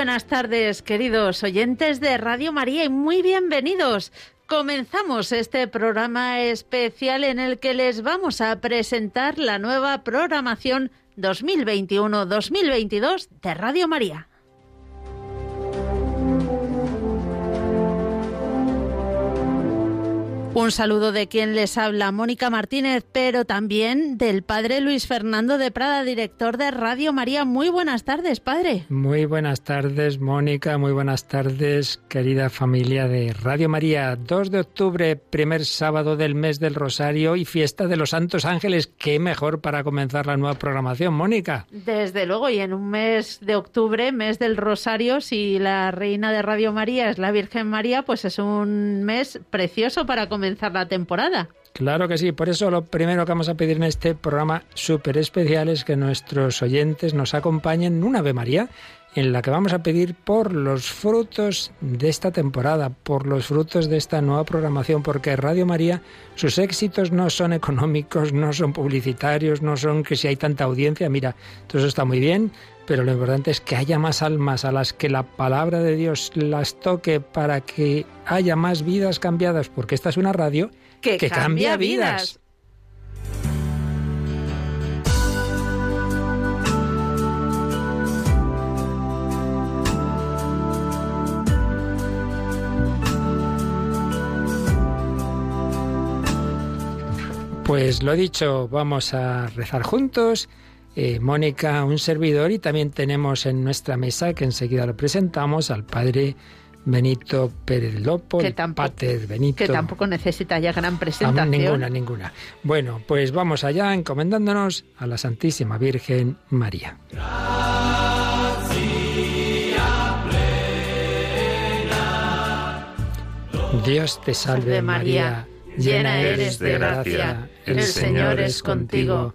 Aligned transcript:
Buenas 0.00 0.24
tardes, 0.24 0.80
queridos 0.80 1.42
oyentes 1.42 2.00
de 2.00 2.16
Radio 2.16 2.54
María, 2.54 2.84
y 2.84 2.88
muy 2.88 3.20
bienvenidos. 3.20 4.12
Comenzamos 4.46 5.30
este 5.30 5.68
programa 5.68 6.40
especial 6.40 7.22
en 7.22 7.38
el 7.38 7.58
que 7.58 7.74
les 7.74 8.00
vamos 8.00 8.40
a 8.40 8.62
presentar 8.62 9.38
la 9.38 9.58
nueva 9.58 10.02
programación 10.02 10.90
2021-2022 11.18 13.28
de 13.42 13.52
Radio 13.52 13.88
María. 13.88 14.29
Un 20.52 20.72
saludo 20.72 21.12
de 21.12 21.28
quien 21.28 21.54
les 21.54 21.78
habla, 21.78 22.10
Mónica 22.10 22.50
Martínez, 22.50 23.06
pero 23.12 23.44
también 23.44 24.18
del 24.18 24.42
padre 24.42 24.80
Luis 24.80 25.06
Fernando 25.06 25.58
de 25.58 25.70
Prada, 25.70 26.02
director 26.02 26.56
de 26.56 26.72
Radio 26.72 27.12
María. 27.12 27.44
Muy 27.44 27.68
buenas 27.68 28.02
tardes, 28.02 28.40
padre. 28.40 28.84
Muy 28.88 29.26
buenas 29.26 29.62
tardes, 29.62 30.18
Mónica. 30.18 30.76
Muy 30.76 30.90
buenas 30.90 31.28
tardes, 31.28 32.00
querida 32.08 32.50
familia 32.50 33.06
de 33.06 33.32
Radio 33.32 33.68
María. 33.68 34.16
2 34.16 34.50
de 34.50 34.58
octubre, 34.58 35.14
primer 35.14 35.64
sábado 35.64 36.16
del 36.16 36.34
mes 36.34 36.58
del 36.58 36.74
Rosario 36.74 37.36
y 37.36 37.44
fiesta 37.44 37.86
de 37.86 37.96
los 37.96 38.10
Santos 38.10 38.44
Ángeles. 38.44 38.88
Qué 38.88 39.20
mejor 39.20 39.60
para 39.60 39.84
comenzar 39.84 40.26
la 40.26 40.36
nueva 40.36 40.58
programación, 40.58 41.14
Mónica. 41.14 41.68
Desde 41.70 42.26
luego, 42.26 42.50
y 42.50 42.58
en 42.58 42.72
un 42.72 42.90
mes 42.90 43.38
de 43.40 43.54
octubre, 43.54 44.10
mes 44.10 44.40
del 44.40 44.56
Rosario, 44.56 45.20
si 45.20 45.60
la 45.60 45.92
reina 45.92 46.32
de 46.32 46.42
Radio 46.42 46.72
María 46.72 47.08
es 47.08 47.18
la 47.18 47.30
Virgen 47.30 47.68
María, 47.68 48.02
pues 48.02 48.24
es 48.24 48.40
un 48.40 49.04
mes 49.04 49.38
precioso 49.50 50.06
para 50.06 50.28
comenzar 50.28 50.39
comenzar 50.40 50.72
la 50.72 50.88
temporada. 50.88 51.50
Claro 51.74 52.08
que 52.08 52.16
sí, 52.16 52.32
por 52.32 52.48
eso 52.48 52.70
lo 52.70 52.86
primero 52.86 53.26
que 53.26 53.32
vamos 53.32 53.50
a 53.50 53.54
pedir 53.54 53.76
en 53.76 53.82
este 53.82 54.14
programa 54.14 54.62
súper 54.72 55.18
especial 55.18 55.68
es 55.68 55.84
que 55.84 55.96
nuestros 55.96 56.62
oyentes 56.62 57.12
nos 57.12 57.34
acompañen 57.34 57.98
en 57.98 58.04
una 58.04 58.20
Ave 58.20 58.32
María 58.32 58.70
en 59.14 59.32
la 59.32 59.42
que 59.42 59.50
vamos 59.50 59.72
a 59.72 59.82
pedir 59.82 60.14
por 60.14 60.54
los 60.54 60.88
frutos 60.88 61.72
de 61.80 62.08
esta 62.08 62.30
temporada, 62.30 62.90
por 62.90 63.26
los 63.26 63.46
frutos 63.46 63.88
de 63.90 63.96
esta 63.96 64.22
nueva 64.22 64.44
programación, 64.44 65.02
porque 65.02 65.36
Radio 65.36 65.66
María, 65.66 66.00
sus 66.36 66.58
éxitos 66.58 67.10
no 67.10 67.28
son 67.28 67.52
económicos, 67.52 68.32
no 68.32 68.52
son 68.52 68.72
publicitarios, 68.72 69.62
no 69.62 69.76
son 69.76 70.04
que 70.04 70.16
si 70.16 70.28
hay 70.28 70.36
tanta 70.36 70.64
audiencia, 70.64 71.10
mira, 71.10 71.34
todo 71.66 71.78
eso 71.78 71.88
está 71.88 72.04
muy 72.04 72.20
bien, 72.20 72.52
pero 72.90 73.04
lo 73.04 73.12
importante 73.12 73.52
es 73.52 73.60
que 73.60 73.76
haya 73.76 74.00
más 74.00 74.20
almas 74.20 74.64
a 74.64 74.72
las 74.72 74.92
que 74.92 75.08
la 75.08 75.22
palabra 75.22 75.78
de 75.78 75.94
Dios 75.94 76.32
las 76.34 76.80
toque 76.80 77.20
para 77.20 77.60
que 77.60 78.04
haya 78.26 78.56
más 78.56 78.82
vidas 78.84 79.20
cambiadas, 79.20 79.68
porque 79.68 79.94
esta 79.94 80.08
es 80.08 80.16
una 80.16 80.32
radio 80.32 80.72
que, 81.00 81.16
cambia, 81.30 81.76
vidas. 81.76 82.40
Pues 97.62 98.02
lo 98.02 98.14
dicho, 98.14 98.66
vamos 98.66 99.14
a 99.14 99.46
rezar 99.50 99.84
juntos 99.84 100.48
eh, 100.96 101.20
Mónica, 101.20 101.84
un 101.84 101.98
servidor, 101.98 102.50
y 102.50 102.58
también 102.58 102.90
tenemos 102.90 103.46
en 103.46 103.62
nuestra 103.62 103.96
mesa, 103.96 104.34
que 104.34 104.44
enseguida 104.44 104.86
lo 104.86 104.96
presentamos, 104.96 105.70
al 105.70 105.84
padre 105.84 106.36
Benito 106.84 107.52
Pérez 107.64 108.00
Lopo, 108.00 108.38
que 108.38 108.52
tampoco, 108.52 108.90
Benito. 109.28 109.56
Que 109.56 109.68
tampoco 109.68 110.06
necesita 110.06 110.58
ya 110.58 110.72
gran 110.72 110.98
presentación. 110.98 111.50
ninguna, 111.50 111.88
ninguna. 111.88 112.32
Bueno, 112.62 113.02
pues 113.06 113.32
vamos 113.32 113.64
allá 113.64 113.92
encomendándonos 113.94 114.84
a 114.96 115.06
la 115.06 115.18
Santísima 115.18 115.78
Virgen 115.78 116.36
María. 116.48 116.96
Dios 123.84 124.20
te 124.22 124.34
salve 124.34 124.82
María, 124.82 125.46
llena 125.76 126.20
eres 126.20 126.58
de 126.58 126.72
gracia, 126.72 127.48
el 127.66 127.82
Señor 127.82 128.40
es 128.40 128.62
contigo. 128.62 129.34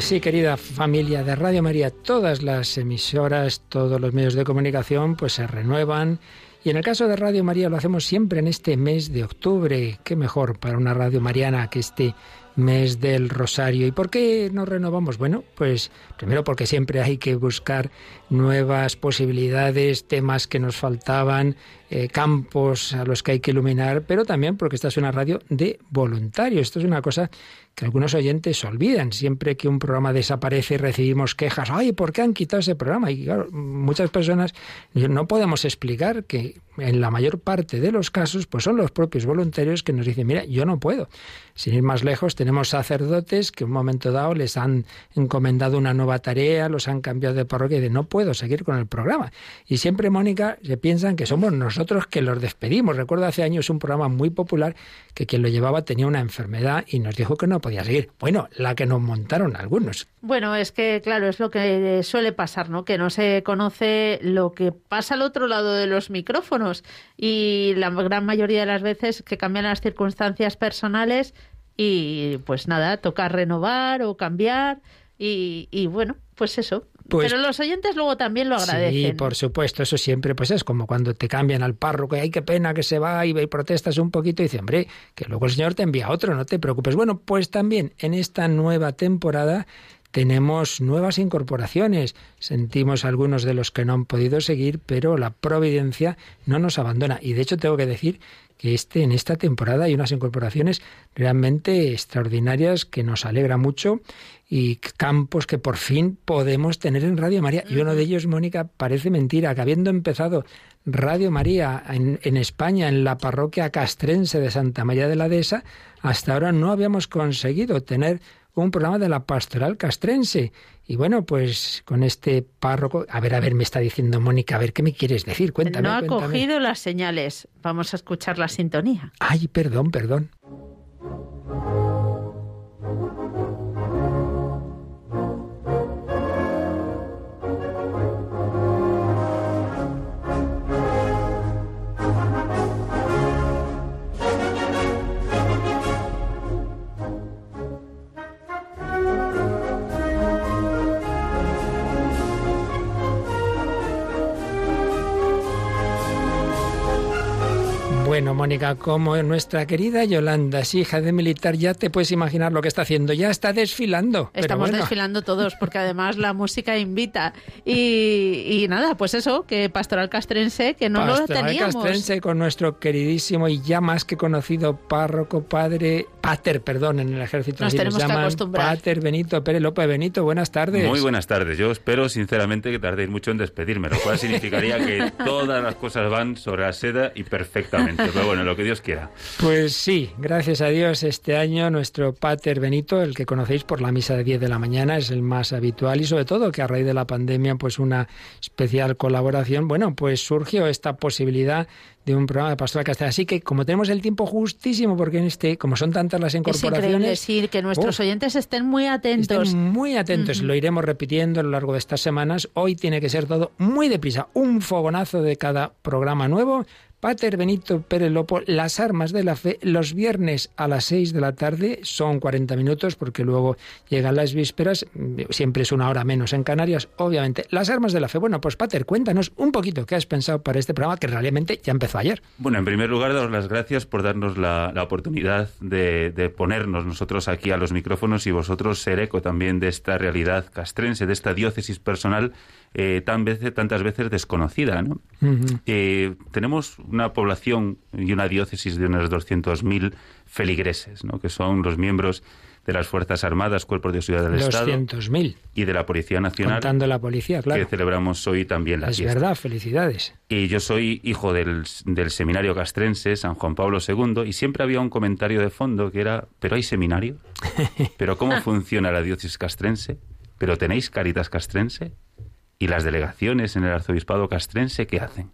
Pues 0.00 0.08
sí, 0.08 0.18
querida 0.18 0.56
familia 0.56 1.22
de 1.22 1.36
Radio 1.36 1.62
María, 1.62 1.90
todas 1.90 2.42
las 2.42 2.78
emisoras, 2.78 3.60
todos 3.68 4.00
los 4.00 4.14
medios 4.14 4.32
de 4.32 4.44
comunicación, 4.44 5.14
pues 5.14 5.34
se 5.34 5.46
renuevan. 5.46 6.20
Y 6.64 6.70
en 6.70 6.78
el 6.78 6.82
caso 6.82 7.06
de 7.06 7.16
Radio 7.16 7.44
María 7.44 7.68
lo 7.68 7.76
hacemos 7.76 8.06
siempre 8.06 8.38
en 8.38 8.46
este 8.46 8.78
mes 8.78 9.12
de 9.12 9.24
octubre. 9.24 10.00
Qué 10.02 10.16
mejor 10.16 10.58
para 10.58 10.78
una 10.78 10.94
radio 10.94 11.20
mariana 11.20 11.68
que 11.68 11.80
este 11.80 12.14
mes 12.56 12.98
del 12.98 13.28
Rosario. 13.28 13.86
¿Y 13.86 13.92
por 13.92 14.08
qué 14.08 14.48
nos 14.50 14.70
renovamos? 14.70 15.18
Bueno, 15.18 15.44
pues 15.54 15.90
primero 16.20 16.44
porque 16.44 16.66
siempre 16.66 17.00
hay 17.00 17.16
que 17.16 17.34
buscar 17.34 17.90
nuevas 18.28 18.94
posibilidades, 18.94 20.06
temas 20.06 20.46
que 20.46 20.58
nos 20.58 20.76
faltaban, 20.76 21.56
eh, 21.88 22.08
campos 22.08 22.92
a 22.92 23.04
los 23.04 23.22
que 23.22 23.32
hay 23.32 23.40
que 23.40 23.52
iluminar, 23.52 24.02
pero 24.02 24.26
también 24.26 24.58
porque 24.58 24.76
esta 24.76 24.88
es 24.88 24.98
una 24.98 25.12
radio 25.12 25.40
de 25.48 25.78
voluntarios. 25.88 26.60
Esto 26.60 26.78
es 26.78 26.84
una 26.84 27.00
cosa 27.00 27.30
que 27.74 27.86
algunos 27.86 28.12
oyentes 28.12 28.62
olvidan. 28.64 29.12
Siempre 29.12 29.56
que 29.56 29.66
un 29.66 29.78
programa 29.78 30.12
desaparece 30.12 30.76
recibimos 30.76 31.34
quejas, 31.34 31.70
ay, 31.70 31.92
¿por 31.92 32.12
qué 32.12 32.20
han 32.20 32.34
quitado 32.34 32.60
ese 32.60 32.74
programa? 32.74 33.10
Y 33.10 33.24
claro, 33.24 33.50
muchas 33.50 34.10
personas 34.10 34.52
no 34.92 35.26
podemos 35.26 35.64
explicar 35.64 36.24
que 36.24 36.60
en 36.76 37.00
la 37.00 37.10
mayor 37.10 37.40
parte 37.40 37.80
de 37.80 37.92
los 37.92 38.10
casos, 38.10 38.46
pues 38.46 38.64
son 38.64 38.76
los 38.76 38.90
propios 38.90 39.26
voluntarios 39.26 39.82
que 39.82 39.92
nos 39.92 40.06
dicen, 40.06 40.26
mira, 40.26 40.44
yo 40.44 40.64
no 40.66 40.78
puedo. 40.78 41.08
Sin 41.54 41.74
ir 41.74 41.82
más 41.82 42.04
lejos, 42.04 42.36
tenemos 42.36 42.68
sacerdotes 42.68 43.52
que 43.52 43.64
en 43.64 43.70
un 43.70 43.74
momento 43.74 44.12
dado 44.12 44.34
les 44.34 44.56
han 44.56 44.86
encomendado 45.14 45.78
una 45.78 45.94
nueva 45.94 46.09
tarea, 46.18 46.68
los 46.68 46.88
han 46.88 47.00
cambiado 47.00 47.34
de 47.34 47.44
parroquia 47.44 47.78
y 47.78 47.80
de 47.80 47.90
no 47.90 48.04
puedo 48.04 48.34
seguir 48.34 48.64
con 48.64 48.76
el 48.76 48.86
programa. 48.86 49.32
Y 49.66 49.78
siempre, 49.78 50.10
Mónica, 50.10 50.58
se 50.62 50.76
piensan 50.76 51.16
que 51.16 51.26
somos 51.26 51.52
nosotros 51.52 52.06
que 52.06 52.20
los 52.20 52.40
despedimos. 52.40 52.96
Recuerdo 52.96 53.26
hace 53.26 53.42
años 53.42 53.70
un 53.70 53.78
programa 53.78 54.08
muy 54.08 54.30
popular 54.30 54.74
que 55.14 55.26
quien 55.26 55.42
lo 55.42 55.48
llevaba 55.48 55.84
tenía 55.84 56.06
una 56.06 56.20
enfermedad 56.20 56.84
y 56.88 56.98
nos 56.98 57.16
dijo 57.16 57.36
que 57.36 57.46
no 57.46 57.60
podía 57.60 57.84
seguir. 57.84 58.10
Bueno, 58.18 58.48
la 58.56 58.74
que 58.74 58.86
nos 58.86 59.00
montaron 59.00 59.56
algunos. 59.56 60.08
Bueno, 60.20 60.54
es 60.54 60.72
que, 60.72 61.00
claro, 61.02 61.28
es 61.28 61.40
lo 61.40 61.50
que 61.50 62.02
suele 62.02 62.32
pasar, 62.32 62.68
¿no? 62.68 62.84
Que 62.84 62.98
no 62.98 63.10
se 63.10 63.42
conoce 63.42 64.18
lo 64.22 64.52
que 64.52 64.72
pasa 64.72 65.14
al 65.14 65.22
otro 65.22 65.46
lado 65.46 65.74
de 65.74 65.86
los 65.86 66.10
micrófonos 66.10 66.84
y 67.16 67.72
la 67.76 67.90
gran 67.90 68.26
mayoría 68.26 68.60
de 68.60 68.66
las 68.66 68.82
veces 68.82 69.22
que 69.22 69.38
cambian 69.38 69.64
las 69.64 69.80
circunstancias 69.80 70.56
personales 70.56 71.34
y 71.76 72.38
pues 72.44 72.68
nada, 72.68 72.98
toca 72.98 73.28
renovar 73.28 74.02
o 74.02 74.16
cambiar 74.16 74.80
y, 75.22 75.68
y 75.70 75.86
bueno, 75.86 76.16
pues 76.34 76.56
eso, 76.56 76.86
pues 77.10 77.30
Pero 77.30 77.42
los 77.42 77.60
oyentes 77.60 77.94
luego 77.94 78.16
también 78.16 78.48
lo 78.48 78.56
agradecen. 78.56 79.10
Sí, 79.10 79.12
por 79.12 79.34
supuesto, 79.34 79.82
eso 79.82 79.98
siempre 79.98 80.34
pues 80.34 80.50
es 80.50 80.64
como 80.64 80.86
cuando 80.86 81.12
te 81.12 81.28
cambian 81.28 81.62
al 81.62 81.74
párroco 81.74 82.16
y 82.16 82.20
ay, 82.20 82.30
qué 82.30 82.40
pena 82.40 82.72
que 82.72 82.82
se 82.82 82.98
va 82.98 83.26
y, 83.26 83.38
y 83.38 83.46
protestas 83.46 83.98
un 83.98 84.10
poquito 84.10 84.42
y 84.42 84.46
dice, 84.46 84.60
hombre, 84.60 84.88
que 85.14 85.26
luego 85.26 85.44
el 85.44 85.52
Señor 85.52 85.74
te 85.74 85.82
envía 85.82 86.08
otro, 86.08 86.34
no 86.34 86.46
te 86.46 86.58
preocupes. 86.58 86.96
Bueno, 86.96 87.18
pues 87.18 87.50
también 87.50 87.92
en 87.98 88.14
esta 88.14 88.48
nueva 88.48 88.92
temporada 88.92 89.66
tenemos 90.10 90.80
nuevas 90.80 91.18
incorporaciones. 91.18 92.14
Sentimos 92.38 93.04
algunos 93.04 93.42
de 93.42 93.52
los 93.52 93.70
que 93.70 93.84
no 93.84 93.92
han 93.92 94.06
podido 94.06 94.40
seguir, 94.40 94.80
pero 94.86 95.18
la 95.18 95.30
providencia 95.30 96.16
no 96.46 96.58
nos 96.58 96.78
abandona. 96.78 97.18
Y 97.20 97.34
de 97.34 97.42
hecho 97.42 97.58
tengo 97.58 97.76
que 97.76 97.86
decir 97.86 98.20
que 98.60 98.74
este, 98.74 99.02
en 99.02 99.12
esta 99.12 99.36
temporada 99.36 99.86
hay 99.86 99.94
unas 99.94 100.12
incorporaciones 100.12 100.82
realmente 101.14 101.92
extraordinarias 101.92 102.84
que 102.84 103.02
nos 103.02 103.24
alegra 103.24 103.56
mucho 103.56 104.02
y 104.50 104.76
campos 104.76 105.46
que 105.46 105.56
por 105.56 105.78
fin 105.78 106.18
podemos 106.22 106.78
tener 106.78 107.04
en 107.04 107.16
Radio 107.16 107.40
María. 107.40 107.64
Y 107.66 107.78
uno 107.78 107.94
de 107.94 108.02
ellos, 108.02 108.26
Mónica, 108.26 108.64
parece 108.64 109.08
mentira, 109.08 109.54
que 109.54 109.62
habiendo 109.62 109.88
empezado 109.88 110.44
Radio 110.84 111.30
María 111.30 111.82
en, 111.88 112.20
en, 112.22 112.36
España, 112.36 112.88
en 112.88 113.02
la 113.02 113.16
parroquia 113.16 113.70
castrense 113.70 114.40
de 114.40 114.50
Santa 114.50 114.84
María 114.84 115.08
de 115.08 115.16
la 115.16 115.30
Dehesa, 115.30 115.64
hasta 116.02 116.34
ahora 116.34 116.52
no 116.52 116.70
habíamos 116.70 117.08
conseguido 117.08 117.82
tener 117.82 118.20
un 118.62 118.70
programa 118.70 118.98
de 118.98 119.08
la 119.08 119.24
pastoral 119.24 119.76
castrense. 119.76 120.52
Y 120.86 120.96
bueno, 120.96 121.24
pues 121.24 121.82
con 121.84 122.02
este 122.02 122.42
párroco, 122.42 123.06
a 123.08 123.20
ver, 123.20 123.34
a 123.34 123.40
ver, 123.40 123.54
me 123.54 123.62
está 123.62 123.78
diciendo 123.78 124.20
Mónica, 124.20 124.56
a 124.56 124.58
ver, 124.58 124.72
¿qué 124.72 124.82
me 124.82 124.92
quieres 124.92 125.24
decir? 125.24 125.52
Cuéntame. 125.52 125.88
No 125.88 125.94
ha 125.94 125.98
cuéntame. 126.00 126.32
cogido 126.32 126.58
las 126.58 126.78
señales. 126.80 127.46
Vamos 127.62 127.92
a 127.92 127.96
escuchar 127.96 128.38
la 128.38 128.48
sintonía. 128.48 129.12
Ay, 129.20 129.46
perdón, 129.48 129.90
perdón. 129.90 130.30
Bueno, 158.20 158.34
Mónica, 158.34 158.74
como 158.74 159.16
nuestra 159.22 159.64
querida 159.64 160.04
Yolanda 160.04 160.60
es 160.60 160.74
hija 160.74 161.00
de 161.00 161.10
militar, 161.10 161.56
ya 161.56 161.72
te 161.72 161.88
puedes 161.88 162.12
imaginar 162.12 162.52
lo 162.52 162.60
que 162.60 162.68
está 162.68 162.82
haciendo. 162.82 163.14
Ya 163.14 163.30
está 163.30 163.54
desfilando. 163.54 164.30
Estamos 164.34 164.70
desfilando 164.70 165.22
todos, 165.22 165.54
porque 165.54 165.78
además 165.78 166.18
la 166.18 166.34
música 166.34 166.76
invita. 166.76 167.32
Y, 167.64 168.66
nada, 168.68 168.94
pues 168.94 169.14
eso, 169.14 169.46
que 169.46 169.70
Pastoral 169.70 170.10
Castrense, 170.10 170.74
que 170.74 170.90
no 170.90 171.06
lo 171.06 171.24
teníamos. 171.24 171.46
Pastoral 171.46 171.72
Castrense 171.72 172.20
con 172.20 172.38
nuestro 172.38 172.78
queridísimo 172.78 173.48
y 173.48 173.62
ya 173.62 173.80
más 173.80 174.04
que 174.04 174.18
conocido 174.18 174.76
párroco, 174.76 175.42
padre, 175.42 176.06
pater, 176.20 176.60
perdón, 176.60 177.00
en 177.00 177.14
el 177.14 177.22
ejército. 177.22 177.64
Nos 177.64 177.74
tenemos 177.74 178.04
que 178.04 178.12
acostumbrar. 178.12 178.76
Pater 178.76 179.00
Benito 179.00 179.42
Pérez 179.42 179.62
López 179.62 179.88
Benito, 179.88 180.24
buenas 180.24 180.52
tardes. 180.52 180.86
Muy 180.86 181.00
buenas 181.00 181.26
tardes. 181.26 181.56
Yo 181.56 181.70
espero 181.70 182.10
sinceramente 182.10 182.70
que 182.70 182.78
tardéis 182.78 183.08
mucho 183.08 183.30
en 183.30 183.38
despedirme, 183.38 183.88
lo 183.88 183.98
cual 184.00 184.18
significaría 184.18 184.78
que 184.78 185.10
todas 185.24 185.64
las 185.64 185.76
cosas 185.76 186.10
van 186.10 186.36
sobre 186.36 186.64
la 186.64 186.74
seda 186.74 187.12
y 187.14 187.22
perfectamente. 187.22 188.09
Pero 188.12 188.26
bueno, 188.26 188.44
lo 188.44 188.56
que 188.56 188.64
Dios 188.64 188.80
quiera. 188.80 189.10
Pues 189.38 189.74
sí, 189.74 190.10
gracias 190.18 190.60
a 190.60 190.68
Dios 190.68 191.02
este 191.02 191.36
año 191.36 191.70
nuestro 191.70 192.12
Pater 192.12 192.60
Benito, 192.60 193.02
el 193.02 193.14
que 193.14 193.26
conocéis 193.26 193.64
por 193.64 193.80
la 193.80 193.92
misa 193.92 194.16
de 194.16 194.24
10 194.24 194.40
de 194.40 194.48
la 194.48 194.58
mañana, 194.58 194.96
es 194.96 195.10
el 195.10 195.22
más 195.22 195.52
habitual 195.52 196.00
y 196.00 196.04
sobre 196.04 196.24
todo 196.24 196.52
que 196.52 196.62
a 196.62 196.66
raíz 196.66 196.86
de 196.86 196.94
la 196.94 197.06
pandemia 197.06 197.54
pues 197.56 197.78
una 197.78 198.08
especial 198.40 198.96
colaboración, 198.96 199.68
bueno, 199.68 199.94
pues 199.94 200.20
surgió 200.20 200.66
esta 200.66 200.96
posibilidad 200.96 201.68
de 202.04 202.16
un 202.16 202.26
programa 202.26 202.50
de 202.50 202.56
Pastoral 202.56 202.84
Castellana. 202.84 203.10
Así 203.10 203.26
que 203.26 203.40
como 203.42 203.64
tenemos 203.64 203.88
el 203.88 204.00
tiempo 204.00 204.26
justísimo, 204.26 204.96
porque 204.96 205.18
en 205.18 205.24
este, 205.24 205.58
como 205.58 205.76
son 205.76 205.92
tantas 205.92 206.20
las 206.20 206.34
incorporaciones... 206.34 207.10
Es 207.10 207.20
decir, 207.20 207.48
que 207.50 207.62
nuestros 207.62 208.00
oyentes 208.00 208.36
estén 208.36 208.66
muy 208.66 208.86
atentos. 208.86 209.48
Estén 209.48 209.70
muy 209.70 209.96
atentos, 209.96 210.42
lo 210.42 210.54
iremos 210.54 210.84
repitiendo 210.84 211.40
a 211.40 211.42
lo 211.42 211.50
largo 211.50 211.72
de 211.72 211.78
estas 211.78 212.00
semanas. 212.00 212.48
Hoy 212.54 212.74
tiene 212.74 213.00
que 213.00 213.08
ser 213.08 213.26
todo 213.26 213.52
muy 213.58 213.88
deprisa, 213.88 214.28
un 214.32 214.62
fogonazo 214.62 215.22
de 215.22 215.36
cada 215.36 215.72
programa 215.82 216.28
nuevo 216.28 216.66
Pater 217.00 217.38
Benito 217.38 217.80
Pérez 217.80 218.12
Lopo, 218.12 218.42
Las 218.46 218.78
Armas 218.78 219.12
de 219.12 219.24
la 219.24 219.34
Fe, 219.34 219.58
los 219.62 219.94
viernes 219.94 220.50
a 220.56 220.68
las 220.68 220.84
6 220.84 221.14
de 221.14 221.20
la 221.22 221.34
tarde, 221.34 221.80
son 221.82 222.20
40 222.20 222.56
minutos 222.56 222.94
porque 222.94 223.24
luego 223.24 223.56
llegan 223.88 224.16
las 224.16 224.34
vísperas, 224.34 224.84
siempre 225.30 225.62
es 225.62 225.72
una 225.72 225.88
hora 225.88 226.04
menos 226.04 226.34
en 226.34 226.44
Canarias, 226.44 226.88
obviamente. 226.98 227.46
Las 227.48 227.70
Armas 227.70 227.94
de 227.94 228.00
la 228.00 228.08
Fe, 228.08 228.18
bueno, 228.18 228.42
pues 228.42 228.56
Pater, 228.56 228.84
cuéntanos 228.84 229.32
un 229.36 229.50
poquito 229.50 229.86
qué 229.86 229.94
has 229.94 230.04
pensado 230.04 230.42
para 230.42 230.58
este 230.58 230.74
programa 230.74 230.98
que 230.98 231.06
realmente 231.06 231.58
ya 231.62 231.72
empezó 231.72 231.96
ayer. 231.96 232.22
Bueno, 232.36 232.58
en 232.58 232.66
primer 232.66 232.90
lugar, 232.90 233.14
daros 233.14 233.30
las 233.30 233.48
gracias 233.48 233.86
por 233.86 234.02
darnos 234.02 234.36
la, 234.36 234.72
oportunidad 234.80 235.48
de, 235.60 236.10
de, 236.10 236.28
ponernos 236.28 236.84
nosotros 236.84 237.28
aquí 237.28 237.50
a 237.50 237.56
los 237.56 237.72
micrófonos 237.72 238.26
y 238.26 238.30
vosotros 238.30 238.78
ser 238.80 238.98
eco 238.98 239.22
también 239.22 239.58
de 239.58 239.68
esta 239.68 239.96
realidad 239.96 240.46
castrense, 240.52 241.06
de 241.06 241.12
esta 241.14 241.32
diócesis 241.32 241.78
personal 241.78 242.32
eh, 242.74 243.02
tan 243.04 243.24
veces, 243.24 243.52
tantas 243.52 243.82
veces 243.82 244.10
desconocida. 244.10 244.82
¿no? 244.82 245.00
Eh, 245.66 246.14
tenemos 246.30 246.78
una 246.78 247.12
población 247.12 247.78
y 247.92 248.12
una 248.12 248.28
diócesis 248.28 248.76
de 248.76 248.86
unos 248.86 249.10
200.000 249.10 249.94
feligreses, 250.26 251.04
¿no? 251.04 251.18
que 251.18 251.28
son 251.28 251.62
los 251.62 251.78
miembros 251.78 252.22
de 252.66 252.72
las 252.74 252.86
Fuerzas 252.86 253.24
Armadas, 253.24 253.64
Cuerpos 253.64 253.92
de 253.92 254.02
Ciudad 254.02 254.30
del 254.30 254.38
Estado. 254.38 254.66
Y 255.54 255.64
de 255.64 255.72
la 255.72 255.86
Policía 255.86 256.20
Nacional. 256.20 256.56
Contando 256.56 256.86
la 256.86 256.98
policía, 256.98 257.42
claro. 257.42 257.60
Que 257.60 257.68
celebramos 257.68 258.24
hoy 258.26 258.44
también 258.44 258.80
la 258.82 258.90
Es 258.90 259.00
verdad, 259.02 259.34
felicidades. 259.34 260.14
Y 260.28 260.46
yo 260.46 260.60
soy 260.60 261.00
hijo 261.02 261.32
del, 261.32 261.64
del, 261.86 262.10
seminario 262.10 262.54
castrense, 262.54 263.16
San 263.16 263.34
Juan 263.34 263.54
Pablo 263.54 263.78
II, 263.86 264.22
y 264.26 264.34
siempre 264.34 264.62
había 264.62 264.80
un 264.80 264.90
comentario 264.90 265.40
de 265.40 265.50
fondo 265.50 265.90
que 265.90 266.00
era, 266.00 266.28
¿pero 266.38 266.56
hay 266.56 266.62
seminario? 266.62 267.16
¿Pero 267.96 268.18
cómo 268.18 268.40
funciona 268.42 268.92
la 268.92 269.02
diócesis 269.02 269.38
castrense? 269.38 269.98
¿Pero 270.38 270.56
tenéis 270.56 270.90
caritas 270.90 271.30
castrense? 271.30 271.92
¿Y 272.60 272.68
las 272.68 272.84
delegaciones 272.84 273.56
en 273.56 273.64
el 273.64 273.72
arzobispado 273.72 274.28
castrense 274.28 274.86
qué 274.86 275.00
hacen? 275.00 275.32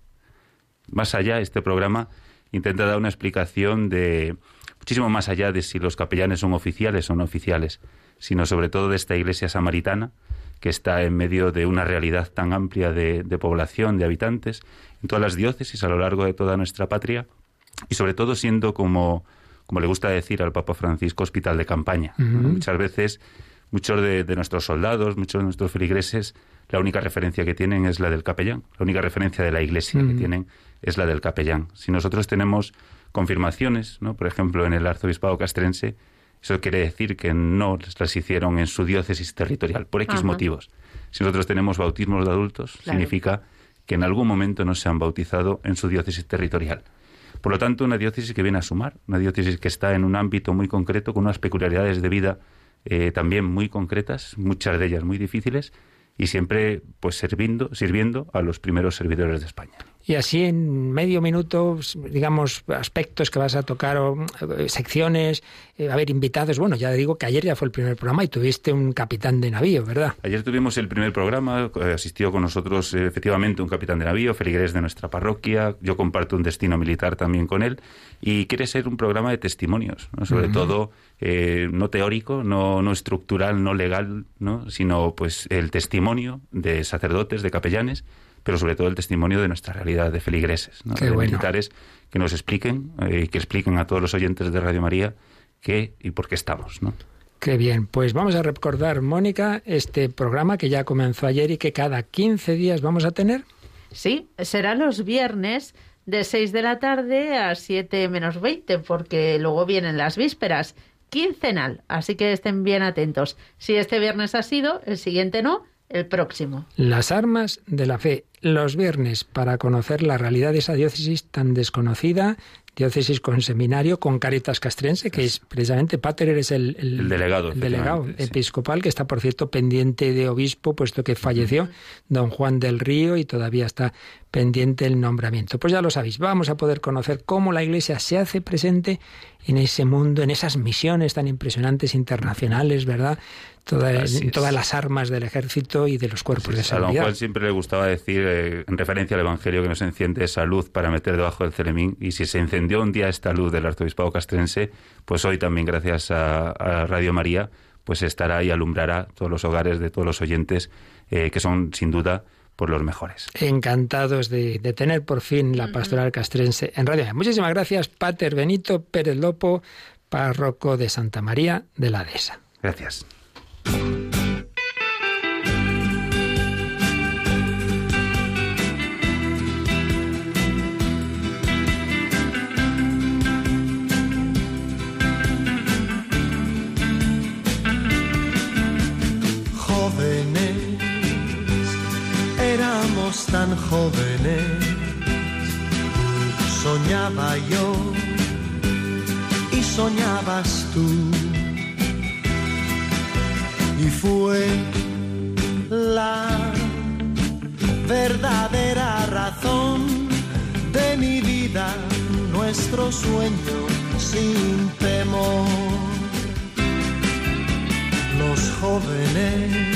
Más 0.88 1.12
allá, 1.16 1.40
este 1.40 1.60
programa 1.60 2.08
intenta 2.52 2.86
dar 2.86 2.96
una 2.96 3.08
explicación 3.08 3.88
de 3.88 4.36
muchísimo 4.78 5.10
más 5.10 5.28
allá 5.28 5.50
de 5.50 5.62
si 5.62 5.80
los 5.80 5.96
capellanes 5.96 6.38
son 6.38 6.52
oficiales 6.52 7.10
o 7.10 7.16
no 7.16 7.24
oficiales, 7.24 7.80
sino 8.18 8.46
sobre 8.46 8.68
todo 8.68 8.88
de 8.88 8.94
esta 8.94 9.16
iglesia 9.16 9.48
samaritana 9.48 10.12
que 10.60 10.68
está 10.68 11.02
en 11.02 11.16
medio 11.16 11.50
de 11.50 11.66
una 11.66 11.84
realidad 11.84 12.30
tan 12.32 12.52
amplia 12.52 12.92
de, 12.92 13.24
población, 13.40 13.98
de 13.98 14.04
habitantes, 14.04 14.62
en 15.02 15.08
todas 15.08 15.20
las 15.20 15.34
diócesis 15.34 15.82
a 15.82 15.88
lo 15.88 15.98
largo 15.98 16.24
de 16.24 16.32
toda 16.32 16.56
nuestra 16.56 16.88
patria, 16.88 17.26
y 17.88 17.96
sobre 17.96 18.14
todo 18.14 18.36
siendo 18.36 18.72
como, 18.72 19.24
como 19.66 19.80
le 19.80 19.88
gusta 19.88 20.08
decir 20.08 20.44
al 20.44 20.52
Papa 20.52 20.74
Francisco, 20.74 21.24
hospital 21.24 21.58
de 21.58 21.66
campaña. 21.66 22.14
Muchas 22.18 22.78
veces 22.78 23.20
muchos 23.70 24.00
de, 24.00 24.24
nuestros 24.36 24.64
soldados, 24.64 25.16
muchos 25.16 25.40
de 25.40 25.44
nuestros 25.44 25.70
feligreses, 25.70 26.34
la 26.68 26.78
única 26.80 27.00
referencia 27.00 27.44
que 27.44 27.54
tienen 27.54 27.86
es 27.86 28.00
la 28.00 28.10
del 28.10 28.22
capellán, 28.22 28.64
la 28.78 28.84
única 28.84 29.00
referencia 29.00 29.44
de 29.44 29.52
la 29.52 29.62
iglesia 29.62 30.00
que 30.06 30.14
tienen 30.14 30.46
es 30.82 30.98
la 30.98 31.06
del 31.06 31.20
capellán. 31.20 31.68
Si 31.74 31.92
nosotros 31.92 32.26
tenemos 32.26 32.72
confirmaciones, 33.12 33.98
¿no? 34.00 34.14
por 34.14 34.26
ejemplo, 34.26 34.66
en 34.66 34.72
el 34.72 34.86
arzobispado 34.86 35.38
castrense, 35.38 35.96
eso 36.42 36.60
quiere 36.60 36.78
decir 36.78 37.16
que 37.16 37.34
no 37.34 37.78
las 37.98 38.16
hicieron 38.16 38.58
en 38.58 38.66
su 38.66 38.84
diócesis 38.84 39.34
territorial, 39.34 39.86
por 39.86 40.02
X 40.02 40.22
motivos. 40.22 40.70
Si 41.10 41.24
nosotros 41.24 41.46
tenemos 41.46 41.78
bautismos 41.78 42.24
de 42.24 42.30
adultos, 42.30 42.78
significa 42.84 43.42
que 43.86 43.94
en 43.94 44.02
algún 44.02 44.28
momento 44.28 44.64
no 44.64 44.74
se 44.74 44.88
han 44.88 44.98
bautizado 44.98 45.60
en 45.64 45.76
su 45.76 45.88
diócesis 45.88 46.26
territorial. 46.26 46.82
Por 47.40 47.52
lo 47.52 47.58
tanto, 47.58 47.84
una 47.84 47.98
diócesis 47.98 48.32
que 48.34 48.42
viene 48.42 48.58
a 48.58 48.62
sumar, 48.62 48.96
una 49.06 49.18
diócesis 49.18 49.58
que 49.58 49.68
está 49.68 49.94
en 49.94 50.04
un 50.04 50.16
ámbito 50.16 50.52
muy 50.52 50.68
concreto, 50.68 51.14
con 51.14 51.24
unas 51.24 51.38
peculiaridades 51.38 52.02
de 52.02 52.08
vida 52.08 52.38
eh, 52.84 53.12
también 53.12 53.44
muy 53.44 53.68
concretas, 53.68 54.36
muchas 54.36 54.78
de 54.78 54.86
ellas 54.86 55.04
muy 55.04 55.18
difíciles, 55.18 55.72
y 56.18 56.28
siempre 56.28 56.82
pues 57.00 57.16
sirviendo, 57.16 57.74
sirviendo 57.74 58.28
a 58.32 58.42
los 58.42 58.60
primeros 58.60 58.96
servidores 58.96 59.40
de 59.40 59.46
España. 59.46 59.76
Y 60.08 60.14
así 60.14 60.44
en 60.44 60.92
medio 60.92 61.20
minuto, 61.20 61.80
digamos, 61.96 62.62
aspectos 62.68 63.28
que 63.28 63.40
vas 63.40 63.56
a 63.56 63.64
tocar, 63.64 63.96
o, 63.96 64.24
eh, 64.56 64.68
secciones, 64.68 65.42
eh, 65.76 65.90
a 65.90 65.96
ver, 65.96 66.10
invitados. 66.10 66.60
Bueno, 66.60 66.76
ya 66.76 66.92
digo 66.92 67.18
que 67.18 67.26
ayer 67.26 67.44
ya 67.44 67.56
fue 67.56 67.66
el 67.66 67.72
primer 67.72 67.96
programa 67.96 68.22
y 68.22 68.28
tuviste 68.28 68.72
un 68.72 68.92
capitán 68.92 69.40
de 69.40 69.50
navío, 69.50 69.84
¿verdad? 69.84 70.14
Ayer 70.22 70.44
tuvimos 70.44 70.78
el 70.78 70.86
primer 70.86 71.12
programa, 71.12 71.72
eh, 71.74 71.92
asistió 71.94 72.30
con 72.30 72.42
nosotros 72.42 72.94
efectivamente 72.94 73.62
un 73.62 73.68
capitán 73.68 73.98
de 73.98 74.04
navío, 74.04 74.32
feligres 74.32 74.72
de 74.72 74.80
nuestra 74.80 75.10
parroquia. 75.10 75.74
Yo 75.80 75.96
comparto 75.96 76.36
un 76.36 76.44
destino 76.44 76.78
militar 76.78 77.16
también 77.16 77.48
con 77.48 77.64
él. 77.64 77.80
Y 78.20 78.46
quiere 78.46 78.68
ser 78.68 78.86
un 78.86 78.96
programa 78.96 79.32
de 79.32 79.38
testimonios, 79.38 80.08
sobre 80.24 80.48
todo 80.48 80.92
no 81.20 81.90
teórico, 81.90 82.42
no, 82.42 82.80
no 82.80 82.92
estructural, 82.92 83.62
no 83.62 83.74
legal, 83.74 84.24
¿no? 84.38 84.70
sino 84.70 85.14
pues 85.14 85.46
el 85.50 85.70
testimonio 85.70 86.40
de 86.50 86.82
sacerdotes, 86.84 87.42
de 87.42 87.50
capellanes 87.50 88.04
pero 88.46 88.58
sobre 88.58 88.76
todo 88.76 88.86
el 88.86 88.94
testimonio 88.94 89.40
de 89.40 89.48
nuestra 89.48 89.72
realidad 89.72 90.12
de 90.12 90.20
feligreses, 90.20 90.78
de 90.84 91.10
militares 91.10 91.72
que 92.10 92.20
nos 92.20 92.32
expliquen 92.32 92.92
eh, 93.00 93.22
y 93.24 93.28
que 93.28 93.38
expliquen 93.38 93.76
a 93.76 93.88
todos 93.88 94.00
los 94.00 94.14
oyentes 94.14 94.52
de 94.52 94.60
Radio 94.60 94.80
María 94.80 95.16
qué 95.60 95.94
y 95.98 96.12
por 96.12 96.28
qué 96.28 96.36
estamos. 96.36 96.80
¿no? 96.80 96.94
Qué 97.40 97.56
bien, 97.56 97.88
pues 97.88 98.12
vamos 98.12 98.36
a 98.36 98.44
recordar, 98.44 99.02
Mónica, 99.02 99.62
este 99.66 100.08
programa 100.10 100.58
que 100.58 100.68
ya 100.68 100.84
comenzó 100.84 101.26
ayer 101.26 101.50
y 101.50 101.58
que 101.58 101.72
cada 101.72 102.04
15 102.04 102.52
días 102.54 102.82
vamos 102.82 103.04
a 103.04 103.10
tener. 103.10 103.42
Sí, 103.90 104.28
será 104.38 104.76
los 104.76 105.04
viernes 105.04 105.74
de 106.04 106.22
6 106.22 106.52
de 106.52 106.62
la 106.62 106.78
tarde 106.78 107.36
a 107.36 107.56
7 107.56 108.08
menos 108.08 108.40
20, 108.40 108.78
porque 108.78 109.40
luego 109.40 109.66
vienen 109.66 109.96
las 109.96 110.16
vísperas, 110.16 110.76
quincenal, 111.10 111.82
así 111.88 112.14
que 112.14 112.30
estén 112.30 112.62
bien 112.62 112.84
atentos. 112.84 113.36
Si 113.58 113.74
este 113.74 113.98
viernes 113.98 114.36
ha 114.36 114.44
sido, 114.44 114.82
el 114.86 114.98
siguiente 114.98 115.42
no, 115.42 115.64
el 115.88 116.06
próximo. 116.06 116.66
Las 116.76 117.12
armas 117.12 117.60
de 117.66 117.86
la 117.86 117.98
fe, 117.98 118.24
los 118.40 118.76
viernes, 118.76 119.24
para 119.24 119.58
conocer 119.58 120.02
la 120.02 120.18
realidad 120.18 120.52
de 120.52 120.58
esa 120.58 120.74
diócesis 120.74 121.24
tan 121.24 121.54
desconocida, 121.54 122.36
diócesis 122.76 123.20
con 123.20 123.40
seminario, 123.40 123.98
con 123.98 124.18
Caritas 124.18 124.60
Castrense, 124.60 125.10
que 125.10 125.24
es 125.24 125.40
precisamente, 125.40 125.96
Pater, 125.96 126.28
eres 126.28 126.50
el, 126.50 126.76
el, 126.78 127.08
delegado, 127.08 127.52
delegado 127.52 128.06
episcopal, 128.18 128.82
que 128.82 128.90
está, 128.90 129.06
por 129.06 129.22
cierto, 129.22 129.50
pendiente 129.50 130.12
de 130.12 130.28
obispo, 130.28 130.76
puesto 130.76 131.02
que 131.02 131.14
falleció 131.14 131.70
don 132.10 132.28
Juan 132.28 132.60
del 132.60 132.78
Río 132.78 133.16
y 133.16 133.24
todavía 133.24 133.64
está 133.64 133.94
pendiente 134.30 134.84
el 134.84 135.00
nombramiento. 135.00 135.58
Pues 135.58 135.72
ya 135.72 135.80
lo 135.80 135.88
sabéis, 135.88 136.18
vamos 136.18 136.50
a 136.50 136.58
poder 136.58 136.82
conocer 136.82 137.24
cómo 137.24 137.50
la 137.52 137.64
Iglesia 137.64 137.98
se 137.98 138.18
hace 138.18 138.42
presente 138.42 139.00
en 139.46 139.56
ese 139.56 139.86
mundo, 139.86 140.22
en 140.22 140.28
esas 140.30 140.58
misiones 140.58 141.14
tan 141.14 141.28
impresionantes 141.28 141.94
internacionales, 141.94 142.84
¿verdad? 142.84 143.18
todas 143.66 144.52
las 144.52 144.74
armas 144.74 145.08
del 145.08 145.24
ejército 145.24 145.88
y 145.88 145.98
de 145.98 146.08
los 146.08 146.22
cuerpos 146.22 146.54
de 146.54 146.62
seguridad. 146.62 146.90
A 146.90 146.92
don 146.92 147.02
Juan 147.02 147.16
siempre 147.16 147.44
le 147.44 147.50
gustaba 147.50 147.86
decir, 147.86 148.22
eh, 148.24 148.64
en 148.66 148.78
referencia 148.78 149.16
al 149.16 149.22
Evangelio, 149.22 149.62
que 149.62 149.68
no 149.68 149.74
se 149.74 149.84
enciende 149.84 150.24
esa 150.24 150.44
luz 150.44 150.70
para 150.70 150.88
meter 150.88 151.16
debajo 151.16 151.42
del 151.42 151.52
celemín. 151.52 151.96
Y 152.00 152.12
si 152.12 152.26
se 152.26 152.38
encendió 152.66 152.82
un 152.82 152.90
día 152.90 153.08
esta 153.08 153.32
luz 153.32 153.52
del 153.52 153.64
arzobispado 153.64 154.10
castrense, 154.10 154.72
pues 155.04 155.24
hoy 155.24 155.38
también, 155.38 155.66
gracias 155.66 156.10
a, 156.10 156.52
Radio 156.86 157.12
María, 157.12 157.48
pues 157.84 158.02
estará 158.02 158.42
y 158.42 158.50
alumbrará 158.50 159.06
todos 159.14 159.30
los 159.30 159.44
hogares 159.44 159.78
de 159.78 159.90
todos 159.90 160.04
los 160.04 160.20
oyentes, 160.20 160.68
eh, 161.10 161.30
que 161.30 161.38
son 161.38 161.72
sin 161.72 161.92
duda 161.92 162.24
por 162.56 162.70
los 162.70 162.82
mejores. 162.82 163.28
Encantados 163.34 164.28
de, 164.30 164.58
tener 164.74 165.04
por 165.04 165.20
fin 165.20 165.56
la 165.56 165.70
pastoral 165.70 166.10
castrense 166.10 166.72
en 166.74 166.86
Radio. 166.86 167.06
Muchísimas 167.14 167.50
gracias, 167.50 167.86
Pater 167.86 168.34
Benito 168.34 168.82
Pérez 168.82 169.16
Lopo, 169.16 169.62
párroco 170.08 170.76
de 170.76 170.88
Santa 170.88 171.22
María 171.22 171.64
de 171.76 171.90
la 171.90 172.02
Dehesa. 172.02 172.40
Gracias. 172.62 173.06
Jóvenes, 193.70 194.44
soñaba 196.62 197.36
yo 197.50 197.72
y 199.52 199.62
soñabas 199.62 200.66
tú. 200.72 200.86
Y 203.78 203.88
fue 203.90 204.46
la 205.70 206.52
verdadera 207.86 209.06
razón 209.06 210.08
de 210.72 210.96
mi 210.96 211.20
vida, 211.20 211.74
nuestro 212.32 212.90
sueño 212.90 213.58
sin 213.98 214.68
temor. 214.78 215.46
Los 218.18 218.40
jóvenes 218.60 219.66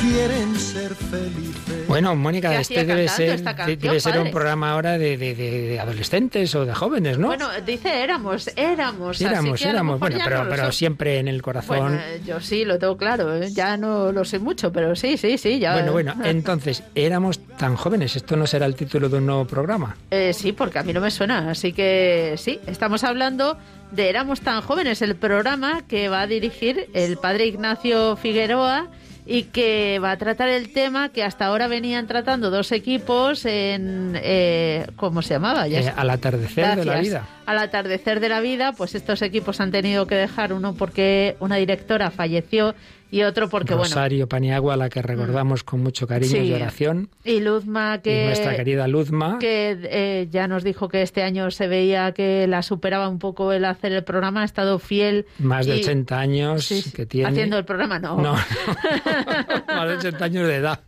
quieren 0.00 0.58
ser 0.58 0.94
felices. 0.94 1.57
Bueno, 1.86 2.14
Mónica, 2.14 2.50
¿Qué 2.50 2.60
este 2.60 2.84
debe 2.84 3.08
ser, 3.08 3.42
canción, 3.42 3.78
debe 3.78 4.00
ser 4.00 4.18
un 4.18 4.30
programa 4.30 4.72
ahora 4.72 4.98
de, 4.98 5.16
de- 5.16 5.80
adolescentes 5.80 6.54
o 6.54 6.64
de 6.66 6.74
jóvenes, 6.74 7.18
¿no? 7.18 7.28
Bueno, 7.28 7.48
dice 7.64 8.02
éramos, 8.02 8.50
éramos. 8.56 9.20
éramos, 9.20 9.62
éramos. 9.62 10.00
Bueno, 10.00 10.18
pero, 10.22 10.44
no 10.44 10.50
pero 10.50 10.72
siempre 10.72 11.18
en 11.18 11.28
el 11.28 11.40
corazón. 11.42 11.78
Bueno, 11.78 11.96
eh, 11.96 12.20
yo 12.26 12.40
sí, 12.40 12.64
lo 12.64 12.78
tengo 12.78 12.96
claro. 12.96 13.34
¿eh? 13.34 13.50
Ya 13.50 13.76
no 13.76 14.12
lo 14.12 14.24
sé 14.24 14.38
mucho, 14.38 14.72
pero 14.72 14.94
sí, 14.96 15.16
sí, 15.16 15.38
sí. 15.38 15.58
Ya... 15.58 15.72
Bueno, 15.72 15.92
bueno, 15.92 16.14
entonces, 16.24 16.82
éramos 16.94 17.40
tan 17.56 17.76
jóvenes. 17.76 18.16
Esto 18.16 18.36
no 18.36 18.46
será 18.46 18.66
el 18.66 18.74
título 18.74 19.08
de 19.08 19.18
un 19.18 19.26
nuevo 19.26 19.46
programa. 19.46 19.96
Eh, 20.10 20.32
sí, 20.34 20.52
porque 20.52 20.78
a 20.78 20.82
mí 20.82 20.92
no 20.92 21.00
me 21.00 21.10
suena. 21.10 21.50
Así 21.50 21.72
que 21.72 22.34
sí, 22.36 22.60
estamos 22.66 23.04
hablando 23.04 23.56
de 23.90 24.08
Éramos 24.08 24.40
tan 24.40 24.60
jóvenes, 24.60 25.02
el 25.02 25.16
programa 25.16 25.82
que 25.88 26.08
va 26.08 26.22
a 26.22 26.26
dirigir 26.26 26.88
el 26.94 27.16
padre 27.16 27.46
Ignacio 27.46 28.16
Figueroa 28.16 28.88
y 29.30 29.42
que 29.44 30.00
va 30.02 30.12
a 30.12 30.16
tratar 30.16 30.48
el 30.48 30.72
tema 30.72 31.10
que 31.10 31.22
hasta 31.22 31.44
ahora 31.44 31.68
venían 31.68 32.06
tratando 32.06 32.50
dos 32.50 32.72
equipos 32.72 33.44
en... 33.44 34.18
Eh, 34.22 34.86
¿Cómo 34.96 35.20
se 35.20 35.34
llamaba? 35.34 35.68
Ya 35.68 35.80
Eh, 35.80 35.92
al 35.94 36.08
atardecer 36.08 36.76
de 36.76 36.84
la 36.86 36.98
vida. 36.98 37.28
Al 37.48 37.58
atardecer 37.58 38.20
de 38.20 38.28
la 38.28 38.40
vida, 38.40 38.72
pues 38.72 38.94
estos 38.94 39.22
equipos 39.22 39.60
han 39.60 39.70
tenido 39.70 40.06
que 40.06 40.14
dejar 40.16 40.52
uno 40.52 40.74
porque 40.74 41.36
una 41.40 41.56
directora 41.56 42.10
falleció 42.10 42.74
y 43.10 43.22
otro 43.22 43.48
porque, 43.48 43.72
bueno, 43.72 43.88
Mm. 43.88 43.92
Rosario 43.94 44.28
Paniagua, 44.28 44.76
la 44.76 44.90
que 44.90 45.00
recordamos 45.00 45.64
con 45.64 45.82
mucho 45.82 46.06
cariño 46.06 46.30
Sí. 46.32 46.38
y 46.40 46.52
oración. 46.52 47.08
y 47.24 47.40
Luzma 47.40 48.02
que... 48.02 48.24
y 48.24 48.26
nuestra 48.26 48.54
querida 48.54 48.86
Luzma. 48.86 49.38
que 49.40 49.78
eh, 49.82 50.28
ya 50.30 50.46
nos 50.46 50.62
dijo 50.62 50.90
que 50.90 51.00
este 51.00 51.22
año 51.22 51.50
se 51.50 51.68
veía 51.68 52.12
que 52.12 52.46
la 52.46 52.60
superaba 52.62 53.08
un 53.08 53.18
poco 53.18 53.50
el 53.54 53.64
hacer 53.64 53.92
el 53.92 54.04
programa, 54.04 54.42
ha 54.42 54.44
estado 54.44 54.78
fiel. 54.78 55.24
Más 55.38 55.64
de 55.64 55.78
y- 55.78 55.80
80 55.80 56.20
años 56.20 56.66
Sí, 56.66 56.82
sí. 56.82 56.92
que 56.92 57.06
tiene. 57.06 57.30
Haciendo 57.30 57.56
el 57.56 57.64
programa, 57.64 57.98
no. 57.98 58.18
No, 58.20 58.34
más 59.68 59.88
de 59.88 59.94
80 59.96 60.24
años 60.24 60.46
de 60.46 60.56
edad. 60.56 60.80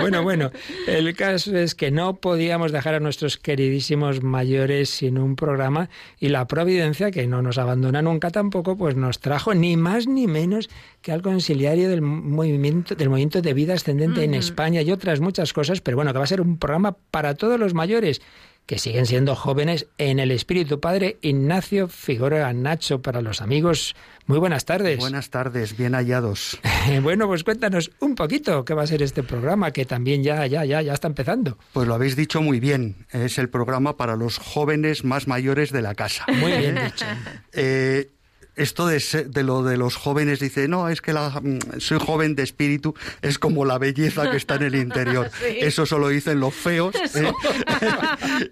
Bueno, 0.00 0.22
bueno, 0.22 0.50
el 0.86 1.14
caso 1.16 1.56
es 1.56 1.74
que 1.74 1.90
no 1.90 2.16
podíamos 2.16 2.72
dejar 2.72 2.94
a 2.94 3.00
nuestros 3.00 3.38
queridísimos 3.38 4.22
mayores 4.22 4.90
sin 4.90 5.16
un 5.18 5.34
programa 5.36 5.88
y 6.18 6.28
la 6.28 6.46
providencia, 6.46 7.10
que 7.10 7.26
no 7.26 7.42
nos 7.42 7.58
abandona 7.58 8.02
nunca 8.02 8.30
tampoco, 8.30 8.76
pues 8.76 8.96
nos 8.96 9.20
trajo 9.20 9.54
ni 9.54 9.76
más 9.76 10.06
ni 10.06 10.26
menos 10.26 10.68
que 11.02 11.12
al 11.12 11.22
conciliario 11.22 11.88
del 11.88 12.02
movimiento, 12.02 12.94
del 12.94 13.10
movimiento 13.10 13.42
de 13.42 13.54
vida 13.54 13.74
ascendente 13.74 14.24
en 14.24 14.34
España 14.34 14.82
y 14.82 14.90
otras 14.90 15.20
muchas 15.20 15.52
cosas, 15.52 15.80
pero 15.80 15.96
bueno, 15.96 16.12
que 16.12 16.18
va 16.18 16.24
a 16.24 16.28
ser 16.28 16.40
un 16.40 16.58
programa 16.58 16.96
para 17.10 17.34
todos 17.34 17.58
los 17.58 17.74
mayores 17.74 18.22
que 18.66 18.78
siguen 18.78 19.06
siendo 19.06 19.34
jóvenes 19.34 19.86
en 19.98 20.18
el 20.18 20.30
espíritu. 20.30 20.80
Padre 20.80 21.18
Ignacio 21.20 21.88
Figueroa 21.88 22.52
Nacho, 22.52 23.02
para 23.02 23.20
los 23.20 23.42
amigos, 23.42 23.94
muy 24.26 24.38
buenas 24.38 24.64
tardes. 24.64 24.98
Buenas 24.98 25.30
tardes, 25.30 25.76
bien 25.76 25.94
hallados. 25.94 26.58
Bueno, 27.02 27.26
pues 27.26 27.44
cuéntanos 27.44 27.90
un 28.00 28.14
poquito 28.14 28.64
qué 28.64 28.74
va 28.74 28.82
a 28.82 28.86
ser 28.86 29.02
este 29.02 29.22
programa, 29.22 29.70
que 29.70 29.86
también 29.86 30.22
ya, 30.22 30.46
ya, 30.46 30.64
ya, 30.64 30.82
ya 30.82 30.92
está 30.92 31.08
empezando. 31.08 31.58
Pues 31.72 31.88
lo 31.88 31.94
habéis 31.94 32.14
dicho 32.14 32.42
muy 32.42 32.60
bien, 32.60 33.06
es 33.10 33.38
el 33.38 33.48
programa 33.48 33.96
para 33.96 34.16
los 34.16 34.38
jóvenes 34.38 35.02
más 35.02 35.26
mayores 35.26 35.72
de 35.72 35.80
la 35.80 35.94
casa. 35.94 36.26
Muy 36.28 36.52
bien 36.52 36.74
dicho. 36.84 37.06
Eh, 37.56 38.10
esto 38.56 38.86
de, 38.86 39.02
de 39.28 39.42
lo 39.42 39.62
de 39.62 39.76
los 39.76 39.96
jóvenes 39.96 40.40
dice, 40.40 40.68
no, 40.68 40.88
es 40.88 41.00
que 41.00 41.12
la, 41.12 41.30
mm, 41.30 41.78
soy 41.78 41.98
joven 41.98 42.34
de 42.34 42.42
espíritu, 42.42 42.94
es 43.22 43.38
como 43.38 43.64
la 43.64 43.78
belleza 43.78 44.30
que 44.30 44.36
está 44.36 44.56
en 44.56 44.62
el 44.62 44.74
interior. 44.74 45.30
Sí. 45.44 45.58
Eso 45.60 45.84
solo 45.84 46.08
dicen 46.08 46.40
los 46.40 46.54
feos. 46.54 46.94
¿eh? 46.94 47.32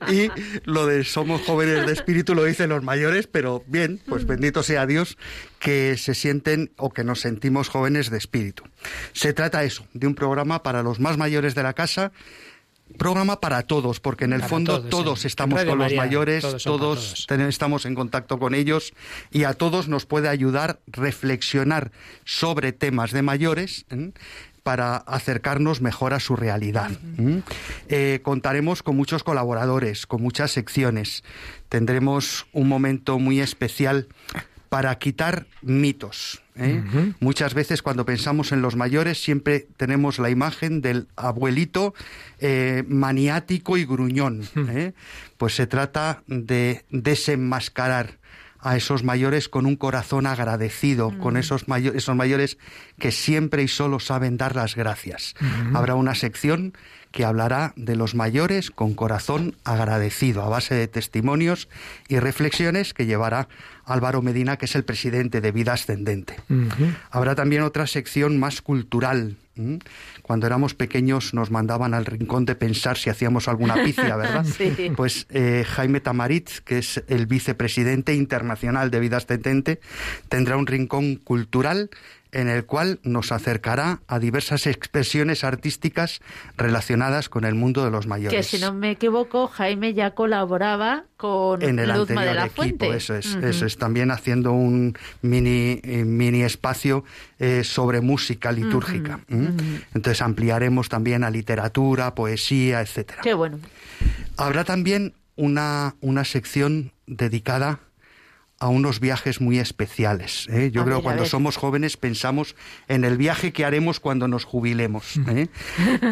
y 0.12 0.30
lo 0.64 0.86
de 0.86 1.04
somos 1.04 1.40
jóvenes 1.42 1.86
de 1.86 1.92
espíritu 1.92 2.34
lo 2.34 2.44
dicen 2.44 2.68
los 2.68 2.82
mayores, 2.82 3.26
pero 3.28 3.62
bien, 3.66 4.00
pues 4.06 4.26
bendito 4.26 4.62
sea 4.62 4.84
Dios 4.84 5.16
que 5.58 5.96
se 5.96 6.14
sienten 6.14 6.72
o 6.76 6.90
que 6.90 7.04
nos 7.04 7.20
sentimos 7.20 7.68
jóvenes 7.68 8.10
de 8.10 8.18
espíritu. 8.18 8.64
Se 9.12 9.32
trata 9.32 9.64
eso, 9.64 9.86
de 9.94 10.06
un 10.06 10.14
programa 10.14 10.62
para 10.62 10.82
los 10.82 11.00
más 11.00 11.16
mayores 11.16 11.54
de 11.54 11.62
la 11.62 11.72
casa. 11.72 12.12
Programa 12.98 13.40
para 13.40 13.62
todos, 13.62 14.00
porque 14.00 14.24
en 14.24 14.32
el 14.32 14.40
Para 14.40 14.48
fondo 14.48 14.82
todos, 14.82 15.24
estamos 15.24 15.58
Radio 15.58 15.70
con 15.70 15.78
los 15.78 15.94
mayores, 15.94 16.44
todos 16.62 17.26
estamos 17.28 17.86
en 17.86 17.94
contacto 17.94 18.38
con 18.38 18.54
ellos 18.54 18.92
y 19.30 19.44
a 19.44 19.54
todos 19.54 19.88
nos 19.88 20.06
puede 20.06 20.28
ayudar 20.28 20.80
reflexionar 20.86 21.92
sobre 22.24 22.72
temas 22.72 23.12
de 23.12 23.22
mayores. 23.22 23.86
¿eh? 23.90 24.12
para 24.62 24.96
acercarnos 24.96 25.80
mejor 25.80 26.14
a 26.14 26.20
su 26.20 26.36
realidad. 26.36 26.90
¿m? 27.18 27.42
Eh, 27.88 28.20
contaremos 28.22 28.82
con 28.82 28.96
muchos 28.96 29.24
colaboradores, 29.24 30.06
con 30.06 30.22
muchas 30.22 30.52
secciones. 30.52 31.24
Tendremos 31.68 32.46
un 32.52 32.68
momento 32.68 33.18
muy 33.18 33.40
especial 33.40 34.06
para 34.68 34.96
quitar 34.98 35.46
mitos. 35.62 36.41
¿Eh? 36.56 36.82
Muchas 37.20 37.54
veces 37.54 37.82
cuando 37.82 38.04
pensamos 38.04 38.52
en 38.52 38.62
los 38.62 38.76
mayores 38.76 39.22
siempre 39.22 39.66
tenemos 39.76 40.18
la 40.18 40.30
imagen 40.30 40.80
del 40.80 41.08
abuelito 41.16 41.94
eh, 42.38 42.84
maniático 42.86 43.76
y 43.76 43.84
gruñón. 43.84 44.42
¿eh? 44.56 44.92
Pues 45.36 45.54
se 45.54 45.66
trata 45.66 46.22
de 46.26 46.84
desenmascarar 46.90 48.18
a 48.62 48.76
esos 48.76 49.02
mayores 49.02 49.48
con 49.48 49.66
un 49.66 49.76
corazón 49.76 50.26
agradecido, 50.26 51.18
con 51.18 51.36
esos, 51.36 51.64
esos 51.94 52.16
mayores 52.16 52.58
que 52.98 53.10
siempre 53.10 53.62
y 53.64 53.68
solo 53.68 54.00
saben 54.00 54.36
dar 54.36 54.54
las 54.54 54.76
gracias. 54.76 55.34
Habrá 55.74 55.96
una 55.96 56.14
sección 56.14 56.72
que 57.10 57.24
hablará 57.24 57.74
de 57.76 57.94
los 57.94 58.14
mayores 58.14 58.70
con 58.70 58.94
corazón 58.94 59.56
agradecido, 59.64 60.42
a 60.42 60.48
base 60.48 60.74
de 60.74 60.88
testimonios 60.88 61.68
y 62.08 62.18
reflexiones 62.18 62.94
que 62.94 63.04
llevará 63.04 63.48
Álvaro 63.84 64.22
Medina, 64.22 64.56
que 64.56 64.64
es 64.64 64.74
el 64.74 64.84
presidente 64.84 65.40
de 65.40 65.52
Vida 65.52 65.74
Ascendente. 65.74 66.36
Habrá 67.10 67.34
también 67.34 67.62
otra 67.62 67.86
sección 67.86 68.40
más 68.40 68.62
cultural. 68.62 69.36
¿m? 69.56 69.80
Cuando 70.22 70.46
éramos 70.46 70.74
pequeños 70.74 71.34
nos 71.34 71.50
mandaban 71.50 71.94
al 71.94 72.06
rincón 72.06 72.44
de 72.44 72.54
pensar 72.54 72.96
si 72.96 73.10
hacíamos 73.10 73.48
alguna 73.48 73.74
picia, 73.82 74.16
¿verdad? 74.16 74.46
Sí. 74.56 74.92
Pues 74.96 75.26
eh, 75.30 75.64
Jaime 75.66 76.00
Tamarit, 76.00 76.48
que 76.64 76.78
es 76.78 77.02
el 77.08 77.26
vicepresidente 77.26 78.14
internacional 78.14 78.90
de 78.90 79.00
Vida 79.00 79.16
Ascendente, 79.16 79.80
tendrá 80.28 80.56
un 80.56 80.66
rincón 80.66 81.16
cultural 81.16 81.90
en 82.32 82.48
el 82.48 82.64
cual 82.64 82.98
nos 83.02 83.30
acercará 83.30 84.00
a 84.08 84.18
diversas 84.18 84.66
expresiones 84.66 85.44
artísticas 85.44 86.20
relacionadas 86.56 87.28
con 87.28 87.44
el 87.44 87.54
mundo 87.54 87.84
de 87.84 87.90
los 87.90 88.06
mayores. 88.06 88.36
Que 88.36 88.56
si 88.56 88.62
no 88.62 88.72
me 88.72 88.90
equivoco, 88.90 89.46
Jaime 89.46 89.92
ya 89.92 90.12
colaboraba 90.12 91.04
con 91.18 91.62
en 91.62 91.78
el 91.78 91.88
Luzma 91.88 92.00
anterior 92.00 92.24
de 92.24 92.34
la 92.34 92.46
equipo, 92.46 92.56
Fuente. 92.56 92.96
eso 92.96 93.14
es, 93.14 93.36
eso 93.36 93.66
es, 93.66 93.76
también 93.76 94.10
haciendo 94.10 94.52
un 94.52 94.96
mini, 95.20 95.80
eh, 95.84 96.04
mini 96.04 96.42
espacio 96.42 97.04
eh, 97.38 97.62
sobre 97.64 98.00
música 98.00 98.50
litúrgica. 98.50 99.20
Entonces 99.28 100.22
ampliaremos 100.22 100.88
también 100.88 101.24
a 101.24 101.30
literatura, 101.30 102.14
poesía, 102.14 102.80
etcétera. 102.80 103.20
Qué 103.22 103.34
bueno. 103.34 103.58
Habrá 104.38 104.64
también 104.64 105.14
una, 105.36 105.96
una 106.00 106.24
sección 106.24 106.92
dedicada 107.06 107.80
a 108.62 108.68
unos 108.68 109.00
viajes 109.00 109.40
muy 109.40 109.58
especiales. 109.58 110.46
¿eh? 110.48 110.70
Yo 110.72 110.82
A 110.82 110.84
creo 110.84 110.98
que 110.98 111.02
cuando 111.02 111.26
somos 111.26 111.56
jóvenes 111.56 111.96
pensamos 111.96 112.54
en 112.86 113.04
el 113.04 113.16
viaje 113.16 113.52
que 113.52 113.64
haremos 113.64 113.98
cuando 113.98 114.28
nos 114.28 114.44
jubilemos. 114.44 115.16
¿eh? 115.26 115.48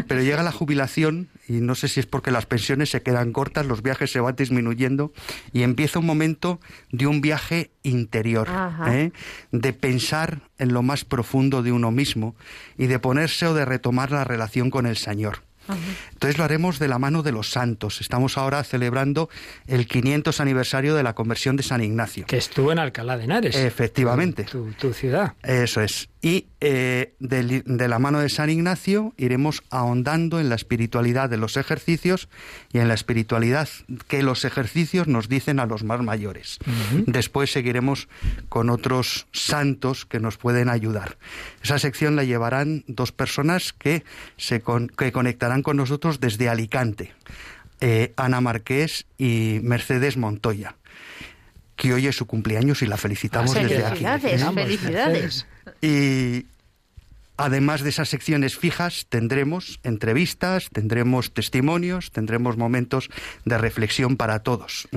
Pero 0.08 0.20
llega 0.20 0.42
la 0.42 0.50
jubilación 0.50 1.28
y 1.46 1.60
no 1.60 1.76
sé 1.76 1.86
si 1.86 2.00
es 2.00 2.06
porque 2.06 2.32
las 2.32 2.46
pensiones 2.46 2.90
se 2.90 3.02
quedan 3.02 3.32
cortas, 3.32 3.66
los 3.66 3.82
viajes 3.82 4.10
se 4.10 4.18
van 4.18 4.34
disminuyendo 4.34 5.12
y 5.52 5.62
empieza 5.62 6.00
un 6.00 6.06
momento 6.06 6.58
de 6.90 7.06
un 7.06 7.20
viaje 7.20 7.70
interior. 7.84 8.48
¿eh? 8.88 9.12
de 9.52 9.72
pensar 9.72 10.40
en 10.58 10.72
lo 10.72 10.82
más 10.82 11.04
profundo 11.04 11.62
de 11.62 11.70
uno 11.70 11.92
mismo 11.92 12.34
y 12.76 12.88
de 12.88 12.98
ponerse 12.98 13.46
o 13.46 13.54
de 13.54 13.64
retomar 13.64 14.10
la 14.10 14.24
relación 14.24 14.70
con 14.70 14.86
el 14.86 14.96
Señor. 14.96 15.42
Entonces 16.12 16.38
lo 16.38 16.44
haremos 16.44 16.78
de 16.78 16.88
la 16.88 16.98
mano 16.98 17.22
de 17.22 17.32
los 17.32 17.50
santos. 17.50 18.00
Estamos 18.00 18.38
ahora 18.38 18.62
celebrando 18.64 19.28
el 19.66 19.86
500 19.86 20.40
aniversario 20.40 20.94
de 20.94 21.02
la 21.02 21.14
conversión 21.14 21.56
de 21.56 21.62
San 21.62 21.82
Ignacio. 21.82 22.26
Que 22.26 22.36
estuvo 22.36 22.72
en 22.72 22.78
Alcalá 22.78 23.16
de 23.16 23.24
Henares. 23.24 23.56
Efectivamente. 23.56 24.44
Tu, 24.44 24.72
tu 24.72 24.92
ciudad. 24.92 25.34
Eso 25.42 25.80
es. 25.80 26.08
Y 26.22 26.48
eh, 26.60 27.14
de, 27.18 27.62
de, 27.64 27.88
la 27.88 27.98
mano 27.98 28.20
de 28.20 28.28
San 28.28 28.50
Ignacio 28.50 29.14
iremos 29.16 29.62
ahondando 29.70 30.38
en 30.38 30.50
la 30.50 30.54
espiritualidad 30.54 31.30
de 31.30 31.38
los 31.38 31.56
ejercicios 31.56 32.28
y 32.72 32.78
en 32.78 32.88
la 32.88 32.94
espiritualidad 32.94 33.70
que 34.06 34.22
los 34.22 34.44
ejercicios 34.44 35.06
nos 35.06 35.30
dicen 35.30 35.60
a 35.60 35.66
los 35.66 35.82
más 35.82 36.02
mayores. 36.02 36.58
Después 37.06 37.50
seguiremos 37.50 38.08
con 38.50 38.68
otros 38.68 39.28
santos 39.32 40.04
que 40.04 40.20
nos 40.20 40.36
pueden 40.36 40.68
ayudar. 40.68 41.16
Esa 41.62 41.78
sección 41.78 42.16
la 42.16 42.24
llevarán 42.24 42.84
dos 42.86 43.12
personas 43.12 43.72
que 43.72 44.04
se 44.36 44.62
que 44.98 45.12
conectarán 45.12 45.62
con 45.62 45.78
nosotros 45.78 46.20
desde 46.20 46.50
Alicante, 46.50 47.14
eh, 47.80 48.12
Ana 48.16 48.42
Marqués 48.42 49.06
y 49.16 49.60
Mercedes 49.62 50.18
Montoya 50.18 50.76
que 51.76 51.94
hoy 51.94 52.06
es 52.06 52.16
su 52.16 52.26
cumpleaños 52.26 52.82
y 52.82 52.86
la 52.86 52.98
felicitamos 52.98 53.54
desde 53.54 53.86
aquí. 53.86 54.04
Felicidades, 54.04 54.54
felicidades. 54.54 55.46
Y 55.80 56.46
además 57.36 57.82
de 57.82 57.88
esas 57.88 58.08
secciones 58.08 58.56
fijas, 58.56 59.06
tendremos 59.08 59.80
entrevistas, 59.82 60.68
tendremos 60.72 61.32
testimonios, 61.32 62.10
tendremos 62.10 62.56
momentos 62.56 63.08
de 63.44 63.58
reflexión 63.58 64.16
para 64.16 64.42
todos. 64.42 64.88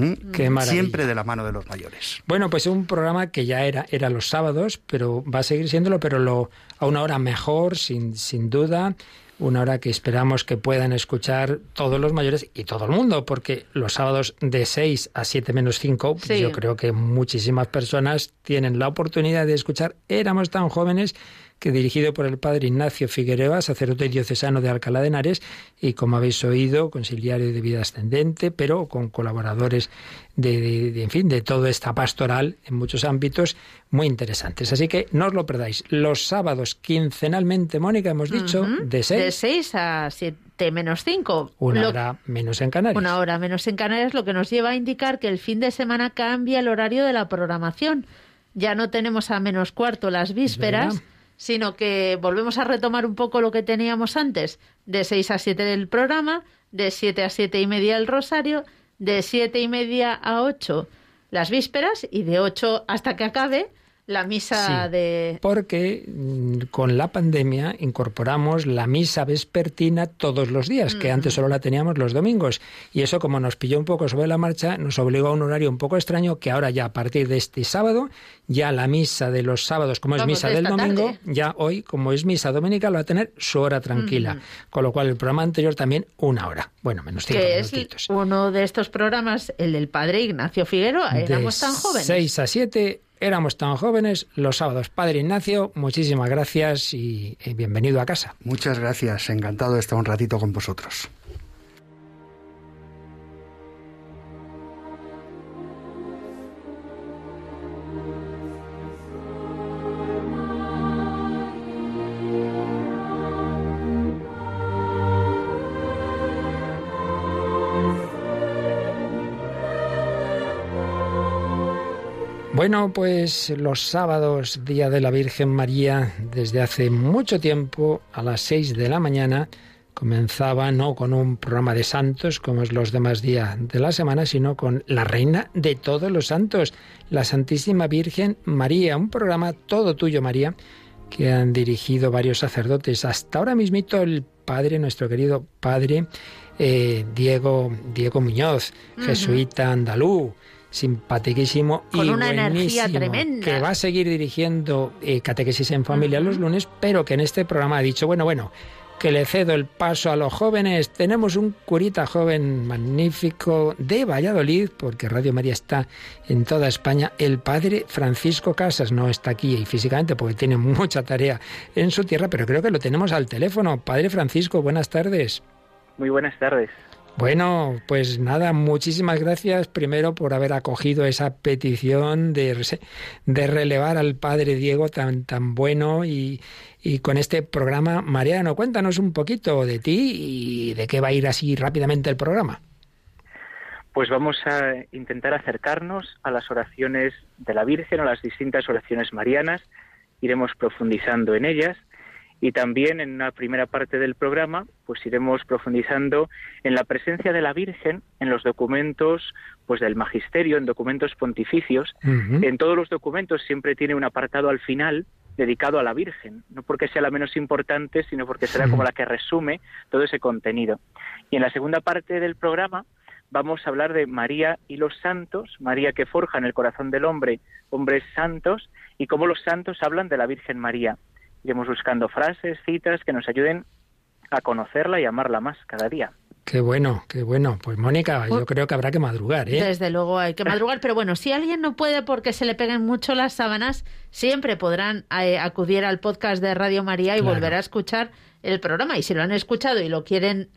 Siempre 0.62 1.06
de 1.06 1.16
la 1.16 1.24
mano 1.24 1.46
de 1.46 1.54
los 1.54 1.68
mayores. 1.68 2.22
Bueno, 2.28 2.50
pues 2.50 2.68
un 2.68 2.86
programa 2.86 3.28
que 3.32 3.46
ya 3.46 3.66
era, 3.66 3.86
era 3.90 4.10
los 4.10 4.28
sábados, 4.28 4.78
pero 4.78 5.24
va 5.24 5.40
a 5.40 5.44
seguir 5.44 5.70
siéndolo, 5.70 6.00
pero 6.00 6.20
lo, 6.20 6.50
a 6.80 6.86
una 6.86 7.02
hora 7.02 7.18
mejor, 7.18 7.78
sin, 7.78 8.18
sin 8.18 8.50
duda 8.50 8.96
una 9.44 9.62
hora 9.62 9.80
que 9.80 9.90
esperamos 9.90 10.46
que 10.46 10.56
puedan 10.56 10.94
escuchar 10.94 11.60
todos 11.74 12.00
los 12.00 12.14
mayores 12.14 12.50
y 12.54 12.64
todo 12.64 12.86
el 12.86 12.92
mundo, 12.92 13.26
porque 13.26 13.66
los 13.74 13.94
sábados 13.94 14.36
de 14.40 14.66
6 14.66 15.12
a 15.14 15.26
7 15.26 15.52
menos 15.52 15.80
5, 15.80 16.16
pues 16.16 16.40
yo 16.40 16.52
creo 16.52 16.78
que 16.78 16.94
muchísimas 16.94 17.68
personas 17.68 18.32
tienen 18.42 18.80
la 18.80 18.88
oportunidad 18.88 19.46
de 19.46 19.54
escuchar 19.54 19.96
Éramos 20.08 20.50
tan 20.50 20.70
jóvenes 20.70 21.14
que 21.60 21.72
dirigido 21.72 22.14
por 22.14 22.26
el 22.26 22.38
padre 22.38 22.68
Ignacio 22.68 23.08
Figueroa, 23.08 23.62
sacerdote 23.62 24.10
diocesano 24.10 24.60
de 24.60 24.70
Alcalá 24.70 25.00
de 25.02 25.08
Henares, 25.08 25.42
y 25.80 25.94
como 25.94 26.18
habéis 26.18 26.44
oído, 26.44 26.90
conciliario 26.90 27.54
de 27.54 27.62
vida 27.62 27.82
ascendente, 27.82 28.52
pero 28.52 28.88
con 28.88 29.10
colaboradores 29.10 29.90
de, 30.36 31.02
en 31.02 31.10
fin, 31.10 31.30
de 31.30 31.42
toda 31.42 31.70
esta 31.70 31.96
pastoral 31.96 32.58
en 32.66 32.76
muchos 32.76 33.06
ámbitos 33.06 33.56
muy 33.92 34.08
interesantes. 34.08 34.74
Así 34.74 34.88
que 34.88 35.08
no 35.12 35.28
os 35.28 35.34
lo 35.34 35.46
perdáis. 35.46 35.84
Los 35.88 36.26
sábados, 36.26 36.76
quincenalmente, 36.76 37.80
Mónica, 37.80 38.10
hemos 38.10 38.30
dicho, 38.30 38.66
de 38.66 39.02
6. 39.02 39.24
De 39.24 39.32
6 39.32 39.76
a 39.76 40.10
7 40.12 40.72
menos 40.72 41.04
5. 41.06 41.52
Una 41.60 41.88
hora 41.88 42.20
menos 42.26 42.60
en 42.60 42.72
Canarias. 42.72 43.00
Una 43.00 43.18
hora 43.18 43.40
menos 43.40 43.66
en 43.68 43.78
Canarias, 43.78 44.14
lo 44.14 44.26
que 44.26 44.34
nos 44.34 44.50
lleva 44.50 44.72
a 44.72 44.76
indicar 44.76 45.20
que 45.20 45.30
el 45.30 45.40
fin 45.40 45.60
de 45.62 45.72
semana 45.72 46.10
cambia 46.10 46.60
el 46.60 46.68
horario 46.68 47.06
de 47.06 47.14
la 47.14 47.30
programación. 47.30 48.06
Ya 48.54 48.76
no 48.76 48.90
tenemos 48.90 49.32
a 49.32 49.40
menos 49.40 49.72
cuarto 49.72 50.10
las 50.10 50.34
vísperas 50.34 51.02
sino 51.38 51.76
que 51.76 52.18
volvemos 52.22 52.58
a 52.58 52.64
retomar 52.64 53.06
un 53.06 53.16
poco 53.16 53.42
lo 53.42 53.52
que 53.52 53.64
teníamos 53.64 54.18
antes, 54.18 54.60
de 54.86 55.04
6 55.04 55.32
a 55.32 55.38
7 55.38 55.64
del 55.64 55.88
programa, 55.88 56.44
de 56.72 56.92
7 56.92 57.24
a 57.24 57.30
7 57.30 57.60
y 57.60 57.68
media 57.68 57.98
el 57.98 58.08
rosario, 58.08 58.64
de 59.00 59.22
7 59.22 59.60
y 59.60 59.68
media 59.68 60.14
a 60.14 60.44
8 60.44 60.88
las 61.34 61.50
vísperas 61.50 62.08
y 62.12 62.22
de 62.24 62.40
8 62.40 62.86
hasta 62.88 63.16
que 63.16 63.24
acabe 63.24 63.72
la 64.06 64.26
misa 64.26 64.90
de... 64.90 65.40
Porque 65.42 66.04
mm, 66.08 66.66
con 66.72 66.98
la 66.98 67.12
pandemia 67.12 67.76
incorporamos 67.80 68.66
la 68.66 68.86
misa 68.86 69.24
vespertina 69.24 70.08
todos 70.08 70.52
los 70.52 70.68
días, 70.68 70.96
que 70.96 71.12
antes 71.12 71.34
solo 71.34 71.48
la 71.48 71.60
teníamos 71.60 71.98
los 71.98 72.12
domingos. 72.14 72.60
Y 72.92 73.02
eso, 73.02 73.20
como 73.20 73.40
nos 73.40 73.56
pilló 73.56 73.80
un 73.80 73.86
poco 73.86 74.10
sobre 74.10 74.28
la 74.28 74.38
marcha, 74.38 74.78
nos 74.78 75.00
obligó 75.00 75.30
a 75.30 75.32
un 75.32 75.42
horario 75.42 75.70
un 75.70 75.78
poco 75.78 75.96
extraño, 75.96 76.38
que 76.40 76.52
ahora 76.52 76.70
ya 76.70 76.86
a 76.86 76.94
partir 76.94 77.28
de 77.30 77.38
este 77.38 77.64
sábado, 77.64 78.10
ya 78.48 78.72
la 78.74 78.88
misa 78.88 79.32
de 79.32 79.42
los 79.42 79.66
sábados, 79.66 80.00
como 80.02 80.18
es 80.18 80.26
misa 80.26 80.50
del 80.50 80.66
domingo, 80.66 81.16
ya 81.26 81.54
hoy, 81.58 81.82
como 81.82 82.12
es 82.12 82.26
misa 82.26 82.52
dominical, 82.52 82.96
va 82.96 83.00
a 83.00 83.06
tener 83.06 83.32
su 83.38 83.62
hora 83.62 83.80
tranquila. 83.80 84.40
Con 84.70 84.84
lo 84.84 84.92
cual 84.92 85.08
el 85.08 85.16
programa 85.16 85.44
anterior 85.44 85.76
también 85.76 86.06
una 86.18 86.48
hora. 86.48 86.72
Bueno, 86.82 87.04
menos 87.04 87.26
cinco 87.26 87.40
que 87.40 87.60
es 87.60 88.10
uno 88.10 88.52
de 88.52 88.64
estos 88.64 88.90
programas, 88.90 89.54
el 89.58 89.72
del 89.72 89.88
padre 89.88 90.22
Ignacio 90.22 90.66
Figueroa. 90.66 91.18
Éramos 91.20 91.60
tan 91.60 91.74
jóvenes. 91.74 92.06
6 92.06 92.40
a 92.40 92.48
7 92.48 93.02
éramos 93.24 93.58
tan 93.58 93.78
jóvenes 93.78 94.28
los 94.36 94.58
sábados. 94.58 94.90
Padre 94.90 95.20
Ignacio, 95.20 95.72
muchísimas 95.76 96.30
gracias 96.30 96.94
y 96.94 97.38
bienvenido 97.56 98.02
a 98.02 98.06
casa. 98.06 98.36
Muchas 98.44 98.80
gracias, 98.80 99.30
encantado 99.30 99.74
de 99.74 99.80
estar 99.80 99.98
un 99.98 100.06
ratito 100.06 100.40
con 100.40 100.52
vosotros. 100.52 101.10
Bueno, 122.64 122.94
pues 122.94 123.50
los 123.50 123.82
sábados, 123.82 124.62
Día 124.64 124.90
de 124.90 125.02
la 125.02 125.12
Virgen 125.12 125.50
María, 125.50 126.14
desde 126.32 126.62
hace 126.62 126.90
mucho 126.90 127.38
tiempo, 127.38 128.02
a 128.14 128.24
las 128.24 128.40
seis 128.40 128.74
de 128.74 128.88
la 128.88 129.02
mañana, 129.02 129.50
comenzaba 129.94 130.72
no 130.72 130.96
con 130.96 131.14
un 131.14 131.36
programa 131.36 131.74
de 131.74 131.84
santos, 131.84 132.40
como 132.40 132.62
es 132.62 132.72
los 132.72 132.94
demás 132.94 133.22
días 133.22 133.58
de 133.60 133.82
la 133.82 133.92
semana, 133.92 134.26
sino 134.26 134.56
con 134.56 134.86
la 134.88 135.04
Reina 135.04 135.52
de 135.54 135.76
todos 135.76 136.10
los 136.10 136.28
santos, 136.28 136.74
la 137.10 137.26
Santísima 137.26 137.88
Virgen 137.88 138.38
María, 138.46 138.96
un 138.96 139.10
programa 139.10 139.52
todo 139.52 139.98
tuyo, 139.98 140.22
María, 140.22 140.56
que 141.10 141.34
han 141.34 141.52
dirigido 141.52 142.12
varios 142.12 142.40
sacerdotes. 142.40 143.04
Hasta 143.04 143.40
ahora 143.40 143.56
mismito 143.56 144.02
el 144.02 144.24
padre, 144.24 144.80
nuestro 144.80 145.10
querido 145.10 145.46
padre, 145.60 146.08
eh, 146.60 147.04
Diego, 147.14 147.74
Diego 147.94 148.22
Muñoz, 148.22 148.72
jesuita 149.00 149.70
andaluz 149.70 150.32
simpaticísimo 150.74 151.84
Con 151.92 152.08
y 152.08 152.10
una 152.10 152.32
energía 152.32 152.90
tremenda. 152.90 153.46
que 153.46 153.60
va 153.60 153.70
a 153.70 153.76
seguir 153.76 154.10
dirigiendo 154.10 154.92
eh, 155.02 155.22
catequesis 155.22 155.70
en 155.72 155.86
familia 155.86 156.20
los 156.20 156.38
lunes, 156.38 156.68
pero 156.80 157.06
que 157.06 157.14
en 157.14 157.20
este 157.20 157.46
programa 157.46 157.78
ha 157.78 157.82
dicho, 157.82 158.08
bueno, 158.08 158.24
bueno, 158.24 158.52
que 159.00 159.12
le 159.12 159.26
cedo 159.26 159.54
el 159.54 159.66
paso 159.66 160.12
a 160.12 160.16
los 160.16 160.34
jóvenes. 160.34 160.90
Tenemos 160.90 161.36
un 161.36 161.54
curita 161.66 162.06
joven 162.06 162.66
magnífico 162.66 163.76
de 163.78 164.06
Valladolid, 164.06 164.70
porque 164.76 165.10
Radio 165.10 165.32
María 165.32 165.54
está 165.54 165.88
en 166.28 166.44
toda 166.44 166.68
España. 166.68 167.12
El 167.20 167.38
padre 167.38 167.86
Francisco 167.88 168.54
Casas 168.54 168.92
no 168.92 169.10
está 169.10 169.32
aquí 169.32 169.66
físicamente 169.66 170.16
porque 170.16 170.36
tiene 170.36 170.58
mucha 170.58 171.04
tarea 171.04 171.40
en 171.76 171.92
su 171.92 172.04
tierra, 172.04 172.30
pero 172.30 172.46
creo 172.46 172.62
que 172.62 172.72
lo 172.72 172.80
tenemos 172.80 173.12
al 173.12 173.28
teléfono. 173.28 173.80
Padre 173.80 174.10
Francisco, 174.10 174.62
buenas 174.62 174.90
tardes. 174.90 175.44
Muy 175.98 176.10
buenas 176.10 176.38
tardes. 176.40 176.70
Bueno, 177.16 177.80
pues 177.88 178.18
nada, 178.18 178.54
muchísimas 178.54 179.20
gracias 179.20 179.68
primero 179.68 180.16
por 180.16 180.34
haber 180.34 180.52
acogido 180.52 181.06
esa 181.06 181.38
petición 181.38 182.34
de, 182.34 182.80
de 183.28 183.48
relevar 183.48 183.98
al 183.98 184.16
padre 184.16 184.56
Diego 184.56 184.90
tan, 184.90 185.24
tan 185.24 185.54
bueno 185.54 186.06
y, 186.06 186.42
y 186.82 187.00
con 187.00 187.18
este 187.18 187.44
programa. 187.44 188.02
Mariano, 188.02 188.56
cuéntanos 188.56 188.98
un 188.98 189.14
poquito 189.14 189.64
de 189.66 189.78
ti 189.78 190.12
y 190.16 190.74
de 190.74 190.88
qué 190.88 191.02
va 191.02 191.10
a 191.10 191.14
ir 191.14 191.28
así 191.28 191.56
rápidamente 191.56 192.10
el 192.10 192.18
programa. 192.18 192.62
Pues 193.94 194.10
vamos 194.10 194.38
a 194.48 194.74
intentar 194.92 195.36
acercarnos 195.36 196.18
a 196.24 196.32
las 196.32 196.50
oraciones 196.50 197.14
de 197.38 197.54
la 197.54 197.64
Virgen, 197.64 198.00
a 198.00 198.06
las 198.06 198.24
distintas 198.24 198.68
oraciones 198.68 199.14
marianas, 199.14 199.62
iremos 200.20 200.52
profundizando 200.58 201.36
en 201.36 201.46
ellas 201.46 201.78
y 202.44 202.52
también 202.52 203.00
en 203.00 203.14
una 203.14 203.32
primera 203.32 203.68
parte 203.68 204.00
del 204.00 204.16
programa 204.16 204.66
pues 204.86 205.06
iremos 205.06 205.46
profundizando 205.46 206.30
en 206.66 206.76
la 206.76 206.84
presencia 206.84 207.32
de 207.32 207.42
la 207.42 207.54
Virgen 207.54 208.04
en 208.20 208.30
los 208.30 208.44
documentos 208.44 209.34
pues 209.66 209.80
del 209.80 209.96
magisterio 209.96 210.58
en 210.58 210.66
documentos 210.66 211.16
pontificios. 211.16 211.96
En 212.04 212.58
todos 212.58 212.76
los 212.76 212.90
documentos 212.90 213.44
siempre 213.48 213.78
tiene 213.78 213.96
un 213.96 214.04
apartado 214.04 214.50
al 214.50 214.60
final 214.60 215.06
dedicado 215.38 215.80
a 215.80 215.84
la 215.84 215.94
Virgen. 215.94 216.44
No 216.50 216.64
porque 216.64 216.90
sea 216.90 217.02
la 217.02 217.12
menos 217.12 217.38
importante 217.38 218.04
sino 218.10 218.28
porque 218.28 218.48
será 218.48 218.68
como 218.68 218.84
la 218.84 218.92
que 218.92 219.06
resume 219.06 219.62
todo 219.90 220.04
ese 220.04 220.20
contenido. 220.20 220.82
Y 221.32 221.38
en 221.38 221.44
la 221.44 221.50
segunda 221.50 221.80
parte 221.80 222.20
del 222.20 222.36
programa 222.36 222.84
vamos 223.32 223.66
a 223.66 223.70
hablar 223.70 223.94
de 223.94 224.06
María 224.06 224.60
y 224.68 224.76
los 224.76 224.98
santos, 224.98 225.56
María 225.62 225.94
que 225.94 226.06
forja 226.06 226.40
en 226.40 226.44
el 226.44 226.54
corazón 226.54 226.92
del 226.92 227.06
hombre 227.06 227.40
hombres 227.70 228.04
santos, 228.14 228.70
y 228.98 229.08
cómo 229.08 229.28
los 229.28 229.42
santos 229.44 229.78
hablan 229.82 230.10
de 230.10 230.18
la 230.18 230.28
Virgen 230.28 230.60
María 230.60 230.98
iremos 231.44 231.68
buscando 231.68 232.08
frases, 232.10 232.58
citas 232.66 233.02
que 233.06 233.14
nos 233.14 233.28
ayuden 233.28 233.66
a 234.32 234.42
conocerla 234.42 235.00
y 235.00 235.06
amarla 235.06 235.40
más 235.40 235.58
cada 235.68 235.90
día. 235.90 236.12
Qué 236.46 236.60
bueno, 236.60 237.04
qué 237.08 237.24
bueno. 237.24 237.58
Pues 237.64 237.78
Mónica, 237.78 238.28
yo 238.28 238.46
creo 238.46 238.68
que 238.68 238.74
habrá 238.74 238.92
que 238.92 239.00
madrugar, 239.00 239.48
¿eh? 239.48 239.64
Desde 239.64 239.90
luego 239.90 240.20
hay 240.20 240.34
que 240.34 240.44
madrugar, 240.44 240.82
pero 240.82 240.94
bueno, 240.94 241.16
si 241.16 241.32
alguien 241.32 241.62
no 241.62 241.76
puede 241.76 242.04
porque 242.04 242.34
se 242.34 242.44
le 242.44 242.54
peguen 242.54 242.86
mucho 242.86 243.16
las 243.16 243.34
sábanas, 243.34 243.86
siempre 244.12 244.58
podrán 244.58 245.06
eh, 245.18 245.40
acudir 245.40 245.86
al 245.86 246.00
podcast 246.00 246.42
de 246.44 246.54
Radio 246.54 246.84
María 246.84 247.18
y 247.18 247.22
volver 247.22 247.54
a 247.54 247.60
escuchar 247.60 248.12
el 248.42 248.60
programa. 248.60 248.98
Y 248.98 249.04
si 249.04 249.14
lo 249.14 249.22
han 249.22 249.32
escuchado 249.32 249.80
y 249.80 249.88
lo 249.88 250.04
quieren 250.04 250.50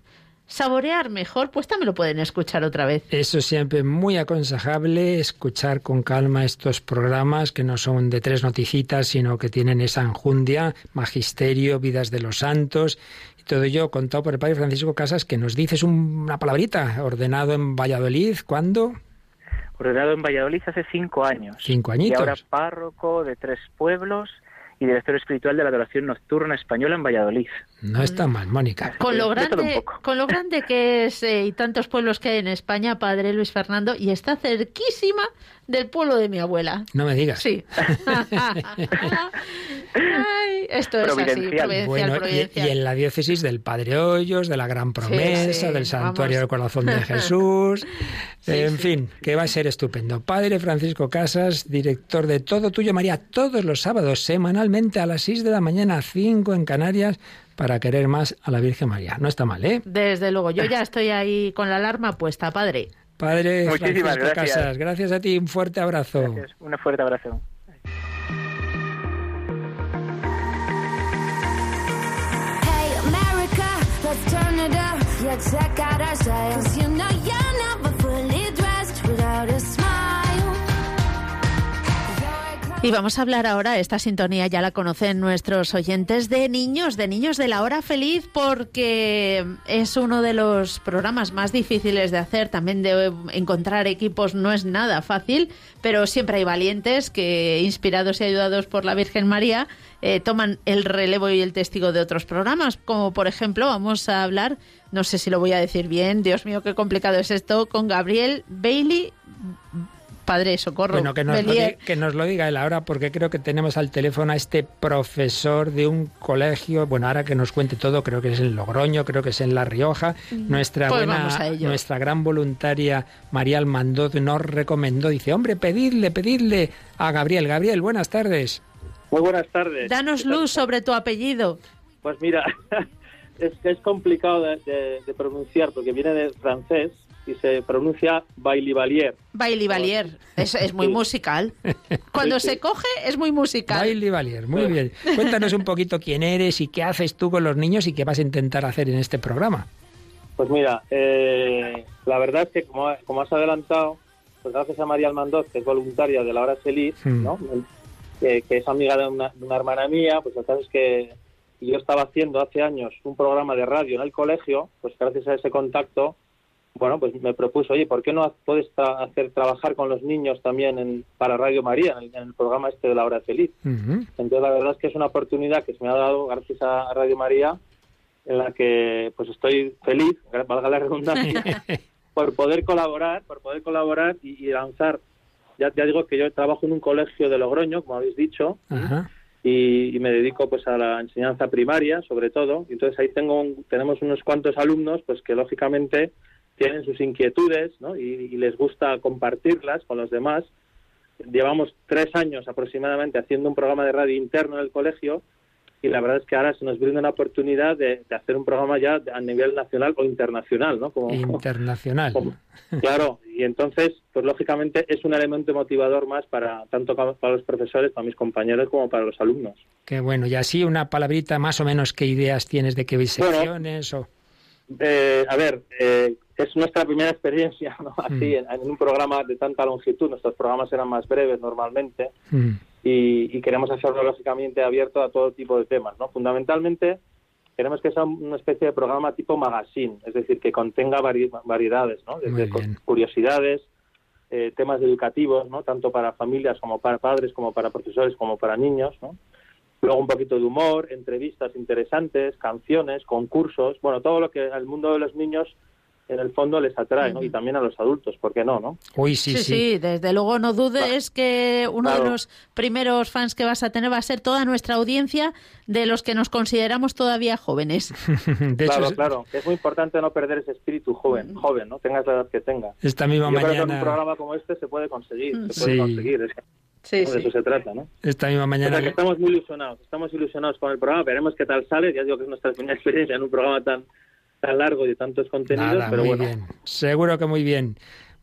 saborear 0.46 1.10
mejor, 1.10 1.50
pues 1.50 1.66
también 1.66 1.86
lo 1.86 1.94
pueden 1.94 2.18
escuchar 2.18 2.64
otra 2.64 2.86
vez. 2.86 3.04
Eso 3.10 3.40
siempre 3.40 3.82
muy 3.82 4.16
aconsejable, 4.16 5.18
escuchar 5.18 5.80
con 5.82 6.02
calma 6.02 6.44
estos 6.44 6.80
programas 6.80 7.52
que 7.52 7.64
no 7.64 7.76
son 7.76 8.10
de 8.10 8.20
tres 8.20 8.42
noticitas, 8.42 9.08
sino 9.08 9.38
que 9.38 9.48
tienen 9.48 9.80
esa 9.80 10.02
enjundia, 10.02 10.74
magisterio, 10.92 11.80
vidas 11.80 12.10
de 12.10 12.20
los 12.20 12.38
santos 12.38 12.98
y 13.38 13.42
todo 13.44 13.62
ello 13.64 13.90
contado 13.90 14.22
por 14.22 14.34
el 14.34 14.38
padre 14.38 14.54
Francisco 14.54 14.94
Casas, 14.94 15.24
que 15.24 15.38
nos 15.38 15.56
dices 15.56 15.82
una 15.82 16.38
palabrita, 16.38 17.02
ordenado 17.02 17.52
en 17.52 17.76
Valladolid, 17.76 18.38
¿cuándo? 18.46 18.92
Ordenado 19.78 20.12
en 20.12 20.22
Valladolid 20.22 20.62
hace 20.66 20.84
cinco 20.90 21.24
años. 21.24 21.56
Cinco 21.60 21.92
añitos. 21.92 22.18
Y 22.18 22.20
ahora 22.20 22.34
párroco 22.48 23.24
de 23.24 23.36
tres 23.36 23.58
pueblos 23.76 24.30
y 24.78 24.86
director 24.86 25.16
espiritual 25.16 25.56
de 25.56 25.62
la 25.62 25.70
adoración 25.70 26.06
nocturna 26.06 26.54
española 26.54 26.96
en 26.96 27.02
Valladolid. 27.02 27.46
No 27.82 28.02
está 28.02 28.26
mal, 28.26 28.48
Mónica. 28.48 28.94
Con 28.98 29.16
lo 29.16 29.30
grande, 29.30 29.82
con 30.02 30.18
lo 30.18 30.26
grande 30.26 30.62
que 30.62 31.06
es 31.06 31.22
eh, 31.22 31.46
y 31.46 31.52
tantos 31.52 31.88
pueblos 31.88 32.20
que 32.20 32.30
hay 32.30 32.38
en 32.38 32.48
España, 32.48 32.98
padre 32.98 33.32
Luis 33.32 33.52
Fernando, 33.52 33.94
y 33.96 34.10
está 34.10 34.36
cerquísima 34.36 35.22
del 35.66 35.88
pueblo 35.88 36.16
de 36.16 36.28
mi 36.28 36.38
abuela. 36.38 36.84
No 36.92 37.06
me 37.06 37.14
digas. 37.14 37.40
Sí. 37.40 37.64
esto 40.68 41.00
es 41.00 41.18
así, 41.18 41.50
bueno, 41.86 42.18
y, 42.28 42.50
en 42.54 42.84
la 42.84 42.94
diócesis 42.94 43.42
del 43.42 43.60
Padre 43.60 43.98
Hoyos, 43.98 44.48
de 44.48 44.56
la 44.56 44.66
Gran 44.66 44.92
Promesa, 44.92 45.72
del 45.72 45.86
Santuario 45.86 46.38
del 46.38 46.48
Corazón 46.48 46.86
de 46.86 47.00
Jesús. 47.02 47.86
en 48.46 48.78
fin, 48.78 49.08
que 49.22 49.34
va 49.34 49.42
a 49.42 49.48
ser 49.48 49.66
estupendo. 49.66 50.20
Padre 50.20 50.58
Francisco 50.58 51.08
Casas, 51.10 51.68
director 51.68 52.26
de 52.26 52.40
Todo 52.40 52.70
Tuyo 52.70 52.94
María, 52.94 53.18
todos 53.18 53.64
los 53.64 53.80
sábados, 53.82 54.20
semanalmente 54.20 55.00
a 55.00 55.06
las 55.06 55.22
6 55.22 55.44
de 55.44 55.50
la 55.50 55.60
mañana, 55.60 56.00
5 56.02 56.54
en 56.54 56.64
Canarias 56.64 57.18
para 57.56 57.80
querer 57.80 58.06
más 58.06 58.36
a 58.42 58.50
la 58.50 58.60
Virgen 58.60 58.88
María. 58.88 59.16
No 59.18 59.28
está 59.28 59.44
mal, 59.44 59.64
¿eh? 59.64 59.82
Desde 59.84 60.30
luego, 60.30 60.50
yo 60.50 60.64
ya 60.64 60.82
estoy 60.82 61.08
ahí 61.08 61.52
con 61.52 61.70
la 61.70 61.76
alarma 61.76 62.18
puesta, 62.18 62.50
padre. 62.50 62.88
Padre 63.16 63.70
Francisco 63.70 64.08
Casas, 64.34 64.76
gracias 64.76 65.10
a 65.10 65.20
ti, 65.20 65.38
un 65.38 65.48
fuerte 65.48 65.80
abrazo. 65.80 66.20
Gracias, 66.20 66.56
un 66.60 66.78
fuerte 66.78 67.02
abrazo. 67.02 67.40
Hey 72.62 72.92
America, 73.06 73.68
let's 74.04 74.30
turn 74.30 74.58
it 74.58 74.74
up. 74.74 74.96
Yeah, 75.22 75.36
check 75.38 75.80
out 75.80 76.00
our 76.02 76.16
style. 76.16 76.62
You 76.76 76.88
know 76.88 77.08
you're 77.24 77.45
Y 82.86 82.92
vamos 82.92 83.18
a 83.18 83.22
hablar 83.22 83.46
ahora, 83.46 83.80
esta 83.80 83.98
sintonía 83.98 84.46
ya 84.46 84.60
la 84.60 84.70
conocen 84.70 85.18
nuestros 85.18 85.74
oyentes, 85.74 86.28
de 86.28 86.48
niños, 86.48 86.96
de 86.96 87.08
niños 87.08 87.36
de 87.36 87.48
la 87.48 87.62
hora 87.62 87.82
feliz, 87.82 88.28
porque 88.32 89.44
es 89.66 89.96
uno 89.96 90.22
de 90.22 90.34
los 90.34 90.78
programas 90.78 91.32
más 91.32 91.50
difíciles 91.50 92.12
de 92.12 92.18
hacer, 92.18 92.48
también 92.48 92.82
de 92.82 93.12
encontrar 93.32 93.88
equipos 93.88 94.36
no 94.36 94.52
es 94.52 94.64
nada 94.64 95.02
fácil, 95.02 95.48
pero 95.82 96.06
siempre 96.06 96.36
hay 96.36 96.44
valientes 96.44 97.10
que, 97.10 97.60
inspirados 97.64 98.20
y 98.20 98.24
ayudados 98.24 98.66
por 98.66 98.84
la 98.84 98.94
Virgen 98.94 99.26
María, 99.26 99.66
eh, 100.00 100.20
toman 100.20 100.60
el 100.64 100.84
relevo 100.84 101.28
y 101.28 101.40
el 101.40 101.52
testigo 101.52 101.90
de 101.90 101.98
otros 101.98 102.24
programas, 102.24 102.76
como 102.76 103.12
por 103.12 103.26
ejemplo 103.26 103.66
vamos 103.66 104.08
a 104.08 104.22
hablar, 104.22 104.58
no 104.92 105.02
sé 105.02 105.18
si 105.18 105.28
lo 105.28 105.40
voy 105.40 105.52
a 105.52 105.58
decir 105.58 105.88
bien, 105.88 106.22
Dios 106.22 106.44
mío, 106.44 106.62
qué 106.62 106.76
complicado 106.76 107.18
es 107.18 107.32
esto, 107.32 107.66
con 107.66 107.88
Gabriel 107.88 108.44
Bailey 108.46 109.12
Padre 110.26 110.58
Socorro. 110.58 110.94
Bueno, 110.94 111.14
que 111.14 111.24
nos, 111.24 111.42
lo 111.42 111.52
diga, 111.52 111.72
que 111.72 111.96
nos, 111.96 112.14
lo 112.14 112.24
diga, 112.24 112.48
él 112.48 112.56
ahora, 112.56 112.84
porque 112.84 113.12
creo 113.12 113.30
que 113.30 113.38
tenemos 113.38 113.76
al 113.76 113.90
teléfono 113.90 114.32
a 114.32 114.36
este 114.36 114.64
profesor 114.64 115.70
de 115.70 115.86
un 115.86 116.10
colegio, 116.18 116.86
bueno, 116.86 117.06
ahora 117.06 117.24
que 117.24 117.36
nos 117.36 117.52
cuente 117.52 117.76
todo, 117.76 118.02
creo 118.02 118.20
que 118.20 118.32
es 118.32 118.40
en 118.40 118.56
Logroño, 118.56 119.04
creo 119.04 119.22
que 119.22 119.30
es 119.30 119.40
en 119.40 119.54
La 119.54 119.64
Rioja. 119.64 120.16
Nuestra 120.32 120.88
pues 120.88 121.06
buena, 121.06 121.28
nuestra 121.60 121.98
gran 121.98 122.24
voluntaria 122.24 123.06
María 123.30 123.58
Almandoz 123.58 124.14
nos 124.16 124.42
recomendó, 124.42 125.08
dice, 125.08 125.32
hombre, 125.32 125.54
pedidle, 125.54 126.10
pedidle 126.10 126.70
a 126.98 127.12
Gabriel. 127.12 127.46
Gabriel, 127.46 127.80
buenas 127.80 128.10
tardes. 128.10 128.62
Muy 129.12 129.20
buenas 129.20 129.46
tardes. 129.46 129.88
Danos 129.88 130.24
luz 130.24 130.50
sobre 130.50 130.82
tu 130.82 130.92
apellido. 130.92 131.60
Pues 132.02 132.20
mira, 132.20 132.44
es, 133.38 133.52
es 133.62 133.78
complicado 133.78 134.42
de 134.42 135.14
pronunciar 135.16 135.70
porque 135.70 135.92
viene 135.92 136.12
de 136.12 136.30
francés 136.30 136.90
y 137.26 137.34
se 137.34 137.62
pronuncia 137.62 138.22
Bailivalier. 138.36 139.14
Bailivalier, 139.32 140.18
es, 140.36 140.54
es 140.54 140.72
muy 140.72 140.88
musical. 140.88 141.52
Cuando 142.12 142.38
se 142.40 142.58
coge 142.58 142.86
es 143.04 143.16
muy 143.18 143.32
musical. 143.32 143.80
Bailivalier, 143.80 144.46
muy 144.46 144.66
bien. 144.66 144.92
Cuéntanos 145.16 145.52
un 145.52 145.64
poquito 145.64 145.98
quién 145.98 146.22
eres 146.22 146.60
y 146.60 146.68
qué 146.68 146.82
haces 146.82 147.14
tú 147.14 147.30
con 147.30 147.44
los 147.44 147.56
niños 147.56 147.86
y 147.86 147.92
qué 147.92 148.04
vas 148.04 148.18
a 148.18 148.22
intentar 148.22 148.64
hacer 148.64 148.88
en 148.88 148.98
este 148.98 149.18
programa. 149.18 149.66
Pues 150.36 150.50
mira, 150.50 150.82
eh, 150.90 151.84
la 152.04 152.18
verdad 152.18 152.42
es 152.42 152.48
que 152.50 152.62
como, 152.62 152.94
como, 153.04 153.22
has 153.22 153.32
adelantado, 153.32 153.96
pues 154.42 154.54
gracias 154.54 154.78
a 154.78 154.86
María 154.86 155.08
Almandoz, 155.08 155.46
que 155.50 155.58
es 155.58 155.64
voluntaria 155.64 156.22
de 156.22 156.32
la 156.32 156.42
hora 156.42 156.56
feliz, 156.56 156.94
hmm. 157.04 157.22
¿no? 157.22 157.38
que, 158.20 158.44
es 158.48 158.68
amiga 158.68 158.96
de 158.96 159.08
una, 159.08 159.30
de 159.34 159.44
una 159.44 159.56
hermana 159.56 159.88
mía, 159.88 160.20
pues 160.22 160.34
la 160.36 160.54
es 160.56 160.68
que 160.68 161.10
yo 161.60 161.78
estaba 161.78 162.02
haciendo 162.02 162.40
hace 162.40 162.62
años 162.62 162.94
un 163.04 163.16
programa 163.16 163.56
de 163.56 163.64
radio 163.64 163.96
en 163.96 164.02
el 164.02 164.12
colegio, 164.12 164.68
pues 164.82 164.94
gracias 164.98 165.26
a 165.26 165.34
ese 165.34 165.50
contacto 165.50 166.16
bueno, 166.78 166.98
pues 166.98 167.14
me 167.20 167.34
propuso, 167.34 167.72
oye, 167.72 167.86
¿por 167.86 168.02
qué 168.02 168.12
no 168.12 168.34
puedes 168.44 168.66
hacer 168.76 169.30
trabajar 169.30 169.74
con 169.74 169.88
los 169.88 170.02
niños 170.02 170.40
también 170.42 170.78
en, 170.78 171.04
para 171.18 171.36
Radio 171.36 171.62
María, 171.62 171.96
en 172.00 172.14
el, 172.14 172.34
programa 172.34 172.68
este 172.68 172.88
de 172.88 172.94
la 172.94 173.04
hora 173.04 173.20
feliz? 173.20 173.50
Entonces, 173.64 174.40
la 174.40 174.50
verdad 174.50 174.72
es 174.72 174.78
que 174.78 174.86
es 174.88 174.94
una 174.94 175.06
oportunidad 175.06 175.64
que 175.64 175.74
se 175.74 175.82
me 175.82 175.90
ha 175.90 175.94
dado 175.94 176.26
gracias 176.26 176.60
a 176.62 176.92
Radio 176.94 177.16
María, 177.16 177.58
en 178.24 178.38
la 178.38 178.52
que 178.52 179.12
pues 179.16 179.28
estoy 179.28 179.74
feliz, 179.84 180.16
valga 180.46 180.68
la 180.68 180.78
redundancia, 180.78 181.64
por 182.14 182.34
poder 182.34 182.64
colaborar, 182.64 183.22
por 183.22 183.40
poder 183.40 183.62
colaborar 183.62 184.16
y, 184.22 184.46
lanzar. 184.48 185.00
Ya, 185.58 185.72
ya 185.74 185.86
digo 185.86 186.06
que 186.06 186.18
yo 186.18 186.30
trabajo 186.32 186.66
en 186.66 186.72
un 186.72 186.80
colegio 186.80 187.28
de 187.30 187.38
Logroño, 187.38 187.82
como 187.82 187.96
habéis 187.98 188.16
dicho, 188.16 188.58
y, 189.42 189.98
me 190.00 190.10
dedico 190.10 190.48
pues 190.48 190.66
a 190.66 190.76
la 190.76 191.00
enseñanza 191.00 191.46
primaria, 191.48 192.02
sobre 192.02 192.30
todo. 192.30 192.66
Entonces 192.68 192.98
ahí 192.98 193.10
tengo 193.10 193.44
tenemos 193.68 194.02
unos 194.02 194.22
cuantos 194.24 194.58
alumnos, 194.58 195.02
pues 195.06 195.22
que 195.22 195.36
lógicamente 195.36 196.12
tienen 196.56 196.84
sus 196.84 197.00
inquietudes 197.00 197.72
¿no? 197.80 197.96
y, 197.96 198.28
les 198.36 198.56
gusta 198.56 198.98
compartirlas 198.98 199.84
con 199.84 199.98
los 199.98 200.10
demás. 200.10 200.44
Llevamos 201.30 201.74
tres 201.86 202.08
años 202.14 202.48
aproximadamente 202.48 203.18
haciendo 203.18 203.48
un 203.48 203.54
programa 203.54 203.84
de 203.84 203.92
radio 203.92 204.16
interno 204.16 204.56
en 204.58 204.64
el 204.64 204.70
colegio 204.70 205.22
y 205.82 205.88
la 205.88 206.00
verdad 206.00 206.18
es 206.18 206.26
que 206.26 206.36
ahora 206.36 206.54
se 206.54 206.64
nos 206.64 206.78
brinda 206.78 207.00
una 207.00 207.10
oportunidad 207.10 207.76
de, 207.76 208.02
hacer 208.10 208.36
un 208.36 208.44
programa 208.44 208.78
ya 208.78 209.00
a 209.12 209.20
nivel 209.20 209.54
nacional 209.54 209.94
o 209.96 210.04
internacional, 210.04 210.80
¿no? 210.80 210.90
Como, 210.90 211.12
internacional. 211.14 212.12
claro, 212.80 213.20
y 213.26 213.44
entonces, 213.44 213.92
pues 214.12 214.24
lógicamente 214.24 214.86
es 214.88 215.04
un 215.04 215.14
elemento 215.14 215.52
motivador 215.52 216.06
más 216.06 216.26
para 216.26 216.64
tanto 216.70 216.96
para 216.96 217.32
los 217.32 217.42
profesores, 217.42 217.92
para 217.92 218.06
mis 218.06 218.16
compañeros, 218.16 218.68
como 218.70 218.88
para 218.88 219.04
los 219.04 219.20
alumnos. 219.20 219.54
Qué 219.84 220.00
bueno, 220.00 220.26
y 220.26 220.34
así 220.34 220.64
una 220.64 220.88
palabrita 220.88 221.38
más 221.38 221.60
o 221.60 221.64
menos, 221.64 221.92
¿qué 221.92 222.06
ideas 222.06 222.46
tienes 222.46 222.74
de 222.74 222.86
qué 222.86 223.06
secciones 223.06 223.92
o...? 223.94 224.08
Eh, 224.80 225.24
a 225.28 225.36
ver, 225.36 225.62
eh, 225.78 226.16
es 226.36 226.54
nuestra 226.56 226.84
primera 226.84 227.10
experiencia 227.10 227.76
¿no? 227.82 227.94
así 228.04 228.36
mm. 228.36 228.52
en, 228.52 228.70
un 228.70 228.76
programa 228.76 229.24
de 229.24 229.36
tanta 229.36 229.64
longitud. 229.64 230.10
Nuestros 230.10 230.34
programas 230.34 230.72
eran 230.72 230.88
más 230.88 231.06
breves 231.08 231.40
normalmente 231.40 232.10
mm. 232.30 232.50
y, 232.82 233.40
queremos 233.40 233.70
hacerlo 233.70 234.02
lógicamente 234.02 234.62
abierto 234.62 235.02
a 235.02 235.10
todo 235.10 235.32
tipo 235.32 235.58
de 235.58 235.64
temas. 235.64 235.98
¿no? 235.98 236.08
Fundamentalmente 236.08 236.98
queremos 237.56 237.80
que 237.80 237.90
sea 237.90 238.04
una 238.04 238.36
especie 238.36 238.66
de 238.66 238.72
programa 238.74 239.14
tipo 239.14 239.36
magazine, 239.36 239.98
es 240.04 240.12
decir, 240.12 240.40
que 240.40 240.52
contenga 240.52 241.00
variedades, 241.00 242.00
¿no? 242.06 242.18
desde 242.20 242.50
curiosidades, 242.84 243.62
eh, 244.30 244.52
temas 244.54 244.82
educativos, 244.82 245.48
¿no? 245.48 245.62
tanto 245.62 245.90
para 245.90 246.12
familias 246.12 246.60
como 246.60 246.80
para 246.80 246.98
padres, 246.98 247.32
como 247.32 247.52
para 247.52 247.70
profesores, 247.70 248.14
como 248.16 248.36
para 248.36 248.58
niños. 248.58 248.94
¿no? 249.00 249.16
Luego 249.80 250.00
un 250.00 250.06
poquito 250.06 250.36
de 250.36 250.44
humor, 250.44 250.88
entrevistas 250.90 251.54
interesantes, 251.54 252.36
canciones, 252.36 253.04
concursos, 253.04 253.78
bueno, 253.80 254.02
todo 254.02 254.20
lo 254.20 254.30
que 254.30 254.50
al 254.50 254.66
mundo 254.66 254.92
de 254.92 254.98
los 254.98 255.14
niños 255.14 255.56
en 256.08 256.20
el 256.20 256.30
fondo 256.32 256.60
les 256.60 256.78
atrae, 256.78 257.12
¿no? 257.12 257.22
Y 257.22 257.30
también 257.30 257.56
a 257.56 257.60
los 257.60 257.78
adultos, 257.80 258.16
¿por 258.18 258.32
qué 258.32 258.44
no, 258.44 258.60
no? 258.60 258.78
Uy, 258.96 259.16
sí, 259.16 259.32
sí, 259.36 259.42
sí. 259.42 259.78
desde 259.78 260.12
luego 260.12 260.38
no 260.38 260.52
dudes 260.52 261.10
que 261.10 261.68
uno 261.72 261.90
de 261.92 262.08
los 262.08 262.28
primeros 262.54 263.10
fans 263.10 263.34
que 263.34 263.44
vas 263.44 263.62
a 263.62 263.70
tener 263.70 263.90
va 263.90 263.98
a 263.98 264.02
ser 264.02 264.20
toda 264.20 264.44
nuestra 264.44 264.76
audiencia 264.76 265.32
de 265.66 265.86
los 265.86 266.02
que 266.02 266.14
nos 266.14 266.28
consideramos 266.28 266.94
todavía 266.94 267.36
jóvenes. 267.36 267.92
claro, 268.56 268.90
claro, 268.92 269.24
es 269.32 269.44
muy 269.44 269.54
importante 269.54 270.00
no 270.00 270.12
perder 270.12 270.38
ese 270.38 270.52
espíritu 270.52 270.94
joven, 270.94 271.34
joven, 271.34 271.68
¿no? 271.68 271.78
Tengas 271.78 272.06
la 272.06 272.14
edad 272.14 272.28
que 272.28 272.40
tengas. 272.40 272.76
Esta 272.84 273.06
misma 273.06 273.26
Yo 273.26 273.32
mañana... 273.32 273.52
Creo 273.52 273.66
que 273.66 273.72
un 273.72 273.80
programa 273.80 274.16
como 274.16 274.34
este 274.34 274.54
se 274.56 274.68
puede 274.68 274.88
conseguir, 274.88 275.52
se 275.52 275.64
puede 275.64 275.78
conseguir. 275.78 276.22
Es 276.22 276.32
Sí, 276.86 276.98
de 276.98 277.18
eso 277.18 277.30
se 277.32 277.42
trata, 277.42 277.74
¿no? 277.74 277.88
Esta 278.00 278.28
misma 278.28 278.46
mañana. 278.46 278.80
que 278.80 278.90
estamos 278.90 279.18
muy 279.18 279.32
ilusionados, 279.32 279.80
estamos 279.80 280.14
ilusionados 280.14 280.56
con 280.60 280.70
el 280.70 280.78
programa, 280.78 281.02
veremos 281.02 281.34
qué 281.34 281.44
tal 281.44 281.66
sale, 281.66 281.92
ya 281.92 282.04
digo 282.04 282.16
que 282.16 282.22
es 282.22 282.28
nuestra 282.28 282.52
primera 282.52 282.74
experiencia 282.76 283.16
en 283.16 283.24
un 283.24 283.30
programa 283.30 283.60
tan 283.60 283.84
tan 284.46 284.58
largo 284.58 284.84
y 284.84 284.88
de 284.88 284.96
tantos 284.96 285.28
contenidos, 285.28 285.84
pero 285.90 286.02
muy 286.04 286.16
bueno. 286.16 286.24
Bien. 286.24 286.44
Seguro 286.64 287.18
que 287.18 287.26
muy 287.26 287.42
bien. 287.42 287.76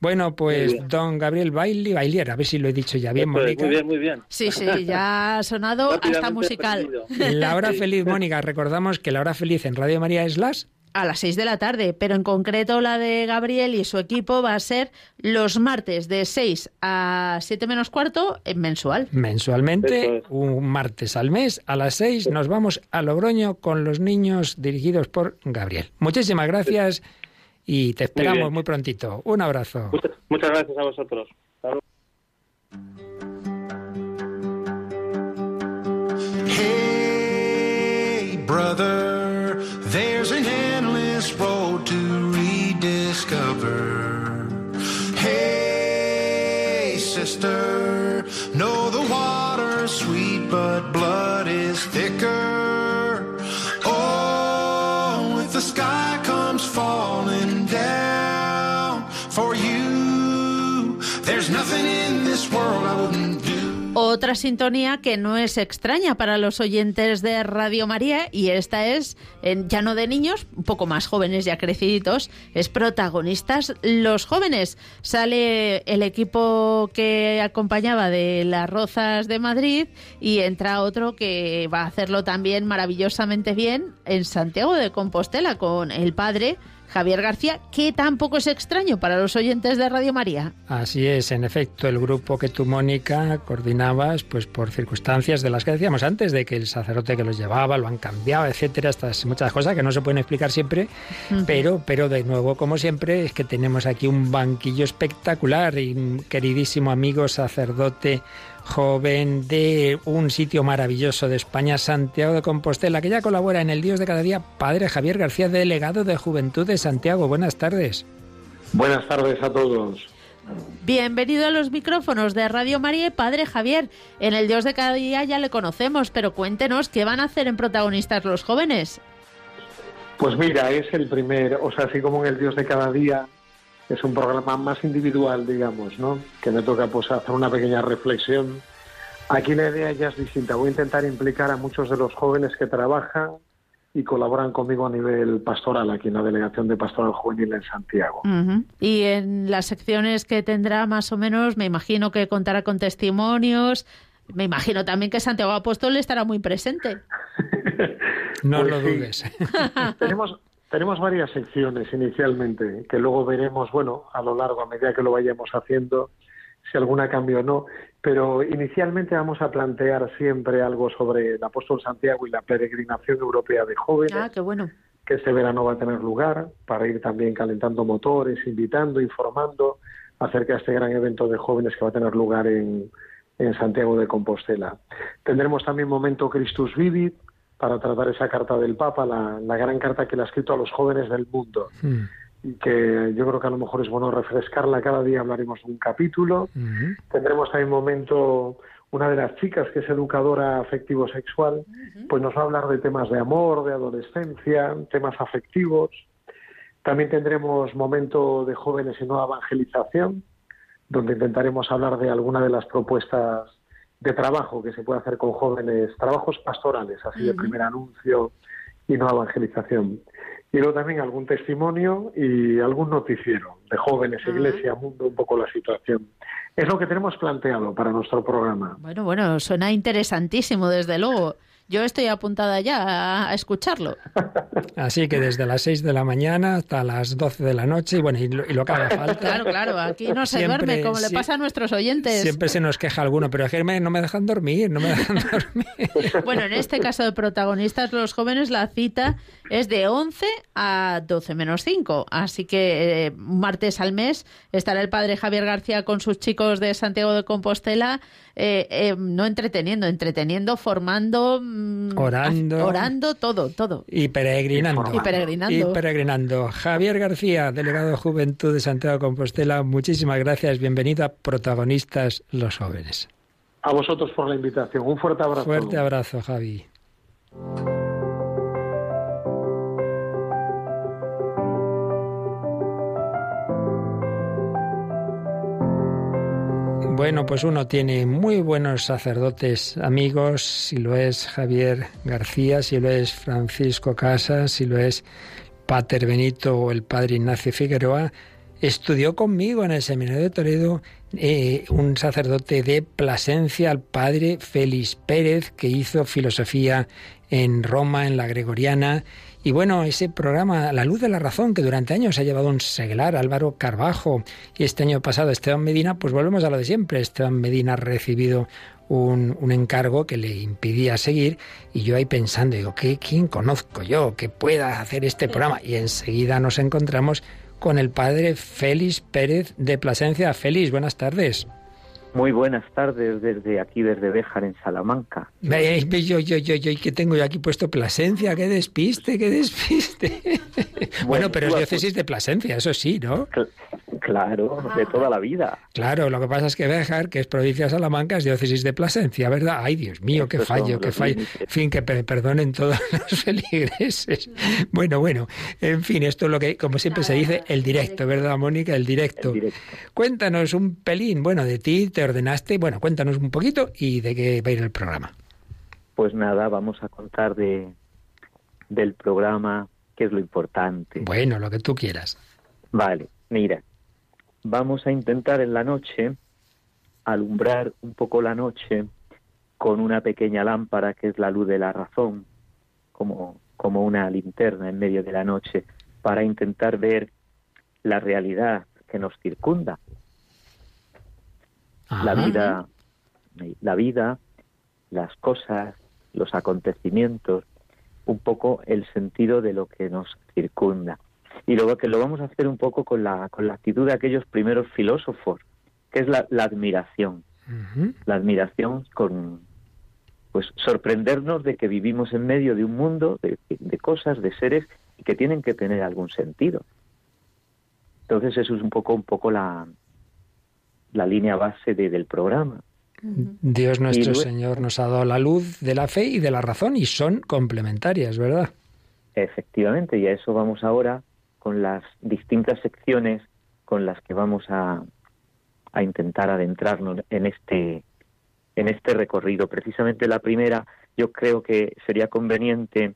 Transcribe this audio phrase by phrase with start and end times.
[0.04, 3.64] Bueno, pues don Gabriel Bailey, Bailier, a ver si lo he dicho ya bien, Mónica.
[3.64, 4.22] Muy bien, muy bien.
[4.28, 6.90] Sí, sí, ya ha sonado hasta musical.
[7.18, 11.06] La hora feliz, Mónica, recordamos que la hora feliz en Radio María es las a
[11.06, 14.56] las 6 de la tarde, pero en concreto la de Gabriel y su equipo va
[14.56, 19.08] a ser los martes de 6 a 7 menos cuarto en mensual.
[19.12, 24.62] Mensualmente, un martes al mes a las 6 nos vamos a Logroño con los niños
[24.62, 25.92] dirigidos por Gabriel.
[26.00, 27.02] Muchísimas gracias
[27.66, 29.22] y te esperamos muy, prontito.
[29.26, 29.90] Un abrazo.
[30.30, 31.28] Muchas, gracias a vosotros.
[36.46, 40.63] Hey, brother, there's an
[41.24, 43.78] endless road to rediscover.
[45.16, 50.93] Hey, sister, know the water's sweet, but
[64.24, 69.18] Otra sintonía que no es extraña para los oyentes de Radio María y esta es,
[69.68, 74.78] ya no de niños, un poco más jóvenes ya creciditos, es protagonistas los jóvenes.
[75.02, 79.88] Sale el equipo que acompañaba de las Rozas de Madrid
[80.22, 85.92] y entra otro que va a hacerlo también maravillosamente bien en Santiago de Compostela con
[85.92, 86.58] el padre
[86.94, 90.54] Javier García, que tampoco es extraño para los oyentes de Radio María.
[90.68, 95.66] Así es, en efecto, el grupo que tú, Mónica, coordinabas, pues por circunstancias de las
[95.66, 99.26] que decíamos antes, de que el sacerdote que los llevaba lo han cambiado, etcétera, estas
[99.26, 100.88] muchas cosas que no se pueden explicar siempre,
[101.48, 106.92] pero, pero de nuevo, como siempre, es que tenemos aquí un banquillo espectacular y queridísimo
[106.92, 108.22] amigo sacerdote
[108.64, 113.82] joven de un sitio maravilloso de España, Santiago de Compostela, que ya colabora en el
[113.82, 117.28] Dios de cada día, Padre Javier García, delegado de Juventud de Santiago.
[117.28, 118.06] Buenas tardes.
[118.72, 120.08] Buenas tardes a todos.
[120.86, 123.90] Bienvenido a los micrófonos de Radio María y Padre Javier.
[124.20, 127.48] En el Dios de cada día ya le conocemos, pero cuéntenos qué van a hacer
[127.48, 129.00] en protagonistas los jóvenes.
[130.18, 133.26] Pues mira, es el primer, o sea, así como en el Dios de cada día,
[133.94, 136.20] es un programa más individual, digamos, ¿no?
[136.42, 138.62] Que me toca pues hacer una pequeña reflexión.
[139.30, 140.56] Aquí la idea ya es distinta.
[140.56, 143.32] Voy a intentar implicar a muchos de los jóvenes que trabajan
[143.94, 148.22] y colaboran conmigo a nivel pastoral aquí en la Delegación de Pastoral Juvenil en Santiago.
[148.80, 153.86] Y en las secciones que tendrá más o menos, me imagino que contará con testimonios.
[154.34, 156.98] Me imagino también que Santiago Apóstol estará muy presente.
[158.44, 158.86] No Pues lo sí.
[158.98, 159.24] dudes.
[160.00, 160.38] tenemos,
[160.74, 165.12] tenemos varias secciones inicialmente, que luego veremos, bueno, a lo largo, a medida que lo
[165.12, 166.10] vayamos haciendo,
[166.72, 167.68] si alguna cambio o no.
[168.02, 173.66] Pero inicialmente vamos a plantear siempre algo sobre el apóstol Santiago y la peregrinación europea
[173.66, 174.16] de jóvenes.
[174.16, 174.68] Ah, qué bueno.
[175.06, 179.78] que este verano va a tener lugar para ir también calentando motores, invitando, informando
[180.18, 182.90] acerca de este gran evento de jóvenes que va a tener lugar en,
[183.38, 184.78] en Santiago de Compostela.
[185.22, 187.14] Tendremos también momento Christus Vivit
[187.58, 190.58] para tratar esa carta del Papa, la, la gran carta que le ha escrito a
[190.58, 192.04] los jóvenes del mundo Mm,
[192.44, 194.82] y que yo creo que a lo mejor es bueno refrescarla.
[194.82, 196.50] Cada día hablaremos de un capítulo.
[196.56, 196.96] ujú.
[197.10, 198.58] Tendremos también momento
[198.92, 201.66] una de las chicas que es educadora afectivo sexual,
[202.10, 205.90] pues nos va a hablar de temas de amor, de adolescencia, temas afectivos.
[206.84, 210.24] También tendremos momento de jóvenes y nueva evangelización,
[210.90, 213.50] donde intentaremos hablar de alguna de las propuestas
[214.04, 217.38] de trabajo que se puede hacer con jóvenes, trabajos pastorales, así de Ujú.
[217.38, 218.32] primer anuncio
[218.88, 220.02] y nueva evangelización.
[220.52, 225.50] Y luego también algún testimonio y algún noticiero de jóvenes, iglesia, mundo, un poco la
[225.52, 226.10] situación.
[226.56, 228.76] Es lo que tenemos planteado para nuestro programa.
[228.80, 231.36] Bueno, bueno, suena interesantísimo, desde luego.
[231.70, 233.98] Yo estoy apuntada ya a- escucharlo.
[234.76, 238.02] Así que desde las 6 de la mañana hasta las 12 de la noche, y
[238.02, 239.16] bueno, y lo, y lo que haga falta.
[239.20, 242.22] Claro, claro, aquí no se Siempre, duerme como le pasa a nuestros oyentes.
[242.22, 245.16] Siempre se nos queja alguno, pero es que no me dejan dormir, no me dejan
[245.32, 245.68] dormir.
[246.26, 249.18] Bueno, en este caso de protagonistas, los jóvenes, la cita
[249.50, 252.06] es de 11 a 12 menos 5.
[252.12, 256.74] Así que eh, martes al mes estará el padre Javier García con sus chicos de
[256.74, 258.02] Santiago de Compostela,
[258.36, 262.66] eh, eh, no entreteniendo, entreteniendo, formando, mm, Orando.
[262.66, 263.86] orando, todo, todo.
[263.88, 264.84] Y peregrinando.
[264.92, 265.70] Y peregrinando.
[265.70, 266.50] Y peregrinando.
[266.52, 270.58] Javier García, delegado de Juventud de Santiago de Compostela, muchísimas gracias.
[270.58, 273.08] Bienvenido a Protagonistas los Jóvenes.
[273.62, 274.84] A vosotros por la invitación.
[274.86, 275.46] Un fuerte abrazo.
[275.46, 276.66] Fuerte abrazo, Javi.
[287.04, 292.90] Bueno, pues uno tiene muy buenos sacerdotes amigos, si lo es Javier García, si lo
[292.90, 295.04] es Francisco Casas, si lo es
[295.66, 298.14] Pater Benito o el Padre Ignacio Figueroa.
[298.62, 300.82] Estudió conmigo en el Seminario de Toledo
[301.18, 306.88] eh, un sacerdote de Plasencia, el Padre Félix Pérez, que hizo filosofía
[307.30, 309.04] en Roma, en la Gregoriana.
[309.46, 312.62] Y bueno, ese programa, La Luz de la Razón, que durante años ha llevado un
[312.62, 314.24] seglar, Álvaro Carbajo,
[314.58, 317.02] y este año pasado Esteban Medina, pues volvemos a lo de siempre.
[317.02, 318.48] Esteban Medina ha recibido
[318.88, 321.38] un, un, encargo que le impidía seguir
[321.74, 325.60] y yo ahí pensando, digo, ¿qué, ¿quién conozco yo que pueda hacer este programa?
[325.62, 327.22] Y enseguida nos encontramos
[327.60, 330.34] con el padre Félix Pérez de Plasencia.
[330.34, 331.48] Félix, buenas tardes.
[332.14, 335.32] Muy buenas tardes desde aquí, desde Béjar, en Salamanca.
[335.42, 340.22] Yo, yo, yo, yo, que tengo yo aquí puesto Plasencia, qué despiste, qué despiste.
[341.06, 343.28] Bueno, bueno pero es diócesis de Plasencia, eso sí, ¿no?
[344.04, 345.58] Claro, de toda la vida.
[345.74, 348.74] Claro, lo que pasa es que Béjar, que es provincia de Salamanca, es diócesis de
[348.74, 349.62] Plasencia, ¿verdad?
[349.62, 351.22] Ay, Dios mío, qué fallo, qué fallo.
[351.40, 354.30] En fin, que perdonen todos los feligreses.
[354.74, 355.28] Bueno, bueno,
[355.62, 358.76] en fin, esto es lo que, como siempre se dice, el directo, ¿verdad, Mónica?
[358.76, 359.30] El directo.
[359.30, 359.60] El directo.
[359.94, 364.42] Cuéntanos un pelín, bueno, de ti, te ordenaste, bueno, cuéntanos un poquito y de qué
[364.42, 365.14] va a ir el programa.
[365.96, 367.70] Pues nada, vamos a contar de
[368.68, 371.00] del programa, qué es lo importante.
[371.06, 372.18] Bueno, lo que tú quieras.
[372.72, 373.62] Vale, mira,
[374.44, 376.16] vamos a intentar en la noche
[377.06, 378.86] alumbrar un poco la noche
[379.58, 382.26] con una pequeña lámpara que es la luz de la razón,
[382.92, 385.66] como, como una linterna en medio de la noche,
[386.02, 387.12] para intentar ver
[387.82, 389.80] la realidad que nos circunda.
[392.04, 392.66] La vida,
[393.62, 394.20] la vida,
[394.90, 395.76] las cosas,
[396.14, 397.46] los acontecimientos,
[398.06, 401.00] un poco el sentido de lo que nos circunda
[401.46, 403.94] y luego que lo vamos a hacer un poco con la, con la actitud de
[403.94, 405.42] aquellos primeros filósofos,
[405.92, 407.24] que es la, admiración.
[408.06, 409.42] La admiración con,
[410.32, 414.66] pues, sorprendernos de que vivimos en medio de un mundo de, cosas, de seres
[414.98, 416.64] y que tienen que tener algún sentido.
[418.04, 419.68] Entonces eso es un poco, un poco la,
[420.94, 422.62] la línea base del programa.
[423.02, 426.78] Dios nuestro Señor nos ha dado la luz de la fe y de la razón
[426.78, 428.52] y son complementarias, ¿verdad?
[429.14, 431.04] Efectivamente, y a eso vamos ahora
[431.44, 433.22] con las distintas secciones
[433.66, 434.82] con las que vamos a,
[435.74, 437.84] a intentar adentrarnos en este
[438.56, 439.50] en este recorrido.
[439.50, 442.94] Precisamente la primera, yo creo que sería conveniente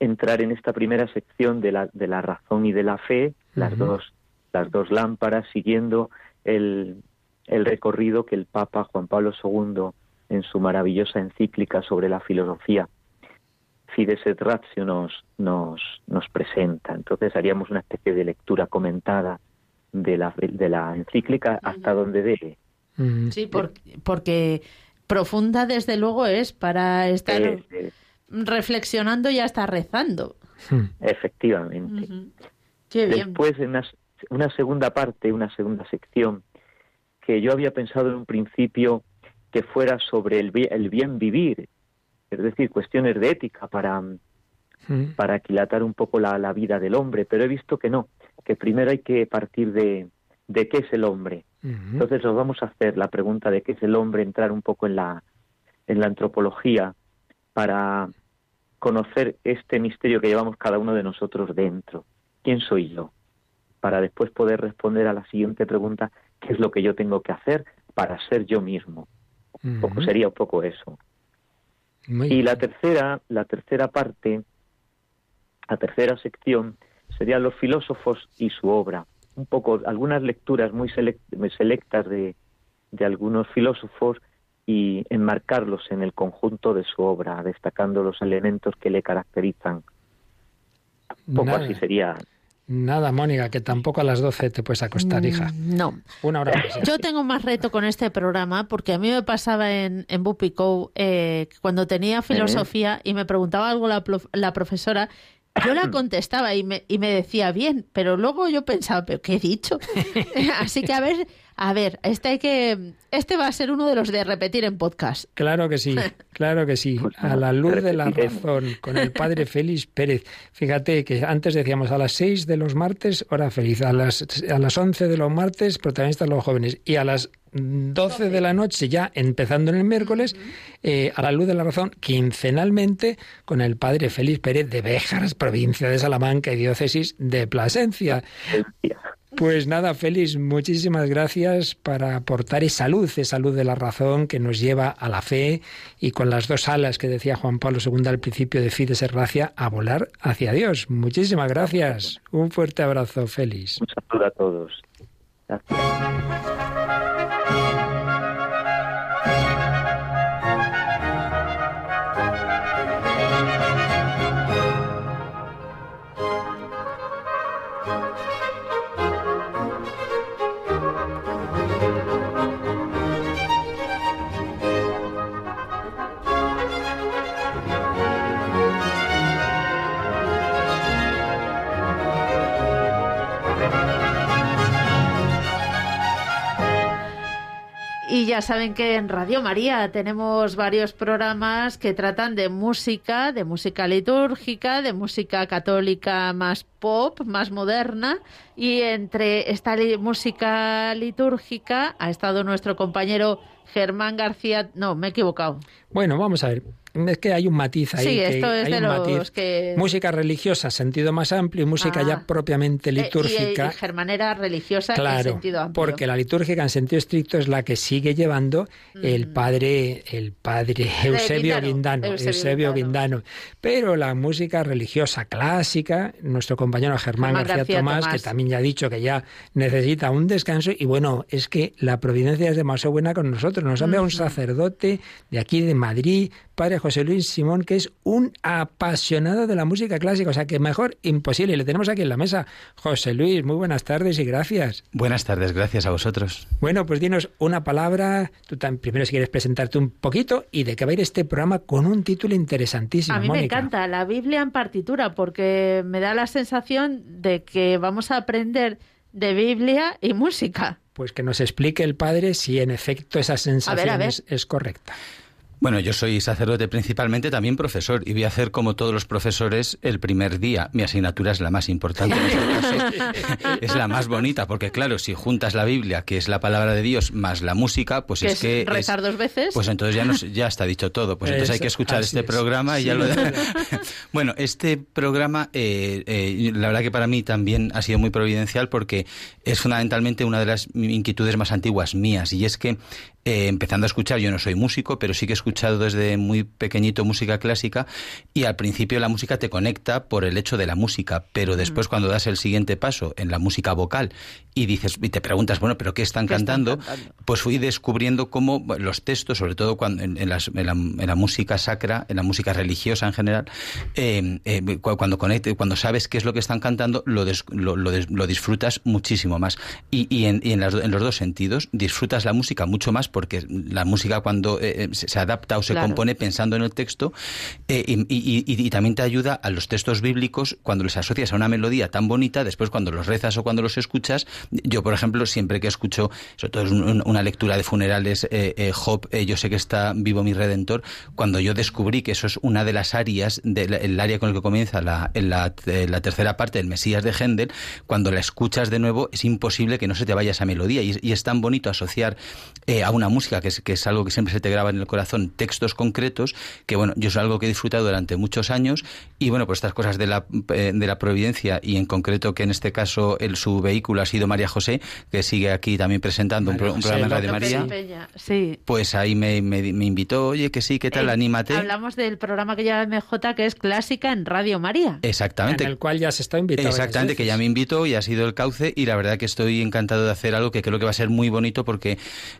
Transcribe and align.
entrar 0.00 0.42
en 0.42 0.50
esta 0.50 0.72
primera 0.72 1.06
sección 1.12 1.60
de 1.60 1.70
la, 1.70 1.90
de 1.92 2.08
la 2.08 2.22
razón 2.22 2.66
y 2.66 2.72
de 2.72 2.82
la 2.82 2.98
fe, 2.98 3.34
las 3.54 3.78
dos 3.78 4.12
las 4.52 4.68
dos 4.72 4.90
lámparas, 4.90 5.46
siguiendo 5.52 6.10
el, 6.42 7.04
el 7.46 7.66
recorrido 7.66 8.26
que 8.26 8.34
el 8.34 8.46
Papa 8.46 8.82
Juan 8.82 9.06
Pablo 9.06 9.32
II 9.44 9.90
en 10.28 10.42
su 10.42 10.58
maravillosa 10.58 11.20
encíclica 11.20 11.82
sobre 11.82 12.08
la 12.08 12.18
filosofía 12.18 12.88
Fides 13.94 14.20
et 14.26 14.40
Ratio 14.40 14.84
nos, 14.84 15.12
nos, 15.38 15.80
nos 16.06 16.28
presenta. 16.28 16.94
Entonces 16.94 17.34
haríamos 17.34 17.70
una 17.70 17.80
especie 17.80 18.14
de 18.14 18.24
lectura 18.24 18.66
comentada 18.66 19.40
de 19.92 20.16
la, 20.16 20.34
de 20.36 20.68
la 20.68 20.94
encíclica 20.94 21.58
hasta 21.62 21.94
donde 21.94 22.22
dé. 22.22 22.58
Sí, 23.30 23.48
porque, 24.02 24.62
profunda 25.06 25.66
desde 25.66 25.96
luego 25.96 26.26
es 26.26 26.52
para 26.52 27.08
estar 27.08 27.60
reflexionando 28.28 29.30
y 29.30 29.38
hasta 29.38 29.66
rezando. 29.66 30.36
Efectivamente. 31.00 32.08
Después, 32.92 33.58
en 33.58 33.70
una, 33.70 33.84
una 34.30 34.50
segunda 34.50 34.90
parte, 34.92 35.32
una 35.32 35.54
segunda 35.54 35.88
sección, 35.88 36.42
que 37.24 37.40
yo 37.40 37.52
había 37.52 37.72
pensado 37.72 38.08
en 38.08 38.16
un 38.16 38.26
principio 38.26 39.04
que 39.52 39.62
fuera 39.62 39.98
sobre 39.98 40.40
el, 40.40 40.52
el 40.70 40.90
bien 40.90 41.18
vivir, 41.18 41.68
es 42.30 42.38
decir, 42.38 42.70
cuestiones 42.70 43.18
de 43.18 43.30
ética 43.30 43.68
para, 43.68 44.00
mm. 44.00 45.14
para 45.16 45.34
aquilatar 45.34 45.82
un 45.82 45.94
poco 45.94 46.20
la, 46.20 46.38
la, 46.38 46.52
vida 46.52 46.78
del 46.78 46.94
hombre, 46.94 47.24
pero 47.24 47.44
he 47.44 47.48
visto 47.48 47.78
que 47.78 47.90
no, 47.90 48.08
que 48.44 48.56
primero 48.56 48.90
hay 48.90 48.98
que 48.98 49.26
partir 49.26 49.72
de, 49.72 50.08
de 50.46 50.68
qué 50.68 50.78
es 50.78 50.92
el 50.92 51.04
hombre. 51.04 51.44
Entonces 51.60 52.22
nos 52.22 52.36
vamos 52.36 52.62
a 52.62 52.66
hacer 52.66 52.96
la 52.96 53.08
pregunta 53.08 53.50
de 53.50 53.62
qué 53.62 53.72
es 53.72 53.82
el 53.82 53.96
hombre, 53.96 54.22
entrar 54.22 54.52
un 54.52 54.62
poco 54.62 54.86
en 54.86 54.94
la, 54.94 55.24
en 55.88 55.98
la 55.98 56.06
antropología 56.06 56.94
para 57.52 58.08
conocer 58.78 59.36
este 59.42 59.80
misterio 59.80 60.20
que 60.20 60.28
llevamos 60.28 60.56
cada 60.56 60.78
uno 60.78 60.94
de 60.94 61.02
nosotros 61.02 61.54
dentro. 61.56 62.04
¿Quién 62.42 62.60
soy 62.60 62.90
yo? 62.90 63.12
Para 63.80 64.00
después 64.00 64.30
poder 64.30 64.60
responder 64.60 65.08
a 65.08 65.12
la 65.12 65.26
siguiente 65.26 65.66
pregunta, 65.66 66.12
¿qué 66.40 66.52
es 66.52 66.60
lo 66.60 66.70
que 66.70 66.80
yo 66.80 66.94
tengo 66.94 67.22
que 67.22 67.32
hacer 67.32 67.64
para 67.94 68.18
ser 68.28 68.46
yo 68.46 68.60
mismo? 68.60 69.08
poco, 69.80 70.00
sería 70.02 70.28
un 70.28 70.34
poco 70.34 70.62
eso 70.62 70.96
y 72.08 72.42
la 72.42 72.56
tercera, 72.56 73.20
la 73.28 73.44
tercera 73.44 73.88
parte, 73.88 74.42
la 75.68 75.76
tercera 75.76 76.16
sección 76.18 76.76
serían 77.18 77.42
los 77.42 77.54
filósofos 77.56 78.28
y 78.38 78.50
su 78.50 78.68
obra. 78.68 79.06
Un 79.36 79.46
poco, 79.46 79.80
algunas 79.84 80.22
lecturas 80.22 80.72
muy, 80.72 80.88
selectas 80.88 82.08
de, 82.08 82.34
de 82.90 83.04
algunos 83.04 83.46
filósofos 83.48 84.18
y 84.66 85.04
enmarcarlos 85.10 85.82
en 85.90 86.02
el 86.02 86.12
conjunto 86.12 86.74
de 86.74 86.84
su 86.84 87.02
obra, 87.02 87.42
destacando 87.42 88.02
los 88.02 88.20
elementos 88.22 88.74
que 88.80 88.90
le 88.90 89.02
caracterizan. 89.02 89.82
Un 91.26 91.34
poco 91.34 91.50
así 91.50 91.74
sería 91.74 92.16
Nada, 92.68 93.12
Mónica, 93.12 93.48
que 93.48 93.62
tampoco 93.62 94.02
a 94.02 94.04
las 94.04 94.20
12 94.20 94.50
te 94.50 94.62
puedes 94.62 94.82
acostar, 94.82 95.24
hija. 95.24 95.50
Mm, 95.54 95.76
no. 95.76 96.00
Una 96.20 96.42
hora 96.42 96.52
Yo 96.84 96.98
tengo 96.98 97.24
más 97.24 97.42
reto 97.42 97.70
con 97.70 97.84
este 97.84 98.10
programa 98.10 98.68
porque 98.68 98.92
a 98.92 98.98
mí 98.98 99.10
me 99.10 99.22
pasaba 99.22 99.72
en, 99.72 100.04
en 100.08 100.22
Bupico 100.22 100.92
eh, 100.94 101.48
cuando 101.62 101.86
tenía 101.86 102.20
filosofía 102.20 103.00
y 103.04 103.14
me 103.14 103.24
preguntaba 103.24 103.70
algo 103.70 103.88
la, 103.88 104.04
la 104.32 104.52
profesora 104.52 105.08
yo 105.64 105.74
la 105.74 105.90
contestaba 105.90 106.54
y 106.54 106.62
me, 106.62 106.84
y 106.88 106.98
me 106.98 107.10
decía 107.10 107.52
bien, 107.52 107.86
pero 107.92 108.16
luego 108.16 108.48
yo 108.48 108.64
pensaba, 108.64 109.04
¿pero 109.04 109.20
qué 109.20 109.36
he 109.36 109.40
dicho? 109.40 109.78
Así 110.60 110.82
que 110.82 110.92
a 110.92 111.00
ver, 111.00 111.26
a 111.60 111.72
ver, 111.72 111.98
este 112.04 112.28
hay 112.28 112.38
que, 112.38 112.92
este 113.10 113.36
va 113.36 113.48
a 113.48 113.52
ser 113.52 113.72
uno 113.72 113.88
de 113.88 113.96
los 113.96 114.12
de 114.12 114.22
repetir 114.22 114.62
en 114.62 114.78
podcast. 114.78 115.24
Claro 115.34 115.68
que 115.68 115.78
sí, 115.78 115.96
claro 116.32 116.66
que 116.66 116.76
sí. 116.76 116.98
Pues 117.00 117.18
a 117.18 117.34
la 117.34 117.52
luz 117.52 117.82
de 117.82 117.94
la 117.94 118.10
razón, 118.10 118.76
con 118.80 118.96
el 118.96 119.10
padre 119.10 119.44
Félix 119.46 119.86
Pérez. 119.86 120.22
Fíjate 120.52 121.04
que 121.04 121.24
antes 121.24 121.54
decíamos 121.54 121.90
a 121.90 121.98
las 121.98 122.12
seis 122.12 122.46
de 122.46 122.56
los 122.56 122.76
martes, 122.76 123.26
hora 123.30 123.50
feliz, 123.50 123.82
a 123.82 123.92
las, 123.92 124.24
a 124.48 124.58
las 124.60 124.78
11 124.78 125.08
de 125.08 125.16
los 125.16 125.32
martes, 125.32 125.78
protagonistas 125.78 126.28
los 126.28 126.44
jóvenes, 126.44 126.78
y 126.84 126.94
a 126.94 127.02
las 127.02 127.28
12 127.52 128.30
de 128.30 128.40
la 128.40 128.52
noche, 128.52 128.88
ya 128.88 129.10
empezando 129.14 129.72
en 129.72 129.78
el 129.78 129.84
miércoles, 129.84 130.36
eh, 130.84 131.12
a 131.16 131.22
la 131.22 131.32
luz 131.32 131.48
de 131.48 131.54
la 131.54 131.64
razón, 131.64 131.90
quincenalmente, 131.98 133.18
con 133.44 133.60
el 133.60 133.76
padre 133.76 134.10
Félix 134.10 134.38
Pérez 134.38 134.70
de 134.70 134.80
Béjaras, 134.80 135.34
provincia 135.34 135.88
de 135.88 135.98
Salamanca 135.98 136.52
y 136.52 136.56
diócesis 136.56 137.16
de 137.18 137.48
Plasencia. 137.48 138.22
Pues 139.38 139.68
nada, 139.68 139.94
Félix, 139.94 140.36
muchísimas 140.36 141.08
gracias 141.08 141.76
para 141.76 142.16
aportar 142.16 142.64
esa 142.64 142.88
luz, 142.88 143.18
esa 143.18 143.38
luz 143.38 143.54
de 143.54 143.62
la 143.62 143.76
razón 143.76 144.26
que 144.26 144.40
nos 144.40 144.58
lleva 144.58 144.88
a 144.88 145.08
la 145.08 145.22
fe 145.22 145.62
y 146.00 146.10
con 146.10 146.28
las 146.28 146.48
dos 146.48 146.68
alas 146.68 146.98
que 146.98 147.06
decía 147.06 147.36
Juan 147.36 147.60
Pablo 147.60 147.78
II 147.80 148.08
al 148.08 148.18
principio 148.18 148.60
de 148.60 148.70
Fides 148.70 149.00
Racia 149.12 149.52
a 149.54 149.68
volar 149.68 150.08
hacia 150.20 150.52
Dios. 150.52 150.90
Muchísimas 150.90 151.48
gracias. 151.48 152.20
Un 152.32 152.50
fuerte 152.50 152.82
abrazo, 152.82 153.28
Félix. 153.28 153.80
Un 153.80 153.86
saludo 153.86 154.26
a 154.26 154.30
todos. 154.32 154.72
Gracias. 155.46 155.78
Ya 188.28 188.42
saben 188.42 188.74
que 188.74 188.96
en 188.96 189.08
Radio 189.08 189.40
María 189.40 189.90
tenemos 189.90 190.54
varios 190.54 190.92
programas 190.92 191.78
que 191.78 191.94
tratan 191.94 192.34
de 192.34 192.50
música, 192.50 193.32
de 193.32 193.44
música 193.44 193.88
litúrgica, 193.88 194.82
de 194.82 194.92
música 194.92 195.46
católica 195.46 196.30
más 196.34 196.64
pop, 196.78 197.22
más 197.24 197.50
moderna, 197.50 198.18
y 198.54 198.82
entre 198.82 199.50
esta 199.50 199.76
música 199.98 200.94
litúrgica 200.94 201.96
ha 201.98 202.10
estado 202.10 202.44
nuestro 202.44 202.76
compañero 202.76 203.40
Germán 203.72 204.18
García. 204.18 204.68
No, 204.74 204.94
me 204.94 205.06
he 205.06 205.10
equivocado. 205.10 205.60
Bueno, 205.90 206.18
vamos 206.18 206.44
a 206.44 206.48
ver. 206.48 206.62
Es 206.94 207.18
que 207.18 207.32
hay 207.32 207.46
un 207.46 207.54
matiz 207.54 207.94
ahí. 207.94 208.06
Sí, 208.06 208.20
esto 208.20 208.52
es 208.52 208.70
de 208.70 208.80
los 208.80 209.30
que... 209.30 209.74
Música 209.76 210.10
religiosa, 210.10 210.70
sentido 210.70 211.12
más 211.12 211.32
amplio, 211.32 211.64
y 211.64 211.66
música 211.66 212.02
ya 212.02 212.14
ah. 212.14 212.24
propiamente 212.26 212.92
litúrgica. 212.92 213.66
Eh, 213.66 213.70
y, 213.70 213.74
y, 213.74 213.78
germanera 213.78 214.34
religiosa 214.34 214.94
en 214.94 215.22
sentido 215.22 215.60
amplio. 215.60 215.72
Porque 215.72 216.06
la 216.06 216.16
litúrgica 216.16 216.62
en 216.62 216.70
sentido 216.70 216.98
estricto 216.98 217.38
es 217.38 217.48
la 217.48 217.62
que 217.62 217.76
sigue 217.76 218.14
llevando 218.14 218.68
el 219.02 219.28
padre, 219.28 220.02
el 220.10 220.32
padre 220.32 220.90
Eusebio 221.04 221.60
Guindano. 221.60 222.06
Eusebio, 222.06 222.72
Guindano. 222.72 223.22
Pero 223.60 223.96
la 223.96 224.14
música 224.14 224.62
religiosa 224.64 225.26
clásica, 225.26 226.14
nuestro 226.22 226.56
compañero 226.56 226.96
Germán, 226.98 227.34
García, 227.34 227.78
Tomás, 227.78 228.06
que 228.08 228.18
también 228.18 228.48
ya 228.48 228.58
ha 228.58 228.62
dicho 228.62 228.90
que 228.90 229.00
ya 229.00 229.24
necesita 229.54 230.10
un 230.10 230.26
descanso, 230.26 230.70
y 230.76 230.84
bueno, 230.84 231.26
es 231.28 231.48
que 231.48 231.74
la 231.78 232.00
providencia 232.00 232.50
es 232.50 232.56
demasiado 232.56 232.92
buena 232.92 233.14
con 233.14 233.30
nosotros. 233.30 233.64
Nos 233.64 233.82
ha 233.82 233.84
enviado 233.84 234.04
un 234.04 234.10
sacerdote 234.10 235.00
de 235.30 235.38
aquí 235.38 235.60
de 235.60 235.74
Madrid, 235.74 236.32
padre 236.54 236.77
José 236.78 237.04
Luis 237.04 237.28
Simón, 237.28 237.62
que 237.62 237.76
es 237.76 237.92
un 238.02 238.32
apasionado 238.42 239.46
de 239.46 239.54
la 239.54 239.64
música 239.64 239.98
clásica, 239.98 240.30
o 240.30 240.32
sea 240.32 240.46
que 240.46 240.58
mejor 240.58 240.96
imposible. 241.02 241.56
Le 241.56 241.64
tenemos 241.64 241.88
aquí 241.88 242.02
en 242.02 242.08
la 242.08 242.16
mesa. 242.16 242.46
José 242.76 243.14
Luis, 243.14 243.44
muy 243.44 243.56
buenas 243.56 243.84
tardes 243.84 244.18
y 244.18 244.24
gracias. 244.24 244.84
Buenas 244.92 245.24
tardes, 245.24 245.52
gracias 245.52 245.86
a 245.86 245.90
vosotros. 245.90 246.46
Bueno, 246.60 246.86
pues 246.86 247.00
dinos 247.00 247.30
una 247.38 247.64
palabra, 247.64 248.30
tú 248.46 248.56
también, 248.56 248.80
primero 248.80 249.06
si 249.06 249.10
quieres 249.10 249.28
presentarte 249.28 249.78
un 249.78 249.90
poquito 249.90 250.46
y 250.50 250.64
de 250.64 250.76
qué 250.76 250.84
va 250.84 250.90
a 250.90 250.94
ir 250.94 251.00
este 251.00 251.24
programa 251.24 251.60
con 251.60 251.86
un 251.86 252.02
título 252.04 252.34
interesantísimo. 252.34 253.16
A 253.16 253.20
mí 253.20 253.28
me 253.28 253.44
encanta, 253.44 253.86
la 253.86 254.04
Biblia 254.04 254.42
en 254.42 254.50
partitura, 254.50 255.14
porque 255.14 255.82
me 255.84 256.00
da 256.00 256.14
la 256.14 256.26
sensación 256.26 257.22
de 257.22 257.42
que 257.42 257.78
vamos 257.78 258.10
a 258.10 258.16
aprender 258.18 258.78
de 259.12 259.34
Biblia 259.34 259.96
y 260.00 260.14
música. 260.14 260.80
Pues 260.92 261.12
que 261.12 261.22
nos 261.22 261.40
explique 261.40 261.84
el 261.84 261.94
padre 261.94 262.34
si 262.34 262.58
en 262.58 262.70
efecto 262.70 263.18
esa 263.18 263.36
sensación 263.36 264.00
es 264.26 264.46
correcta. 264.46 264.94
Bueno, 265.60 265.80
yo 265.80 265.92
soy 265.92 266.20
sacerdote 266.20 266.68
principalmente, 266.68 267.30
también 267.30 267.56
profesor, 267.56 268.02
y 268.06 268.12
voy 268.12 268.24
a 268.24 268.28
hacer 268.28 268.50
como 268.52 268.76
todos 268.76 268.92
los 268.92 269.06
profesores 269.06 269.78
el 269.82 269.98
primer 269.98 270.38
día. 270.38 270.70
Mi 270.72 270.84
asignatura 270.84 271.32
es 271.32 271.40
la 271.40 271.50
más 271.50 271.68
importante 271.68 272.16
en 272.16 272.26
este 272.26 272.96
caso. 272.98 273.58
es 273.60 273.74
la 273.74 273.88
más 273.88 274.06
bonita, 274.06 274.46
porque 274.46 274.70
claro, 274.70 274.98
si 274.98 275.14
juntas 275.14 275.54
la 275.54 275.64
Biblia, 275.64 276.02
que 276.02 276.16
es 276.16 276.28
la 276.28 276.38
palabra 276.38 276.74
de 276.74 276.82
Dios, 276.82 277.12
más 277.12 277.42
la 277.42 277.54
música, 277.54 278.06
pues 278.06 278.22
es, 278.22 278.38
que... 278.38 278.64
Rezar 278.68 279.02
dos 279.02 279.16
veces. 279.16 279.52
Pues 279.52 279.66
entonces 279.66 279.96
ya, 279.96 280.04
nos, 280.04 280.20
ya 280.32 280.46
está 280.46 280.64
dicho 280.64 280.92
todo. 280.92 281.18
Pues 281.18 281.32
entonces 281.32 281.54
hay 281.54 281.60
que 281.60 281.66
escuchar 281.66 282.02
este 282.02 282.22
programa 282.22 282.78
y 282.78 282.84
ya 282.84 282.94
lo... 282.94 283.04
bueno, 284.12 284.34
este 284.36 284.76
programa, 284.76 285.50
eh, 285.52 286.04
eh, 286.06 286.52
la 286.54 286.68
verdad 286.68 286.82
que 286.82 286.92
para 286.92 287.08
mí 287.08 287.24
también 287.24 287.72
ha 287.74 287.82
sido 287.82 287.98
muy 287.98 288.10
providencial 288.10 288.68
porque 288.68 289.06
es 289.44 289.60
fundamentalmente 289.60 290.24
una 290.24 290.38
de 290.38 290.46
las 290.46 290.68
inquietudes 290.74 291.36
más 291.36 291.50
antiguas 291.50 291.94
mías, 291.94 292.32
y 292.32 292.44
es 292.44 292.58
que 292.58 292.78
eh, 293.24 293.48
empezando 293.48 293.84
a 293.84 293.88
escuchar, 293.88 294.18
yo 294.18 294.30
no 294.30 294.38
soy 294.38 294.54
músico, 294.54 294.98
pero 294.98 295.12
sí 295.14 295.26
que 295.26 295.32
he 295.32 295.34
escuchado 295.34 295.78
desde 295.78 296.16
muy 296.16 296.44
pequeñito 296.44 297.04
música 297.04 297.38
clásica 297.38 297.86
y 298.32 298.44
al 298.44 298.56
principio 298.56 299.00
la 299.00 299.08
música 299.08 299.38
te 299.38 299.50
conecta 299.50 300.08
por 300.08 300.24
el 300.24 300.38
hecho 300.38 300.56
de 300.56 300.66
la 300.66 300.74
música, 300.74 301.26
pero 301.32 301.56
después 301.56 301.88
cuando 301.88 302.08
das 302.08 302.26
el 302.26 302.36
siguiente 302.36 302.76
paso 302.76 303.14
en 303.16 303.30
la 303.30 303.38
música 303.38 303.72
vocal 303.72 304.12
y 304.54 304.66
dices 304.66 304.98
y 305.00 305.08
te 305.10 305.20
preguntas, 305.20 305.60
bueno, 305.60 305.78
pero 305.78 305.94
¿qué 305.94 306.02
están, 306.02 306.26
cantando? 306.26 306.78
Pues 307.24 307.40
fui 307.40 307.58
descubriendo 307.58 308.30
cómo 308.30 308.64
los 308.78 309.02
textos, 309.02 309.38
sobre 309.38 309.54
todo 309.54 309.76
cuando 309.76 310.02
en, 310.02 310.28
la, 310.28 311.14
música 311.14 311.58
sacra, 311.58 312.06
en 312.08 312.16
la 312.16 312.22
música 312.22 312.52
religiosa 312.52 313.06
en 313.06 313.12
general, 313.12 313.44
eh, 313.94 314.40
eh, 314.44 314.78
cuando 314.80 315.18
conecte, 315.18 315.54
cuando 315.54 315.76
sabes 315.76 316.08
qué 316.08 316.18
es 316.18 316.24
lo 316.24 316.32
que 316.32 316.38
están 316.38 316.60
cantando, 316.60 317.02
lo, 317.06 317.24
lo, 317.24 318.26
disfrutas 318.26 318.80
muchísimo 318.84 319.38
más. 319.38 319.58
Y, 319.90 320.24
en, 320.24 320.40
en, 320.44 320.60
los 320.60 321.02
dos 321.02 321.16
sentidos, 321.16 321.68
disfrutas 321.72 322.24
la 322.24 322.32
música 322.32 322.66
mucho 322.66 322.92
más 322.92 323.07
porque 323.08 323.46
la 323.48 323.84
música 323.84 324.20
cuando 324.20 324.60
eh, 324.60 324.84
eh, 324.84 324.88
se 324.92 325.18
adapta 325.18 325.58
o 325.58 325.62
se 325.62 325.74
compone 325.74 326.14
pensando 326.14 326.56
en 326.56 326.62
el 326.62 326.72
texto 326.72 327.12
eh, 327.68 327.84
y, 327.86 328.70
también 328.70 328.94
te 328.94 329.02
ayuda 329.02 329.34
a 329.34 329.50
los 329.50 329.68
textos 329.68 330.00
bíblicos 330.02 330.58
cuando 330.62 330.84
les 330.84 330.96
asocias 330.96 331.32
a 331.32 331.36
una 331.36 331.48
melodía 331.48 331.90
tan 331.90 332.06
bonita, 332.06 332.44
después 332.44 332.70
cuando 332.70 332.90
los 332.90 333.06
rezas 333.06 333.36
o 333.38 333.42
cuando 333.42 333.62
los 333.62 333.78
escuchas, 333.78 334.26
yo 334.50 334.82
por 334.82 334.92
ejemplo 334.92 335.24
siempre 335.26 335.58
que 335.58 335.68
escucho, 335.68 336.10
sobre 336.36 336.50
todo 336.50 336.64
una 337.04 337.22
lectura 337.22 337.56
de 337.56 337.62
funerales, 337.62 338.28
Job, 338.72 339.08
yo 339.10 339.36
sé 339.36 339.48
que 339.48 339.56
está 339.56 339.94
vivo 339.96 340.22
mi 340.22 340.34
redentor, 340.34 340.82
cuando 341.14 341.40
yo 341.40 341.54
descubrí 341.54 342.02
que 342.02 342.12
eso 342.12 342.26
es 342.26 342.38
una 342.42 342.64
de 342.64 342.72
las 342.74 342.94
áreas 342.94 343.40
del 343.42 343.98
área 343.98 344.18
con 344.18 344.28
el 344.28 344.34
que 344.34 344.42
comienza 344.42 344.82
la, 344.82 345.10
la, 345.14 345.50
tercera 345.54 346.36
parte 346.36 346.58
del 346.58 346.66
Mesías 346.66 347.02
de 347.02 347.12
Händel, 347.12 347.52
cuando 347.86 348.10
la 348.10 348.20
escuchas 348.20 348.68
de 348.70 348.78
nuevo 348.78 349.08
es 349.12 349.24
imposible 349.24 349.78
que 349.78 349.88
no 349.88 349.94
se 349.94 350.04
te 350.04 350.14
vaya 350.14 350.32
esa 350.32 350.44
melodía 350.44 350.82
y, 350.82 350.98
y 351.00 351.12
es 351.12 351.22
tan 351.22 351.40
bonito 351.40 351.70
asociar 351.70 352.16
a 352.84 352.90
una 352.90 352.97
música, 353.06 353.40
que 353.40 353.48
es, 353.48 353.60
que 353.60 353.74
es 353.74 353.86
algo 353.86 354.04
que 354.04 354.10
siempre 354.10 354.32
se 354.34 354.40
te 354.40 354.50
graba 354.50 354.70
en 354.70 354.78
el 354.78 354.86
corazón, 354.88 355.30
textos 355.30 355.74
concretos, 355.74 356.34
que 356.66 356.74
bueno, 356.74 356.92
yo 356.96 357.08
es 357.08 357.16
algo 357.16 357.38
que 357.38 357.46
he 357.46 357.48
disfrutado 357.48 357.84
durante 357.84 358.16
muchos 358.16 358.50
años 358.50 358.84
y 359.20 359.30
bueno, 359.30 359.46
pues 359.46 359.58
estas 359.58 359.74
cosas 359.74 359.98
de 359.98 360.08
la, 360.08 360.24
eh, 360.52 360.72
de 360.74 360.86
la 360.86 360.98
providencia 360.98 361.60
y 361.62 361.76
en 361.76 361.86
concreto 361.86 362.34
que 362.34 362.42
en 362.42 362.50
este 362.50 362.72
caso 362.72 363.16
el, 363.20 363.36
su 363.36 363.60
vehículo 363.60 364.02
ha 364.02 364.06
sido 364.06 364.26
María 364.26 364.48
José, 364.48 364.80
que 365.12 365.22
sigue 365.22 365.52
aquí 365.52 365.78
también 365.78 366.00
presentando 366.00 366.50
un, 366.50 366.56
programa 366.56 367.04
en 367.04 367.10
Radio 367.10 367.32
María, 367.32 367.66
pues 368.64 368.94
ahí 368.94 369.14
me, 369.14 369.40
me, 369.42 369.58
invitó, 369.84 370.28
oye, 370.28 370.50
que 370.50 370.62
sí, 370.62 370.78
¿qué 370.78 370.90
tal? 370.90 371.08
Eh, 371.08 371.12
Anímate. 371.12 371.54
Hablamos 371.54 371.96
del 371.96 372.18
programa 372.18 372.56
que 372.56 372.64
lleva 372.64 372.86
MJ, 372.86 373.34
que 373.36 373.46
es 373.46 373.54
Clásica 373.54 374.12
en 374.12 374.24
Radio 374.24 374.58
María. 374.58 374.98
Exactamente. 375.02 375.64
En 375.64 375.70
el 375.70 375.78
cual 375.78 375.98
ya 375.98 376.10
se 376.12 376.22
está 376.22 376.38
invitando. 376.38 376.68
Exactamente, 376.68 377.16
que 377.16 377.26
ya 377.26 377.36
me 377.36 377.44
invitó 377.44 377.86
y 377.86 377.94
ha 377.94 378.02
sido 378.02 378.26
el 378.26 378.34
cauce 378.34 378.72
y 378.74 378.86
la 378.86 378.96
verdad 378.96 379.18
que 379.18 379.26
estoy 379.26 379.60
encantado 379.62 380.04
de 380.04 380.10
hacer 380.10 380.34
algo 380.34 380.50
que 380.50 380.62
creo 380.62 380.78
que 380.78 380.84
va 380.84 380.90
a 380.90 380.94
ser 380.94 381.08
muy 381.08 381.28
bonito 381.28 381.64
porque 381.64 381.98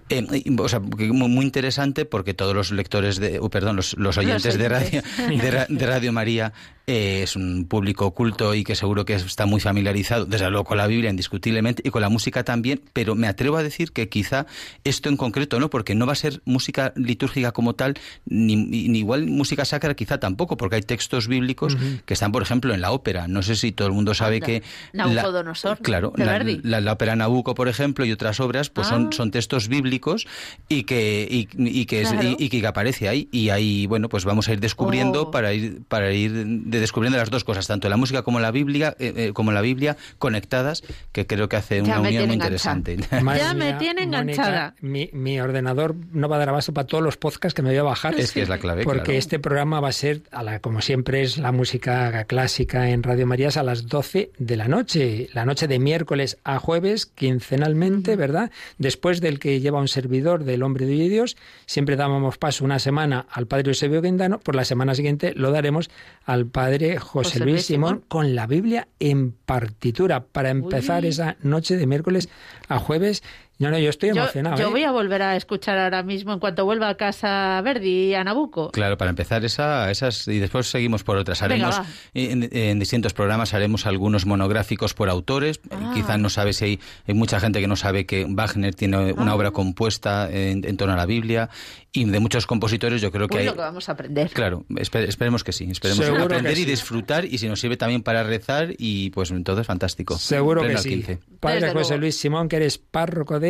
eh, 0.09 0.27
o 0.57 0.69
sea, 0.69 0.81
muy, 0.81 1.45
interesante 1.45 2.05
porque 2.05 2.35
todos 2.35 2.55
los 2.55 2.71
lectores 2.71 3.19
de, 3.19 3.41
uh, 3.41 3.51
perdón, 3.51 3.77
los, 3.77 3.97
los 3.99 4.17
oyentes 4.19 4.59
de 4.59 4.69
radio, 4.69 5.03
de, 5.69 5.87
Radio 5.87 6.13
María 6.13 6.53
eh, 6.89 7.23
es 7.23 7.37
un 7.37 7.67
público 7.67 8.07
oculto 8.07 8.55
y 8.55 8.65
que 8.65 8.75
seguro 8.75 9.05
que 9.05 9.13
está 9.13 9.45
muy 9.45 9.61
familiarizado, 9.61 10.25
desde 10.25 10.49
luego 10.49 10.65
con 10.65 10.79
la 10.79 10.87
Biblia 10.87 11.11
indiscutiblemente 11.11 11.83
y 11.85 11.91
con 11.91 12.01
la 12.01 12.09
música 12.09 12.45
también, 12.45 12.81
pero 12.95 13.15
me 13.15 13.29
atrevo 13.29 13.59
a 13.59 13.63
decir 13.63 13.93
que 13.93 14.09
quizá 14.09 14.47
esto 14.85 15.11
en 15.11 15.19
concreto 15.19 15.61
no, 15.61 15.69
porque 15.69 15.95
no 15.95 16.07
va 16.07 16.13
a 16.13 16.17
ser 16.17 16.41
música 16.47 16.95
litúrgica 16.97 17.53
como 17.53 17.75
tal, 17.75 17.99
ni, 18.25 18.57
ni 18.57 18.99
igual 18.99 19.27
música 19.27 19.67
sacra 19.67 19.95
quizá 19.95 20.19
tampoco, 20.19 20.57
porque 20.57 20.77
hay 20.77 20.83
textos 20.83 21.29
bíblicos 21.29 21.77
que 22.07 22.15
están, 22.15 22.33
por 22.33 22.41
ejemplo, 22.41 22.73
en 22.73 22.81
la 22.81 22.93
ópera. 22.93 23.29
No 23.29 23.43
sé 23.43 23.55
si 23.55 23.71
todo 23.71 23.89
el 23.89 23.95
mundo 23.95 24.15
sabe 24.15 24.41
que... 24.41 24.63
Nabucodonosor. 24.95 25.81
claro, 25.81 26.15
la, 26.17 26.81
la, 26.81 26.93
ópera 26.93 27.17
Nabucco, 27.17 27.55
por 27.55 27.69
ejemplo, 27.69 28.07
y 28.07 28.13
otras 28.13 28.41
obras, 28.41 28.71
pues 28.71 28.87
son, 28.87 29.09
ah. 29.09 29.15
son 29.15 29.31
textos 29.31 29.69
bíblicos 29.69 30.27
y 30.71 30.85
que, 30.85 31.29
y, 31.31 31.45
que, 31.85 32.37
y, 32.39 32.49
que 32.49 32.67
aparece 32.67 33.09
ahí. 33.09 33.29
Y 33.31 33.51
ahí, 33.51 33.87
bueno, 33.87 34.09
pues 34.09 34.25
vamos 34.25 34.49
a 34.49 34.55
ir 34.55 34.61
descubriendo 34.61 35.25
oh. 35.25 35.31
para 35.31 35.53
ir, 35.53 35.83
para 35.87 36.13
ir 36.13 36.33
descubriendo 36.81 37.19
las 37.19 37.31
dos 37.31 37.45
cosas, 37.45 37.67
tanto 37.67 37.89
la 37.89 37.97
música 37.97 38.23
como 38.23 38.41
la 38.41 38.51
Biblia, 38.51 38.97
eh, 38.99 39.13
eh, 39.17 39.33
como 39.33 39.53
la 39.53 39.61
Biblia 39.61 39.97
conectadas, 40.19 40.83
que 41.13 41.27
creo 41.27 41.49
que 41.49 41.57
hace 41.57 41.83
una 41.83 42.01
unión 42.01 42.27
muy 42.27 42.35
interesante. 42.35 42.97
ya 42.97 43.55
me 43.55 43.75
tiene 43.75 44.03
enganchada. 44.05 44.75
mi, 44.81 45.41
ordenador 45.41 45.95
no 46.13 46.29
va 46.29 46.37
a 46.37 46.39
dar 46.41 46.49
abasto 46.51 46.73
para 46.73 46.87
todos 46.87 47.03
los 47.03 47.17
podcasts 47.17 47.55
que 47.55 47.63
me 47.63 47.71
voy 47.71 47.79
a 47.79 47.83
bajar. 47.83 48.19
Es 48.19 48.33
que 48.33 48.43
es 48.43 48.49
la 48.49 48.59
clave. 48.59 48.85
Porque 48.85 49.17
este 49.17 49.39
programa 49.39 49.81
va 49.81 49.89
a 49.89 49.93
ser, 49.93 50.23
a 50.31 50.43
la, 50.43 50.61
como 50.61 50.81
siempre 50.81 51.23
es 51.23 51.39
la 51.39 51.53
música 51.53 52.25
clásica 52.25 52.91
en 52.91 53.03
Radio 53.03 53.27
Marías, 53.27 53.57
a 53.57 53.63
las 53.63 53.87
12 53.87 54.31
de 54.39 54.57
la 54.57 54.69
noche. 54.69 55.29
La 55.33 55.45
noche 55.45 55.69
de 55.69 55.79
miércoles 55.79 56.39
a 56.45 56.59
jueves, 56.59 57.07
quincenalmente, 57.07 58.17
¿verdad? 58.17 58.51
Después 58.79 59.21
del 59.21 59.39
que 59.39 59.61
lleva 59.61 59.81
un 59.81 59.89
servidor 59.89 60.45
del 60.45 60.63
Hombre 60.63 60.87
de 60.87 61.09
Dios, 61.09 61.37
siempre 61.67 61.97
dábamos 61.97 62.39
paso 62.39 62.65
una 62.65 62.79
semana 62.79 63.27
al 63.31 63.47
Padre 63.47 63.69
Eusebio 63.69 64.03
Guindano, 64.03 64.41
por 64.41 64.55
la 64.55 64.65
semana 64.65 64.95
siguiente 64.95 65.33
lo 65.35 65.51
daremos 65.51 65.91
al 66.25 66.47
Padre 66.47 66.68
padre 66.69 66.99
José, 66.99 67.41
Luis 67.41 67.65
Simón, 67.65 68.05
con 68.09 68.35
la 68.35 68.47
Biblia 68.47 68.89
en 68.99 69.33
partitura. 69.33 70.27
Para 70.27 70.51
empezar 70.51 71.07
esa 71.07 71.39
noche 71.41 71.79
de 71.79 71.87
miércoles 71.87 72.29
a 72.69 72.79
jueves 72.79 73.23
no, 73.59 73.73
no, 73.73 73.79
yo 73.79 73.91
estoy 73.91 74.11
emocionado. 74.11 74.57
Yo, 74.57 74.69
¿eh? 74.69 74.71
voy 74.71 74.85
a 74.85 74.93
volver 74.93 75.21
a 75.21 75.35
escuchar 75.35 75.79
ahora 75.79 76.05
mismo 76.05 76.33
en 76.33 76.39
cuanto 76.39 76.65
vuelva 76.65 76.89
a 76.89 76.97
casa 76.97 77.61
Verdi 77.63 78.11
y 78.11 78.15
a 78.15 78.23
Nabucco. 78.23 78.71
Claro, 78.71 78.97
para 78.97 79.11
empezar 79.11 79.45
esa, 79.45 79.91
esas 79.91 80.29
y 80.29 80.39
después 80.39 80.71
seguimos 80.71 81.03
por 81.03 81.17
otras. 81.17 81.43
Haremos 81.43 81.81
en, 82.15 82.79
distintos 82.79 83.15
programas 83.15 83.55
haremos 83.55 83.87
algunos 83.87 84.27
monográficos 84.27 84.95
por 84.95 85.09
autores. 85.11 85.61
Ah. 85.73 85.91
Quizás 85.93 86.21
no 86.21 86.31
sabe 86.31 86.53
si 86.53 86.65
hay, 86.65 86.81
hay, 87.09 87.15
mucha 87.15 87.41
gente 87.41 87.61
que 87.61 87.67
no 87.67 87.75
sabe 87.75 88.07
que 88.07 88.27
Wagner 88.29 88.77
tiene 88.77 89.13
una 89.15 89.33
ah. 89.33 89.35
obra 89.35 89.51
compuesta 89.51 90.31
en, 90.31 90.77
torno 90.77 90.95
a 90.95 90.97
la 90.97 91.07
Biblia 91.07 91.51
y 91.91 92.05
de 92.05 92.21
muchos 92.21 92.47
compositores. 92.47 93.01
Yo 93.01 93.11
creo 93.11 93.27
que 93.27 93.39
hay. 93.39 93.47
lo 93.47 93.55
que 93.55 93.61
vamos 93.61 93.89
a 93.89 93.93
aprender. 93.93 94.31
Claro, 94.31 94.67
esperemos 94.77 95.43
que 95.43 95.53
sí. 95.53 95.69
Esperemos 95.69 96.09
aprender 96.09 96.57
y 96.59 96.65
disfrutar 96.65 97.25
y 97.25 97.39
si 97.39 97.49
nos 97.49 97.61
sirve 97.61 97.77
también 97.77 98.05
para 98.05 98.23
rezar 98.23 98.69
y 98.79 99.11
pues 99.11 99.33
entonces 99.33 99.67
fantástico. 99.67 100.17
Seguro 100.17 100.63
que 100.63 100.79
sí. 100.79 101.05
Padre 101.41 101.73
José 101.73 101.99
Luis 101.99 102.17
Simón, 102.17 102.49
que 102.49 102.57
eres 102.57 102.79
párroco 102.79 103.41
de 103.41 103.48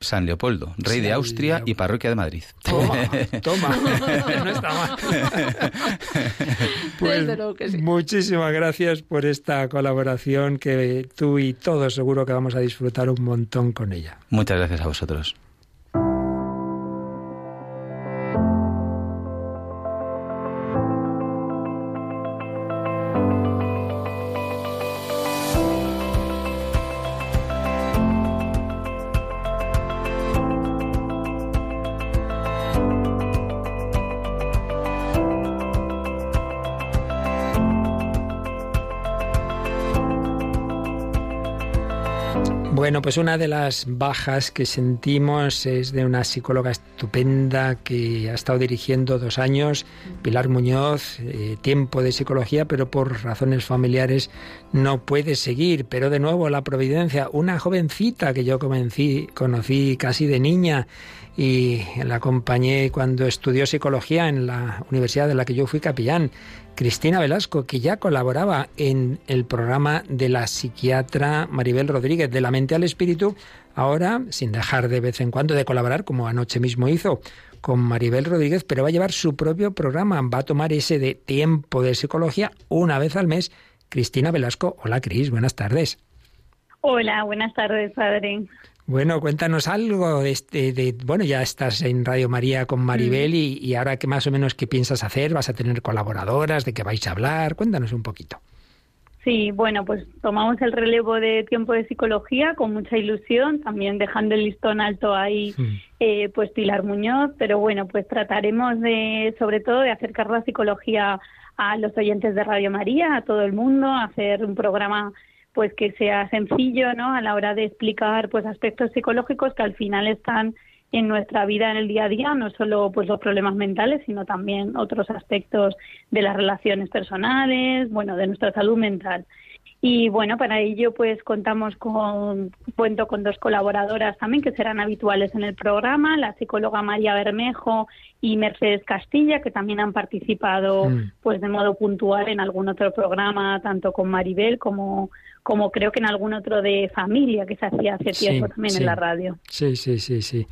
San 0.00 0.26
Leopoldo, 0.26 0.74
rey 0.76 1.00
de 1.00 1.12
Austria 1.12 1.62
y 1.64 1.74
parroquia 1.74 2.10
de 2.10 2.16
Madrid. 2.16 2.44
Toma, 2.62 3.76
no 4.44 4.50
está 4.50 4.72
mal. 4.72 4.98
pues, 6.98 7.80
Muchísimas 7.80 8.52
gracias 8.52 9.02
por 9.02 9.24
esta 9.24 9.68
colaboración 9.68 10.58
que 10.58 11.08
tú 11.16 11.38
y 11.38 11.54
todos 11.54 11.94
seguro 11.94 12.26
que 12.26 12.32
vamos 12.32 12.54
a 12.54 12.60
disfrutar 12.60 13.08
un 13.08 13.22
montón 13.22 13.72
con 13.72 13.92
ella. 13.92 14.18
Muchas 14.30 14.58
gracias 14.58 14.82
a 14.82 14.86
vosotros. 14.86 15.34
Pues 43.04 43.18
una 43.18 43.36
de 43.36 43.48
las 43.48 43.84
bajas 43.86 44.50
que 44.50 44.64
sentimos 44.64 45.66
es 45.66 45.92
de 45.92 46.06
una 46.06 46.24
psicóloga 46.24 46.70
estupenda 46.70 47.74
que 47.74 48.30
ha 48.30 48.34
estado 48.34 48.58
dirigiendo 48.58 49.18
dos 49.18 49.38
años, 49.38 49.84
Pilar 50.22 50.48
Muñoz, 50.48 51.20
eh, 51.20 51.58
tiempo 51.60 52.02
de 52.02 52.12
psicología, 52.12 52.64
pero 52.64 52.90
por 52.90 53.22
razones 53.22 53.66
familiares 53.66 54.30
no 54.72 55.04
puede 55.04 55.36
seguir. 55.36 55.84
Pero 55.84 56.08
de 56.08 56.18
nuevo, 56.18 56.48
la 56.48 56.64
providencia, 56.64 57.28
una 57.30 57.58
jovencita 57.58 58.32
que 58.32 58.44
yo 58.44 58.58
conocí 58.58 59.96
casi 59.98 60.26
de 60.26 60.40
niña 60.40 60.86
y 61.36 61.82
la 62.02 62.14
acompañé 62.14 62.90
cuando 62.90 63.26
estudió 63.26 63.66
psicología 63.66 64.30
en 64.30 64.46
la 64.46 64.82
universidad 64.90 65.28
de 65.28 65.34
la 65.34 65.44
que 65.44 65.54
yo 65.54 65.66
fui 65.66 65.80
capellán. 65.80 66.30
Cristina 66.74 67.20
Velasco, 67.20 67.66
que 67.66 67.80
ya 67.80 67.98
colaboraba 67.98 68.68
en 68.76 69.20
el 69.28 69.44
programa 69.44 70.02
de 70.08 70.28
la 70.28 70.46
psiquiatra 70.46 71.46
Maribel 71.50 71.88
Rodríguez, 71.88 72.30
de 72.30 72.40
la 72.40 72.50
mente 72.50 72.74
al 72.74 72.82
espíritu, 72.82 73.36
ahora, 73.74 74.22
sin 74.30 74.50
dejar 74.50 74.88
de 74.88 75.00
vez 75.00 75.20
en 75.20 75.30
cuando 75.30 75.54
de 75.54 75.64
colaborar, 75.64 76.04
como 76.04 76.26
anoche 76.26 76.60
mismo 76.60 76.88
hizo 76.88 77.20
con 77.60 77.80
Maribel 77.80 78.26
Rodríguez, 78.26 78.62
pero 78.64 78.82
va 78.82 78.88
a 78.88 78.92
llevar 78.92 79.12
su 79.12 79.36
propio 79.36 79.72
programa, 79.72 80.20
va 80.22 80.38
a 80.38 80.42
tomar 80.42 80.72
ese 80.72 80.98
de 80.98 81.14
tiempo 81.14 81.82
de 81.82 81.94
psicología 81.94 82.50
una 82.68 82.98
vez 82.98 83.16
al 83.16 83.26
mes. 83.26 83.52
Cristina 83.88 84.30
Velasco, 84.30 84.76
hola 84.84 85.00
Cris, 85.00 85.30
buenas 85.30 85.54
tardes. 85.54 85.98
Hola, 86.82 87.24
buenas 87.24 87.54
tardes, 87.54 87.92
padre. 87.92 88.44
Bueno, 88.86 89.20
cuéntanos 89.20 89.66
algo 89.66 90.22
de 90.22 90.30
este, 90.30 90.72
de, 90.72 90.94
bueno, 91.04 91.24
ya 91.24 91.40
estás 91.40 91.82
en 91.82 92.04
Radio 92.04 92.28
María 92.28 92.66
con 92.66 92.84
Maribel 92.84 93.30
mm. 93.30 93.34
y, 93.34 93.58
y, 93.62 93.74
ahora 93.76 93.96
qué 93.96 94.06
más 94.06 94.26
o 94.26 94.30
menos 94.30 94.54
qué 94.54 94.66
piensas 94.66 95.02
hacer, 95.02 95.32
vas 95.32 95.48
a 95.48 95.54
tener 95.54 95.80
colaboradoras, 95.80 96.66
de 96.66 96.74
qué 96.74 96.82
vais 96.82 97.06
a 97.06 97.12
hablar, 97.12 97.54
cuéntanos 97.54 97.92
un 97.94 98.02
poquito. 98.02 98.40
Sí, 99.24 99.52
bueno, 99.52 99.86
pues 99.86 100.06
tomamos 100.20 100.60
el 100.60 100.70
relevo 100.70 101.14
de 101.14 101.44
tiempo 101.44 101.72
de 101.72 101.86
psicología 101.86 102.54
con 102.54 102.74
mucha 102.74 102.98
ilusión, 102.98 103.62
también 103.62 103.96
dejando 103.96 104.34
el 104.34 104.44
listón 104.44 104.82
alto 104.82 105.14
ahí, 105.14 105.54
mm. 105.56 105.76
eh, 106.00 106.28
pues 106.34 106.50
Pilar 106.50 106.82
Muñoz, 106.82 107.30
pero 107.38 107.58
bueno, 107.58 107.88
pues 107.88 108.06
trataremos 108.06 108.78
de, 108.80 109.34
sobre 109.38 109.60
todo, 109.60 109.80
de 109.80 109.92
acercar 109.92 110.28
la 110.28 110.42
psicología 110.42 111.20
a 111.56 111.76
los 111.78 111.96
oyentes 111.96 112.34
de 112.34 112.44
Radio 112.44 112.70
María, 112.70 113.16
a 113.16 113.22
todo 113.22 113.40
el 113.42 113.54
mundo, 113.54 113.90
hacer 113.90 114.44
un 114.44 114.54
programa 114.54 115.14
pues 115.54 115.72
que 115.74 115.92
sea 115.92 116.28
sencillo, 116.28 116.92
¿no? 116.94 117.14
A 117.14 117.22
la 117.22 117.34
hora 117.34 117.54
de 117.54 117.64
explicar 117.64 118.28
pues 118.28 118.44
aspectos 118.44 118.92
psicológicos 118.92 119.54
que 119.54 119.62
al 119.62 119.74
final 119.74 120.08
están 120.08 120.54
en 120.92 121.08
nuestra 121.08 121.46
vida 121.46 121.70
en 121.70 121.76
el 121.76 121.88
día 121.88 122.04
a 122.04 122.08
día, 122.08 122.34
no 122.34 122.50
solo 122.50 122.90
pues 122.92 123.08
los 123.08 123.18
problemas 123.20 123.54
mentales, 123.54 124.02
sino 124.06 124.24
también 124.24 124.76
otros 124.76 125.08
aspectos 125.10 125.74
de 126.10 126.22
las 126.22 126.36
relaciones 126.36 126.88
personales, 126.90 127.90
bueno, 127.90 128.16
de 128.16 128.26
nuestra 128.26 128.52
salud 128.52 128.76
mental. 128.76 129.26
Y 129.86 130.08
bueno, 130.08 130.38
para 130.38 130.60
ello 130.60 130.94
pues 130.94 131.22
contamos 131.22 131.76
con 131.76 132.52
cuento 132.74 133.06
con 133.06 133.22
dos 133.22 133.36
colaboradoras 133.36 134.16
también 134.16 134.42
que 134.42 134.52
serán 134.52 134.80
habituales 134.80 135.34
en 135.34 135.44
el 135.44 135.54
programa, 135.54 136.16
la 136.16 136.32
psicóloga 136.38 136.80
María 136.80 137.12
Bermejo 137.12 137.86
y 138.22 138.38
Mercedes 138.38 138.82
Castilla, 138.86 139.42
que 139.42 139.50
también 139.50 139.80
han 139.80 139.92
participado 139.92 140.88
mm. 140.88 141.12
pues 141.22 141.38
de 141.42 141.48
modo 141.50 141.74
puntual 141.74 142.30
en 142.30 142.40
algún 142.40 142.70
otro 142.70 142.94
programa, 142.94 143.60
tanto 143.60 143.92
con 143.92 144.08
Maribel 144.08 144.58
como 144.58 145.10
como 145.42 145.70
creo 145.70 145.92
que 145.92 146.00
en 146.00 146.06
algún 146.06 146.32
otro 146.32 146.62
de 146.62 146.90
familia 146.94 147.44
que 147.44 147.56
se 147.56 147.66
hacía 147.66 147.96
hace 147.96 148.12
tiempo 148.12 148.48
también 148.48 148.74
en 148.78 148.86
la 148.86 148.94
radio. 148.94 149.38
Sí, 149.50 149.76
sí, 149.76 149.98
sí, 149.98 150.22
sí. 150.22 150.46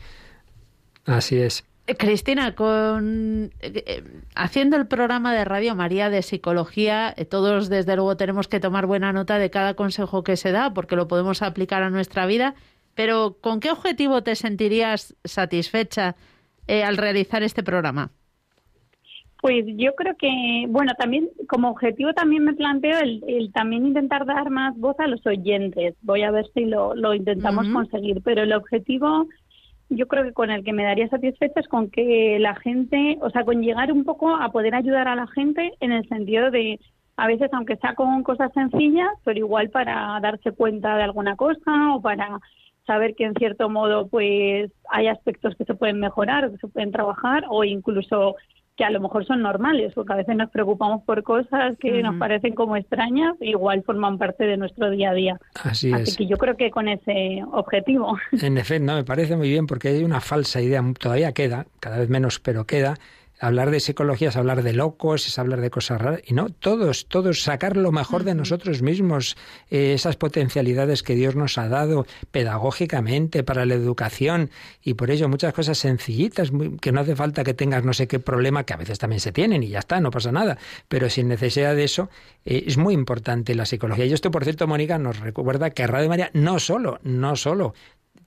Así 1.06 1.40
es. 1.40 1.64
Eh, 1.86 1.96
Cristina, 1.96 2.54
con 2.54 3.50
eh, 3.60 3.84
eh, 3.86 4.04
haciendo 4.36 4.76
el 4.76 4.86
programa 4.86 5.34
de 5.34 5.44
Radio 5.44 5.74
María 5.74 6.10
de 6.10 6.22
psicología, 6.22 7.14
todos 7.28 7.68
desde 7.68 7.96
luego 7.96 8.16
tenemos 8.16 8.46
que 8.46 8.60
tomar 8.60 8.86
buena 8.86 9.12
nota 9.12 9.38
de 9.38 9.50
cada 9.50 9.74
consejo 9.74 10.22
que 10.22 10.36
se 10.36 10.52
da, 10.52 10.72
porque 10.74 10.96
lo 10.96 11.08
podemos 11.08 11.42
aplicar 11.42 11.82
a 11.82 11.90
nuestra 11.90 12.26
vida. 12.26 12.54
Pero, 12.94 13.36
¿con 13.40 13.58
qué 13.58 13.70
objetivo 13.70 14.22
te 14.22 14.36
sentirías 14.36 15.16
satisfecha 15.24 16.14
al 16.68 16.96
realizar 16.96 17.42
este 17.42 17.62
programa? 17.62 18.10
Pues 19.40 19.64
yo 19.76 19.94
creo 19.96 20.14
que, 20.16 20.66
bueno, 20.68 20.92
también 20.96 21.28
como 21.48 21.70
objetivo 21.70 22.12
también 22.12 22.44
me 22.44 22.54
planteo 22.54 22.96
el, 23.00 23.50
también 23.52 23.86
intentar 23.86 24.24
dar 24.24 24.50
más 24.50 24.78
voz 24.78 24.94
a 25.00 25.08
los 25.08 25.26
oyentes. 25.26 25.96
Voy 26.02 26.22
a 26.22 26.30
ver 26.30 26.46
si 26.54 26.64
lo, 26.64 26.94
lo 26.94 27.12
intentamos 27.12 27.68
conseguir, 27.70 28.22
pero 28.22 28.42
el 28.42 28.52
objetivo 28.52 29.26
yo 29.96 30.08
creo 30.08 30.24
que 30.24 30.32
con 30.32 30.50
el 30.50 30.64
que 30.64 30.72
me 30.72 30.84
daría 30.84 31.08
satisfecha 31.08 31.60
es 31.60 31.68
con 31.68 31.90
que 31.90 32.38
la 32.40 32.54
gente, 32.56 33.18
o 33.20 33.30
sea, 33.30 33.44
con 33.44 33.62
llegar 33.62 33.92
un 33.92 34.04
poco 34.04 34.34
a 34.34 34.50
poder 34.50 34.74
ayudar 34.74 35.08
a 35.08 35.16
la 35.16 35.26
gente 35.28 35.72
en 35.80 35.92
el 35.92 36.08
sentido 36.08 36.50
de, 36.50 36.80
a 37.16 37.26
veces 37.26 37.50
aunque 37.52 37.76
sea 37.76 37.94
con 37.94 38.22
cosas 38.22 38.52
sencillas, 38.52 39.10
pero 39.24 39.38
igual 39.38 39.70
para 39.70 40.18
darse 40.20 40.52
cuenta 40.52 40.96
de 40.96 41.02
alguna 41.02 41.36
cosa 41.36 41.94
o 41.94 42.00
para 42.00 42.40
saber 42.86 43.14
que 43.14 43.24
en 43.24 43.34
cierto 43.34 43.68
modo 43.68 44.08
pues 44.08 44.72
hay 44.90 45.06
aspectos 45.06 45.54
que 45.56 45.64
se 45.64 45.74
pueden 45.74 46.00
mejorar 46.00 46.44
o 46.44 46.50
que 46.50 46.58
se 46.58 46.68
pueden 46.68 46.90
trabajar 46.90 47.44
o 47.48 47.64
incluso 47.64 48.36
que 48.76 48.84
a 48.84 48.90
lo 48.90 49.00
mejor 49.00 49.26
son 49.26 49.42
normales, 49.42 49.92
porque 49.94 50.12
a 50.12 50.16
veces 50.16 50.34
nos 50.36 50.50
preocupamos 50.50 51.02
por 51.04 51.22
cosas 51.22 51.76
que 51.78 52.02
nos 52.02 52.16
parecen 52.16 52.54
como 52.54 52.76
extrañas, 52.76 53.34
igual 53.40 53.82
forman 53.84 54.18
parte 54.18 54.44
de 54.44 54.56
nuestro 54.56 54.90
día 54.90 55.10
a 55.10 55.14
día. 55.14 55.40
Así, 55.62 55.92
Así 55.92 56.16
que 56.16 56.26
yo 56.26 56.38
creo 56.38 56.56
que 56.56 56.70
con 56.70 56.88
ese 56.88 57.42
objetivo. 57.52 58.16
En 58.40 58.56
efecto, 58.56 58.84
no, 58.84 58.94
me 58.94 59.04
parece 59.04 59.36
muy 59.36 59.48
bien 59.48 59.66
porque 59.66 59.88
hay 59.88 60.04
una 60.04 60.20
falsa 60.20 60.60
idea, 60.60 60.82
todavía 60.98 61.32
queda, 61.32 61.66
cada 61.80 61.98
vez 61.98 62.08
menos, 62.08 62.40
pero 62.40 62.64
queda, 62.64 62.96
hablar 63.42 63.72
de 63.72 63.80
psicología 63.80 64.28
es 64.28 64.36
hablar 64.36 64.62
de 64.62 64.72
locos, 64.72 65.26
es 65.26 65.36
hablar 65.38 65.60
de 65.60 65.68
cosas 65.68 66.00
raras, 66.00 66.20
y 66.24 66.32
no, 66.32 66.48
todos, 66.48 67.06
todos, 67.06 67.42
sacar 67.42 67.76
lo 67.76 67.90
mejor 67.90 68.22
de 68.22 68.36
nosotros 68.36 68.82
mismos, 68.82 69.36
eh, 69.68 69.94
esas 69.94 70.16
potencialidades 70.16 71.02
que 71.02 71.16
Dios 71.16 71.34
nos 71.34 71.58
ha 71.58 71.68
dado 71.68 72.06
pedagógicamente 72.30 73.42
para 73.42 73.66
la 73.66 73.74
educación, 73.74 74.50
y 74.80 74.94
por 74.94 75.10
ello 75.10 75.28
muchas 75.28 75.52
cosas 75.52 75.76
sencillitas, 75.76 76.52
que 76.80 76.92
no 76.92 77.00
hace 77.00 77.16
falta 77.16 77.42
que 77.42 77.52
tengas 77.52 77.84
no 77.84 77.92
sé 77.92 78.06
qué 78.06 78.20
problema, 78.20 78.62
que 78.64 78.74
a 78.74 78.76
veces 78.76 79.00
también 79.00 79.18
se 79.18 79.32
tienen 79.32 79.64
y 79.64 79.68
ya 79.70 79.80
está, 79.80 80.00
no 80.00 80.12
pasa 80.12 80.30
nada, 80.30 80.56
pero 80.88 81.10
sin 81.10 81.26
necesidad 81.26 81.74
de 81.74 81.82
eso, 81.82 82.10
eh, 82.44 82.62
es 82.68 82.76
muy 82.76 82.94
importante 82.94 83.56
la 83.56 83.66
psicología. 83.66 84.06
Y 84.06 84.12
esto, 84.12 84.30
por 84.30 84.44
cierto, 84.44 84.68
Mónica, 84.68 84.98
nos 84.98 85.18
recuerda 85.18 85.70
que 85.70 85.86
Radio 85.88 86.08
María 86.08 86.30
no 86.32 86.60
solo, 86.60 87.00
no 87.02 87.34
solo 87.34 87.74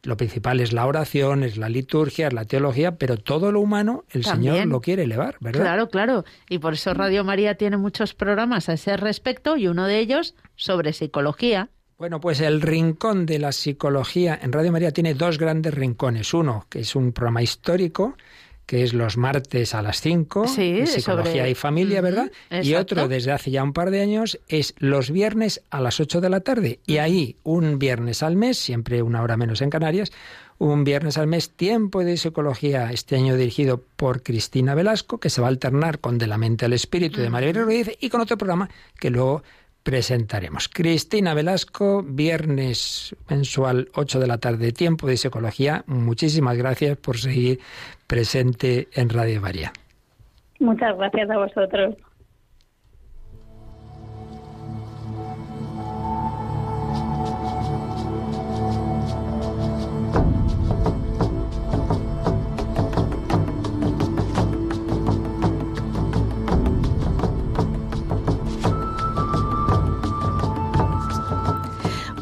lo 0.05 0.17
principal 0.17 0.59
es 0.59 0.73
la 0.73 0.85
oración, 0.85 1.43
es 1.43 1.57
la 1.57 1.69
liturgia, 1.69 2.27
es 2.27 2.33
la 2.33 2.45
teología, 2.45 2.97
pero 2.97 3.17
todo 3.17 3.51
lo 3.51 3.59
humano 3.59 4.05
el 4.09 4.25
Señor 4.25 4.65
lo 4.67 4.81
quiere 4.81 5.03
elevar, 5.03 5.37
¿verdad? 5.39 5.61
Claro, 5.61 5.89
claro. 5.89 6.25
Y 6.49 6.59
por 6.59 6.73
eso 6.73 6.93
Radio 6.93 7.23
María 7.23 7.55
tiene 7.55 7.77
muchos 7.77 8.13
programas 8.13 8.69
a 8.69 8.73
ese 8.73 8.97
respecto 8.97 9.57
y 9.57 9.67
uno 9.67 9.85
de 9.85 9.99
ellos 9.99 10.35
sobre 10.55 10.93
psicología. 10.93 11.69
Bueno, 11.97 12.19
pues 12.19 12.41
el 12.41 12.61
rincón 12.61 13.25
de 13.25 13.39
la 13.39 13.53
psicología 13.53 14.37
en 14.41 14.51
Radio 14.51 14.71
María 14.71 14.91
tiene 14.91 15.13
dos 15.13 15.37
grandes 15.37 15.73
rincones. 15.73 16.33
Uno, 16.33 16.65
que 16.69 16.79
es 16.79 16.93
un 16.95 17.13
programa 17.13 17.41
histórico, 17.41 18.17
que 18.65 18.83
es 18.83 18.93
los 18.93 19.17
martes 19.17 19.75
a 19.75 19.81
las 19.81 20.01
5, 20.01 20.47
Psicología 20.47 21.47
y 21.47 21.55
Familia, 21.55 22.01
¿verdad? 22.01 22.31
Y 22.63 22.73
otro 22.75 23.07
desde 23.07 23.31
hace 23.31 23.51
ya 23.51 23.63
un 23.63 23.73
par 23.73 23.91
de 23.91 24.01
años 24.01 24.39
es 24.47 24.73
los 24.77 25.11
viernes 25.11 25.61
a 25.69 25.81
las 25.81 25.99
8 25.99 26.21
de 26.21 26.29
la 26.29 26.39
tarde. 26.39 26.79
Y 26.85 26.97
ahí, 26.97 27.35
un 27.43 27.77
viernes 27.79 28.23
al 28.23 28.35
mes, 28.35 28.57
siempre 28.57 29.01
una 29.01 29.21
hora 29.21 29.37
menos 29.37 29.61
en 29.61 29.69
Canarias, 29.69 30.11
un 30.57 30.83
viernes 30.83 31.17
al 31.17 31.27
mes, 31.27 31.49
tiempo 31.49 32.03
de 32.03 32.17
psicología, 32.17 32.91
este 32.91 33.17
año 33.17 33.35
dirigido 33.35 33.83
por 33.95 34.23
Cristina 34.23 34.73
Velasco, 34.73 35.19
que 35.19 35.29
se 35.29 35.41
va 35.41 35.47
a 35.47 35.49
alternar 35.49 35.99
con 35.99 36.17
De 36.17 36.27
la 36.27 36.37
mente 36.37 36.65
al 36.65 36.73
espíritu 36.73 37.21
de 37.21 37.29
María 37.29 37.53
Ruiz 37.53 37.91
y 37.99 38.09
con 38.09 38.21
otro 38.21 38.37
programa 38.37 38.69
que 38.99 39.09
luego 39.09 39.43
presentaremos. 39.85 40.67
Cristina 40.67 41.35
Velasco, 41.35 42.01
viernes 42.01 43.15
mensual 43.29 43.89
8 43.93 44.19
de 44.19 44.27
la 44.27 44.39
tarde, 44.39 44.71
tiempo 44.71 45.05
de 45.05 45.15
psicología. 45.15 45.83
Muchísimas 45.85 46.57
gracias 46.57 46.97
por 46.97 47.19
seguir 47.19 47.59
presente 48.07 48.87
en 48.93 49.09
Radio 49.09 49.41
María. 49.41 49.71
Muchas 50.59 50.97
gracias 50.97 51.29
a 51.29 51.37
vosotros. 51.37 51.95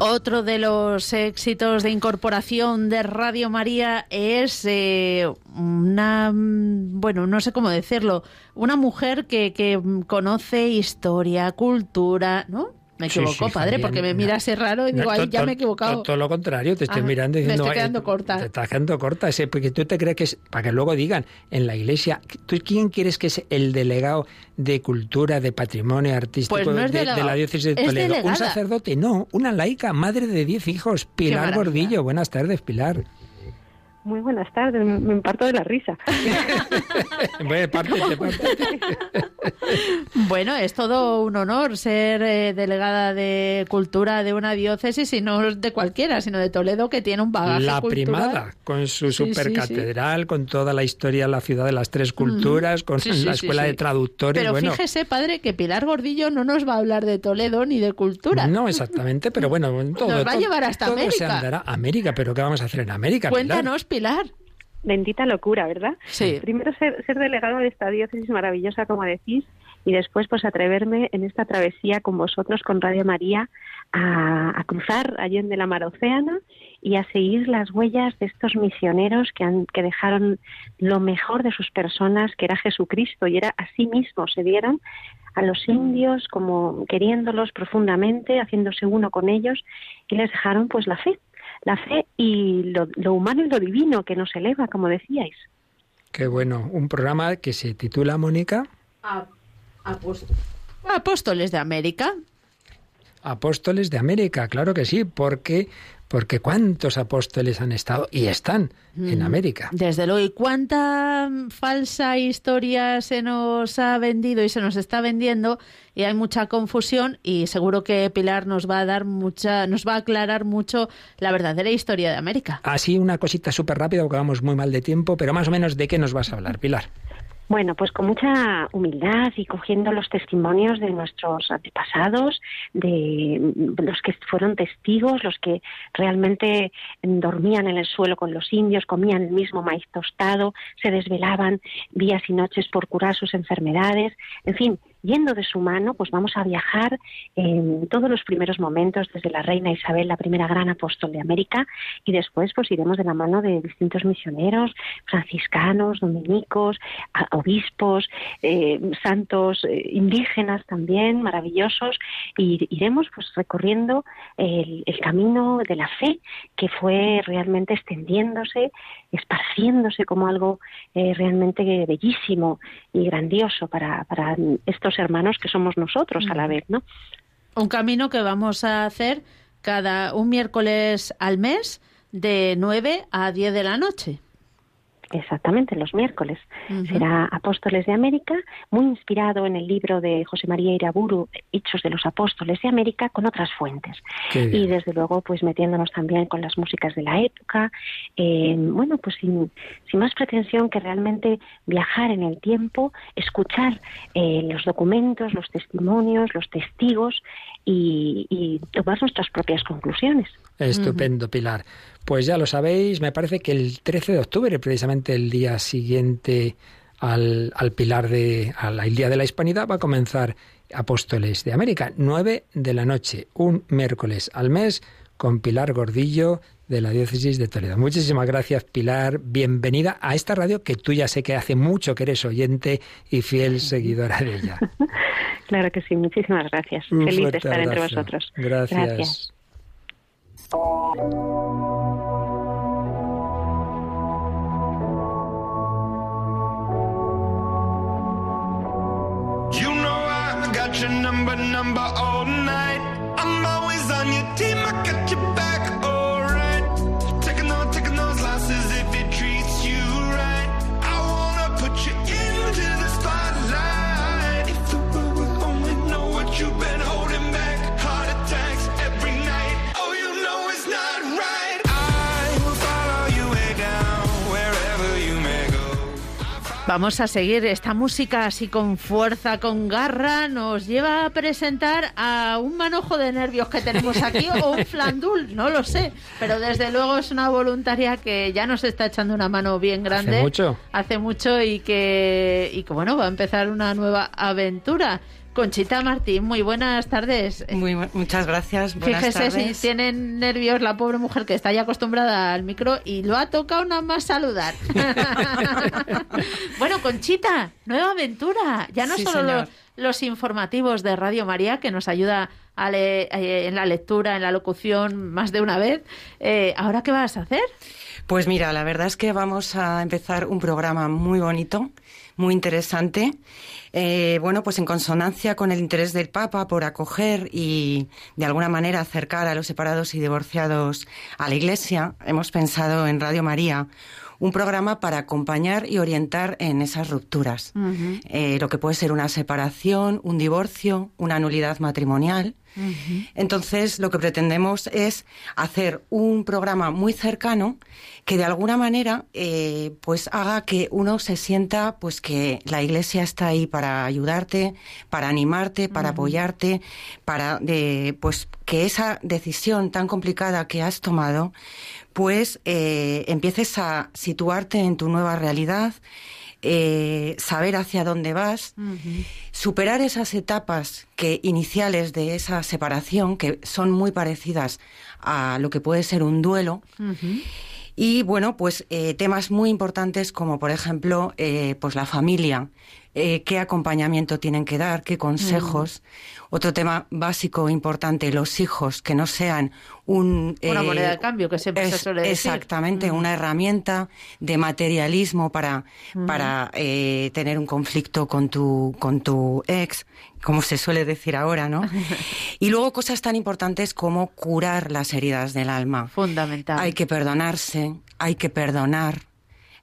Otro 0.06 0.42
de 0.42 0.58
los 0.58 1.14
éxitos 1.14 1.82
de 1.82 1.88
incorporación 1.88 2.90
de 2.90 3.02
Radio 3.02 3.48
María 3.48 4.04
es 4.10 4.66
eh, 4.66 5.26
una, 5.56 6.30
bueno, 6.34 7.26
no 7.26 7.40
sé 7.40 7.52
cómo 7.52 7.70
decirlo, 7.70 8.22
una 8.54 8.76
mujer 8.76 9.26
que, 9.26 9.54
que 9.54 9.80
conoce 10.06 10.68
historia, 10.68 11.52
cultura, 11.52 12.44
¿no? 12.48 12.74
Me 13.04 13.24
equivoco, 13.24 13.50
padre, 13.50 13.78
porque 13.78 14.02
me 14.02 14.14
mira 14.14 14.36
así 14.36 14.54
raro 14.54 14.88
y 14.88 14.92
digo, 14.92 15.10
ay, 15.10 15.28
ya 15.28 15.44
me 15.44 15.52
he 15.52 15.54
equivocado. 15.54 16.02
Todo, 16.02 16.16
lo 16.16 16.28
contrario, 16.28 16.76
te 16.76 16.84
estoy 16.84 17.02
ah, 17.02 17.04
mirando 17.04 17.38
y 17.38 17.42
diciendo... 17.42 17.64
Me 17.64 17.70
estoy 17.70 17.80
quedando 17.80 18.02
corta. 18.02 18.38
Te 18.38 18.46
estás 18.46 18.68
quedando 18.68 18.98
corta, 18.98 19.28
porque 19.50 19.70
tú 19.70 19.84
te 19.84 19.98
crees 19.98 20.16
que 20.16 20.24
es... 20.24 20.38
Para 20.50 20.64
que 20.64 20.72
luego 20.72 20.94
digan, 20.94 21.26
en 21.50 21.66
la 21.66 21.76
iglesia, 21.76 22.20
¿tú 22.46 22.56
quién 22.64 22.88
quieres 22.88 23.18
que 23.18 23.26
es 23.28 23.42
el 23.50 23.72
delegado 23.72 24.26
de 24.56 24.80
cultura, 24.80 25.40
de 25.40 25.52
patrimonio 25.52 26.14
artístico 26.14 26.60
pues 26.62 26.92
de, 26.92 27.04
la 27.04 27.34
diócesis 27.34 27.74
de 27.74 27.84
Toledo? 27.84 28.16
Un 28.22 28.36
sacerdote, 28.36 28.96
no, 28.96 29.28
una 29.32 29.52
laica, 29.52 29.92
madre 29.92 30.26
de 30.26 30.44
diez 30.44 30.68
hijos, 30.68 31.06
Pilar 31.06 31.54
Gordillo. 31.54 32.02
Buenas 32.02 32.30
tardes, 32.30 32.62
Pilar. 32.62 33.04
Muy 34.04 34.20
buenas 34.20 34.52
tardes, 34.52 34.84
me 34.84 35.22
parto 35.22 35.46
de 35.46 35.54
la 35.54 35.64
risa. 35.64 35.96
bueno, 40.28 40.54
es 40.56 40.74
todo 40.74 41.22
un 41.22 41.36
honor 41.36 41.78
ser 41.78 42.22
eh, 42.22 42.52
delegada 42.52 43.14
de 43.14 43.64
cultura 43.70 44.22
de 44.22 44.34
una 44.34 44.52
diócesis 44.52 45.10
y 45.14 45.22
no 45.22 45.54
de 45.54 45.72
cualquiera, 45.72 46.20
sino 46.20 46.38
de 46.38 46.50
Toledo, 46.50 46.90
que 46.90 47.00
tiene 47.00 47.22
un 47.22 47.32
bagaje 47.32 47.64
La 47.64 47.80
primada, 47.80 48.54
con 48.62 48.86
su 48.88 49.10
supercatedral, 49.10 50.26
con 50.26 50.44
toda 50.44 50.74
la 50.74 50.84
historia 50.84 51.24
de 51.24 51.30
la 51.30 51.40
ciudad 51.40 51.64
de 51.64 51.72
las 51.72 51.90
tres 51.90 52.12
culturas, 52.12 52.82
con 52.82 53.00
la 53.24 53.32
escuela 53.32 53.62
de 53.62 53.72
traductores. 53.72 54.42
Pero 54.42 54.54
fíjese, 54.54 55.06
padre, 55.06 55.40
que 55.40 55.54
Pilar 55.54 55.86
Gordillo 55.86 56.30
no 56.30 56.44
nos 56.44 56.68
va 56.68 56.74
a 56.74 56.78
hablar 56.78 57.06
de 57.06 57.18
Toledo 57.18 57.64
ni 57.64 57.78
de 57.78 57.94
cultura. 57.94 58.46
No, 58.48 58.68
exactamente, 58.68 59.30
pero 59.30 59.48
bueno, 59.48 59.68
todo, 59.96 60.10
nos 60.10 60.26
va 60.26 60.32
a 60.32 60.36
llevar 60.36 60.64
hasta 60.64 60.86
todo 60.86 60.96
América. 60.96 61.16
se 61.16 61.24
andará. 61.24 61.62
América, 61.64 62.12
pero 62.14 62.34
¿qué 62.34 62.42
vamos 62.42 62.60
a 62.60 62.66
hacer 62.66 62.80
en 62.80 62.90
América? 62.90 63.30
Cuéntanos, 63.30 63.84
Pilar. 63.84 63.93
Bendita 64.82 65.24
locura, 65.24 65.66
¿verdad? 65.66 65.96
Sí. 66.06 66.38
Primero 66.42 66.72
ser, 66.74 67.04
ser 67.06 67.18
delegado 67.18 67.58
de 67.58 67.68
esta 67.68 67.88
diócesis 67.88 68.28
maravillosa, 68.28 68.84
como 68.86 69.02
decís, 69.02 69.44
y 69.84 69.92
después 69.92 70.28
pues 70.28 70.44
atreverme 70.44 71.08
en 71.12 71.24
esta 71.24 71.44
travesía 71.44 72.00
con 72.00 72.16
vosotros, 72.16 72.62
con 72.62 72.80
Radio 72.80 73.04
María, 73.04 73.48
a, 73.92 74.62
cruzar 74.66 75.14
Allende 75.18 75.56
la 75.56 75.66
Mar 75.66 75.84
Océana 75.84 76.38
y 76.80 76.96
a 76.96 77.04
seguir 77.12 77.48
las 77.48 77.70
huellas 77.70 78.18
de 78.18 78.26
estos 78.26 78.56
misioneros 78.56 79.30
que, 79.34 79.44
han, 79.44 79.66
que 79.66 79.82
dejaron 79.82 80.38
lo 80.78 81.00
mejor 81.00 81.42
de 81.42 81.52
sus 81.52 81.70
personas, 81.70 82.32
que 82.36 82.46
era 82.46 82.56
Jesucristo, 82.56 83.26
y 83.26 83.36
era 83.36 83.54
a 83.56 83.66
sí 83.76 83.86
mismo, 83.86 84.26
se 84.26 84.42
dieron 84.42 84.80
a 85.34 85.42
los 85.42 85.68
indios 85.68 86.28
como 86.28 86.84
queriéndolos 86.86 87.52
profundamente, 87.52 88.40
haciéndose 88.40 88.86
uno 88.86 89.10
con 89.10 89.28
ellos, 89.28 89.64
y 90.08 90.16
les 90.16 90.30
dejaron 90.30 90.68
pues 90.68 90.86
la 90.86 90.96
fe, 90.96 91.18
la 91.64 91.76
fe 91.76 92.06
y 92.16 92.62
lo, 92.64 93.14
humano 93.14 93.44
y 93.44 93.48
lo 93.48 93.58
divino 93.58 94.04
que 94.04 94.16
nos 94.16 94.34
eleva, 94.36 94.68
como 94.68 94.88
decíais. 94.88 95.36
Qué 96.12 96.26
bueno, 96.26 96.68
un 96.70 96.88
programa 96.88 97.36
que 97.36 97.52
se 97.52 97.74
titula, 97.74 98.18
Mónica. 98.18 98.64
Apóstoles 100.84 101.50
de 101.50 101.58
América. 101.58 102.14
Apóstoles 103.24 103.90
de 103.90 103.98
América, 103.98 104.48
claro 104.48 104.74
que 104.74 104.84
sí, 104.84 105.04
porque 105.04 105.68
porque 106.08 106.38
cuántos 106.38 106.98
apóstoles 106.98 107.60
han 107.60 107.72
estado 107.72 108.06
y 108.10 108.26
están 108.26 108.72
en 108.96 109.18
mm, 109.18 109.22
América. 109.22 109.70
Desde 109.72 110.06
luego, 110.06 110.20
y 110.20 110.30
cuánta 110.30 111.28
falsa 111.48 112.18
historia 112.18 113.00
se 113.00 113.22
nos 113.22 113.78
ha 113.78 113.98
vendido 113.98 114.44
y 114.44 114.48
se 114.48 114.60
nos 114.60 114.76
está 114.76 115.00
vendiendo 115.00 115.58
y 115.94 116.02
hay 116.02 116.14
mucha 116.14 116.46
confusión 116.46 117.18
y 117.22 117.46
seguro 117.46 117.82
que 117.82 118.10
Pilar 118.10 118.46
nos 118.46 118.70
va 118.70 118.80
a 118.80 118.84
dar 118.84 119.04
mucha, 119.04 119.66
nos 119.66 119.84
va 119.86 119.94
a 119.94 119.98
aclarar 119.98 120.44
mucho 120.44 120.88
la 121.18 121.32
verdadera 121.32 121.70
historia 121.70 122.10
de 122.10 122.16
América. 122.16 122.60
Así 122.62 122.98
una 122.98 123.18
cosita 123.18 123.50
súper 123.50 123.78
rápida 123.78 124.02
porque 124.02 124.18
vamos 124.18 124.42
muy 124.42 124.54
mal 124.54 124.70
de 124.70 124.82
tiempo, 124.82 125.16
pero 125.16 125.32
más 125.32 125.48
o 125.48 125.50
menos 125.50 125.76
de 125.76 125.88
qué 125.88 125.98
nos 125.98 126.12
vas 126.12 126.32
a 126.32 126.36
hablar, 126.36 126.58
Pilar. 126.58 126.90
Bueno, 127.46 127.74
pues 127.74 127.92
con 127.92 128.06
mucha 128.06 128.68
humildad 128.72 129.32
y 129.36 129.44
cogiendo 129.44 129.92
los 129.92 130.08
testimonios 130.08 130.80
de 130.80 130.90
nuestros 130.90 131.50
antepasados, 131.50 132.40
de 132.72 133.52
los 133.76 134.00
que 134.00 134.14
fueron 134.30 134.56
testigos, 134.56 135.22
los 135.22 135.38
que 135.40 135.60
realmente 135.92 136.72
dormían 137.02 137.68
en 137.68 137.76
el 137.76 137.84
suelo 137.84 138.16
con 138.16 138.32
los 138.32 138.50
indios, 138.50 138.86
comían 138.86 139.22
el 139.22 139.30
mismo 139.30 139.62
maíz 139.62 139.84
tostado, 139.92 140.54
se 140.82 140.90
desvelaban 140.90 141.60
días 141.90 142.22
y 142.28 142.32
noches 142.32 142.66
por 142.68 142.88
curar 142.88 143.14
sus 143.14 143.34
enfermedades, 143.34 144.14
en 144.44 144.54
fin, 144.54 144.78
yendo 145.04 145.34
de 145.34 145.44
su 145.44 145.60
mano, 145.60 145.94
pues 145.94 146.10
vamos 146.10 146.32
a 146.36 146.42
viajar 146.42 146.98
en 147.36 147.86
todos 147.88 148.10
los 148.10 148.24
primeros 148.24 148.58
momentos, 148.58 149.08
desde 149.12 149.30
la 149.30 149.42
reina 149.42 149.70
Isabel, 149.70 150.08
la 150.08 150.16
primera 150.16 150.48
gran 150.48 150.70
apóstol 150.70 151.12
de 151.12 151.20
América, 151.20 151.66
y 152.04 152.12
después 152.12 152.52
pues 152.54 152.70
iremos 152.70 152.96
de 152.96 153.04
la 153.04 153.14
mano 153.14 153.42
de 153.42 153.60
distintos 153.60 154.04
misioneros, 154.04 154.74
franciscanos, 155.04 156.00
dominicos, 156.00 156.78
obispos, 157.32 158.08
eh, 158.42 158.80
santos 159.02 159.64
eh, 159.64 159.90
indígenas 159.92 160.64
también, 160.66 161.22
maravillosos, 161.22 161.98
y 162.38 162.66
iremos 162.74 163.06
pues 163.14 163.30
recorriendo 163.36 164.04
el, 164.38 164.84
camino 165.02 165.58
de 165.68 165.76
la 165.76 165.88
fe 165.98 166.18
que 166.56 166.68
fue 166.68 167.20
realmente 167.26 167.74
extendiéndose, 167.74 168.72
esparciéndose 169.12 170.04
como 170.06 170.28
algo 170.28 170.60
eh, 170.94 171.12
realmente 171.14 171.84
bellísimo 171.86 172.58
y 172.92 173.04
grandioso 173.04 173.68
para, 173.68 174.04
para 174.04 174.36
estos 174.64 174.93
hermanos 174.98 175.36
que 175.40 175.48
somos 175.48 175.76
nosotros 175.76 176.24
a 176.30 176.34
la 176.34 176.46
vez, 176.46 176.64
¿no? 176.68 176.82
Un 177.54 177.68
camino 177.68 178.10
que 178.10 178.22
vamos 178.22 178.64
a 178.64 178.84
hacer 178.84 179.22
cada 179.62 180.14
un 180.14 180.28
miércoles 180.28 181.14
al 181.18 181.38
mes 181.38 181.80
de 182.12 182.54
9 182.58 183.04
a 183.10 183.32
10 183.32 183.54
de 183.54 183.62
la 183.62 183.76
noche. 183.76 184.20
Exactamente, 185.14 185.76
los 185.76 185.94
miércoles. 185.94 186.38
Será 186.88 187.26
Apóstoles 187.26 187.86
de 187.86 187.92
América, 187.92 188.34
muy 188.72 188.86
inspirado 188.86 189.46
en 189.46 189.54
el 189.54 189.68
libro 189.68 190.00
de 190.00 190.24
José 190.24 190.48
María 190.48 190.74
Iraburu, 190.74 191.28
Hechos 191.52 191.82
de 191.82 191.90
los 191.90 192.04
Apóstoles 192.04 192.60
de 192.60 192.68
América, 192.68 193.08
con 193.10 193.24
otras 193.24 193.48
fuentes. 193.52 193.96
Y 194.34 194.66
desde 194.66 194.92
luego, 194.92 195.20
pues 195.20 195.44
metiéndonos 195.44 195.92
también 195.92 196.26
con 196.26 196.40
las 196.40 196.58
músicas 196.58 196.96
de 196.96 197.02
la 197.02 197.20
época. 197.20 197.70
Eh, 198.16 198.56
bueno, 198.58 198.98
pues 198.98 199.14
sin, 199.20 199.52
sin, 199.88 200.00
más 200.00 200.12
pretensión 200.14 200.68
que 200.68 200.80
realmente 200.80 201.38
viajar 201.66 202.10
en 202.10 202.24
el 202.24 202.40
tiempo, 202.40 202.92
escuchar 203.14 203.80
eh, 204.14 204.42
los 204.50 204.64
documentos, 204.64 205.32
los 205.32 205.48
testimonios, 205.48 206.34
los 206.34 206.50
testigos 206.50 207.22
y, 207.64 208.26
y 208.30 208.58
tomar 208.72 209.00
nuestras 209.00 209.30
propias 209.30 209.62
conclusiones. 209.62 210.28
Estupendo, 210.58 211.28
Pilar. 211.28 211.64
Pues 212.04 212.26
ya 212.26 212.38
lo 212.38 212.46
sabéis, 212.46 213.00
me 213.00 213.12
parece 213.12 213.40
que 213.40 213.52
el 213.52 213.80
13 213.80 214.12
de 214.12 214.18
octubre, 214.18 214.58
precisamente 214.58 215.14
el 215.14 215.30
día 215.30 215.58
siguiente 215.58 216.56
al, 216.98 217.52
al 217.56 217.72
Pilar 217.72 218.08
de, 218.08 218.54
al 218.56 218.94
Día 218.94 219.08
de 219.08 219.16
la 219.16 219.24
Hispanidad, 219.24 219.66
va 219.66 219.76
a 219.76 219.78
comenzar 219.78 220.36
Apóstoles 220.72 221.44
de 221.44 221.52
América, 221.52 221.92
9 221.96 222.44
de 222.54 222.74
la 222.74 222.84
noche, 222.84 223.28
un 223.34 223.64
miércoles 223.68 224.30
al 224.34 224.50
mes, 224.50 224.82
con 225.16 225.40
Pilar 225.40 225.72
Gordillo 225.72 226.40
de 226.68 226.80
la 226.80 226.90
Diócesis 226.90 227.38
de 227.38 227.48
Toledo. 227.48 227.76
Muchísimas 227.76 228.26
gracias, 228.26 228.64
Pilar. 228.64 229.20
Bienvenida 229.22 229.98
a 230.00 230.14
esta 230.14 230.34
radio 230.34 230.62
que 230.62 230.74
tú 230.74 230.92
ya 230.92 231.08
sé 231.08 231.22
que 231.22 231.36
hace 231.36 231.54
mucho 231.54 231.94
que 231.94 232.04
eres 232.04 232.24
oyente 232.24 232.80
y 233.10 233.22
fiel 233.22 233.60
seguidora 233.60 234.18
de 234.18 234.36
ella. 234.36 234.58
Claro 235.46 235.70
que 235.70 235.82
sí, 235.82 235.94
muchísimas 235.94 236.50
gracias. 236.50 236.86
Feliz 236.88 237.30
de 237.30 237.36
estar 237.36 237.60
entre 237.60 237.78
vosotros. 237.78 238.32
gracias. 238.34 239.33
You 240.52 240.60
know 249.74 250.00
I 250.06 250.50
got 250.52 250.78
your 250.80 250.90
number, 250.90 251.34
number 251.36 251.80
all 251.80 252.26
night. 252.26 252.80
I'm 253.16 253.46
always 253.46 253.63
Vamos 276.66 276.98
a 277.00 277.06
seguir. 277.06 277.44
Esta 277.44 277.74
música 277.74 278.24
así 278.24 278.48
con 278.48 278.78
fuerza, 278.78 279.38
con 279.38 279.68
garra, 279.68 280.28
nos 280.28 280.66
lleva 280.66 281.04
a 281.04 281.10
presentar 281.10 281.92
a 281.94 282.38
un 282.40 282.56
manojo 282.56 282.96
de 282.96 283.12
nervios 283.12 283.48
que 283.48 283.60
tenemos 283.60 284.02
aquí 284.02 284.28
o 284.42 284.52
un 284.52 284.64
flandul, 284.64 285.36
no 285.36 285.50
lo 285.50 285.62
sé. 285.62 285.92
Pero 286.18 286.40
desde 286.40 286.72
luego 286.72 286.96
es 286.96 287.10
una 287.10 287.28
voluntaria 287.28 287.98
que 287.98 288.32
ya 288.32 288.46
nos 288.46 288.64
está 288.64 288.86
echando 288.86 289.12
una 289.14 289.28
mano 289.28 289.58
bien 289.58 289.82
grande. 289.82 290.16
Hace 290.16 290.22
mucho. 290.22 290.56
Hace 290.72 290.98
mucho 290.98 291.42
y 291.42 291.58
que, 291.60 292.50
y 292.54 292.62
que 292.62 292.72
bueno, 292.72 292.96
va 292.96 293.04
a 293.04 293.08
empezar 293.08 293.50
una 293.50 293.74
nueva 293.74 294.06
aventura. 294.16 295.02
Conchita 295.34 295.82
Martín, 295.82 296.24
muy 296.24 296.42
buenas 296.42 296.86
tardes. 296.86 297.44
Muy, 297.50 297.74
muchas 297.92 298.24
gracias. 298.24 298.78
Buenas 298.78 299.04
Fíjese 299.04 299.30
si 299.32 299.60
tienen 299.60 300.20
nervios 300.20 300.60
la 300.60 300.76
pobre 300.76 300.98
mujer 300.98 301.26
que 301.26 301.34
está 301.34 301.52
ya 301.52 301.62
acostumbrada 301.62 302.32
al 302.32 302.44
micro 302.44 302.78
y 302.84 303.02
lo 303.02 303.16
ha 303.16 303.30
tocado 303.30 303.64
nada 303.64 303.82
más 303.82 304.04
saludar. 304.04 304.54
bueno, 306.60 306.80
Conchita, 306.80 307.50
nueva 307.66 307.90
aventura. 307.90 308.68
Ya 308.72 308.86
no 308.86 308.96
solo 308.96 309.48
los, 309.76 310.02
informativos 310.04 310.84
de 310.84 310.94
Radio 310.94 311.26
María, 311.26 311.58
que 311.58 311.72
nos 311.72 311.88
ayuda 311.88 312.30
eh, 312.56 313.08
en 313.48 313.56
la 313.56 313.66
lectura, 313.66 314.14
en 314.14 314.22
la 314.22 314.30
locución 314.30 315.12
más 315.12 315.32
de 315.32 315.40
una 315.40 315.58
vez. 315.58 315.82
Eh, 316.20 316.54
¿Ahora 316.56 316.82
qué 316.82 316.92
vas 316.92 317.16
a 317.16 317.22
hacer? 317.22 317.42
Pues 318.06 318.28
mira, 318.28 318.52
la 318.52 318.64
verdad 318.64 318.86
es 318.86 318.96
que 318.96 319.12
vamos 319.12 319.56
a 319.56 319.82
empezar 319.82 320.26
un 320.26 320.38
programa 320.38 320.88
muy 320.88 321.20
bonito, 321.20 321.70
muy 322.16 322.34
interesante. 322.34 323.12
Eh, 323.72 324.18
bueno, 324.20 324.42
pues 324.42 324.58
en 324.58 324.64
consonancia 324.64 325.34
con 325.34 325.50
el 325.50 325.58
interés 325.58 325.92
del 325.92 326.08
Papa 326.08 326.46
por 326.46 326.64
acoger 326.64 327.28
y 327.32 327.88
de 328.16 328.24
alguna 328.24 328.48
manera 328.48 328.80
acercar 328.80 329.26
a 329.26 329.34
los 329.34 329.46
separados 329.46 329.94
y 329.94 330.00
divorciados 330.00 330.86
a 331.18 331.28
la 331.28 331.34
Iglesia, 331.34 331.96
hemos 332.06 332.30
pensado 332.30 332.86
en 332.86 333.00
Radio 333.00 333.22
María 333.22 333.66
un 334.18 334.32
programa 334.32 334.80
para 334.80 334.98
acompañar 334.98 335.68
y 335.68 335.78
orientar 335.78 336.36
en 336.40 336.62
esas 336.62 336.90
rupturas. 336.90 337.52
Eh, 338.08 338.38
lo 338.40 338.48
que 338.48 338.58
puede 338.58 338.74
ser 338.74 338.92
una 338.92 339.08
separación, 339.08 340.00
un 340.02 340.18
divorcio, 340.18 340.90
una 340.96 341.18
nulidad 341.18 341.58
matrimonial. 341.58 342.34
Entonces, 343.16 343.80
lo 343.80 343.90
que 343.90 343.98
pretendemos 343.98 344.68
es 344.68 345.06
hacer 345.34 345.84
un 345.90 346.24
programa 346.24 346.70
muy 346.70 346.92
cercano 346.92 347.58
que 348.04 348.16
de 348.16 348.24
alguna 348.24 348.56
manera 348.56 349.06
eh, 349.12 349.74
pues 349.80 350.08
haga 350.12 350.42
que 350.42 350.68
uno 350.70 350.98
se 350.98 351.16
sienta 351.16 351.78
pues 351.80 352.00
que 352.00 352.38
la 352.44 352.62
iglesia 352.62 353.02
está 353.02 353.26
ahí 353.26 353.46
para 353.46 353.84
ayudarte, 353.84 354.54
para 354.90 355.08
animarte, 355.08 355.68
para 355.68 355.90
apoyarte, 355.90 356.60
para 357.04 357.38
de, 357.40 357.96
pues 357.98 358.28
que 358.44 358.66
esa 358.66 359.00
decisión 359.02 359.70
tan 359.70 359.86
complicada 359.88 360.46
que 360.46 360.62
has 360.62 360.80
tomado 360.80 361.32
pues 361.94 362.40
eh, 362.44 363.04
empieces 363.08 363.56
a 363.56 363.88
situarte 363.94 364.58
en 364.58 364.76
tu 364.76 364.88
nueva 364.88 365.16
realidad, 365.16 365.72
eh, 366.42 367.16
saber 367.18 367.56
hacia 367.56 367.84
dónde 367.84 368.12
vas, 368.12 368.54
superar 369.32 369.80
esas 369.80 370.12
etapas 370.12 370.86
que 370.96 371.20
iniciales 371.22 371.94
de 371.94 372.14
esa 372.14 372.42
separación 372.42 373.16
que 373.16 373.40
son 373.42 373.70
muy 373.70 373.92
parecidas 373.92 374.60
a 375.00 375.38
lo 375.40 375.48
que 375.48 375.60
puede 375.60 375.82
ser 375.84 376.02
un 376.02 376.20
duelo. 376.20 376.60
Y 377.76 378.02
bueno, 378.02 378.36
pues 378.36 378.66
eh, 378.70 378.94
temas 378.94 379.30
muy 379.30 379.50
importantes 379.50 380.12
como 380.12 380.38
por 380.38 380.50
ejemplo 380.50 381.14
eh, 381.16 381.56
pues 381.60 381.74
la 381.74 381.86
familia, 381.86 382.48
eh, 382.94 383.22
qué 383.24 383.38
acompañamiento 383.38 384.20
tienen 384.20 384.44
que 384.44 384.58
dar, 384.58 384.82
qué 384.82 384.98
consejos. 384.98 385.82
Mm. 385.82 386.24
Otro 386.30 386.52
tema 386.52 386.86
básico 386.90 387.48
importante, 387.48 388.12
los 388.12 388.40
hijos, 388.40 388.82
que 388.82 388.94
no 388.94 389.06
sean 389.06 389.52
un... 389.86 390.36
Una 390.42 390.62
moneda 390.62 390.90
de 390.90 390.98
cambio, 390.98 391.28
que 391.28 391.38
siempre 391.38 391.70
se 391.70 391.78
suele 391.78 392.02
decir. 392.02 392.12
Exactamente, 392.12 392.90
mm. 392.90 392.94
una 392.94 393.14
herramienta 393.14 393.88
de 394.20 394.38
materialismo 394.38 395.30
para, 395.30 395.64
mm. 395.94 396.06
para 396.06 396.50
tener 396.52 397.38
un 397.38 397.46
conflicto 397.46 398.06
con 398.06 398.28
tu, 398.28 398.74
con 398.78 399.00
tu 399.00 399.42
ex, 399.46 399.86
como 400.22 400.42
se 400.42 400.58
suele 400.58 400.84
decir 400.84 401.16
ahora, 401.16 401.48
¿no? 401.48 401.62
y 402.40 402.50
luego 402.50 402.72
cosas 402.72 403.00
tan 403.00 403.14
importantes 403.14 403.74
como 403.74 404.08
curar 404.08 404.72
las 404.72 404.92
heridas 404.94 405.34
del 405.34 405.50
alma. 405.50 405.88
Fundamental. 405.88 406.58
Hay 406.58 406.72
que 406.72 406.86
perdonarse, 406.86 407.74
hay 407.98 408.14
que 408.14 408.30
perdonar. 408.30 409.02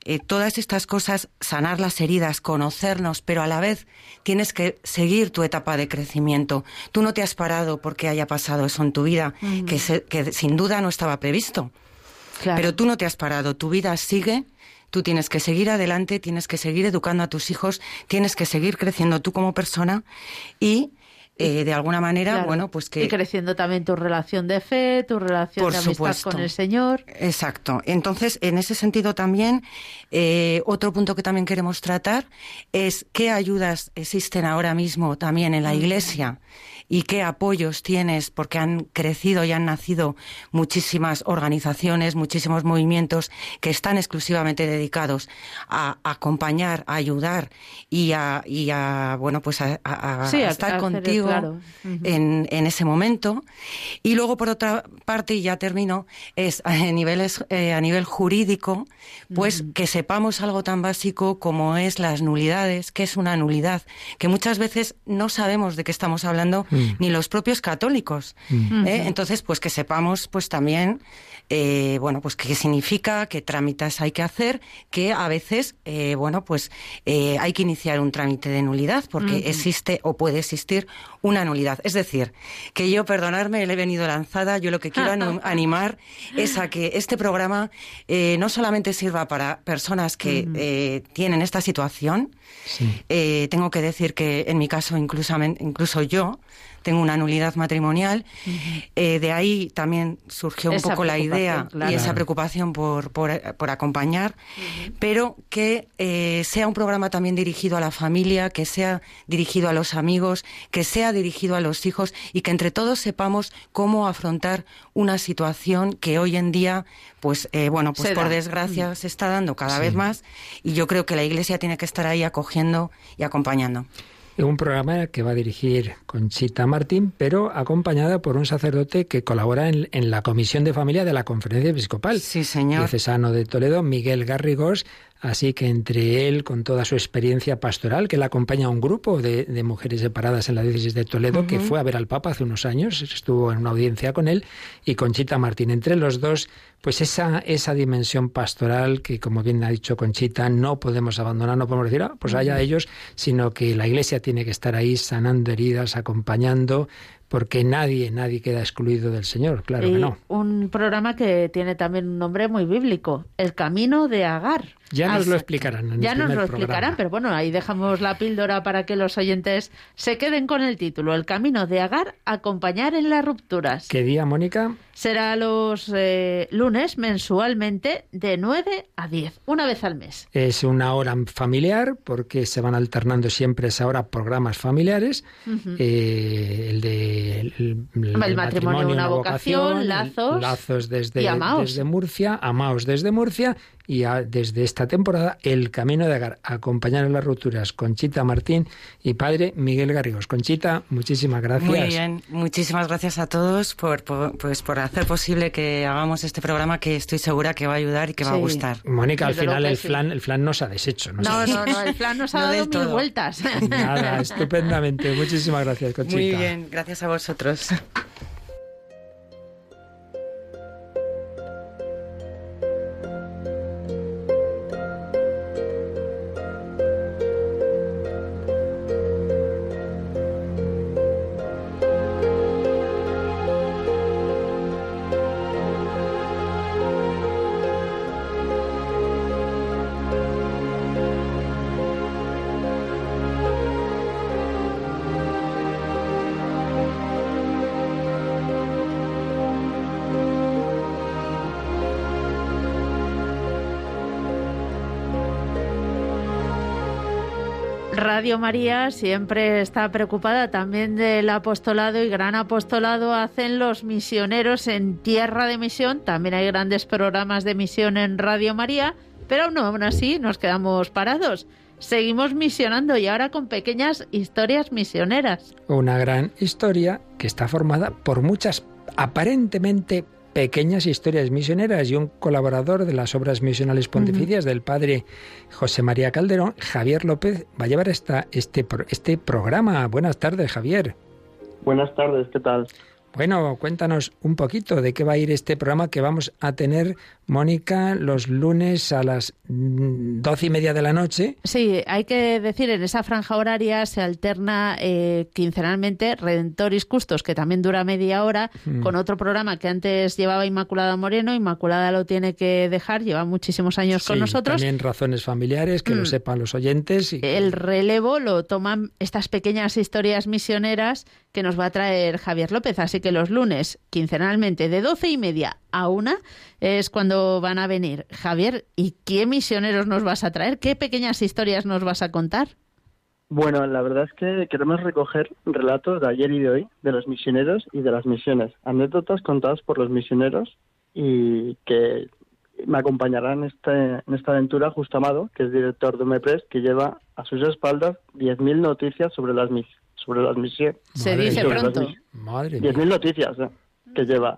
Eh, 0.04 0.20
todas 0.20 0.58
estas 0.58 0.88
cosas, 0.88 1.30
sanar 1.40 1.80
las 1.80 2.02
heridas, 2.02 2.42
conocernos, 2.42 3.22
pero 3.22 3.44
a 3.44 3.48
la 3.48 3.60
vez 3.60 3.86
tienes 4.24 4.52
que 4.52 4.80
seguir 4.84 5.30
tu 5.30 5.44
etapa 5.44 5.78
de 5.78 5.88
crecimiento. 5.88 6.64
Tú 6.92 7.02
no 7.02 7.14
te 7.14 7.22
has 7.22 7.36
parado 7.36 7.82
porque 7.82 8.08
haya 8.08 8.26
pasado 8.26 8.66
eso 8.66 8.82
en 8.84 8.92
tu 8.92 9.04
vida, 9.04 9.36
que, 9.68 10.04
que 10.10 10.32
sin 10.34 10.58
duda 10.58 10.82
no 10.82 10.90
estaba 10.90 11.20
previsto. 11.20 11.72
Pero 12.44 12.74
tú 12.74 12.88
no 12.88 12.98
te 12.98 13.06
has 13.06 13.16
parado, 13.16 13.56
tu 13.56 13.70
vida 13.70 13.96
sigue 13.98 14.46
Tú 14.92 15.04
tienes 15.04 15.30
que 15.30 15.40
seguir 15.40 15.70
adelante, 15.70 16.20
tienes 16.20 16.50
que 16.50 16.58
seguir 16.58 16.86
educando 16.86 17.24
a 17.24 17.28
tus 17.28 17.50
hijos, 17.50 17.82
tienes 18.08 18.36
que 18.36 18.46
seguir 18.46 18.78
creciendo 18.78 19.22
tú 19.22 19.32
como 19.32 19.54
persona 19.54 20.04
y 20.60 20.92
eh, 21.42 21.64
de 21.64 21.74
alguna 21.74 22.02
manera, 22.02 22.44
bueno, 22.44 22.70
pues 22.70 22.90
que... 22.90 23.04
Y 23.04 23.08
creciendo 23.08 23.56
también 23.56 23.84
tu 23.86 23.96
relación 23.96 24.48
de 24.48 24.60
fe, 24.62 25.06
tu 25.08 25.20
relación 25.20 25.72
de 25.72 25.78
amistad 25.78 26.18
con 26.24 26.40
el 26.40 26.50
Señor. 26.50 27.04
Exacto. 27.08 27.82
Entonces, 27.86 28.40
en 28.42 28.58
ese 28.58 28.76
sentido 28.76 29.16
también, 29.16 29.64
eh, 30.12 30.62
otro 30.66 30.94
punto 30.94 31.16
que 31.16 31.24
también 31.24 31.46
queremos 31.46 31.82
tratar 31.82 32.26
es 32.72 33.06
qué 33.12 33.32
ayudas 33.32 33.92
existen 33.96 34.46
ahora 34.46 34.74
mismo 34.74 35.18
también 35.18 35.54
en 35.54 35.64
la 35.64 35.74
Iglesia 35.74 36.40
y 36.92 37.04
qué 37.04 37.24
apoyos 37.24 37.84
tienes, 37.84 38.32
porque 38.32 38.60
han 38.60 38.86
crecido 38.92 39.46
y 39.46 39.54
han 39.54 39.64
nacido 39.64 40.18
muchísimas 40.52 41.24
organizaciones, 41.26 42.16
muchísimos 42.16 42.66
movimientos 42.66 43.32
que 43.62 43.70
están 43.70 43.96
exclusivamente 43.96 44.68
dedicados 44.68 45.30
a, 45.70 46.00
acompañar, 46.04 46.84
a 46.88 46.96
ayudar 46.96 47.50
y 47.90 48.12
a, 48.12 48.44
y 48.46 48.72
a 48.72 49.16
bueno, 49.18 49.42
pues 49.42 49.62
a, 49.62 49.80
estar 50.34 50.80
contigo 50.80 51.62
en, 51.86 52.46
en, 52.52 52.68
ese 52.68 52.84
momento. 52.84 53.42
Y 54.04 54.16
luego, 54.16 54.36
por 54.36 54.50
otra 54.50 54.84
parte, 55.06 55.34
y 55.34 55.44
ya 55.44 55.56
termino, 55.56 56.06
es 56.36 56.62
a, 56.66 56.76
niveles, 56.76 57.46
eh, 57.48 57.72
a 57.72 57.80
nivel 57.80 58.04
jurídico, 58.04 58.86
pues 59.34 59.64
que 59.74 59.88
sepamos 59.88 60.42
algo 60.42 60.62
tan 60.66 60.82
básico 60.82 61.40
como 61.40 61.78
es 61.78 62.00
las 62.00 62.22
nulidades, 62.22 62.92
qué 62.92 63.04
es 63.04 63.16
una 63.16 63.38
nulidad, 63.38 63.82
que 64.18 64.28
muchas 64.28 64.60
veces 64.60 64.96
no 65.06 65.30
sabemos 65.30 65.78
de 65.78 65.86
qué 65.86 65.92
estamos 65.92 66.26
hablando 66.26 66.66
Mm. 66.82 66.96
ni 67.00 67.10
los 67.10 67.28
propios 67.30 67.62
católicos. 67.62 68.36
Mm. 68.50 68.88
¿eh? 68.88 69.08
Entonces, 69.08 69.42
pues 69.42 69.60
que 69.60 69.70
sepamos, 69.70 70.28
pues 70.28 70.50
también, 70.50 71.02
eh, 71.50 71.98
bueno, 72.00 72.22
pues 72.22 72.36
qué 72.36 72.56
significa, 72.56 73.26
qué 73.26 73.42
trámites 73.42 74.02
hay 74.02 74.12
que 74.12 74.24
hacer, 74.24 74.62
que 74.90 75.14
a 75.14 75.28
veces, 75.28 75.76
eh, 75.86 76.16
bueno, 76.16 76.46
pues 76.46 76.72
hay 77.06 77.54
que 77.54 77.62
iniciar 77.62 78.00
un 78.00 78.12
trámite 78.12 78.50
de 78.50 78.62
nulidad 78.62 79.04
porque 79.10 79.50
existe 79.50 80.00
o 80.04 80.16
puede 80.16 80.40
existir 80.40 80.88
una 81.22 81.46
nulidad. 81.46 81.80
Es 81.84 81.94
decir, 81.94 82.34
que 82.74 82.90
yo, 82.90 83.06
perdonarme, 83.06 83.66
le 83.66 83.74
he 83.74 83.76
venido 83.76 84.08
lanzada, 84.08 84.58
yo 84.58 84.72
lo 84.72 84.80
que 84.80 84.92
quiero 84.92 85.12
animar 85.44 85.98
es 86.36 86.58
a 86.58 86.70
que 86.70 86.92
este 86.96 87.18
programa 87.18 87.72
no 88.08 88.50
solamente 88.50 88.94
sirva 88.94 89.28
para 89.28 89.60
personas 89.62 90.18
que 90.18 91.04
tienen 91.14 91.42
esta 91.42 91.62
situación, 91.62 92.36
tengo 93.08 93.70
que 93.72 93.82
decir 93.82 94.14
que 94.14 94.46
en 94.48 94.58
mi 94.58 94.68
caso, 94.68 94.98
incluso, 94.98 95.36
incluso 95.60 96.02
yo, 96.02 96.40
tengo 96.82 97.02
una 97.02 97.18
nulidad 97.18 97.56
matrimonial. 97.56 98.26
Eh, 98.96 99.20
de 99.20 99.32
ahí 99.32 99.72
también 99.74 100.20
surgió 100.28 100.72
un 100.72 100.82
poco 100.82 101.04
la 101.04 101.18
idea 101.18 101.68
y 101.90 101.94
esa 101.94 102.14
preocupación 102.14 102.74
por, 102.74 103.12
por, 103.12 103.70
acompañar, 103.70 104.36
pero 105.00 105.38
que 105.50 105.88
eh, 105.98 106.44
sea 106.46 106.68
un 106.68 106.74
programa 106.74 107.10
también 107.10 107.36
dirigido 107.36 107.78
a 107.78 107.80
la 107.80 107.92
familia, 107.92 108.50
que 108.50 108.66
sea 108.66 109.02
dirigido 109.28 109.70
a 109.70 109.74
los 109.74 109.94
amigos, 109.94 110.44
que 110.72 110.84
sea 110.84 111.14
dirigido 111.14 111.56
a 111.56 111.62
los 111.62 111.86
hijos 111.86 112.14
y 112.34 112.42
que 112.42 112.52
entre 112.52 112.72
todos 112.72 113.00
sepamos 113.00 113.54
cómo 113.72 114.08
afrontar 114.08 114.66
una 114.94 115.18
situación 115.18 115.94
que 115.94 116.20
hoy 116.20 116.36
en 116.36 116.52
día, 116.52 116.86
pues 117.20 117.48
eh, 117.52 117.70
bueno, 117.70 117.94
pues 117.94 118.12
por 118.14 118.30
desgracia 118.30 118.96
se 118.96 119.08
está 119.08 119.30
dando 119.30 119.56
cada 119.56 119.80
vez 119.80 119.94
más 119.94 120.24
y 120.64 120.74
yo 120.74 120.88
creo 120.88 121.06
que 121.06 121.16
la 121.16 121.24
Iglesia 121.24 121.58
tiene 121.60 121.78
que 121.78 121.86
estar 121.86 122.08
ahí 122.08 122.24
acogiendo 122.24 122.92
y 123.18 123.24
acompañando 123.24 123.86
un 124.38 124.58
programa 124.58 125.08
que 125.08 125.24
va 125.24 125.32
a 125.32 125.36
dirigir 125.36 125.94
Conchita 126.06 126.66
Martín, 126.66 127.14
pero 127.18 127.52
acompañada 127.52 128.22
por 128.22 128.38
un 128.38 128.46
sacerdote 128.46 129.08
que 129.08 129.24
colabora 129.24 129.70
en, 129.70 130.12
la 130.12 130.22
Comisión 130.22 130.64
de 130.64 130.74
Familia 130.74 131.06
de 131.06 131.14
la 131.14 131.24
Conferencia 131.24 131.72
Episcopal. 131.72 132.20
Sí, 132.20 132.44
señor. 132.44 132.80
Diocesano 132.80 133.32
de 133.32 133.46
Toledo, 133.46 133.84
Miguel 133.84 134.26
Garrigós, 134.26 134.86
Así 135.22 135.54
que 135.54 135.68
entre 135.68 136.28
él, 136.28 136.44
con 136.44 136.64
toda 136.64 136.84
su 136.84 136.96
experiencia 136.96 137.60
pastoral, 137.60 138.08
que 138.08 138.18
le 138.18 138.26
acompaña 138.26 138.66
a 138.66 138.70
un 138.70 138.82
grupo 138.82 139.22
de, 139.22 139.46
mujeres 139.64 140.02
separadas 140.02 140.50
en 140.50 140.56
la 140.56 140.64
diócesis 140.64 140.96
de 140.96 141.06
Toledo, 141.06 141.46
que 141.46 141.60
fue 141.60 141.80
a 141.80 141.84
ver 141.84 141.96
al 141.96 142.08
Papa 142.08 142.32
hace 142.32 142.44
unos 142.44 142.66
años, 142.66 143.04
estuvo 143.04 143.52
en 143.52 143.60
una 143.60 143.70
audiencia 143.70 144.14
con 144.14 144.28
él, 144.28 144.44
y 144.84 144.96
Conchita 144.96 145.38
Martín. 145.38 145.70
Entre 145.70 145.96
los 145.96 146.22
dos, 146.22 146.50
pues 146.82 147.00
esa, 147.02 147.40
esa 147.40 147.74
dimensión 147.76 148.30
pastoral 148.30 149.02
que, 149.02 149.20
como 149.20 149.44
bien 149.44 149.64
ha 149.64 149.70
dicho 149.70 149.96
Conchita, 149.96 150.50
no 150.50 150.80
podemos 150.80 151.20
abandonar, 151.20 151.58
no 151.58 151.68
podemos 151.68 151.86
decir, 151.86 152.02
ah, 152.02 152.16
pues 152.20 152.34
haya 152.34 152.60
ellos, 152.60 152.90
sino 153.16 153.52
que 153.52 153.76
la 153.76 153.88
Iglesia 153.88 154.20
tiene 154.20 154.44
que 154.44 154.52
estar 154.52 154.76
ahí 154.76 154.98
sanando 154.98 155.52
heridas, 155.52 155.96
acompañando, 155.96 156.90
porque 157.32 157.64
nadie, 157.64 158.12
nadie 158.12 158.42
queda 158.42 158.60
excluido 158.60 159.10
del 159.10 159.24
Señor, 159.24 159.64
claro 159.64 159.88
que 159.88 159.98
no. 159.98 160.18
Un 160.28 160.68
programa 160.70 161.16
que 161.16 161.48
tiene 161.48 161.76
también 161.76 162.06
un 162.10 162.20
nombre 162.20 162.50
muy 162.50 162.66
bíblico, 162.66 163.24
El 163.38 163.54
Camino 163.54 164.10
de 164.10 164.26
Agar. 164.26 164.66
Ya 164.92 165.16
nos 165.16 165.26
lo 165.28 165.36
explicarán. 165.36 166.02
ya 166.02 166.14
nos 166.14 166.36
lo 166.36 166.42
explicarán, 166.42 166.96
pero 166.98 167.10
bueno, 167.10 167.30
ahí 167.30 167.50
dejamos 167.50 168.02
la 168.02 168.18
píldora 168.18 168.64
para 168.64 168.86
que 168.86 168.98
los 168.98 169.18
oyentes 169.18 169.72
se 169.96 170.18
queden 170.18 170.48
con 170.48 170.62
el 170.62 170.76
título, 170.76 171.16
El 171.16 171.26
Camino 171.26 171.66
de 171.66 171.80
Agar, 171.80 172.16
acompañar 172.26 172.94
en 172.96 173.10
las 173.10 173.24
rupturas. 173.24 173.88
¿Qué 173.88 174.04
día, 174.04 174.26
Mónica? 174.26 174.76
Será 174.94 175.38
los 175.38 175.90
eh, 175.96 176.50
lunes 176.52 176.72
lunes 176.72 176.98
mensualmente 176.98 178.06
de 178.12 178.38
9 178.38 178.90
a 178.96 179.08
10, 179.08 179.40
una 179.46 179.66
vez 179.66 179.84
al 179.84 179.96
mes. 179.96 180.28
Es 180.34 180.64
una 180.64 180.94
hora 180.94 181.16
familiar 181.26 181.96
porque 182.04 182.46
se 182.46 182.62
van 182.62 182.76
alternando 182.76 183.30
siempre 183.30 183.70
esa 183.70 183.88
hora 183.88 184.08
programas 184.08 184.58
familiares. 184.58 185.24
Eh, 185.80 186.68
el 186.70 186.82
de 186.82 187.21
el, 187.22 188.36
matrimonio, 188.36 188.90
una 188.90 189.08
vocación, 189.08 189.88
lazos. 189.88 190.42
Lazos 190.42 190.90
desde, 190.90 191.22
desde 191.22 191.84
Murcia, 191.84 192.40
Amaos 192.42 192.86
desde 192.86 193.12
Murcia 193.12 193.58
y 193.88 194.04
desde 194.28 194.64
esta 194.64 194.88
temporada 194.88 195.38
El 195.42 195.72
Camino 195.72 196.08
de 196.08 196.16
Agar. 196.16 196.40
Acompañar 196.44 197.06
en 197.06 197.14
las 197.14 197.24
rupturas 197.24 197.74
Conchita 197.74 198.24
Martín 198.24 198.68
y 199.04 199.14
padre 199.14 199.54
Miguel 199.56 199.94
Garrigos. 199.94 200.28
Conchita, 200.28 200.84
muchísimas 200.90 201.42
gracias. 201.42 201.70
Muy 201.70 201.82
bien, 201.82 202.24
muchísimas 202.30 202.88
gracias 202.88 203.18
a 203.18 203.28
todos 203.28 203.76
por, 203.76 204.04
pues, 204.04 204.62
por 204.62 204.80
hacer 204.80 205.06
posible 205.06 205.52
que 205.52 205.86
hagamos 205.86 206.24
este 206.24 206.42
programa 206.42 206.80
que 206.80 206.96
estoy 206.96 207.20
segura 207.20 207.54
que 207.54 207.68
va 207.68 207.74
a 207.74 207.78
ayudar 207.78 208.10
y 208.10 208.14
que 208.14 208.24
va 208.24 208.32
a 208.32 208.38
gustar. 208.38 208.78
Mónica, 208.86 209.28
al 209.28 209.36
final 209.36 209.66
el 209.66 209.78
flan, 209.78 210.12
el 210.12 210.22
flan 210.22 210.44
nos 210.44 210.62
ha 210.62 210.68
deshecho. 210.68 211.14
No, 211.14 211.46
no, 211.46 211.66
no, 211.66 211.82
el 211.82 211.96
flan 211.96 212.18
nos 212.18 212.36
ha 212.36 212.42
dado 212.52 212.68
mil 212.68 212.88
vueltas. 212.88 213.44
Nada, 213.68 214.20
estupendamente. 214.20 215.14
Muchísimas 215.14 215.66
gracias, 215.66 215.94
Conchita. 215.94 216.16
Muy 216.16 216.32
bien, 216.32 216.68
gracias 216.70 217.04
a 217.04 217.08
vosotros. 217.08 217.70
Radio 258.22 258.38
María 258.38 258.92
siempre 258.92 259.62
está 259.62 259.92
preocupada 259.92 260.52
también 260.52 260.96
del 260.96 261.28
apostolado 261.32 262.04
y 262.04 262.08
gran 262.08 262.36
apostolado 262.36 263.16
hacen 263.16 263.58
los 263.58 263.84
misioneros 263.84 264.68
en 264.68 265.00
tierra 265.00 265.48
de 265.48 265.58
misión. 265.58 266.02
También 266.02 266.36
hay 266.36 266.46
grandes 266.46 266.86
programas 266.86 267.44
de 267.44 267.56
misión 267.56 267.98
en 267.98 268.20
Radio 268.20 268.54
María, 268.54 268.94
pero 269.28 269.46
aún, 269.46 269.58
aún 269.58 269.82
así 269.82 270.20
nos 270.20 270.38
quedamos 270.38 270.92
parados. 270.92 271.48
Seguimos 271.80 272.36
misionando 272.36 272.96
y 272.96 273.08
ahora 273.08 273.32
con 273.32 273.48
pequeñas 273.48 274.08
historias 274.12 274.72
misioneras. 274.72 275.56
Una 275.68 275.98
gran 275.98 276.32
historia 276.40 277.02
que 277.18 277.26
está 277.26 277.48
formada 277.48 277.90
por 277.90 278.22
muchas 278.22 278.64
aparentemente 278.98 280.06
pequeñas 280.34 280.86
historias 280.86 281.32
misioneras 281.32 281.90
y 281.90 281.96
un 281.96 282.08
colaborador 282.08 282.86
de 282.86 282.94
las 282.94 283.16
obras 283.16 283.42
misionales 283.42 283.88
pontificias 283.88 284.46
del 284.46 284.62
padre 284.62 285.06
José 285.52 285.84
María 285.84 286.12
Calderón, 286.12 286.56
Javier 286.60 287.06
López, 287.06 287.46
va 287.60 287.66
a 287.66 287.68
llevar 287.68 287.90
esta, 287.90 288.28
este, 288.32 288.66
este 288.90 289.18
programa. 289.18 289.86
Buenas 289.88 290.18
tardes, 290.18 290.52
Javier. 290.52 290.96
Buenas 291.64 291.94
tardes, 291.96 292.28
¿qué 292.32 292.40
tal? 292.40 292.68
Bueno, 293.14 293.58
cuéntanos 293.60 294.14
un 294.22 294.36
poquito 294.36 294.82
de 294.82 294.94
qué 294.94 295.04
va 295.04 295.14
a 295.14 295.18
ir 295.18 295.32
este 295.32 295.58
programa 295.58 295.90
que 295.90 296.02
vamos 296.02 296.32
a 296.40 296.54
tener, 296.54 296.96
Mónica, 297.28 297.96
los 297.96 298.30
lunes 298.30 298.92
a 298.94 299.04
las 299.04 299.34
mm, 299.48 300.22
doce 300.22 300.46
y 300.46 300.50
media 300.50 300.74
de 300.74 300.82
la 300.82 300.94
noche. 300.94 301.38
Sí, 301.44 301.82
hay 301.88 302.06
que 302.06 302.40
decir, 302.40 302.70
en 302.70 302.82
esa 302.82 303.04
franja 303.04 303.36
horaria 303.36 303.86
se 303.86 304.02
alterna 304.02 304.78
eh, 304.80 305.30
quincenalmente 305.34 306.16
Redentoris 306.16 306.86
Custos, 306.86 307.22
que 307.22 307.36
también 307.36 307.62
dura 307.62 307.84
media 307.84 308.24
hora, 308.24 308.50
mm. 308.66 308.82
con 308.82 308.96
otro 308.96 309.18
programa 309.18 309.58
que 309.58 309.68
antes 309.68 310.16
llevaba 310.16 310.46
Inmaculada 310.46 310.96
Moreno. 310.96 311.36
Inmaculada 311.36 311.92
lo 311.92 312.06
tiene 312.06 312.36
que 312.36 312.70
dejar, 312.70 313.04
lleva 313.04 313.26
muchísimos 313.26 313.78
años 313.78 314.08
con 314.08 314.20
nosotros. 314.20 314.56
También 314.56 314.80
razones 314.80 315.24
familiares, 315.24 315.84
que 315.84 315.96
lo 315.96 316.04
mm. 316.04 316.08
sepan 316.08 316.40
los 316.40 316.56
oyentes. 316.56 317.14
El 317.22 317.52
relevo 317.52 318.20
lo 318.20 318.46
toman 318.46 318.92
estas 319.00 319.28
pequeñas 319.28 319.76
historias 319.76 320.28
misioneras 320.28 321.06
que 321.34 321.44
nos 321.44 321.60
va 321.60 321.66
a 321.66 321.70
traer 321.72 322.18
Javier 322.18 322.52
López. 322.52 322.80
Así 322.80 323.01
que 323.02 323.12
los 323.12 323.30
lunes, 323.30 323.80
quincenalmente, 323.90 324.70
de 324.70 324.82
doce 324.82 325.10
y 325.10 325.18
media 325.18 325.58
a 325.72 325.90
una, 325.90 326.16
es 326.60 326.90
cuando 326.90 327.42
van 327.42 327.60
a 327.60 327.68
venir. 327.68 328.06
Javier, 328.12 328.66
¿y 328.76 328.96
qué 329.06 329.26
misioneros 329.26 329.88
nos 329.88 330.04
vas 330.04 330.24
a 330.24 330.32
traer? 330.32 330.60
¿Qué 330.60 330.76
pequeñas 330.76 331.22
historias 331.22 331.66
nos 331.66 331.84
vas 331.84 332.02
a 332.02 332.12
contar? 332.12 332.50
Bueno, 333.30 333.66
la 333.66 333.82
verdad 333.82 334.04
es 334.04 334.14
que 334.14 334.48
queremos 334.50 334.82
recoger 334.84 335.30
relatos 335.46 336.02
de 336.02 336.10
ayer 336.10 336.32
y 336.32 336.40
de 336.40 336.50
hoy 336.50 336.68
de 336.82 336.92
los 336.92 337.08
misioneros 337.08 337.66
y 337.72 337.82
de 337.82 337.90
las 337.90 338.06
misiones, 338.06 338.52
anécdotas 338.64 339.22
contadas 339.22 339.62
por 339.62 339.78
los 339.78 339.90
misioneros 339.90 340.58
y 340.94 341.56
que 341.66 342.10
me 342.66 342.78
acompañarán 342.78 343.40
en, 343.40 343.44
este, 343.46 343.72
en 343.72 344.14
esta 344.14 344.32
aventura 344.34 344.72
Justo 344.72 344.98
Amado, 344.98 345.30
que 345.34 345.44
es 345.44 345.52
director 345.54 345.98
de 345.98 346.04
UMEPRES, 346.04 346.44
que 346.50 346.60
lleva 346.60 347.00
a 347.16 347.24
sus 347.24 347.42
espaldas 347.48 347.98
10.000 348.16 348.60
noticias 348.60 349.14
sobre 349.14 349.34
las 349.34 349.50
sobre 350.06 350.22
las 350.22 350.38
misiones. 350.38 350.78
Se 350.94 351.16
dice 351.16 351.44
pronto. 351.46 351.88
Madre 352.14 352.60
10.000 352.60 352.88
noticias 352.88 353.40
¿eh? 353.40 353.50
que 353.96 354.06
lleva. 354.06 354.38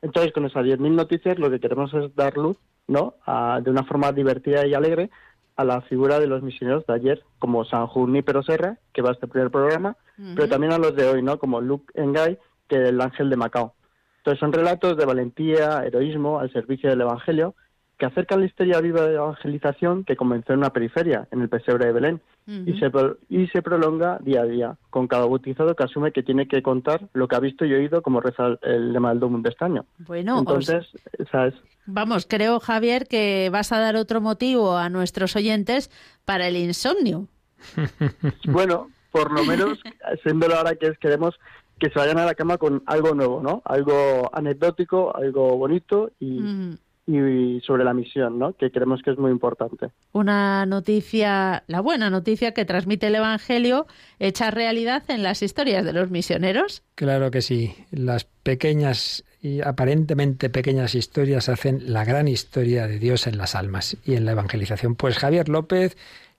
Entonces, 0.00 0.32
con 0.32 0.46
esas 0.46 0.64
10.000 0.64 0.90
noticias 0.90 1.38
lo 1.38 1.50
que 1.50 1.60
queremos 1.60 1.92
es 1.94 2.14
dar 2.16 2.36
luz, 2.36 2.56
¿no? 2.88 3.14
de 3.62 3.70
una 3.70 3.84
forma 3.84 4.12
divertida 4.12 4.66
y 4.66 4.74
alegre 4.74 5.10
a 5.56 5.64
la 5.64 5.80
figura 5.82 6.18
de 6.18 6.26
los 6.26 6.42
misioneros 6.42 6.84
de 6.86 6.94
ayer, 6.94 7.22
como 7.38 7.64
San 7.64 7.86
Junípero 7.86 8.42
Serra, 8.42 8.78
que 8.92 9.02
va 9.02 9.10
a 9.10 9.12
este 9.12 9.28
primer 9.28 9.50
programa, 9.50 9.96
pero 10.34 10.48
también 10.48 10.72
a 10.72 10.78
los 10.78 10.96
de 10.96 11.08
hoy, 11.08 11.22
¿no? 11.22 11.38
Como 11.38 11.60
Luke 11.60 11.92
Engay, 11.94 12.38
que 12.68 12.82
es 12.82 12.88
el 12.88 13.00
ángel 13.00 13.30
de 13.30 13.36
Macao. 13.36 13.74
Entonces, 14.18 14.40
son 14.40 14.52
relatos 14.52 14.96
de 14.96 15.04
valentía, 15.04 15.84
heroísmo 15.84 16.38
al 16.38 16.52
servicio 16.52 16.90
del 16.90 17.02
Evangelio, 17.02 17.54
que 18.02 18.06
acercan 18.06 18.40
la 18.40 18.46
historia 18.46 18.80
viva 18.80 19.02
de 19.02 19.14
evangelización 19.14 20.02
que 20.02 20.16
comenzó 20.16 20.52
en 20.52 20.58
una 20.58 20.72
periferia, 20.72 21.28
en 21.30 21.40
el 21.40 21.48
pesebre 21.48 21.86
de 21.86 21.92
Belén, 21.92 22.20
y, 22.48 22.76
se, 22.80 22.90
y 23.28 23.46
se 23.46 23.62
prolonga 23.62 24.18
día 24.18 24.40
a 24.40 24.44
día, 24.44 24.76
con 24.90 25.06
cada 25.06 25.24
bautizado 25.24 25.76
que 25.76 25.84
asume 25.84 26.10
que 26.10 26.24
tiene 26.24 26.48
que 26.48 26.62
contar 26.62 27.08
lo 27.12 27.28
que 27.28 27.36
ha 27.36 27.38
visto 27.38 27.64
y 27.64 27.72
oído, 27.72 28.02
como 28.02 28.20
reza 28.20 28.58
el 28.62 28.92
lema 28.92 29.10
del 29.10 29.20
Domum 29.20 29.40
de 29.42 29.50
este 29.50 29.66
año. 29.66 29.84
Bueno, 29.98 30.40
entonces, 30.40 30.84
¿sabes? 31.30 31.54
Vamos, 31.86 32.26
creo, 32.28 32.58
Javier, 32.58 33.06
que 33.06 33.50
vas 33.52 33.70
a 33.70 33.78
dar 33.78 33.94
otro 33.94 34.20
motivo 34.20 34.76
a 34.76 34.88
nuestros 34.88 35.36
oyentes 35.36 35.88
para 36.24 36.48
el 36.48 36.56
insomnio. 36.56 37.28
bueno, 38.46 38.88
por 39.12 39.30
lo 39.30 39.44
menos, 39.44 39.78
siéndolo 40.24 40.56
ahora 40.56 40.74
que 40.74 40.92
queremos 41.00 41.36
que 41.78 41.88
se 41.90 41.98
vayan 42.00 42.18
a 42.18 42.24
la 42.24 42.34
cama 42.34 42.58
con 42.58 42.82
algo 42.86 43.14
nuevo, 43.14 43.40
¿no? 43.42 43.62
Algo 43.64 44.28
anecdótico, 44.32 45.16
algo 45.16 45.56
bonito 45.56 46.10
y 46.20 46.40
y 47.06 47.60
sobre 47.66 47.84
la 47.84 47.94
misión, 47.94 48.38
¿no? 48.38 48.54
que 48.54 48.70
creemos 48.70 49.02
que 49.02 49.10
es 49.10 49.18
muy 49.18 49.30
importante. 49.30 49.88
Una 50.12 50.66
noticia, 50.66 51.64
la 51.66 51.80
buena 51.80 52.10
noticia 52.10 52.52
que 52.52 52.64
transmite 52.64 53.08
el 53.08 53.16
Evangelio 53.16 53.86
hecha 54.20 54.50
realidad 54.50 55.02
en 55.08 55.22
las 55.22 55.42
historias 55.42 55.84
de 55.84 55.92
los 55.92 56.10
misioneros. 56.10 56.82
Claro 56.94 57.30
que 57.30 57.42
sí, 57.42 57.74
las 57.90 58.24
pequeñas 58.24 59.24
y 59.42 59.60
aparentemente 59.60 60.50
pequeñas 60.50 60.94
historias 60.94 61.48
hacen 61.48 61.92
la 61.92 62.04
gran 62.04 62.28
historia 62.28 62.86
de 62.86 63.00
Dios 63.00 63.26
en 63.26 63.36
las 63.36 63.56
almas 63.56 63.96
y 64.04 64.14
en 64.14 64.24
la 64.24 64.32
evangelización. 64.32 64.94
Pues 64.94 65.18
Javier 65.18 65.48
López, 65.48 65.96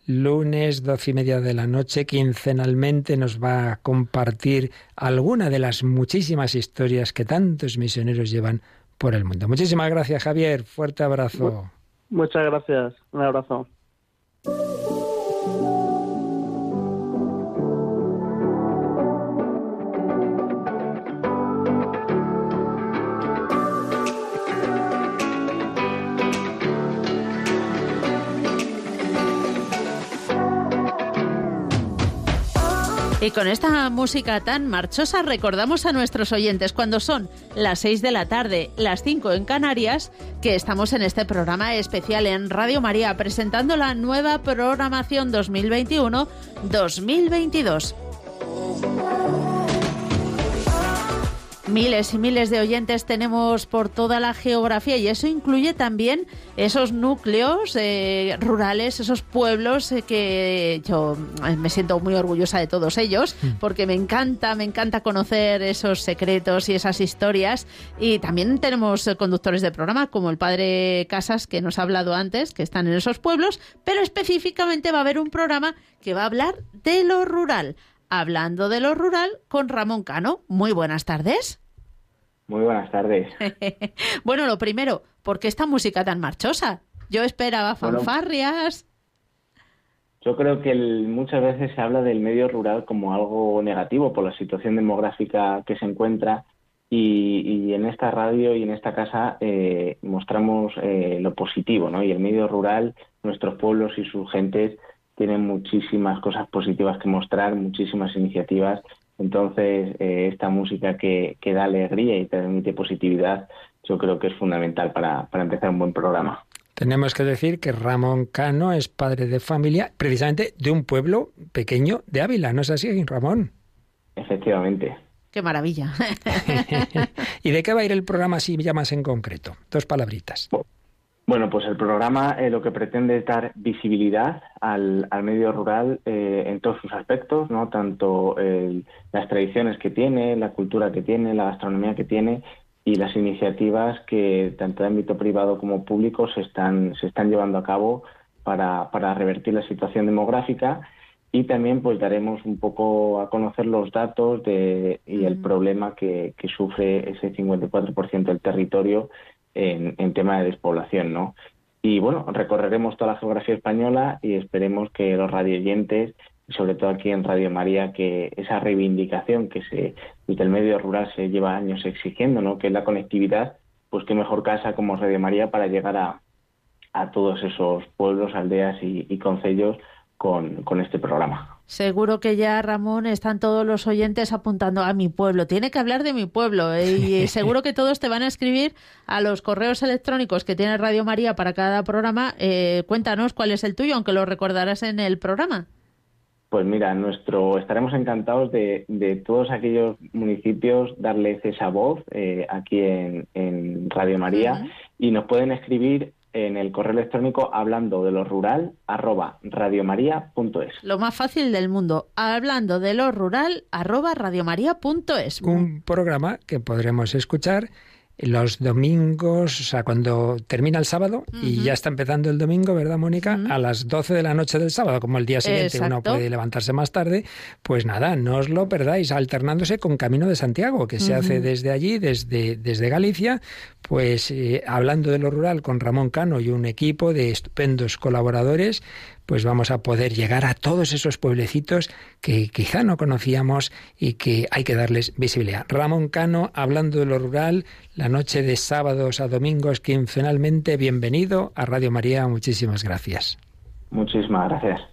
lunes 0.08 0.84
doce 0.84 1.12
y 1.12 1.14
media 1.14 1.42
de 1.42 1.54
la 1.54 1.68
noche, 1.68 2.06
quincenalmente 2.06 3.18
nos 3.18 3.44
va 3.44 3.74
a 3.74 3.76
compartir 3.78 4.72
alguna 4.96 5.50
de 5.50 5.60
las 5.60 5.84
muchísimas 5.84 6.56
historias 6.56 7.12
que 7.12 7.26
tantos 7.26 7.78
misioneros 7.78 8.32
llevan 8.32 8.62
por 8.98 9.16
el 9.16 9.26
mundo. 9.26 9.48
Muchísimas 9.48 9.90
gracias, 9.90 10.24
Javier. 10.24 10.64
Fuerte 10.64 11.04
abrazo. 11.04 11.72
Muchas 12.10 12.46
gracias. 12.46 12.94
Un 13.12 13.22
abrazo. 13.22 13.68
Y 33.24 33.32
con 33.32 33.48
esta 33.48 33.90
música 33.90 34.42
tan 34.42 34.68
marchosa 34.68 35.22
recordamos 35.22 35.86
a 35.86 35.94
nuestros 35.94 36.34
oyentes 36.34 36.74
cuando 36.74 37.00
son 37.00 37.30
las 37.56 37.80
6 37.80 38.02
de 38.02 38.12
la 38.12 38.26
tarde, 38.26 38.70
las 38.76 39.02
5 39.02 39.32
en 39.32 39.46
Canarias, 39.46 40.12
que 40.42 40.56
estamos 40.56 40.92
en 40.92 41.04
este 41.04 41.24
programa 41.24 41.74
especial 41.76 42.28
en 42.28 42.50
Radio 42.50 42.82
María 42.82 43.16
presentando 43.16 43.78
la 43.78 43.96
nueva 43.96 44.40
programación 44.40 45.32
2021-2022. 45.32 47.96
Miles 51.74 52.14
y 52.14 52.20
miles 52.20 52.52
de 52.52 52.60
oyentes 52.60 53.04
tenemos 53.04 53.66
por 53.66 53.90
toda 53.90 54.20
la 54.20 54.36
geografía 54.36 54.96
y 54.98 55.08
eso 55.08 55.26
incluye 55.26 55.74
también 55.74 56.28
esos 56.56 56.92
núcleos 56.92 57.76
eh, 57.76 58.38
rurales, 58.40 59.00
esos 59.00 59.24
pueblos 59.24 59.92
eh, 59.92 60.04
que 60.04 60.84
yo 60.86 61.18
eh, 61.44 61.56
me 61.56 61.72
siento 61.72 62.00
muy 62.00 62.14
orgullosa 62.14 62.60
de 62.60 62.68
todos 62.68 63.00
ellos 63.00 63.36
mm. 63.42 63.48
porque 63.60 63.88
me 63.88 63.96
encanta, 63.96 64.54
me 64.54 64.66
encanta 64.66 65.02
conocer 65.02 65.64
esos 65.64 66.02
secretos 66.02 66.70
y 66.70 66.76
esas 66.76 67.02
historias 67.02 67.66
y 68.00 68.20
también 68.20 68.60
tenemos 68.60 69.10
conductores 69.18 69.64
de 69.64 69.72
programa 69.72 70.12
como 70.12 70.30
el 70.30 70.38
padre 70.38 71.08
Casas 71.10 71.48
que 71.48 71.64
nos 71.64 71.80
ha 71.80 71.82
hablado 71.82 72.14
antes, 72.14 72.54
que 72.54 72.62
están 72.62 72.86
en 72.86 72.94
esos 72.94 73.18
pueblos, 73.18 73.60
pero 73.84 74.04
específicamente 74.04 74.92
va 74.92 75.00
a 75.00 75.02
haber 75.02 75.18
un 75.18 75.32
programa 75.32 75.74
que 76.02 76.14
va 76.14 76.22
a 76.22 76.28
hablar 76.28 76.54
de 76.84 77.04
lo 77.04 77.26
rural 77.26 77.76
hablando 78.10 78.70
de 78.70 78.80
lo 78.80 78.94
rural 78.94 79.40
con 79.48 79.70
Ramón 79.70 80.04
Cano. 80.04 80.44
Muy 80.48 80.72
buenas 80.72 81.04
tardes. 81.04 81.63
Muy 82.48 82.62
buenas 82.62 82.92
tardes. 82.92 83.28
bueno, 84.24 84.46
lo 84.46 84.58
primero, 84.58 85.04
¿por 85.22 85.40
qué 85.40 85.48
esta 85.48 85.66
música 85.66 86.04
tan 86.04 86.20
marchosa? 86.20 86.82
Yo 87.10 87.24
esperaba 87.24 87.76
fanfarrias. 87.76 88.88
yo 90.22 90.36
creo 90.36 90.62
que 90.62 90.74
muchas 90.74 91.42
veces 91.42 91.72
se 91.76 91.82
habla 91.82 92.02
del 92.02 92.20
medio 92.20 92.48
rural 92.48 92.86
como 92.86 93.14
algo 93.14 93.62
negativo 93.62 94.14
por 94.14 94.24
la 94.24 94.36
situación 94.38 94.76
demográfica 94.76 95.64
que 95.66 95.78
se 95.78 95.86
encuentra 95.86 96.46
y, 96.90 97.74
en 97.74 97.86
esta 97.86 98.12
radio 98.12 98.56
y 98.56 98.64
en 98.64 98.72
esta 98.72 98.94
casa 98.94 99.38
eh, 99.40 99.98
mostramos 100.04 100.74
eh, 100.82 101.18
lo 101.22 101.34
positivo, 101.34 101.90
¿no? 101.90 102.04
Y 102.04 102.12
el 102.12 102.20
medio 102.20 102.48
rural, 102.48 102.94
nuestros 103.24 103.56
pueblos 103.56 103.98
y 103.98 104.06
sus 104.06 104.32
gentes 104.32 104.78
tienen 105.16 105.42
muchísimas 105.42 106.20
cosas 106.20 106.48
positivas 106.50 107.00
que 107.00 107.10
mostrar, 107.10 107.56
muchísimas 107.56 108.16
iniciativas. 108.16 108.82
Entonces, 109.20 109.96
eh, 110.00 110.30
esta 110.32 110.50
música 110.50 110.98
que, 110.98 111.38
que, 111.40 111.54
da 111.54 111.66
alegría 111.66 112.18
y 112.18 112.26
transmite 112.26 112.74
positividad, 112.74 113.48
yo 113.84 113.98
creo 113.98 114.20
que 114.20 114.28
es 114.28 114.36
fundamental 114.36 114.92
para, 114.92 115.28
para 115.28 115.44
empezar 115.44 115.70
un 115.70 115.80
buen 115.80 115.94
programa. 115.94 116.46
Tenemos 116.74 117.14
que 117.14 117.24
decir 117.24 117.60
que 117.60 117.72
Ramón 117.72 118.26
Cano 118.26 118.74
es 118.74 118.88
padre 118.88 119.28
de 119.28 119.40
familia, 119.40 119.92
precisamente 119.96 120.54
de 120.58 120.72
un 120.72 120.84
pueblo 120.84 121.30
pequeño 121.52 122.02
de 122.08 122.22
Ávila, 122.22 122.52
¿no 122.54 122.62
es 122.62 122.72
así, 122.72 123.04
Ramón? 123.06 123.52
Efectivamente. 124.16 124.96
Qué 125.30 125.42
maravilla. 125.42 125.94
¿Y 127.44 127.52
de 127.52 127.64
qué 127.64 127.74
va 127.74 127.82
a 127.82 127.86
ir 127.86 127.92
el 127.92 128.04
programa 128.04 128.40
si 128.40 128.56
llamas 128.58 128.92
en 128.92 129.02
concreto? 129.02 129.56
Dos 129.72 129.86
palabritas. 129.86 130.50
Bueno, 131.26 131.50
pues 131.50 131.66
el 131.66 131.78
programa 131.78 132.36
eh, 132.38 132.50
lo 132.50 132.62
que 132.62 132.72
pretende 132.72 133.18
es 133.18 133.26
dar 133.26 133.54
visibilidad 133.56 134.44
al, 134.60 135.08
medio 135.24 135.54
rural 135.54 136.02
eh, 136.06 136.44
en 136.48 136.60
todos 136.60 136.82
sus 136.82 136.92
aspectos, 136.92 137.50
no 137.50 137.70
tanto 137.70 138.36
las 139.14 139.30
tradiciones 139.30 139.78
que 139.78 139.90
tiene, 139.90 140.36
la 140.36 140.52
cultura 140.52 140.92
que 140.92 141.02
tiene, 141.02 141.34
la 141.34 141.46
gastronomía 141.46 141.96
que 141.96 142.04
tiene 142.04 142.44
y 142.86 142.96
las 142.96 143.16
iniciativas 143.16 144.02
que 144.02 144.54
tanto 144.58 144.84
de 144.84 144.88
ámbito 144.88 145.18
privado 145.18 145.58
como 145.58 145.86
público 145.86 146.28
se 146.28 146.42
están 146.42 146.94
se 146.96 147.08
están 147.08 147.30
llevando 147.30 147.58
a 147.58 147.64
cabo 147.64 148.04
para, 148.44 148.92
para 148.92 149.14
revertir 149.14 149.54
la 149.54 149.68
situación 149.68 150.06
demográfica. 150.06 150.82
Y 151.32 151.46
también 151.46 151.82
pues 151.82 151.98
daremos 151.98 152.46
un 152.46 152.60
poco 152.60 153.20
a 153.20 153.30
conocer 153.32 153.66
los 153.66 153.92
datos 153.92 154.44
de, 154.44 155.02
y 155.08 155.26
el 155.26 155.38
problema 155.42 155.96
que, 155.96 156.36
que 156.38 156.48
sufre 156.48 157.10
ese 157.10 157.34
54% 157.34 158.24
del 158.24 158.40
territorio 158.40 159.10
en, 159.54 159.96
en 159.98 160.14
tema 160.14 160.40
de 160.40 160.46
despoblación, 160.46 161.14
¿no? 161.14 161.36
Y 161.82 162.00
bueno, 162.00 162.26
recorreremos 162.32 162.96
toda 162.96 163.14
la 163.14 163.20
geografía 163.20 163.56
española 163.56 164.20
y 164.22 164.36
esperemos 164.36 164.90
que 164.92 165.18
los 165.18 165.30
radioyentes, 165.30 166.16
sobre 166.48 166.76
todo 166.76 166.90
aquí 166.90 167.10
en 167.12 167.26
Radio 167.26 167.50
María, 167.50 167.92
que 167.92 168.32
esa 168.38 168.60
reivindicación 168.60 169.50
que 169.50 169.62
se 169.64 169.96
desde 170.26 170.44
el 170.44 170.50
medio 170.50 170.80
rural 170.80 171.12
se 171.16 171.30
lleva 171.30 171.58
años 171.58 171.86
exigiendo, 171.86 172.42
¿no? 172.42 172.58
Que 172.58 172.68
es 172.68 172.74
la 172.74 172.86
conectividad, 172.86 173.58
pues 173.90 174.06
qué 174.06 174.16
mejor 174.16 174.44
casa 174.44 174.76
como 174.76 174.96
Radio 174.96 175.20
María 175.20 175.52
para 175.52 175.68
llegar 175.68 175.98
a, 175.98 176.22
a 176.94 177.12
todos 177.12 177.44
esos 177.44 177.84
pueblos, 177.98 178.34
aldeas 178.34 178.82
y, 178.82 179.06
y 179.10 179.18
concellos 179.20 179.78
con, 180.18 180.64
con 180.64 180.80
este 180.80 181.00
programa. 181.00 181.53
Seguro 181.66 182.20
que 182.20 182.36
ya, 182.36 182.62
Ramón, 182.62 183.06
están 183.06 183.40
todos 183.40 183.66
los 183.66 183.88
oyentes 183.88 184.34
apuntando 184.34 184.82
a 184.82 184.94
mi 184.94 185.10
pueblo. 185.10 185.48
Tiene 185.48 185.72
que 185.72 185.80
hablar 185.80 186.04
de 186.04 186.14
mi 186.14 186.26
pueblo. 186.26 186.74
¿eh? 186.74 186.98
Y 186.98 187.28
seguro 187.28 187.64
que 187.64 187.74
todos 187.74 188.00
te 188.00 188.10
van 188.10 188.22
a 188.22 188.28
escribir 188.28 188.74
a 189.08 189.22
los 189.22 189.42
correos 189.42 189.82
electrónicos 189.82 190.44
que 190.44 190.56
tiene 190.56 190.78
Radio 190.78 191.06
María 191.06 191.36
para 191.36 191.54
cada 191.54 191.84
programa. 191.84 192.36
Eh, 192.38 192.84
cuéntanos 192.88 193.34
cuál 193.34 193.52
es 193.52 193.64
el 193.64 193.76
tuyo, 193.76 193.96
aunque 193.96 194.14
lo 194.14 194.26
recordarás 194.26 194.84
en 194.84 195.00
el 195.00 195.18
programa. 195.18 195.68
Pues 196.54 196.68
mira, 196.68 196.94
nuestro 196.94 197.58
estaremos 197.58 197.96
encantados 197.96 198.52
de, 198.52 198.86
de 198.88 199.16
todos 199.16 199.50
aquellos 199.50 199.98
municipios 200.12 200.94
darles 201.00 201.44
esa 201.44 201.70
voz 201.70 202.04
eh, 202.12 202.46
aquí 202.48 202.80
en, 202.80 203.90
Radio 203.90 204.20
María 204.20 204.68
y 205.00 205.10
nos 205.10 205.26
pueden 205.26 205.52
escribir 205.52 206.14
en 206.34 206.58
el 206.58 206.72
correo 206.72 206.94
electrónico 206.94 207.54
hablando 207.54 208.04
de 208.04 208.12
lo 208.12 208.24
rural 208.24 208.74
arroba 208.88 209.40
radiomaria.es. 209.44 210.74
Lo 210.82 211.00
más 211.00 211.16
fácil 211.16 211.52
del 211.52 211.70
mundo, 211.70 212.10
hablando 212.16 212.80
de 212.80 212.94
lo 212.94 213.12
rural 213.12 213.64
arroba 213.72 214.14
radiomaria.es. 214.16 215.42
Un 215.42 215.82
programa 215.84 216.40
que 216.46 216.60
podremos 216.60 217.16
escuchar 217.16 217.70
los 218.26 218.60
domingos, 218.60 219.60
o 219.60 219.64
sea, 219.64 219.84
cuando 219.84 220.38
termina 220.48 220.80
el 220.80 220.86
sábado 220.86 221.24
y 221.42 221.64
ya 221.64 221.74
está 221.74 221.90
empezando 221.90 222.30
el 222.30 222.38
domingo, 222.38 222.74
¿verdad, 222.74 222.98
Mónica? 222.98 223.40
A 223.50 223.58
las 223.58 223.88
12 223.88 224.14
de 224.14 224.24
la 224.24 224.34
noche 224.34 224.60
del 224.60 224.72
sábado, 224.72 225.00
como 225.00 225.18
el 225.18 225.26
día 225.26 225.42
siguiente 225.42 225.80
uno 225.80 226.02
puede 226.02 226.30
levantarse 226.30 226.74
más 226.74 226.92
tarde, 226.92 227.26
pues 227.62 227.86
nada, 227.86 228.16
no 228.16 228.38
os 228.38 228.50
lo 228.50 228.70
perdáis, 228.70 229.12
alternándose 229.12 229.78
con 229.80 229.98
Camino 229.98 230.28
de 230.28 230.36
Santiago, 230.36 230.88
que 230.88 231.00
se 231.00 231.14
hace 231.14 231.40
desde 231.40 231.72
allí, 231.72 232.00
desde, 232.00 232.56
desde 232.56 232.90
Galicia, 232.90 233.42
pues 233.82 234.32
eh, 234.32 234.64
hablando 234.66 235.12
de 235.12 235.20
lo 235.20 235.30
rural 235.30 235.62
con 235.62 235.80
Ramón 235.80 236.10
Cano 236.10 236.40
y 236.40 236.50
un 236.50 236.66
equipo 236.66 237.14
de 237.14 237.32
estupendos 237.32 237.98
colaboradores, 237.98 238.82
pues 239.26 239.46
vamos 239.46 239.72
a 239.72 239.84
poder 239.84 240.14
llegar 240.14 240.46
a 240.46 240.54
todos 240.54 240.94
esos 240.94 241.18
pueblecitos 241.18 241.90
que 242.22 242.50
quizá 242.50 242.84
no 242.84 242.98
conocíamos 242.98 243.72
y 243.98 244.14
que 244.14 244.48
hay 244.52 244.64
que 244.64 244.76
darles 244.76 245.14
visibilidad. 245.18 245.66
Ramón 245.68 246.10
Cano, 246.10 246.52
hablando 246.54 247.00
de 247.00 247.06
lo 247.06 247.20
rural, 247.20 247.66
la 247.96 248.10
noche 248.10 248.42
de 248.42 248.56
sábados 248.56 249.20
a 249.20 249.28
domingos 249.28 249.80
quincenalmente, 249.80 250.78
bienvenido 250.78 251.52
a 251.56 251.66
Radio 251.66 251.92
María, 251.92 252.28
muchísimas 252.28 252.84
gracias. 252.84 253.38
Muchísimas 253.92 254.50
gracias. 254.50 254.93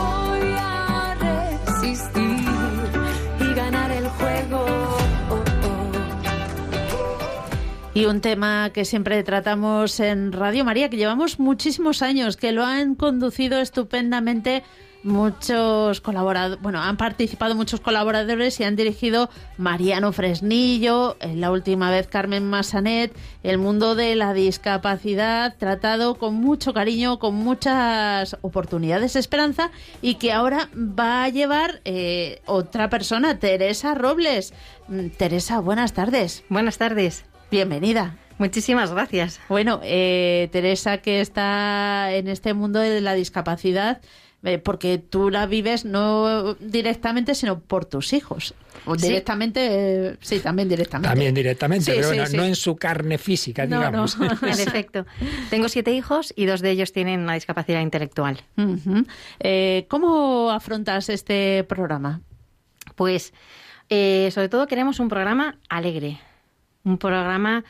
Y 7.93 8.05
un 8.05 8.21
tema 8.21 8.69
que 8.73 8.85
siempre 8.85 9.21
tratamos 9.23 9.99
en 9.99 10.31
Radio 10.31 10.63
María, 10.63 10.89
que 10.89 10.95
llevamos 10.95 11.39
muchísimos 11.39 12.01
años, 12.01 12.37
que 12.37 12.53
lo 12.53 12.63
han 12.65 12.95
conducido 12.95 13.59
estupendamente 13.59 14.63
muchos 15.03 15.99
colaboradores, 15.99 16.61
bueno, 16.61 16.79
han 16.79 16.95
participado 16.95 17.55
muchos 17.55 17.81
colaboradores 17.81 18.59
y 18.59 18.63
han 18.63 18.75
dirigido 18.75 19.29
Mariano 19.57 20.13
Fresnillo, 20.13 21.17
la 21.21 21.51
última 21.51 21.89
vez 21.89 22.07
Carmen 22.07 22.49
Massanet, 22.49 23.13
el 23.43 23.57
mundo 23.57 23.95
de 23.95 24.15
la 24.15 24.33
discapacidad 24.33 25.57
tratado 25.57 26.15
con 26.15 26.35
mucho 26.35 26.73
cariño, 26.73 27.19
con 27.19 27.35
muchas 27.35 28.37
oportunidades 28.41 29.13
de 29.13 29.19
esperanza 29.19 29.71
y 30.01 30.15
que 30.15 30.31
ahora 30.31 30.69
va 30.75 31.23
a 31.23 31.29
llevar 31.29 31.81
eh, 31.83 32.41
otra 32.45 32.89
persona, 32.89 33.39
Teresa 33.39 33.95
Robles. 33.95 34.53
Mm, 34.87 35.07
Teresa, 35.17 35.59
buenas 35.59 35.93
tardes. 35.93 36.43
Buenas 36.47 36.77
tardes. 36.77 37.25
Bienvenida. 37.51 38.15
Muchísimas 38.37 38.91
gracias. 38.91 39.41
Bueno, 39.49 39.81
eh, 39.83 40.47
Teresa, 40.53 40.99
que 40.99 41.19
está 41.19 42.13
en 42.13 42.29
este 42.29 42.53
mundo 42.53 42.79
de 42.79 43.01
la 43.01 43.13
discapacidad, 43.13 43.99
eh, 44.43 44.57
porque 44.57 44.97
tú 44.97 45.29
la 45.29 45.45
vives 45.47 45.83
no 45.83 46.55
directamente, 46.55 47.35
sino 47.35 47.59
por 47.59 47.83
tus 47.83 48.13
hijos. 48.13 48.55
O 48.85 48.95
directamente, 48.95 49.67
eh, 49.69 50.17
sí, 50.21 50.39
también 50.39 50.69
directamente. 50.69 51.09
También 51.09 51.35
directamente, 51.35 51.93
pero 51.93 52.25
no 52.31 52.45
en 52.45 52.55
su 52.55 52.77
carne 52.77 53.17
física, 53.17 53.65
digamos. 53.65 54.17
No, 54.17 54.25
en 54.47 54.59
efecto. 54.59 55.05
Tengo 55.49 55.67
siete 55.67 55.91
hijos 55.91 56.33
y 56.37 56.45
dos 56.45 56.61
de 56.61 56.71
ellos 56.71 56.93
tienen 56.93 57.19
una 57.19 57.33
discapacidad 57.33 57.81
intelectual. 57.81 58.41
Eh, 59.41 59.85
¿Cómo 59.89 60.51
afrontas 60.51 61.09
este 61.09 61.65
programa? 61.65 62.21
Pues, 62.95 63.33
sobre 63.89 64.47
todo 64.49 64.67
queremos 64.67 65.01
un 65.01 65.09
programa 65.09 65.59
alegre, 65.69 66.17
un 66.83 66.97
programa 66.97 67.63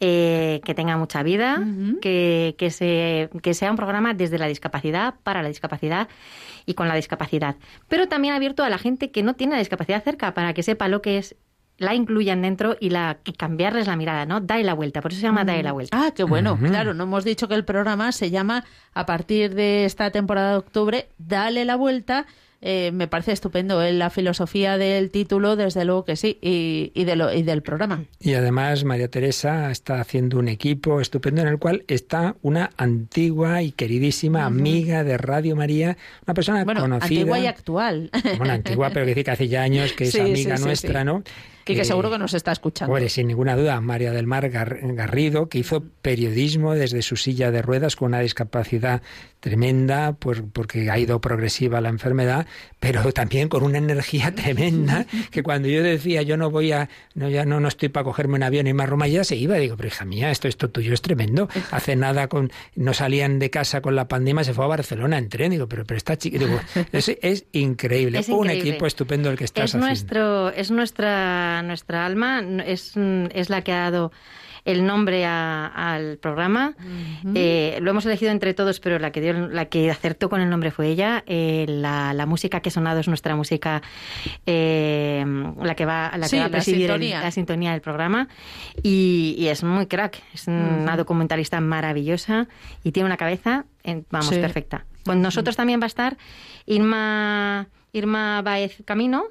eh, 0.00 0.60
que 0.64 0.74
tenga 0.74 0.96
mucha 0.96 1.22
vida, 1.22 1.62
que, 2.00 2.56
que, 2.58 2.70
se, 2.70 3.30
que 3.40 3.54
sea 3.54 3.70
un 3.70 3.76
programa 3.76 4.14
desde 4.14 4.38
la 4.38 4.48
discapacidad, 4.48 5.14
para 5.22 5.42
la 5.42 5.48
discapacidad 5.48 6.08
y 6.66 6.74
con 6.74 6.88
la 6.88 6.96
discapacidad. 6.96 7.56
Pero 7.88 8.08
también 8.08 8.34
abierto 8.34 8.64
a 8.64 8.68
la 8.68 8.78
gente 8.78 9.10
que 9.10 9.22
no 9.22 9.34
tiene 9.34 9.52
la 9.52 9.60
discapacidad 9.60 10.02
cerca 10.02 10.34
para 10.34 10.54
que 10.54 10.62
sepa 10.62 10.88
lo 10.88 11.02
que 11.02 11.18
es 11.18 11.36
la 11.78 11.94
incluyan 11.94 12.42
dentro 12.42 12.76
y, 12.78 12.90
la, 12.90 13.18
y 13.24 13.32
cambiarles 13.32 13.86
la 13.86 13.96
mirada, 13.96 14.26
¿no? 14.26 14.40
Dale 14.40 14.64
la 14.64 14.74
vuelta, 14.74 15.00
por 15.00 15.12
eso 15.12 15.20
se 15.20 15.26
llama 15.26 15.44
Dale 15.44 15.62
la 15.62 15.72
vuelta. 15.72 15.96
Ah, 15.96 16.10
qué 16.14 16.24
bueno, 16.24 16.56
claro, 16.58 16.94
no 16.94 17.04
hemos 17.04 17.24
dicho 17.24 17.48
que 17.48 17.54
el 17.54 17.64
programa 17.64 18.12
se 18.12 18.30
llama 18.30 18.64
a 18.94 19.06
partir 19.06 19.54
de 19.54 19.84
esta 19.84 20.10
temporada 20.10 20.52
de 20.52 20.56
octubre 20.58 21.08
Dale 21.18 21.64
la 21.64 21.76
vuelta 21.76 22.26
eh, 22.62 22.92
me 22.92 23.08
parece 23.08 23.32
estupendo. 23.32 23.82
¿eh? 23.82 23.92
La 23.92 24.08
filosofía 24.08 24.78
del 24.78 25.10
título, 25.10 25.56
desde 25.56 25.84
luego 25.84 26.04
que 26.04 26.14
sí, 26.14 26.38
y, 26.40 26.92
y, 26.94 27.04
de 27.04 27.16
lo, 27.16 27.32
y 27.32 27.42
del 27.42 27.62
programa. 27.62 28.04
Y 28.20 28.34
además 28.34 28.84
María 28.84 29.08
Teresa 29.08 29.70
está 29.70 30.00
haciendo 30.00 30.38
un 30.38 30.48
equipo 30.48 31.00
estupendo 31.00 31.42
en 31.42 31.48
el 31.48 31.58
cual 31.58 31.84
está 31.88 32.36
una 32.40 32.70
antigua 32.76 33.62
y 33.62 33.72
queridísima 33.72 34.44
amiga 34.44 35.02
de 35.02 35.18
Radio 35.18 35.56
María, 35.56 35.96
una 36.24 36.34
persona 36.34 36.64
bueno, 36.64 36.80
conocida. 36.80 37.06
Antigua 37.06 37.38
y 37.40 37.46
actual. 37.46 38.10
Bueno, 38.38 38.52
antigua, 38.52 38.90
pero 38.90 39.04
que 39.04 39.10
dice 39.10 39.24
que 39.24 39.30
hace 39.32 39.48
ya 39.48 39.62
años 39.62 39.92
que 39.92 40.04
es 40.04 40.12
Sí, 40.12 40.20
amiga 40.20 40.56
sí, 40.56 40.64
nuestra, 40.64 41.00
sí. 41.00 41.06
¿no? 41.06 41.24
Que, 41.64 41.74
que 41.74 41.80
Eh, 41.82 41.84
seguro 41.84 42.10
que 42.10 42.18
nos 42.18 42.34
está 42.34 42.52
escuchando. 42.52 42.92
Hombre, 42.92 43.08
sin 43.08 43.26
ninguna 43.28 43.56
duda, 43.56 43.80
María 43.80 44.12
del 44.12 44.26
Mar 44.26 44.50
Gar- 44.50 44.78
Garrido, 44.94 45.48
que 45.48 45.58
hizo 45.58 45.84
periodismo 46.02 46.74
desde 46.74 47.02
su 47.02 47.16
silla 47.16 47.50
de 47.50 47.62
ruedas 47.62 47.96
con 47.96 48.08
una 48.08 48.20
discapacidad 48.20 49.02
tremenda, 49.40 50.12
pues, 50.12 50.40
porque 50.52 50.88
ha 50.90 50.98
ido 50.98 51.20
progresiva 51.20 51.80
la 51.80 51.88
enfermedad, 51.88 52.46
pero 52.78 53.12
también 53.12 53.48
con 53.48 53.64
una 53.64 53.78
energía 53.78 54.32
tremenda, 54.34 55.04
que 55.30 55.42
cuando 55.42 55.68
yo 55.68 55.82
decía 55.82 56.22
yo 56.22 56.36
no 56.36 56.50
voy 56.50 56.70
a, 56.72 56.88
no, 57.14 57.28
ya 57.28 57.44
no, 57.44 57.58
no 57.58 57.66
estoy 57.68 57.88
para 57.88 58.04
cogerme 58.04 58.36
un 58.36 58.44
avión 58.44 58.66
y 58.68 58.72
más 58.72 58.88
Roma, 58.88 59.08
ya 59.08 59.24
se 59.24 59.34
iba. 59.36 59.56
Digo, 59.56 59.76
pero 59.76 59.88
hija 59.88 60.04
mía, 60.04 60.30
esto, 60.30 60.46
esto 60.48 60.70
tuyo 60.70 60.94
es 60.94 61.02
tremendo. 61.02 61.48
Hace 61.72 61.96
nada 61.96 62.28
con, 62.28 62.52
no 62.76 62.94
salían 62.94 63.38
de 63.40 63.50
casa 63.50 63.80
con 63.80 63.96
la 63.96 64.06
pandemia, 64.08 64.44
se 64.44 64.54
fue 64.54 64.64
a 64.64 64.68
Barcelona 64.68 65.18
en 65.18 65.28
tren. 65.28 65.50
Digo, 65.50 65.68
pero, 65.68 65.84
pero 65.84 65.98
esta 65.98 66.16
chica, 66.16 66.38
digo, 66.38 66.58
es, 66.92 67.08
es 67.20 67.44
increíble. 67.52 68.20
Es 68.20 68.28
Un 68.28 68.44
increíble. 68.44 68.70
equipo 68.70 68.86
estupendo 68.86 69.28
el 69.30 69.36
que 69.36 69.44
estás 69.44 69.64
es 69.64 69.70
haciendo. 69.74 69.86
nuestro 69.88 70.50
es 70.50 70.70
nuestra 70.70 71.51
nuestra 71.60 72.06
alma 72.06 72.40
es, 72.64 72.94
es 72.96 73.50
la 73.50 73.60
que 73.62 73.72
ha 73.72 73.90
dado 73.90 74.12
el 74.64 74.86
nombre 74.86 75.26
a- 75.26 75.66
al 75.66 76.18
programa. 76.18 76.74
Eh, 77.34 77.78
lo 77.82 77.90
hemos 77.90 78.06
elegido 78.06 78.30
entre 78.30 78.54
todos 78.54 78.78
pero 78.78 79.00
la 79.00 79.10
que 79.10 79.20
dio 79.20 79.32
la 79.48 79.64
que 79.64 79.90
acertó 79.90 80.30
con 80.30 80.40
el 80.40 80.48
nombre 80.48 80.70
fue 80.70 80.86
ella. 80.86 81.24
Eh, 81.26 81.66
la, 81.68 82.14
la 82.14 82.26
música 82.26 82.60
que 82.60 82.68
ha 82.68 82.72
sonado 82.72 83.00
es 83.00 83.08
nuestra 83.08 83.34
música 83.34 83.82
eh, 84.46 85.24
la 85.60 85.74
que 85.74 85.84
va 85.84 86.12
la 86.16 86.26
que 86.26 86.28
Sí, 86.28 86.36
va 86.36 86.44
a 86.44 86.48
la 86.48 86.52
presidir 86.52 86.90
el- 86.92 87.10
la 87.10 87.30
sintonía 87.32 87.72
del 87.72 87.80
programa. 87.80 88.28
Y, 88.84 89.34
y 89.36 89.48
es 89.48 89.64
muy 89.64 89.86
crack. 89.86 90.22
Es 90.32 90.46
una 90.46 90.96
documentalista 90.96 91.60
maravillosa 91.60 92.46
y 92.84 92.92
tiene 92.92 93.06
una 93.08 93.16
cabeza 93.16 93.64
en- 93.82 94.06
vamos 94.10 94.28
Sí. 94.28 94.36
perfecta. 94.36 94.84
Con 95.04 95.20
nosotros 95.22 95.56
también 95.56 95.80
va 95.80 95.84
a 95.84 95.86
estar 95.88 96.16
Irma 96.66 97.66
Irma 98.02 98.40
Baez 98.42 98.82
Camino, 98.84 99.24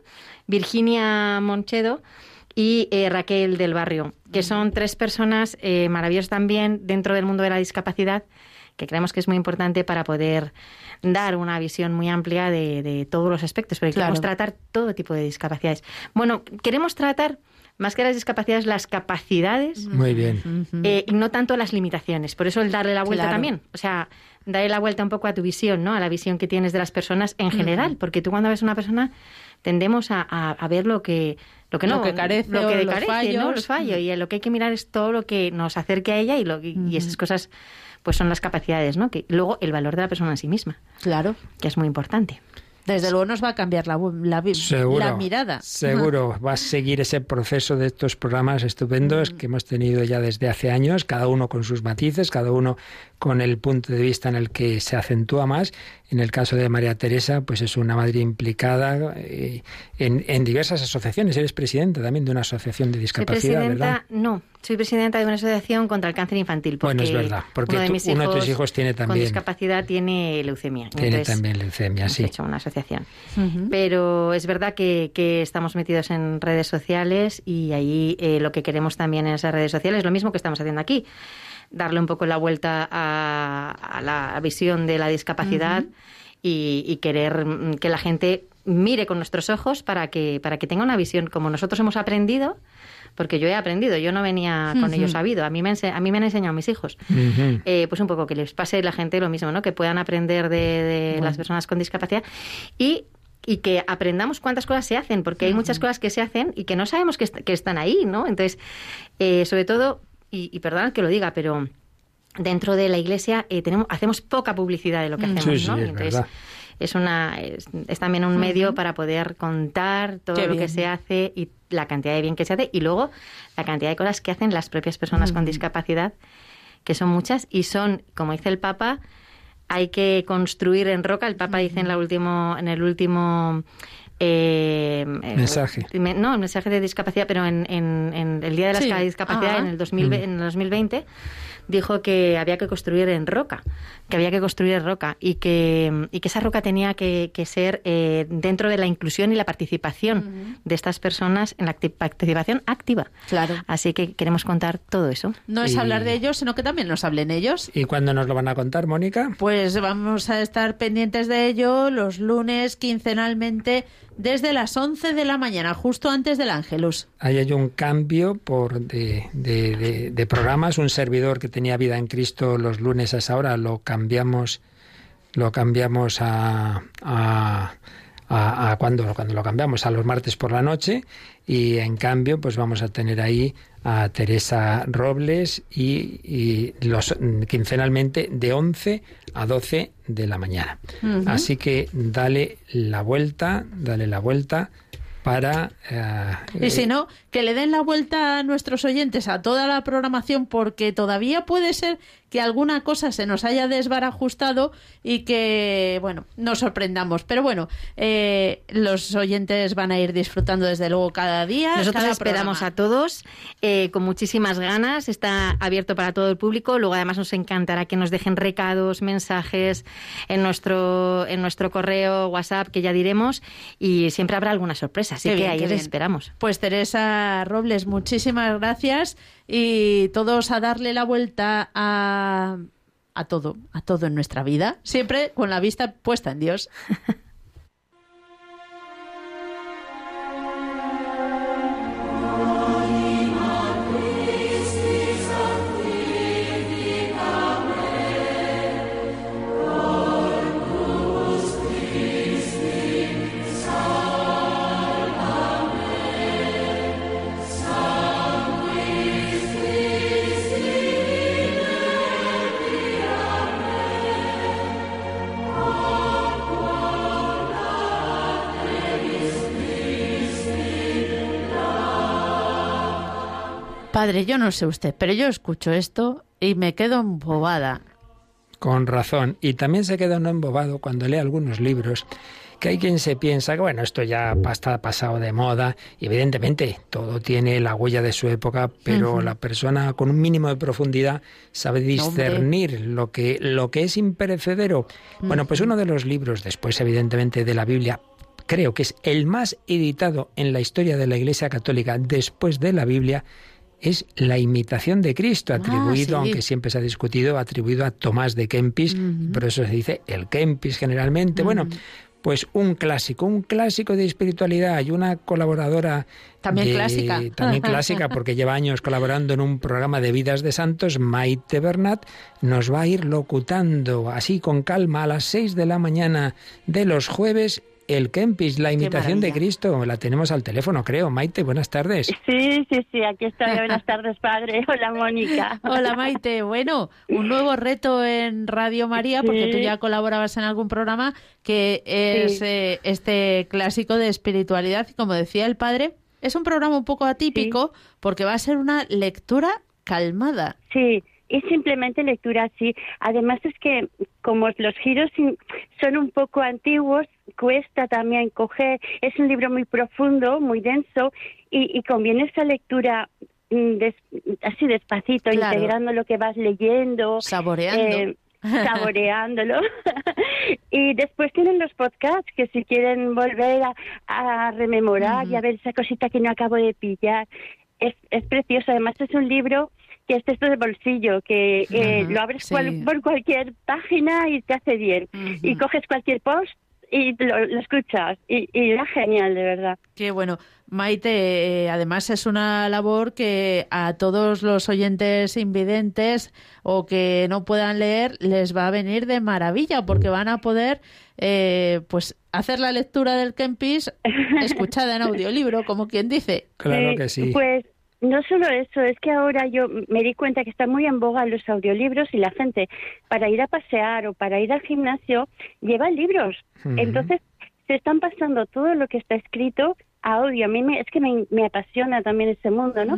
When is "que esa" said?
146.19-146.39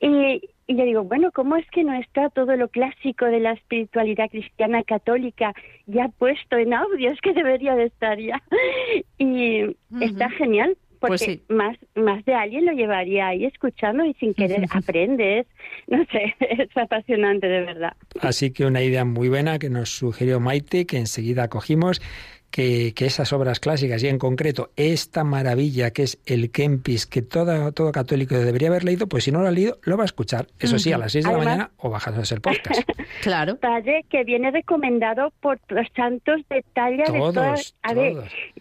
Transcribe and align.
y, 0.00 0.40
y 0.66 0.76
yo 0.76 0.84
digo, 0.84 1.04
bueno, 1.04 1.30
¿cómo 1.30 1.56
es 1.56 1.70
que 1.70 1.84
no 1.84 1.92
está 1.92 2.30
todo 2.30 2.56
lo 2.56 2.68
clásico 2.68 3.26
de 3.26 3.40
la 3.40 3.52
espiritualidad 3.52 4.30
cristiana 4.30 4.82
católica 4.84 5.52
ya 5.86 6.08
puesto 6.08 6.56
en 6.56 6.72
audio? 6.72 7.10
Es 7.10 7.20
que 7.20 7.34
debería 7.34 7.74
de 7.74 7.84
estar 7.84 8.18
ya. 8.18 8.42
Y 9.18 9.76
está 10.00 10.30
genial 10.30 10.76
pues 11.00 11.22
porque 11.22 11.42
más, 11.48 11.76
más 11.94 12.24
de 12.24 12.34
alguien 12.34 12.66
lo 12.66 12.72
llevaría 12.72 13.28
ahí 13.28 13.44
escuchando 13.44 14.04
y 14.04 14.14
sin 14.14 14.34
querer 14.34 14.64
aprendes. 14.70 15.46
No 15.86 16.02
sé, 16.06 16.34
es 16.40 16.74
apasionante 16.76 17.46
de 17.46 17.60
verdad. 17.60 17.92
Así 18.20 18.52
que 18.52 18.64
una 18.64 18.82
idea 18.82 19.04
muy 19.04 19.28
buena 19.28 19.58
que 19.58 19.68
nos 19.68 19.90
sugirió 19.90 20.40
Maite, 20.40 20.86
que 20.86 20.96
enseguida 20.96 21.48
cogimos, 21.48 22.00
que, 22.54 22.94
esas 23.04 23.32
obras 23.32 23.58
clásicas 23.58 24.00
y 24.04 24.08
en 24.08 24.18
concreto 24.18 24.70
esta 24.76 25.24
maravilla 25.24 25.90
que 25.90 26.04
es 26.04 26.20
el 26.24 26.52
Kempis, 26.52 27.04
que 27.04 27.20
todo, 27.20 27.72
todo 27.72 27.90
católico 27.90 28.36
debería 28.36 28.68
haber 28.68 28.84
leído, 28.84 29.08
pues 29.08 29.24
si 29.24 29.32
no 29.32 29.40
lo 29.42 29.48
ha 29.48 29.50
leído, 29.50 29.78
lo 29.82 29.96
va 29.96 30.04
a 30.04 30.06
escuchar. 30.06 30.46
Eso 30.60 30.78
sí, 30.78 30.92
a 30.92 30.98
las 30.98 31.10
6 31.12 31.24
de 31.24 31.32
la 31.32 31.38
mañana 31.38 31.70
o 31.78 31.90
bajándose 31.90 32.36
el 32.36 32.40
podcast. 32.40 32.88
claro. 33.22 33.56
Padre, 33.56 34.04
que 34.08 34.22
viene 34.22 34.52
recomendado 34.52 35.32
por 35.40 35.58
los 35.68 35.86
santos 35.96 36.42
de 36.48 36.64
talla 36.72 37.04
de 37.10 37.18
todas. 37.18 37.74
A 37.82 37.92
ver, 37.92 38.14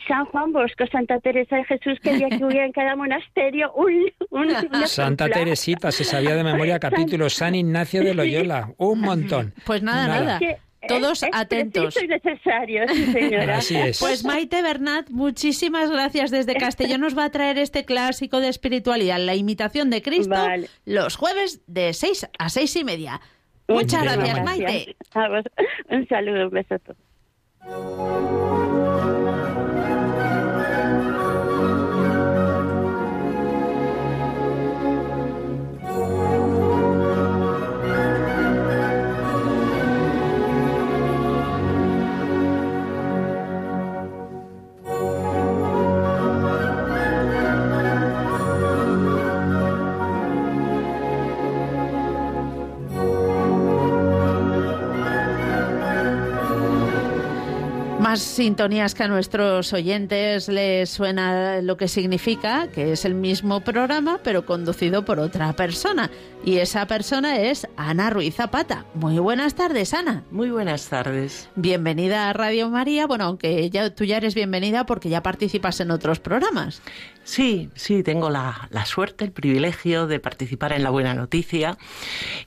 San 0.07 0.25
Juan 0.25 0.51
Bosco, 0.51 0.85
Santa 0.91 1.19
Teresa 1.19 1.57
de 1.57 1.65
Jesús, 1.65 1.99
que 2.01 2.09
había 2.09 2.29
que 2.29 2.43
hubiera 2.43 2.65
en 2.65 2.71
cada 2.71 2.95
monasterio 2.95 3.71
un. 3.73 4.11
Santa 4.87 5.29
Teresita, 5.29 5.91
se 5.91 6.03
sabía 6.03 6.35
de 6.35 6.43
memoria 6.43 6.79
capítulos. 6.79 7.35
San 7.35 7.53
Ignacio 7.53 8.03
de 8.03 8.15
Loyola, 8.15 8.73
un 8.77 9.01
montón. 9.01 9.53
Pues 9.65 9.83
nada. 9.83 10.07
nada. 10.07 10.39
Todos 10.87 11.23
atentos. 11.31 11.95
Es 11.97 12.07
necesario, 12.07 12.87
sí, 12.89 13.05
señora. 13.11 13.57
Así 13.57 13.75
es. 13.75 13.99
Pues 13.99 14.25
Maite 14.25 14.61
Bernat, 14.61 15.09
muchísimas 15.09 15.89
gracias. 15.89 16.31
Desde 16.31 16.55
Castellón 16.55 17.01
nos 17.01 17.17
va 17.17 17.25
a 17.25 17.29
traer 17.29 17.57
este 17.57 17.85
clásico 17.85 18.39
de 18.39 18.49
espiritualidad, 18.49 19.19
la 19.19 19.35
imitación 19.35 19.89
de 19.89 20.01
Cristo, 20.01 20.35
los 20.85 21.15
jueves 21.15 21.61
de 21.67 21.93
6 21.93 22.29
a 22.37 22.49
seis 22.49 22.75
y 22.75 22.83
media. 22.83 23.21
Muchas 23.67 24.03
gracias, 24.03 24.43
Maite. 24.43 24.95
Un 25.89 26.07
saludo, 26.07 26.45
un 26.45 26.51
beso 26.51 26.75
a 26.75 26.79
todos. 26.79 26.97
Más 58.13 58.21
sintonías 58.21 58.93
que 58.93 59.01
a 59.01 59.07
nuestros 59.07 59.73
oyentes 59.73 60.47
les 60.47 60.87
suena 60.87 61.63
lo 61.63 61.77
que 61.77 61.87
significa, 61.87 62.67
que 62.67 62.91
es 62.91 63.05
el 63.05 63.15
mismo 63.15 63.61
programa, 63.61 64.19
pero 64.23 64.45
conducido 64.45 65.03
por 65.03 65.17
otra 65.19 65.53
persona. 65.53 66.11
Y 66.45 66.57
esa 66.57 66.85
persona 66.85 67.39
es 67.39 67.67
Ana 67.75 68.11
Ruiz 68.11 68.35
Zapata. 68.35 68.85
Muy 68.93 69.17
buenas 69.17 69.55
tardes, 69.55 69.95
Ana. 69.95 70.23
Muy 70.29 70.51
buenas 70.51 70.89
tardes. 70.89 71.49
Bienvenida 71.55 72.29
a 72.29 72.33
Radio 72.33 72.69
María. 72.69 73.07
Bueno, 73.07 73.23
aunque 73.23 73.71
ya, 73.71 73.89
tú 73.89 74.03
ya 74.03 74.17
eres 74.17 74.35
bienvenida 74.35 74.85
porque 74.85 75.09
ya 75.09 75.23
participas 75.23 75.79
en 75.79 75.89
otros 75.89 76.19
programas. 76.19 76.81
Sí, 77.23 77.69
sí, 77.75 78.03
tengo 78.03 78.29
la, 78.29 78.69
suerte, 78.85 79.23
el 79.23 79.31
privilegio 79.31 80.07
de 80.07 80.19
participar 80.19 80.73
en 80.73 80.83
La 80.83 80.89
Buena 80.89 81.13
Noticia 81.13 81.77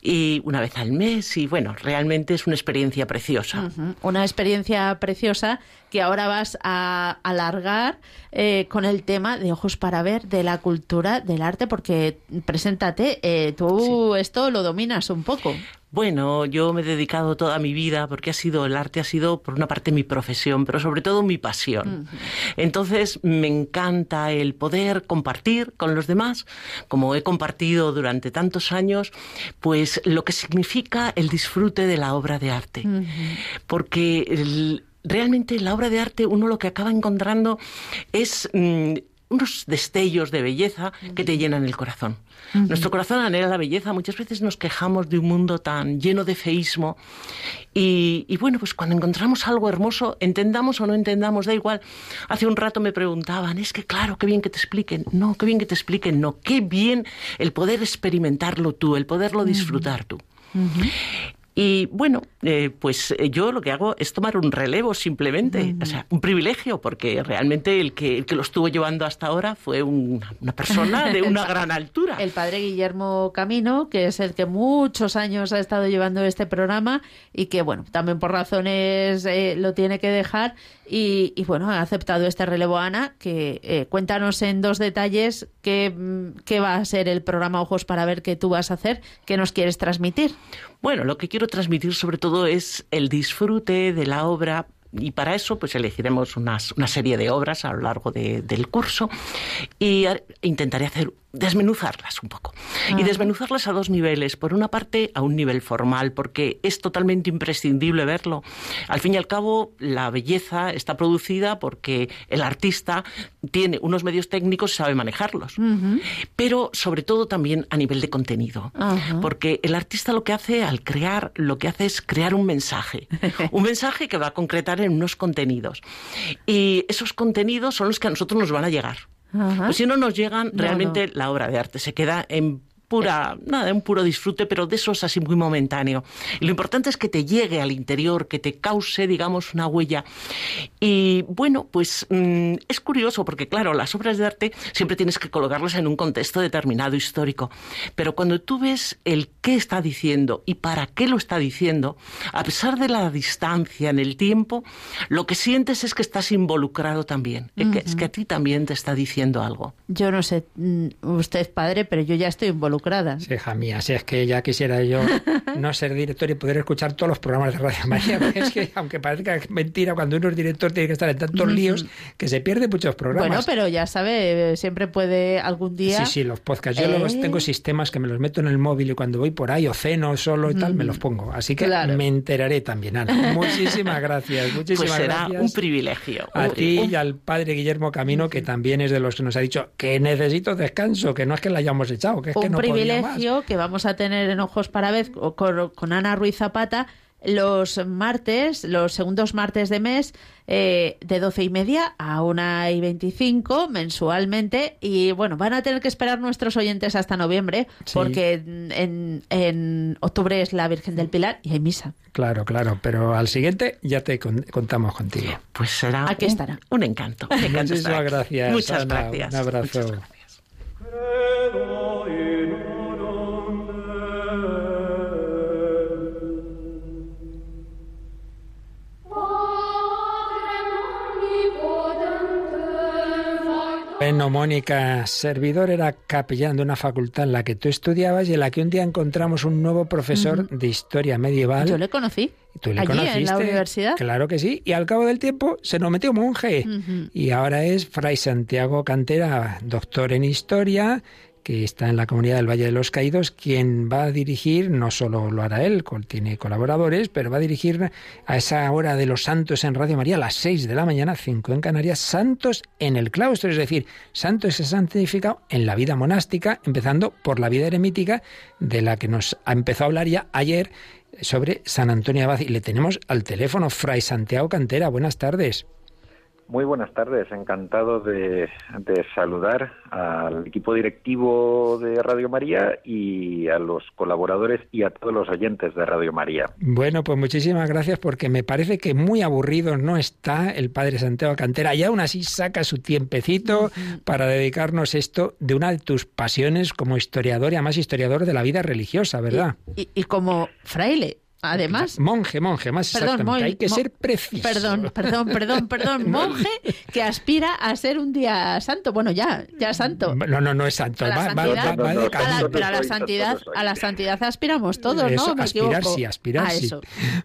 y 0.03 0.43
una 0.45 0.61
vez 0.61 0.77
al 0.77 0.93
mes 0.93 1.37
y 1.39 1.47
bueno, 1.47 1.75
realmente 1.83 2.35
es 2.35 2.47
una 2.47 2.55
experiencia 2.55 3.07
preciosa. 3.07 3.71
Una 4.03 4.23
experiencia 4.23 4.99
preciosa 5.01 5.56
que 5.91 6.03
ahora 6.03 6.27
vas 6.27 6.59
a 6.63 7.19
alargar 7.23 7.99
eh, 8.33 8.67
con 8.69 8.85
el 8.85 9.03
tema 9.03 9.39
de 9.39 9.53
Ojos 9.53 9.77
para 9.77 10.03
Ver, 10.03 10.27
de 10.27 10.43
la 10.43 10.59
cultura, 10.59 11.21
del 11.21 11.43
arte, 11.43 11.67
porque 11.67 12.19
preséntate, 12.45 13.21
eh, 13.23 13.53
tú 13.53 14.15
esto 14.15 14.51
lo 14.51 14.63
dominas 14.63 15.11
un 15.11 15.23
poco. 15.23 15.55
Bueno, 15.97 16.45
yo 16.45 16.75
me 16.75 16.83
he 16.83 16.85
dedicado 16.85 17.39
toda 17.39 17.59
mi 17.59 17.73
vida, 17.73 18.07
porque 18.09 18.29
ha 18.29 18.35
sido 18.35 18.67
el 18.67 18.77
arte, 18.77 19.01
ha 19.01 19.05
sido 19.05 19.41
por 19.41 19.55
una 19.55 19.67
parte 19.67 19.93
mi 19.93 20.03
profesión, 20.03 20.67
pero 20.67 20.79
sobre 20.81 21.01
todo 21.01 21.23
mi 21.23 21.39
pasión. 21.39 22.07
Entonces 22.59 23.21
me 23.23 23.47
encanta 23.47 24.31
el 24.33 24.55
poder 24.55 25.07
compartir 25.07 25.73
con 25.79 25.95
los 25.95 26.07
demás, 26.07 26.45
como 26.89 27.15
he 27.15 27.23
compartido 27.23 27.93
durante 27.93 28.31
tantos 28.31 28.73
años, 28.73 29.13
pues 29.61 30.03
lo 30.05 30.25
que 30.25 30.33
significa 30.33 31.15
el 31.17 31.31
disfrute 31.31 31.87
de 31.87 31.97
la 31.97 32.15
obra 32.15 32.39
de 32.39 32.51
arte. 32.51 32.85
Porque 33.67 34.83
realmente 35.07 35.59
la 35.61 35.75
obra 35.75 35.91
de 35.91 36.01
arte 36.01 36.27
uno 36.27 36.47
lo 36.47 36.59
que 36.59 36.69
acaba 36.69 36.91
encontrando 36.91 37.59
es... 38.13 38.49
Mm, 38.53 38.95
unos 39.29 39.65
destellos 39.67 40.31
de 40.31 40.43
belleza 40.43 40.93
que 41.15 41.25
te 41.25 41.37
llenan 41.37 41.65
el 41.65 41.77
corazón. 41.77 42.17
Nuestro 42.55 42.91
corazón 42.91 43.19
anhela 43.19 43.49
la 43.49 43.57
belleza. 43.57 43.93
Muchas 43.93 44.17
veces 44.17 44.41
nos 44.41 44.57
quejamos 44.57 45.09
de 45.09 45.19
un 45.19 45.27
mundo 45.27 45.59
tan 45.59 46.01
lleno 46.01 46.25
de 46.25 46.35
feísmo. 46.37 46.97
Y, 47.75 48.37
bueno, 48.39 48.59
pues 48.59 48.73
cuando 48.73 48.95
encontramos 48.95 49.49
algo 49.49 49.69
hermoso, 49.69 50.17
entendamos 50.21 50.81
o 50.81 50.87
no 50.87 50.95
entendamos, 50.95 51.47
da 51.47 51.55
igual. 51.55 51.81
Hace 52.29 52.47
un 52.47 52.57
rato 52.57 52.81
me 52.81 52.93
preguntaban, 52.93 53.59
es 53.59 53.73
que 53.73 53.85
claro, 53.85 54.17
qué 54.17 54.27
bien 54.27 54.41
que 54.41 54.51
te 54.51 54.59
expliquen. 54.59 55.05
No, 55.11 55.35
qué 55.35 55.45
bien 55.45 55.59
que 55.59 55.67
te 55.67 55.75
expliquen. 55.75 56.21
No, 56.21 56.39
qué 56.41 56.61
bien 56.61 57.05
el 57.39 57.53
poder 57.53 57.83
experimentarlo 57.83 58.75
tú, 58.75 58.97
el 58.97 59.07
poderlo 59.07 59.45
disfrutar 59.45 60.05
tú. 60.05 60.19
Y 61.59 61.87
bueno, 61.87 62.21
eh, 62.43 62.69
pues 62.69 63.13
eh, 63.13 63.31
yo 63.31 63.51
lo 63.51 63.63
que 63.63 63.73
hago 63.73 63.97
es 63.99 64.13
tomar 64.13 64.37
un 64.37 64.53
relevo 64.53 64.93
simplemente, 64.93 65.75
o 65.81 65.87
sea, 65.87 66.05
un 66.11 66.21
privilegio, 66.21 66.83
porque 66.83 67.23
realmente 67.23 67.81
el 67.81 67.95
que, 67.95 68.19
el 68.19 68.27
que 68.27 68.35
lo 68.35 68.43
estuvo 68.43 68.69
llevando 68.69 69.07
hasta 69.07 69.29
ahora 69.29 69.55
fue 69.55 69.83
una 69.83 70.53
persona 70.55 71.11
de 71.11 71.23
una 71.23 71.47
gran 71.49 71.73
altura. 71.73 72.17
El 72.21 72.29
padre 72.29 72.59
Guillermo 72.59 73.33
Camino, 73.35 73.89
que 73.89 74.05
es 74.05 74.21
el 74.21 74.35
que 74.35 74.45
muchos 74.45 75.17
años 75.17 75.55
ha 75.55 75.59
estado 75.59 75.89
llevando 75.89 76.23
este 76.23 76.45
programa 76.45 77.01
y 77.33 77.47
que, 77.47 77.63
bueno, 77.63 77.87
también 77.91 78.19
por 78.19 78.33
razones 78.33 79.25
eh, 79.25 79.55
lo 79.57 79.73
tiene 79.73 79.99
que 79.99 80.11
dejar 80.11 80.57
y, 80.87 81.33
bueno, 81.47 81.71
ha 81.71 81.81
aceptado 81.81 82.27
este 82.27 82.45
relevo 82.45 82.77
Ana, 82.79 83.15
que 83.19 83.89
cuéntanos 83.89 84.41
en 84.43 84.61
dos 84.61 84.79
detalles 84.79 85.49
qué, 85.63 85.91
mm, 85.91 86.43
qué 86.45 86.61
va 86.61 86.77
a 86.77 86.85
ser 86.85 87.09
el 87.09 87.23
programa 87.23 87.61
Ojos 87.63 87.85
para 87.85 88.05
ver 88.05 88.23
qué 88.23 88.37
tú 88.37 88.51
vas 88.51 88.71
a 88.71 88.75
hacer, 88.75 89.01
qué 89.25 89.37
nos 89.37 89.51
quieres 89.51 89.79
transmitir. 89.79 90.33
Bueno, 90.83 91.05
lo 91.05 91.19
que 91.19 91.29
quiero 91.29 91.47
transmitir 91.47 91.95
sobre 91.95 92.19
todo 92.19 92.47
es 92.47 92.87
el 92.91 93.09
disfrute 93.09 93.93
de 93.93 94.07
la 94.07 94.27
obra 94.27 94.67
y 94.93 95.11
para 95.11 95.35
eso 95.35 95.59
pues 95.59 95.75
elegiremos 95.75 96.37
una 96.37 96.59
serie 96.59 97.17
de 97.17 97.31
obras 97.31 97.65
a 97.65 97.73
lo 97.73 97.81
largo 97.81 98.13
del 98.13 98.69
curso 98.69 99.11
y 99.79 100.07
intentaré 100.43 100.87
hacer 100.87 101.13
desmenuzarlas 101.37 102.23
un 102.23 102.29
poco. 102.29 102.55
Y 102.97 103.03
desmenuzarlas 103.03 103.67
a 103.67 103.73
dos 103.73 103.91
niveles. 103.91 104.37
Por 104.37 104.55
una 104.55 104.69
parte, 104.69 105.11
a 105.15 105.23
un 105.23 105.37
nivel 105.37 105.63
formal, 105.63 106.13
porque 106.13 106.61
es 106.63 106.81
totalmente 106.81 107.31
imprescindible 107.31 108.05
verlo. 108.05 108.43
Al 108.89 109.01
fin 109.01 109.15
y 109.15 109.17
al 109.17 109.27
cabo, 109.27 109.73
la 109.79 110.11
belleza 110.11 110.71
está 110.71 110.97
producida 110.97 111.59
porque 111.59 112.11
el 112.29 112.43
artista 112.43 113.05
tiene 113.51 113.79
unos 113.83 114.05
medios 114.05 114.29
técnicos 114.29 114.73
y 114.73 114.77
sabe 114.77 114.95
manejarlos. 114.95 115.57
Pero 116.35 116.71
sobre 116.73 117.03
todo 117.03 117.27
también 117.27 117.67
a 117.71 117.77
nivel 117.77 118.01
de 118.01 118.11
contenido. 118.11 118.73
Porque 119.21 119.61
el 119.63 119.75
artista 119.75 120.13
lo 120.13 120.25
que 120.25 120.33
hace 120.33 120.65
al 120.65 120.83
crear, 120.83 121.33
lo 121.35 121.59
que 121.59 121.69
hace 121.69 121.87
es 121.87 122.01
crear 122.01 122.35
un 122.35 122.47
mensaje. 122.47 123.09
un 123.51 123.63
mensaje 123.63 124.09
que 124.09 124.19
va 124.19 124.29
a 124.29 124.35
concretar 124.35 124.81
en 124.81 124.93
unos 124.93 125.17
contenidos. 125.17 125.83
Y 126.47 126.85
esos 126.89 127.13
contenidos 127.13 127.75
son 127.75 127.89
los 127.89 127.99
que 127.99 128.09
a 128.09 128.11
nosotros 128.11 128.41
nos 128.41 128.51
van 128.51 128.65
a 128.65 128.71
llegar. 128.71 129.09
Pues 129.33 129.77
si 129.77 129.87
no 129.87 129.97
nos 129.97 130.15
llegan, 130.15 130.53
realmente 130.55 131.09
la 131.13 131.31
obra 131.31 131.49
de 131.49 131.59
arte 131.59 131.79
se 131.79 131.95
queda 131.95 132.25
en 132.29 132.63
pura, 132.89 133.37
nada, 133.45 133.73
un 133.73 133.83
puro 133.83 134.03
disfrute, 134.03 134.47
pero 134.47 134.67
de 134.67 134.77
eso 134.77 134.93
es 134.93 135.03
así 135.05 135.21
muy 135.21 135.37
momentáneo. 135.37 136.05
Y 136.41 136.45
lo 136.45 136.51
importante 136.51 136.89
es 136.89 136.97
que 136.97 137.09
te 137.09 137.25
llegue 137.25 137.61
al 137.61 137.73
interior, 137.73 138.29
que 138.29 138.39
te 138.39 138.55
cause, 138.55 139.07
digamos, 139.07 139.55
una 139.55 139.67
huella. 139.67 140.05
Y 140.81 141.25
bueno, 141.29 141.67
pues 141.71 142.07
mm, 142.09 142.55
es 142.69 142.81
curioso 142.81 143.25
porque, 143.25 143.49
claro, 143.49 143.75
las 143.75 143.95
obras 143.95 144.19
de 144.19 144.27
arte 144.27 144.53
siempre 144.73 144.97
tienes 144.97 145.19
que 145.19 145.31
colocarlas 145.31 145.75
en 145.75 145.87
un 145.87 145.97
contexto 145.97 146.41
determinado 146.41 146.97
histórico. 146.97 147.51
Pero 147.95 148.15
cuando 148.15 148.41
tú 148.41 148.59
ves 148.59 148.99
el 149.05 149.31
qué 149.41 149.57
está 149.57 149.81
diciendo 149.83 150.43
y 150.47 150.55
para 150.55 150.87
qué 150.87 151.09
lo 151.09 151.17
está 151.17 151.39
diciendo, 151.39 151.97
a 152.33 152.45
pesar 152.45 152.79
de 152.79 152.89
la 152.89 153.11
distancia 153.11 153.91
en 153.91 153.99
el 153.99 154.17
tiempo, 154.17 154.63
lo 155.09 155.27
que 155.27 155.35
sientes 155.35 155.83
es 155.85 155.95
que 155.95 156.03
estás 156.03 156.31
involucrado 156.33 157.05
también. 157.05 157.51
es 157.57 157.97
que 157.97 158.05
a 158.05 158.09
ti 158.09 158.25
también 158.25 158.67
te 158.67 158.73
está 158.73 158.95
diciendo 158.95 159.43
algo. 159.43 159.75
Yo 159.89 160.11
no 160.11 160.23
sé, 160.23 160.45
mm, 160.55 160.89
usted 161.03 161.51
padre, 161.53 161.85
pero 161.85 162.03
yo 162.03 162.15
ya 162.15 162.29
estoy 162.29 162.49
involucrado 162.49 162.76
Sí, 163.21 163.35
hija 163.35 163.55
mía, 163.55 163.81
si 163.81 163.93
es 163.93 164.05
que 164.05 164.27
ya 164.27 164.43
quisiera 164.43 164.83
yo 164.83 165.01
no 165.59 165.73
ser 165.73 165.95
director 165.95 166.31
y 166.31 166.35
poder 166.35 166.59
escuchar 166.59 166.95
todos 166.95 167.09
los 167.09 167.19
programas 167.19 167.53
de 167.55 167.59
Radio 167.59 167.87
María, 167.87 168.19
porque 168.21 168.41
es 168.41 168.51
que, 168.51 168.71
aunque 168.75 169.01
parezca 169.01 169.39
mentira, 169.49 169.95
cuando 169.95 170.17
uno 170.17 170.29
es 170.29 170.37
director 170.37 170.73
tiene 170.73 170.87
que 170.87 170.93
estar 170.93 171.09
en 171.09 171.19
tantos 171.19 171.49
líos 171.51 171.87
que 172.17 172.29
se 172.29 172.41
pierde 172.41 172.69
muchos 172.69 172.95
programas. 172.95 173.29
Bueno, 173.29 173.43
pero 173.47 173.69
ya 173.69 173.87
sabe, 173.87 174.57
siempre 174.57 174.89
puede 174.89 175.41
algún 175.41 175.77
día... 175.77 176.05
Sí, 176.05 176.13
sí, 176.13 176.25
los 176.25 176.41
podcasts. 176.41 176.81
Yo 176.81 176.89
luego 176.89 177.07
eh. 177.07 177.19
tengo 177.21 177.41
sistemas 177.41 177.91
que 177.91 177.99
me 177.99 178.09
los 178.09 178.19
meto 178.19 178.41
en 178.41 178.47
el 178.47 178.59
móvil 178.59 178.91
y 178.91 178.95
cuando 178.95 179.19
voy 179.19 179.31
por 179.31 179.51
ahí 179.51 179.67
o 179.67 179.75
ceno 179.75 180.17
solo 180.17 180.51
y 180.51 180.55
tal, 180.55 180.75
me 180.75 180.85
los 180.85 180.99
pongo. 180.99 181.33
Así 181.33 181.57
que 181.57 181.67
me 181.67 182.07
enteraré 182.07 182.61
también, 182.61 182.97
Ana. 182.97 183.33
Muchísimas 183.35 184.01
gracias, 184.01 184.53
muchísimas 184.55 184.91
pues 184.91 185.01
será 185.01 185.17
gracias. 185.29 185.43
un 185.43 185.53
privilegio. 185.53 186.29
A 186.33 186.49
ti 186.49 186.81
y 186.91 186.95
al 186.95 187.17
padre 187.17 187.55
Guillermo 187.55 187.93
Camino, 187.93 188.29
que 188.29 188.43
también 188.43 188.81
es 188.81 188.91
de 188.91 189.01
los 189.01 189.15
que 189.15 189.23
nos 189.23 189.37
ha 189.37 189.41
dicho 189.41 189.71
que 189.77 189.99
necesito 190.01 190.55
descanso, 190.55 191.15
que 191.15 191.27
no 191.27 191.35
es 191.35 191.41
que 191.41 191.51
la 191.51 191.59
hayamos 191.59 191.91
echado, 191.91 192.23
que 192.23 192.31
es 192.31 192.37
que 192.37 192.49
no 192.49 192.59
privilegio 192.73 193.43
que 193.43 193.57
vamos 193.57 193.87
a 193.87 193.97
tener 193.97 194.31
en 194.31 194.41
Ojos 194.41 194.69
para 194.69 194.91
Vez 194.91 195.11
con, 195.11 195.71
con 195.71 195.93
Ana 195.93 196.17
Ruiz 196.17 196.37
Zapata 196.37 196.87
los 197.27 197.85
martes, 197.87 198.65
los 198.65 198.93
segundos 198.93 199.35
martes 199.35 199.69
de 199.69 199.81
mes, 199.81 200.15
eh, 200.47 200.97
de 201.01 201.19
doce 201.19 201.43
y 201.43 201.51
media 201.51 201.95
a 201.99 202.23
una 202.23 202.71
y 202.71 202.81
veinticinco 202.81 203.69
mensualmente. 203.69 204.77
Y 204.81 205.13
bueno, 205.13 205.37
van 205.37 205.53
a 205.53 205.63
tener 205.63 205.81
que 205.81 205.89
esperar 205.89 206.21
nuestros 206.21 206.57
oyentes 206.57 206.95
hasta 206.95 207.17
noviembre, 207.17 207.67
porque 207.93 208.35
en, 208.35 209.23
en, 209.31 209.99
octubre 210.01 210.41
es 210.41 210.53
la 210.53 210.69
Virgen 210.69 210.95
del 210.95 211.09
Pilar 211.09 211.41
y 211.43 211.53
hay 211.53 211.61
misa. 211.61 211.95
Claro, 212.13 212.45
claro, 212.45 212.79
pero 212.81 213.15
al 213.15 213.29
siguiente 213.29 213.79
ya 213.83 214.03
te 214.03 214.19
contamos 214.19 214.95
contigo. 214.95 215.39
Pues 215.53 215.71
será 215.71 216.09
Aquí 216.09 216.27
estará. 216.27 216.61
Un, 216.71 216.83
encanto. 216.83 217.29
Muchísimas 217.51 218.05
gracias. 218.05 218.53
Muchas 218.53 218.87
gracias. 218.87 219.35
Un 219.35 219.41
abrazo. 219.41 220.16
Ero 220.99 222.07
in 222.07 222.76
Bueno, 233.99 234.29
Mónica, 234.29 235.07
servidor 235.07 235.71
era 235.71 235.93
capellán 235.93 236.57
de 236.57 236.63
una 236.63 236.77
facultad 236.77 237.25
en 237.25 237.33
la 237.33 237.43
que 237.45 237.55
tú 237.55 237.71
estudiabas 237.71 238.29
y 238.29 238.35
en 238.35 238.41
la 238.41 238.51
que 238.51 238.61
un 238.61 238.69
día 238.69 238.83
encontramos 238.83 239.45
un 239.45 239.63
nuevo 239.63 239.87
profesor 239.87 240.49
de 240.51 240.67
historia 240.67 241.17
medieval. 241.17 241.67
Yo 241.67 241.79
le 241.79 241.89
conocí. 241.89 242.31
¿Tú 242.61 242.75
le 242.75 242.81
Allí, 242.81 242.89
conociste? 242.89 243.19
en 243.19 243.25
la 243.25 243.37
universidad. 243.39 243.97
Claro 243.97 244.29
que 244.29 244.39
sí. 244.39 244.61
Y 244.67 244.73
al 244.73 244.85
cabo 244.85 245.07
del 245.07 245.19
tiempo 245.19 245.57
se 245.63 245.79
nos 245.79 245.91
metió 245.91 246.13
monje. 246.13 246.67
Y 247.15 247.31
ahora 247.31 247.65
es 247.65 247.89
Fray 247.89 248.17
Santiago 248.17 248.85
Cantera, 248.85 249.59
doctor 249.63 250.13
en 250.13 250.25
historia, 250.25 251.03
que 251.47 251.63
está 251.63 251.89
en 251.89 251.95
la 251.95 252.07
comunidad 252.07 252.35
del 252.35 252.51
Valle 252.51 252.65
de 252.65 252.73
los 252.73 252.91
Caídos, 252.91 253.31
quien 253.31 253.89
va 253.89 254.03
a 254.03 254.11
dirigir, 254.11 254.69
no 254.69 254.91
solo 254.91 255.31
lo 255.31 255.45
hará 255.45 255.63
él, 255.63 255.85
tiene 256.09 256.39
colaboradores, 256.39 257.09
pero 257.09 257.31
va 257.31 257.37
a 257.37 257.41
dirigir 257.41 257.93
a 258.27 258.37
esa 258.37 258.69
hora 258.73 258.97
de 258.97 259.07
los 259.07 259.23
santos 259.23 259.63
en 259.63 259.77
Radio 259.77 259.97
María, 259.97 260.17
a 260.17 260.19
las 260.19 260.35
6 260.35 260.67
de 260.67 260.75
la 260.75 260.85
mañana, 260.85 261.15
5 261.15 261.53
en 261.53 261.61
Canarias, 261.61 262.01
santos 262.01 262.65
en 262.81 262.97
el 262.97 263.13
claustro, 263.13 263.49
es 263.49 263.57
decir, 263.57 263.87
santos 264.13 264.57
se 264.57 264.65
santificado 264.65 265.41
en 265.49 265.67
la 265.67 265.77
vida 265.77 265.95
monástica, 265.95 266.61
empezando 266.65 267.13
por 267.13 267.39
la 267.39 267.49
vida 267.49 267.69
eremítica, 267.69 268.25
de 268.59 268.83
la 268.83 268.97
que 268.97 269.07
nos 269.07 269.39
ha 269.45 269.53
empezado 269.53 269.85
a 269.85 269.87
hablar 269.91 270.09
ya 270.09 270.27
ayer 270.33 270.73
sobre 271.21 271.63
San 271.65 271.91
Antonio 271.91 272.25
Abad 272.25 272.41
y 272.41 272.49
le 272.49 272.61
tenemos 272.61 272.99
al 273.07 273.23
teléfono 273.23 273.71
Fray 273.71 274.01
Santiago 274.01 274.49
Cantera. 274.49 274.89
Buenas 274.89 275.17
tardes. 275.17 275.65
Muy 276.49 276.65
buenas 276.65 276.93
tardes, 276.95 277.31
encantado 277.33 278.01
de, 278.01 278.49
saludar 279.15 279.73
al 279.91 280.47
equipo 280.47 280.75
directivo 280.75 281.79
de 281.79 282.03
Radio 282.03 282.29
María 282.29 282.79
y 282.85 283.49
a 283.49 283.59
los 283.59 283.83
colaboradores 283.97 284.61
y 284.71 284.85
a 284.85 284.91
todos 284.91 285.13
los 285.13 285.29
oyentes 285.29 285.75
de 285.75 285.85
Radio 285.85 286.13
María. 286.13 286.47
Bueno, 286.59 287.03
pues 287.03 287.19
muchísimas 287.19 287.69
gracias 287.69 287.99
porque 287.99 288.29
me 288.29 288.45
parece 288.45 288.79
que 288.79 288.95
muy 288.95 289.23
aburrido 289.23 289.77
no 289.77 289.97
está 289.97 290.51
el 290.51 290.71
Padre 290.71 290.99
Santiago 290.99 291.35
Cantera 291.35 291.75
y 291.75 291.83
aún 291.83 292.01
así 292.01 292.23
saca 292.23 292.63
su 292.63 292.79
tiempecito 292.79 293.71
para 294.05 294.27
dedicarnos 294.27 294.95
esto 294.95 295.35
de 295.41 295.55
una 295.55 295.73
de 295.73 295.79
tus 295.79 296.05
pasiones 296.07 296.73
como 296.73 296.97
historiador 296.97 297.53
y 297.53 297.57
además 297.57 297.77
historiador 297.77 298.25
de 298.25 298.33
la 298.33 298.43
vida 298.43 298.63
religiosa, 298.63 299.21
¿verdad? 299.21 299.57
y 299.75 300.05
como 300.05 300.49
fraile. 300.63 301.19
Además. 301.43 301.99
Monje, 302.01 302.41
monje, 302.41 302.73
más 302.73 302.95
exactamente. 302.95 303.45
Hay 303.45 303.57
que 303.57 303.69
ser 303.69 303.91
preciso. 303.93 304.43
Perdón, 304.43 304.91
perdón, 304.93 305.29
perdón, 305.29 305.69
perdón. 305.69 306.11
Monje 306.11 306.49
que 306.93 307.03
aspira 307.03 307.55
a 307.55 307.77
ser 307.77 307.99
un 307.99 308.13
día 308.13 308.61
santo. 308.61 308.93
Bueno, 308.93 309.11
ya, 309.11 309.47
ya 309.59 309.75
santo. 309.75 310.15
No, 310.15 310.41
no, 310.41 310.55
no 310.55 310.67
es 310.67 310.75
santo. 310.75 311.05
pero 311.05 312.67
a 312.67 312.71
la 312.71 312.83
santidad, 312.83 313.39
a 313.55 313.65
la 313.65 313.77
santidad 313.77 314.23
aspiramos 314.23 314.81
todos, 314.81 315.11
¿no? 315.13 315.35
aspirar 315.39 315.85
sí, 315.85 316.05
aspirar 316.05 316.51
sí. 316.51 316.71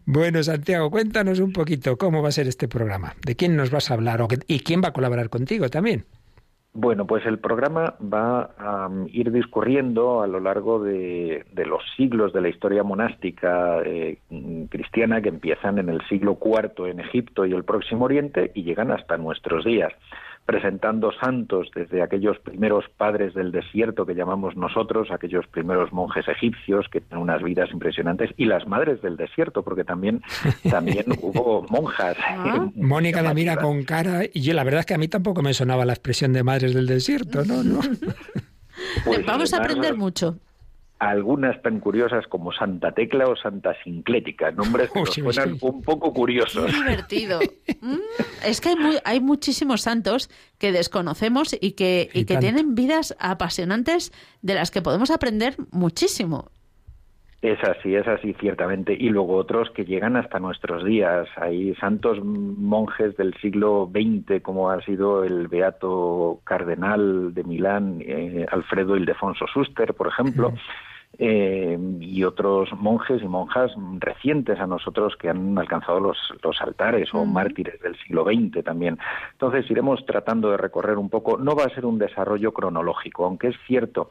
Bueno, 0.06 0.44
Santiago, 0.44 0.92
cuéntanos 0.92 1.40
un 1.40 1.54
poquito 1.54 1.98
cómo 1.98 2.22
va 2.22 2.30
a 2.30 2.32
ser 2.32 2.48
este 2.48 2.68
programa. 2.68 3.16
¿De 3.26 3.36
quién 3.36 3.56
nos 3.56 3.72
vas 3.72 3.92
a 3.92 3.96
hablar? 3.96 4.26
¿Y 4.48 4.60
quién 4.60 4.82
va 4.84 4.90
a 4.90 4.94
colaborar 4.94 5.30
contigo 5.30 5.70
también? 5.70 6.06
Bueno, 6.74 7.06
pues 7.06 7.26
el 7.26 7.38
programa 7.40 7.96
va 8.02 8.44
a 8.58 8.88
um, 8.88 9.06
ir 9.12 9.30
discurriendo 9.32 10.22
a 10.22 10.28
lo 10.28 10.40
largo 10.40 10.82
de, 10.82 11.46
los 11.66 11.84
siglos 11.98 12.32
de 12.32 12.40
la 12.40 12.48
historia 12.48 12.82
monástica 12.82 13.82
eh, 13.84 14.20
cristiana 14.70 15.22
que 15.22 15.28
empiezan 15.28 15.80
en 15.80 15.90
el 15.90 16.00
siglo 16.08 16.40
IV 16.42 16.88
en 16.88 17.02
Egipto 17.02 17.46
y 17.46 17.52
el 17.52 17.66
Próximo 17.66 18.06
Oriente 18.06 18.52
y 18.56 18.64
llegan 18.64 18.90
hasta 18.90 19.18
nuestros 19.18 19.66
días 19.66 19.92
presentando 20.52 21.14
santos 21.14 21.70
desde 21.74 22.02
aquellos 22.02 22.38
primeros 22.40 22.84
padres 22.98 23.34
del 23.34 23.54
desierto 23.54 24.06
que 24.06 24.16
llamamos 24.16 24.58
nosotros, 24.58 25.08
aquellos 25.10 25.48
primeros 25.48 25.94
monjes 25.94 26.28
egipcios 26.28 26.88
que 26.92 27.00
tienen 27.00 27.24
unas 27.24 27.42
vidas 27.42 27.70
impresionantes, 27.72 28.32
y 28.36 28.48
las 28.48 28.68
madres 28.68 29.02
del 29.02 29.16
desierto, 29.16 29.64
porque 29.64 29.86
también, 29.86 30.22
también 30.70 31.06
hubo 31.22 31.66
monjas. 31.70 32.18
Ah. 32.20 32.68
Mónica 32.76 33.22
la 33.22 33.34
mira 33.34 33.56
con 33.56 33.84
cara, 33.84 34.24
y 34.26 34.42
yo 34.42 34.54
la 34.54 34.66
verdad 34.66 34.82
es 34.82 34.88
que 34.88 34.94
a 34.94 34.98
mí 34.98 35.08
tampoco 35.08 35.42
me 35.42 35.54
sonaba 35.54 35.86
la 35.86 35.94
expresión 35.94 36.34
de 36.34 36.44
madres 36.44 36.74
del 36.74 36.86
desierto, 36.86 37.46
¿no? 37.46 37.64
¿No? 37.64 37.80
Pues 39.06 39.24
Vamos 39.26 39.54
a 39.54 39.58
aprender 39.58 39.96
mucho 39.96 40.40
algunas 41.10 41.60
tan 41.64 41.80
curiosas 41.80 42.28
como 42.28 42.52
Santa 42.54 42.92
Tecla 42.92 43.28
o 43.28 43.36
Santa 43.36 43.76
Sinclética, 43.84 44.52
nombres 44.52 44.92
que 44.92 45.04
suenan 45.08 45.58
un 45.60 45.82
poco 45.82 46.14
curiosos. 46.14 46.72
divertido. 46.72 47.40
Mm, 47.82 47.98
es 48.46 48.62
que 48.62 48.70
hay, 48.70 48.98
hay 49.04 49.20
muchísimos 49.20 49.82
santos 49.82 50.30
que 50.60 50.72
desconocemos 50.72 51.56
y 51.60 51.72
que, 51.72 52.10
y 52.14 52.26
que 52.26 52.38
tienen 52.38 52.76
vidas 52.76 53.16
apasionantes 53.20 54.12
de 54.44 54.54
las 54.54 54.70
que 54.70 54.84
podemos 54.84 55.10
aprender 55.10 55.56
muchísimo. 55.72 56.52
Es 57.42 57.58
así, 57.64 57.96
es 57.96 58.08
así, 58.08 58.36
ciertamente. 58.40 58.94
Y 58.94 59.10
luego 59.10 59.34
otros 59.38 59.72
que 59.72 59.86
llegan 59.86 60.16
hasta 60.16 60.40
nuestros 60.40 60.86
días. 60.86 61.28
Hay 61.38 61.74
santos 61.76 62.24
monjes 62.24 63.18
del 63.18 63.34
siglo 63.42 63.90
XX, 63.92 64.44
como 64.44 64.70
ha 64.70 64.80
sido 64.84 65.24
el 65.24 65.48
beato 65.48 66.42
cardenal 66.44 67.34
de 67.34 67.44
Milán, 67.44 68.04
eh, 68.06 68.46
Alfredo 68.52 68.96
Ildefonso 68.96 69.48
Suster, 69.52 69.96
por 69.96 70.10
ejemplo. 70.10 70.54
Eh, 71.18 71.78
y 72.00 72.24
otros 72.24 72.70
monjes 72.74 73.22
y 73.22 73.28
monjas 73.28 73.72
recientes 74.00 74.60
a 74.60 74.66
nosotros 74.66 75.16
que 75.18 75.30
han 75.30 75.58
alcanzado 75.58 76.00
los, 76.00 76.18
los 76.42 76.60
altares 76.62 77.14
o 77.14 77.26
mártires 77.26 77.80
del 77.82 77.98
siglo 78.00 78.24
XX 78.24 78.64
también. 78.64 78.98
Entonces 79.34 79.70
iremos 79.70 80.04
tratando 80.06 80.50
de 80.52 80.58
recorrer 80.58 80.98
un 80.98 81.10
poco, 81.10 81.38
no 81.38 81.56
va 81.56 81.66
a 81.66 81.76
ser 81.76 81.86
un 81.86 82.00
desarrollo 82.00 82.54
cronológico, 82.54 83.26
aunque 83.26 83.50
es 83.50 83.56
cierto 83.68 84.10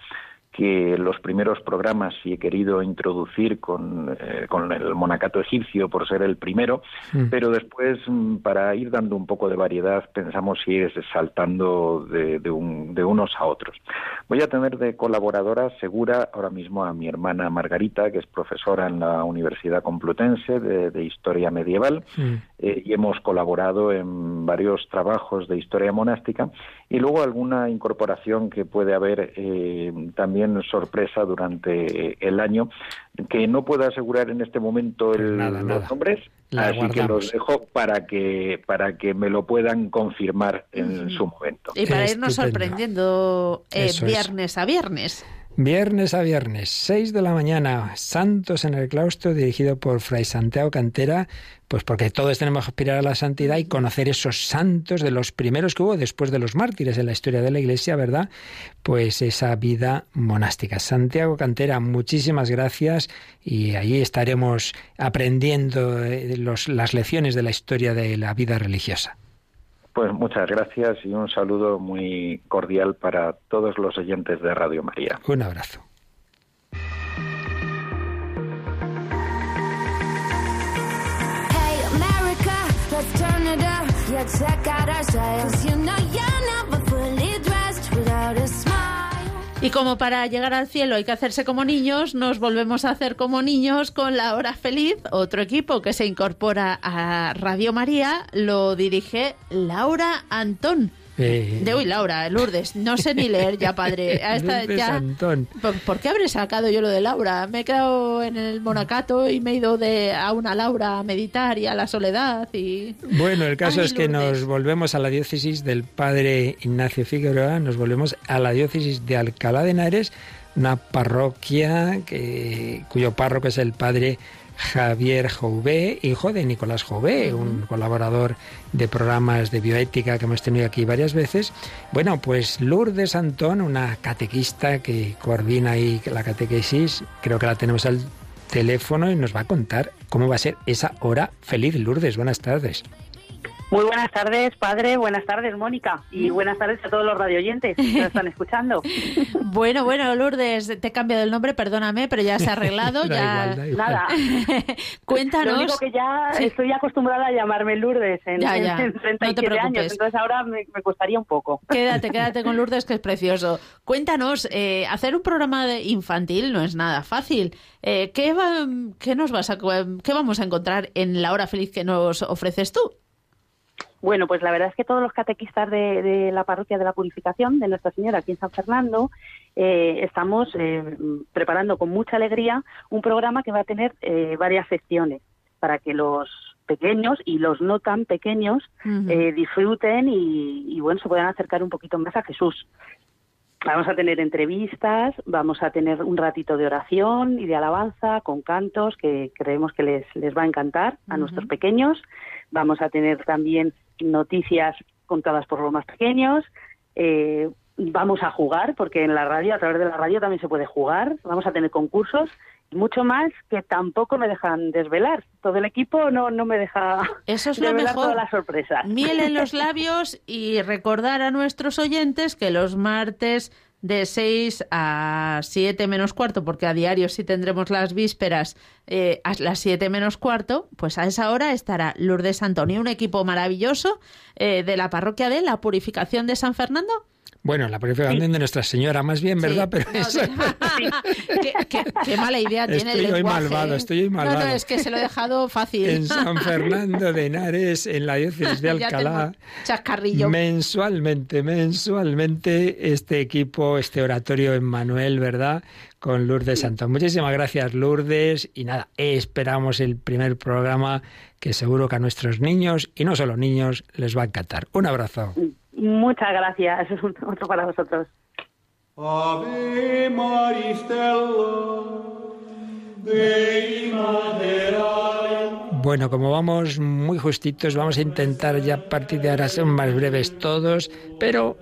que 0.53 0.97
los 0.99 1.21
primeros 1.21 1.61
programas 1.61 2.13
sí 2.23 2.33
he 2.33 2.39
querido 2.39 2.83
introducir 2.83 3.61
con, 3.61 4.17
eh, 4.21 4.47
con 4.49 4.73
el 4.73 4.95
monacato 4.97 5.41
egipcio 5.41 5.89
por 5.89 6.09
ser 6.09 6.23
el 6.23 6.37
primero, 6.37 6.83
mm. 7.13 7.27
pero 7.31 7.51
después 7.51 7.99
mm, 8.07 8.39
para 8.39 8.75
ir 8.75 8.91
dando 8.91 9.15
un 9.15 9.27
poco 9.27 9.49
de 9.49 9.55
variedad 9.55 10.11
pensamos 10.13 10.59
ir 10.67 10.93
saltando 11.13 12.05
de, 12.11 12.41
de, 12.41 12.51
un, 12.51 12.95
de, 12.95 13.05
unos 13.05 13.31
a 13.39 13.45
otros. 13.45 13.77
Voy 14.29 14.43
a 14.43 14.49
tener 14.49 14.77
de 14.77 14.97
colaboradora 14.97 15.71
segura 15.79 16.29
ahora 16.33 16.51
mismo 16.51 16.85
a 16.85 16.93
mi 16.93 17.07
hermana 17.07 17.49
Margarita, 17.49 18.11
que 18.11 18.19
es 18.19 18.27
profesora 18.27 18.89
en 18.89 18.99
la 18.99 19.23
Universidad 19.23 19.85
Complutense 19.85 20.59
de, 20.59 21.01
Historia 21.01 21.51
Medieval, 21.51 22.05
mm. 22.17 22.35
Eh, 22.63 22.83
y 22.85 22.93
hemos 22.93 23.19
colaborado 23.21 23.91
en 23.93 24.45
varios 24.45 24.87
trabajos 24.91 25.49
de 25.49 25.57
historia 25.59 25.93
monástica, 25.93 26.51
y 26.89 26.99
luego 26.99 27.23
alguna 27.23 27.71
incorporación 27.71 28.51
que 28.51 28.65
puede 28.65 28.95
haber 28.95 29.33
eh, 29.37 29.93
también 30.15 30.61
sorpresa 30.71 31.23
durante 31.23 32.17
el 32.27 32.39
año, 32.39 32.69
que 33.29 33.47
no 33.49 33.65
puedo 33.65 33.85
asegurar 33.87 34.31
en 34.31 34.41
este 34.41 34.61
momento 34.61 35.15
el, 35.15 35.39
los 35.39 35.89
nombres, 35.89 36.21
así 36.57 36.89
que 36.91 37.03
los 37.05 37.33
dejo 37.33 37.65
para 37.73 38.07
que 38.07 38.63
para 38.67 38.99
que 38.99 39.15
me 39.15 39.31
lo 39.31 39.47
puedan 39.47 39.89
confirmar 39.91 40.67
en 40.73 41.11
su 41.11 41.27
momento. 41.27 41.73
Y 41.75 41.87
para 41.87 42.11
irnos 42.11 42.35
sorprendiendo 42.35 43.65
eh, 43.73 43.91
viernes 44.05 44.59
a 44.59 44.65
viernes. 44.65 45.25
Viernes 45.63 46.15
a 46.15 46.23
viernes, 46.23 46.71
6 46.71 47.13
de 47.13 47.21
la 47.21 47.35
mañana, 47.35 47.93
Santos 47.95 48.65
en 48.65 48.73
el 48.73 48.89
Claustro, 48.89 49.35
dirigido 49.35 49.79
por 49.79 50.01
Fray 50.01 50.25
Santiago 50.25 50.71
Cantera, 50.71 51.29
pues 51.69 51.85
porque 51.85 52.09
todos 52.09 52.39
tenemos 52.39 52.65
que 52.65 52.71
aspirar 52.71 52.97
a 52.97 53.03
la 53.03 53.15
santidad 53.15 53.59
y 53.59 53.67
conocer 53.67 54.09
esos 54.09 54.47
santos 54.47 55.03
de 55.03 55.11
los 55.11 55.33
primeros 55.33 55.75
que 55.75 55.83
hubo 55.83 55.99
después 55.99 56.31
de 56.31 56.39
los 56.39 56.55
mártires 56.55 56.97
en 56.97 57.05
la 57.05 57.13
historia 57.13 57.43
de 57.43 57.51
la 57.51 57.61
Iglesia, 57.61 57.95
¿verdad? 57.95 58.31
Pues 58.83 59.21
esa 59.21 59.55
vida 59.57 60.07
monástica. 60.15 60.79
Santiago 60.79 61.37
Cantera, 61.37 61.79
muchísimas 61.79 62.49
gracias 62.49 63.11
y 63.45 63.75
ahí 63.75 64.01
estaremos 64.01 64.73
aprendiendo 64.97 66.03
eh, 66.03 66.39
las 66.39 66.95
lecciones 66.95 67.35
de 67.35 67.43
la 67.43 67.51
historia 67.51 67.93
de 67.93 68.17
la 68.17 68.33
vida 68.33 68.59
religiosa. 68.59 69.19
Pues 69.93 70.13
muchas 70.13 70.49
gracias 70.49 70.99
y 71.05 71.13
un 71.13 71.29
saludo 71.29 71.79
muy 71.79 72.41
cordial 72.49 72.95
para 72.95 73.33
todos 73.49 73.77
los 73.79 73.97
oyentes 73.99 74.41
de 74.41 74.55
Radio 74.55 74.83
María. 74.83 75.19
Un 75.27 75.43
abrazo. 75.43 75.81
Y 89.63 89.69
como 89.69 89.99
para 89.99 90.27
llegar 90.27 90.55
al 90.55 90.69
cielo 90.69 90.95
hay 90.95 91.05
que 91.05 91.13
hacerse 91.13 91.45
como 91.45 91.67
niños, 91.67 92.15
nos 92.15 92.39
volvemos 92.39 92.87
a 92.87 92.91
hacer 92.91 93.17
como 93.17 93.43
niños 93.43 93.91
con 93.91 94.17
La 94.17 94.35
Hora 94.35 94.55
Feliz, 94.55 94.97
otro 95.13 95.43
equipo 95.43 95.83
que 95.83 95.93
se 95.93 96.07
incorpora 96.07 96.79
a 96.83 97.35
Radio 97.35 97.75
María, 97.75 98.27
lo 98.33 98.75
dirige 98.75 99.37
Laura 99.51 100.25
Antón. 100.31 100.93
De 101.21 101.75
hoy, 101.75 101.85
Laura, 101.85 102.29
Lourdes. 102.31 102.77
No 102.77 102.97
sé 102.97 103.15
ni 103.15 103.29
leer 103.29 103.59
ya, 103.59 103.75
padre. 103.75 104.21
ya, 104.77 105.03
¿por, 105.85 105.99
qué 105.99 106.09
habré 106.09 106.29
sacado 106.29 106.69
yo 106.71 106.81
lo 106.81 106.89
de 106.89 107.01
Laura? 107.01 107.47
Me 107.47 107.61
he 107.61 107.65
quedado 107.65 108.23
en 108.23 108.37
el 108.37 108.61
monacato 108.61 109.29
y 109.29 109.41
me 109.41 109.53
he 109.53 109.55
ido 109.57 109.79
de, 109.79 110.13
a 110.13 110.33
una 110.33 110.55
Laura 110.55 110.99
a 110.99 111.03
meditar 111.03 111.59
y 111.59 111.67
a 111.67 111.75
la 111.75 111.87
soledad. 111.87 112.49
y 112.53 112.95
Bueno, 113.13 113.45
el 113.45 113.57
caso 113.57 113.83
es 113.83 113.93
que 113.93 114.09
nos 114.09 114.45
volvemos 114.45 114.95
a 114.95 114.99
la 114.99 115.11
diócesis 115.11 115.65
del 115.65 115.85
padre 115.85 116.57
Ignacio 116.61 117.05
Figueroa, 117.05 117.61
nos 117.61 117.77
volvemos 117.77 118.17
a 118.27 118.39
la 118.39 118.53
diócesis 118.53 119.07
de 119.07 119.17
Alcalá 119.17 119.63
de 119.63 119.71
Henares, 119.71 120.13
una 120.57 120.77
parroquia 120.77 122.01
que, 122.07 122.85
cuyo 122.89 123.13
párroco 123.13 123.49
es 123.49 123.59
el 123.59 123.73
padre 123.73 124.19
Javier 124.57 125.31
Jouvé, 125.31 125.99
hijo 126.03 126.33
de 126.33 126.45
Nicolás 126.45 126.83
Jouvé, 126.83 127.33
un 127.35 127.63
colaborador 127.63 128.37
de 128.73 128.89
programas 128.89 129.51
de 129.51 129.61
bioética 129.61 130.19
que 130.19 130.25
hemos 130.25 130.43
tenido 130.43 130.67
aquí 130.67 130.85
varias 130.85 131.15
veces. 131.15 131.53
Bueno, 131.93 132.21
pues 132.21 132.61
Lourdes 132.61 133.15
Antón, 133.15 133.61
una 133.61 133.97
catequista 133.97 134.81
que 134.81 135.17
coordina 135.21 135.73
ahí 135.73 136.01
la 136.07 136.23
catequesis, 136.23 137.05
creo 137.23 137.39
que 137.39 137.47
la 137.47 137.55
tenemos 137.55 137.87
al 137.87 138.01
teléfono 138.51 139.11
y 139.11 139.17
nos 139.17 139.35
va 139.35 139.41
a 139.41 139.45
contar 139.45 139.93
cómo 140.09 140.29
va 140.29 140.35
a 140.35 140.39
ser 140.39 140.57
esa 140.67 140.93
hora 141.01 141.31
feliz. 141.41 141.75
Lourdes, 141.77 142.17
buenas 142.17 142.41
tardes. 142.41 142.83
Muy 143.71 143.85
buenas 143.85 144.11
tardes, 144.11 144.57
padre. 144.57 144.97
Buenas 144.97 145.25
tardes, 145.25 145.57
Mónica. 145.57 146.03
Y 146.11 146.29
buenas 146.31 146.59
tardes 146.59 146.85
a 146.85 146.89
todos 146.89 147.05
los 147.05 147.17
radioyentes 147.17 147.77
que 147.77 147.83
nos 147.83 148.07
están 148.07 148.27
escuchando. 148.27 148.83
bueno, 149.45 149.85
bueno, 149.85 150.13
Lourdes, 150.17 150.81
te 150.81 150.89
he 150.89 150.93
cambiado 150.93 151.23
el 151.23 151.31
nombre, 151.31 151.55
perdóname, 151.55 152.09
pero 152.09 152.21
ya 152.21 152.41
se 152.41 152.51
ha 152.51 152.55
arreglado. 152.55 153.05
ya... 153.07 153.55
Nada. 153.77 154.09
Cuéntanos. 155.05 155.55
Lo 155.55 155.61
único 155.61 155.79
que 155.79 155.93
ya 155.93 156.31
estoy 156.41 156.73
acostumbrada 156.73 157.27
a 157.27 157.31
llamarme 157.31 157.77
Lourdes 157.77 158.21
en, 158.27 158.41
ya, 158.41 158.57
ya. 158.57 158.77
en 158.77 158.93
37 158.93 159.59
años, 159.61 159.93
entonces 159.93 160.21
ahora 160.21 160.43
me, 160.43 160.67
costaría 160.83 161.21
un 161.21 161.25
poco. 161.25 161.61
Quédate, 161.69 162.11
quédate 162.11 162.43
con 162.43 162.57
Lourdes, 162.57 162.85
que 162.85 162.95
es 162.95 163.01
precioso. 163.01 163.61
Cuéntanos, 163.85 164.49
eh, 164.51 164.85
hacer 164.91 165.15
un 165.15 165.23
programa 165.23 165.69
de 165.69 165.83
infantil 165.83 166.53
no 166.53 166.63
es 166.63 166.75
nada 166.75 167.05
fácil. 167.05 167.55
Eh, 167.83 168.11
¿qué, 168.13 168.33
va, 168.33 168.67
¿Qué 168.99 169.15
nos 169.15 169.31
vas 169.31 169.49
a, 169.49 169.59
qué 169.59 170.13
vamos 170.13 170.41
a 170.41 170.45
encontrar 170.45 170.91
en 170.95 171.23
la 171.23 171.33
hora 171.33 171.47
feliz 171.47 171.71
que 171.71 171.85
nos 171.85 172.23
ofreces 172.23 172.73
tú? 172.73 172.97
Bueno, 174.03 174.27
pues 174.27 174.41
la 174.41 174.51
verdad 174.51 174.69
es 174.69 174.75
que 174.75 174.85
todos 174.85 175.03
los 175.03 175.13
catequistas 175.13 175.71
de, 175.71 176.31
la 176.33 176.45
parroquia 176.45 176.79
de 176.79 176.85
la 176.85 176.95
Purificación 176.95 177.61
de 177.61 177.69
Nuestra 177.69 177.91
Señora 177.91 178.19
aquí 178.19 178.33
en 178.33 178.39
San 178.39 178.51
Fernando 178.51 179.11
eh, 179.57 180.01
estamos 180.03 180.49
eh, 180.55 180.97
preparando 181.33 181.77
con 181.77 181.91
mucha 181.91 182.17
alegría 182.17 182.63
un 182.89 183.03
programa 183.03 183.43
que 183.43 183.53
va 183.53 183.61
a 183.61 183.65
tener 183.65 183.93
eh, 184.01 184.37
varias 184.39 184.67
secciones 184.69 185.21
para 185.59 185.79
que 185.79 185.93
los 185.93 186.31
pequeños 186.67 187.19
y 187.27 187.39
los 187.39 187.61
no 187.61 187.81
tan 187.81 188.05
pequeños 188.05 188.63
disfruten 188.85 190.09
y, 190.09 190.77
y, 190.77 190.81
bueno 190.81 191.01
se 191.01 191.09
puedan 191.09 191.27
acercar 191.27 191.63
un 191.65 191.69
poquito 191.69 191.99
más 191.99 192.15
a 192.15 192.23
Jesús. 192.23 192.67
Vamos 193.67 193.89
a 193.89 193.95
tener 193.95 194.21
entrevistas, 194.21 195.15
vamos 195.27 195.63
a 195.63 195.71
tener 195.71 196.03
un 196.03 196.17
ratito 196.17 196.57
de 196.57 196.65
oración 196.65 197.39
y 197.39 197.47
de 197.47 197.57
alabanza 197.57 198.23
con 198.23 198.41
cantos 198.41 198.97
que 198.97 199.33
creemos 199.35 199.73
que 199.73 199.83
les, 199.83 200.17
les 200.17 200.35
va 200.35 200.43
a 200.43 200.47
encantar 200.47 200.97
a 201.09 201.19
nuestros 201.19 201.47
pequeños. 201.47 202.01
Vamos 202.51 202.81
a 202.81 202.89
tener 202.89 203.23
también 203.25 203.75
noticias 204.03 204.77
contadas 205.07 205.47
por 205.47 205.61
los 205.61 205.73
más 205.73 205.85
pequeños. 205.85 206.45
Eh, 206.95 207.51
vamos 207.77 208.23
a 208.23 208.31
jugar, 208.31 208.75
porque 208.77 209.05
en 209.05 209.15
la 209.15 209.25
radio, 209.25 209.55
a 209.55 209.59
través 209.59 209.79
de 209.79 209.87
la 209.87 209.97
radio 209.97 210.21
también 210.21 210.41
se 210.41 210.49
puede 210.49 210.67
jugar. 210.67 211.17
Vamos 211.25 211.47
a 211.47 211.53
tener 211.53 211.71
concursos 211.71 212.29
y 212.71 212.77
mucho 212.77 213.05
más 213.05 213.33
que 213.49 213.63
tampoco 213.63 214.19
me 214.19 214.29
dejan 214.29 214.71
desvelar. 214.71 215.25
Todo 215.43 215.57
el 215.57 215.65
equipo 215.65 216.11
no, 216.11 216.31
no 216.31 216.45
me 216.45 216.59
deja 216.59 217.03
Eso 217.27 217.51
es 217.51 217.59
lo 217.59 217.73
mejor. 217.75 217.95
todas 217.95 218.17
las 218.17 218.31
sorpresas. 218.31 218.85
Miel 218.87 219.21
en 219.21 219.35
los 219.35 219.53
labios 219.65 220.21
y 220.27 220.63
recordar 220.63 221.23
a 221.23 221.31
nuestros 221.31 221.79
oyentes 221.79 222.37
que 222.37 222.51
los 222.51 222.77
martes 222.77 223.51
de 223.83 224.07
6 224.07 224.67
a 224.71 225.41
7 225.43 225.87
menos 225.87 226.15
cuarto, 226.15 226.45
porque 226.45 226.67
a 226.67 226.75
diario 226.75 227.09
sí 227.09 227.25
tendremos 227.25 227.71
las 227.71 227.95
vísperas 227.95 228.57
eh, 228.87 229.21
a 229.25 229.35
las 229.39 229.59
7 229.61 229.89
menos 229.89 230.17
cuarto, 230.17 230.69
pues 230.77 230.99
a 230.99 231.07
esa 231.07 231.31
hora 231.31 231.53
estará 231.53 231.95
Lourdes 231.97 232.43
Antonio, 232.43 232.81
un 232.81 232.89
equipo 232.89 233.25
maravilloso 233.25 234.01
eh, 234.37 234.63
de 234.63 234.77
la 234.77 234.91
parroquia 234.91 235.29
de 235.29 235.43
la 235.43 235.61
Purificación 235.61 236.27
de 236.27 236.37
San 236.37 236.55
Fernando 236.55 236.93
bueno, 237.43 237.69
la 237.69 237.79
purificación 237.79 238.33
de 238.33 238.39
Nuestra 238.39 238.63
Señora, 238.63 239.03
más 239.03 239.23
bien, 239.23 239.41
¿verdad? 239.41 239.69
Pero 239.71 239.87
¿Qué, 242.05 242.17
mala 242.19 242.39
idea 242.39 242.67
tiene 242.67 242.93
el 242.93 243.03
lenguaje. 243.03 243.23
malvado, 243.23 243.75
estoy 243.75 244.03
hoy 244.03 244.11
malvado. 244.11 244.41
No, 244.41 244.47
no, 244.47 244.53
es 244.53 244.67
que 244.67 244.79
se 244.79 244.91
lo 244.91 244.99
he 244.99 245.01
dejado 245.01 245.49
fácil. 245.49 245.89
En 245.89 246.07
San 246.07 246.37
Fernando 246.39 247.15
de 247.15 247.27
Henares, 247.27 247.87
en 247.87 248.05
la 248.05 248.17
diócesis 248.17 248.61
de 248.61 248.71
Alcalá, 248.71 249.33
chascarrillo. 249.65 250.29
mensualmente, 250.29 251.43
mensualmente, 251.43 252.93
este 252.93 253.21
equipo, 253.21 253.79
este 253.79 254.03
oratorio 254.03 254.53
en 254.53 254.65
Manuel, 254.65 255.19
¿verdad?, 255.19 255.65
con 255.99 256.27
Lourdes 256.27 256.61
Santos. 256.61 256.89
Muchísimas 256.91 257.33
gracias, 257.33 257.73
Lourdes. 257.73 258.51
Y 258.53 258.65
nada, 258.65 258.89
esperamos 258.97 259.81
el 259.81 259.97
primer 259.97 260.37
programa 260.37 261.03
que 261.39 261.55
seguro 261.55 261.89
que 261.89 261.97
a 261.97 261.99
nuestros 261.99 262.41
niños, 262.41 262.91
y 262.95 263.05
no 263.05 263.17
solo 263.17 263.37
niños, 263.37 263.85
les 263.95 264.17
va 264.17 264.23
a 264.23 264.27
encantar. 264.27 264.69
Un 264.73 264.87
abrazo. 264.87 265.35
Muchas 265.81 266.31
gracias. 266.31 266.91
Es 266.91 267.03
otro 267.03 267.47
para 267.49 267.65
vosotros. 267.65 268.07
Bueno, 275.83 276.11
como 276.11 276.31
vamos 276.31 276.79
muy 276.79 277.17
justitos, 277.17 277.75
vamos 277.75 277.97
a 277.97 278.03
intentar 278.03 278.61
ya 278.61 278.75
a 278.75 278.89
partir 278.91 279.23
de 279.23 279.31
ahora 279.31 279.49
ser 279.49 279.65
más 279.65 279.95
breves 279.95 280.39
todos, 280.39 280.91
pero 281.19 281.57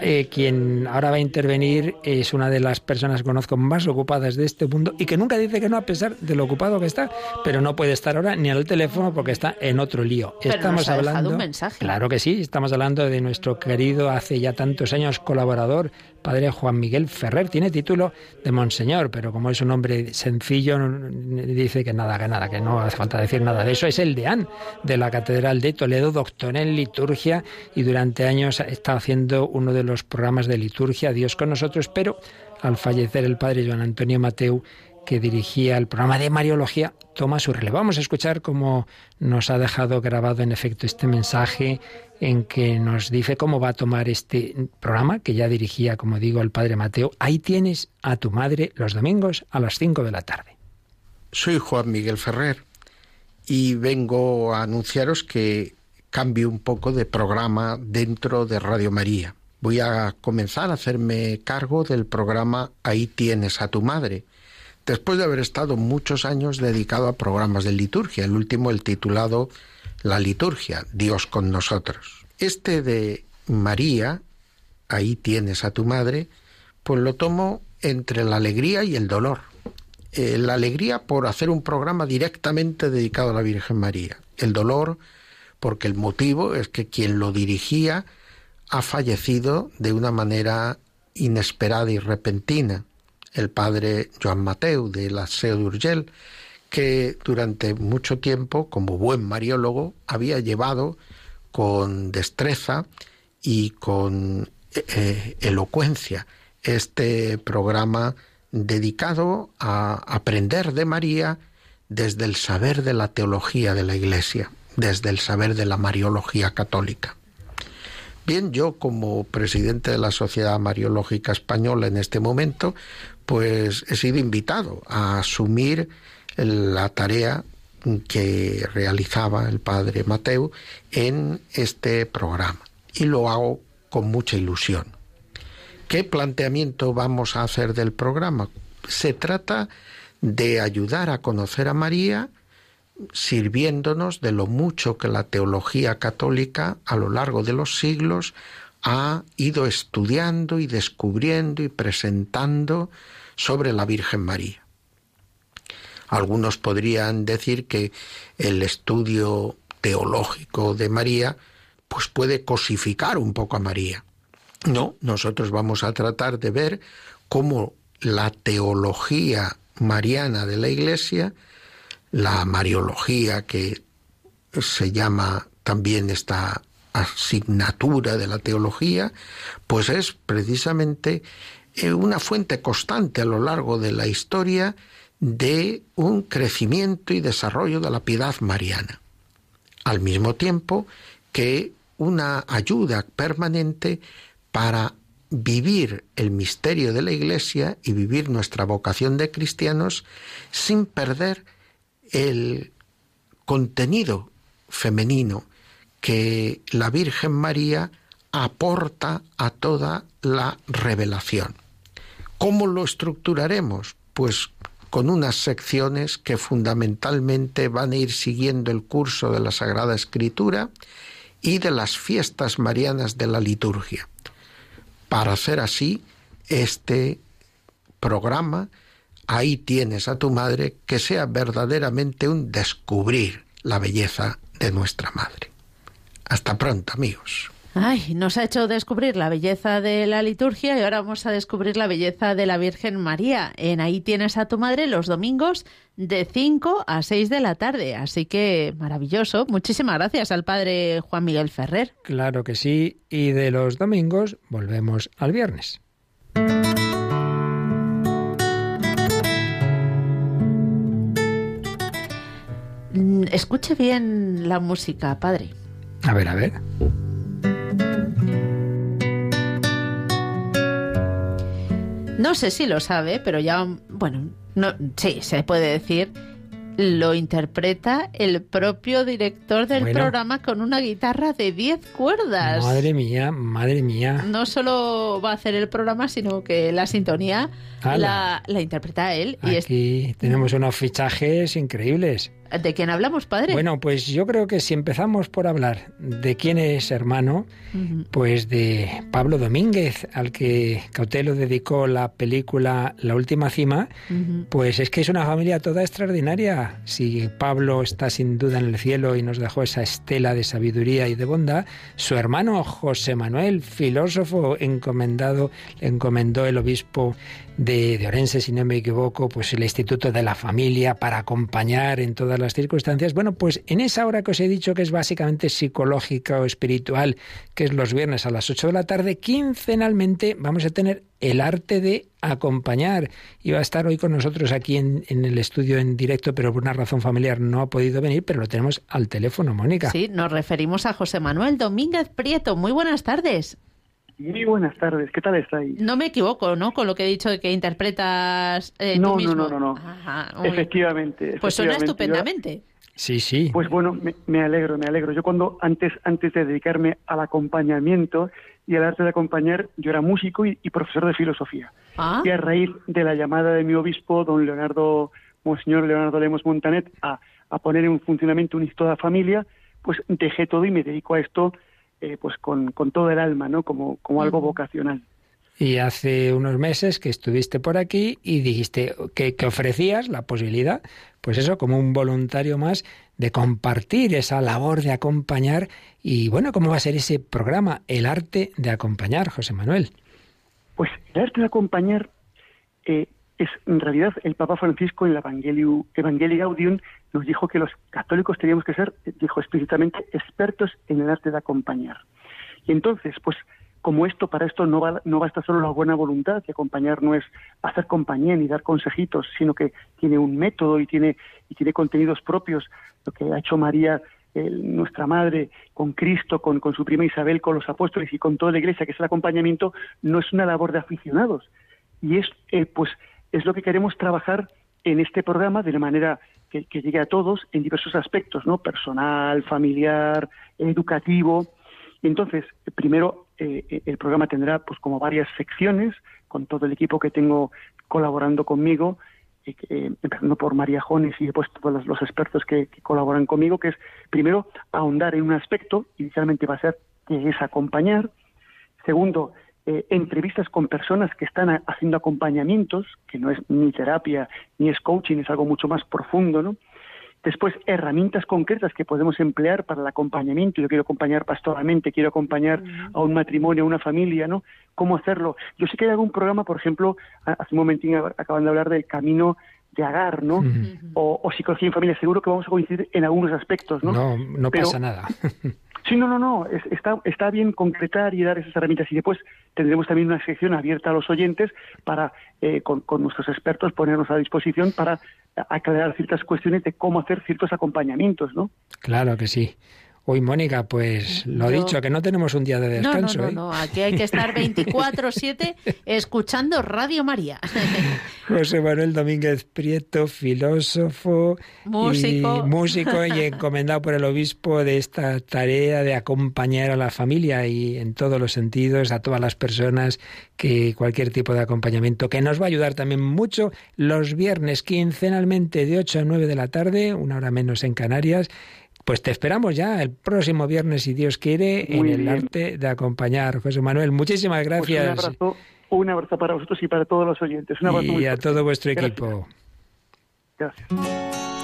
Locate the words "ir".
217.96-218.12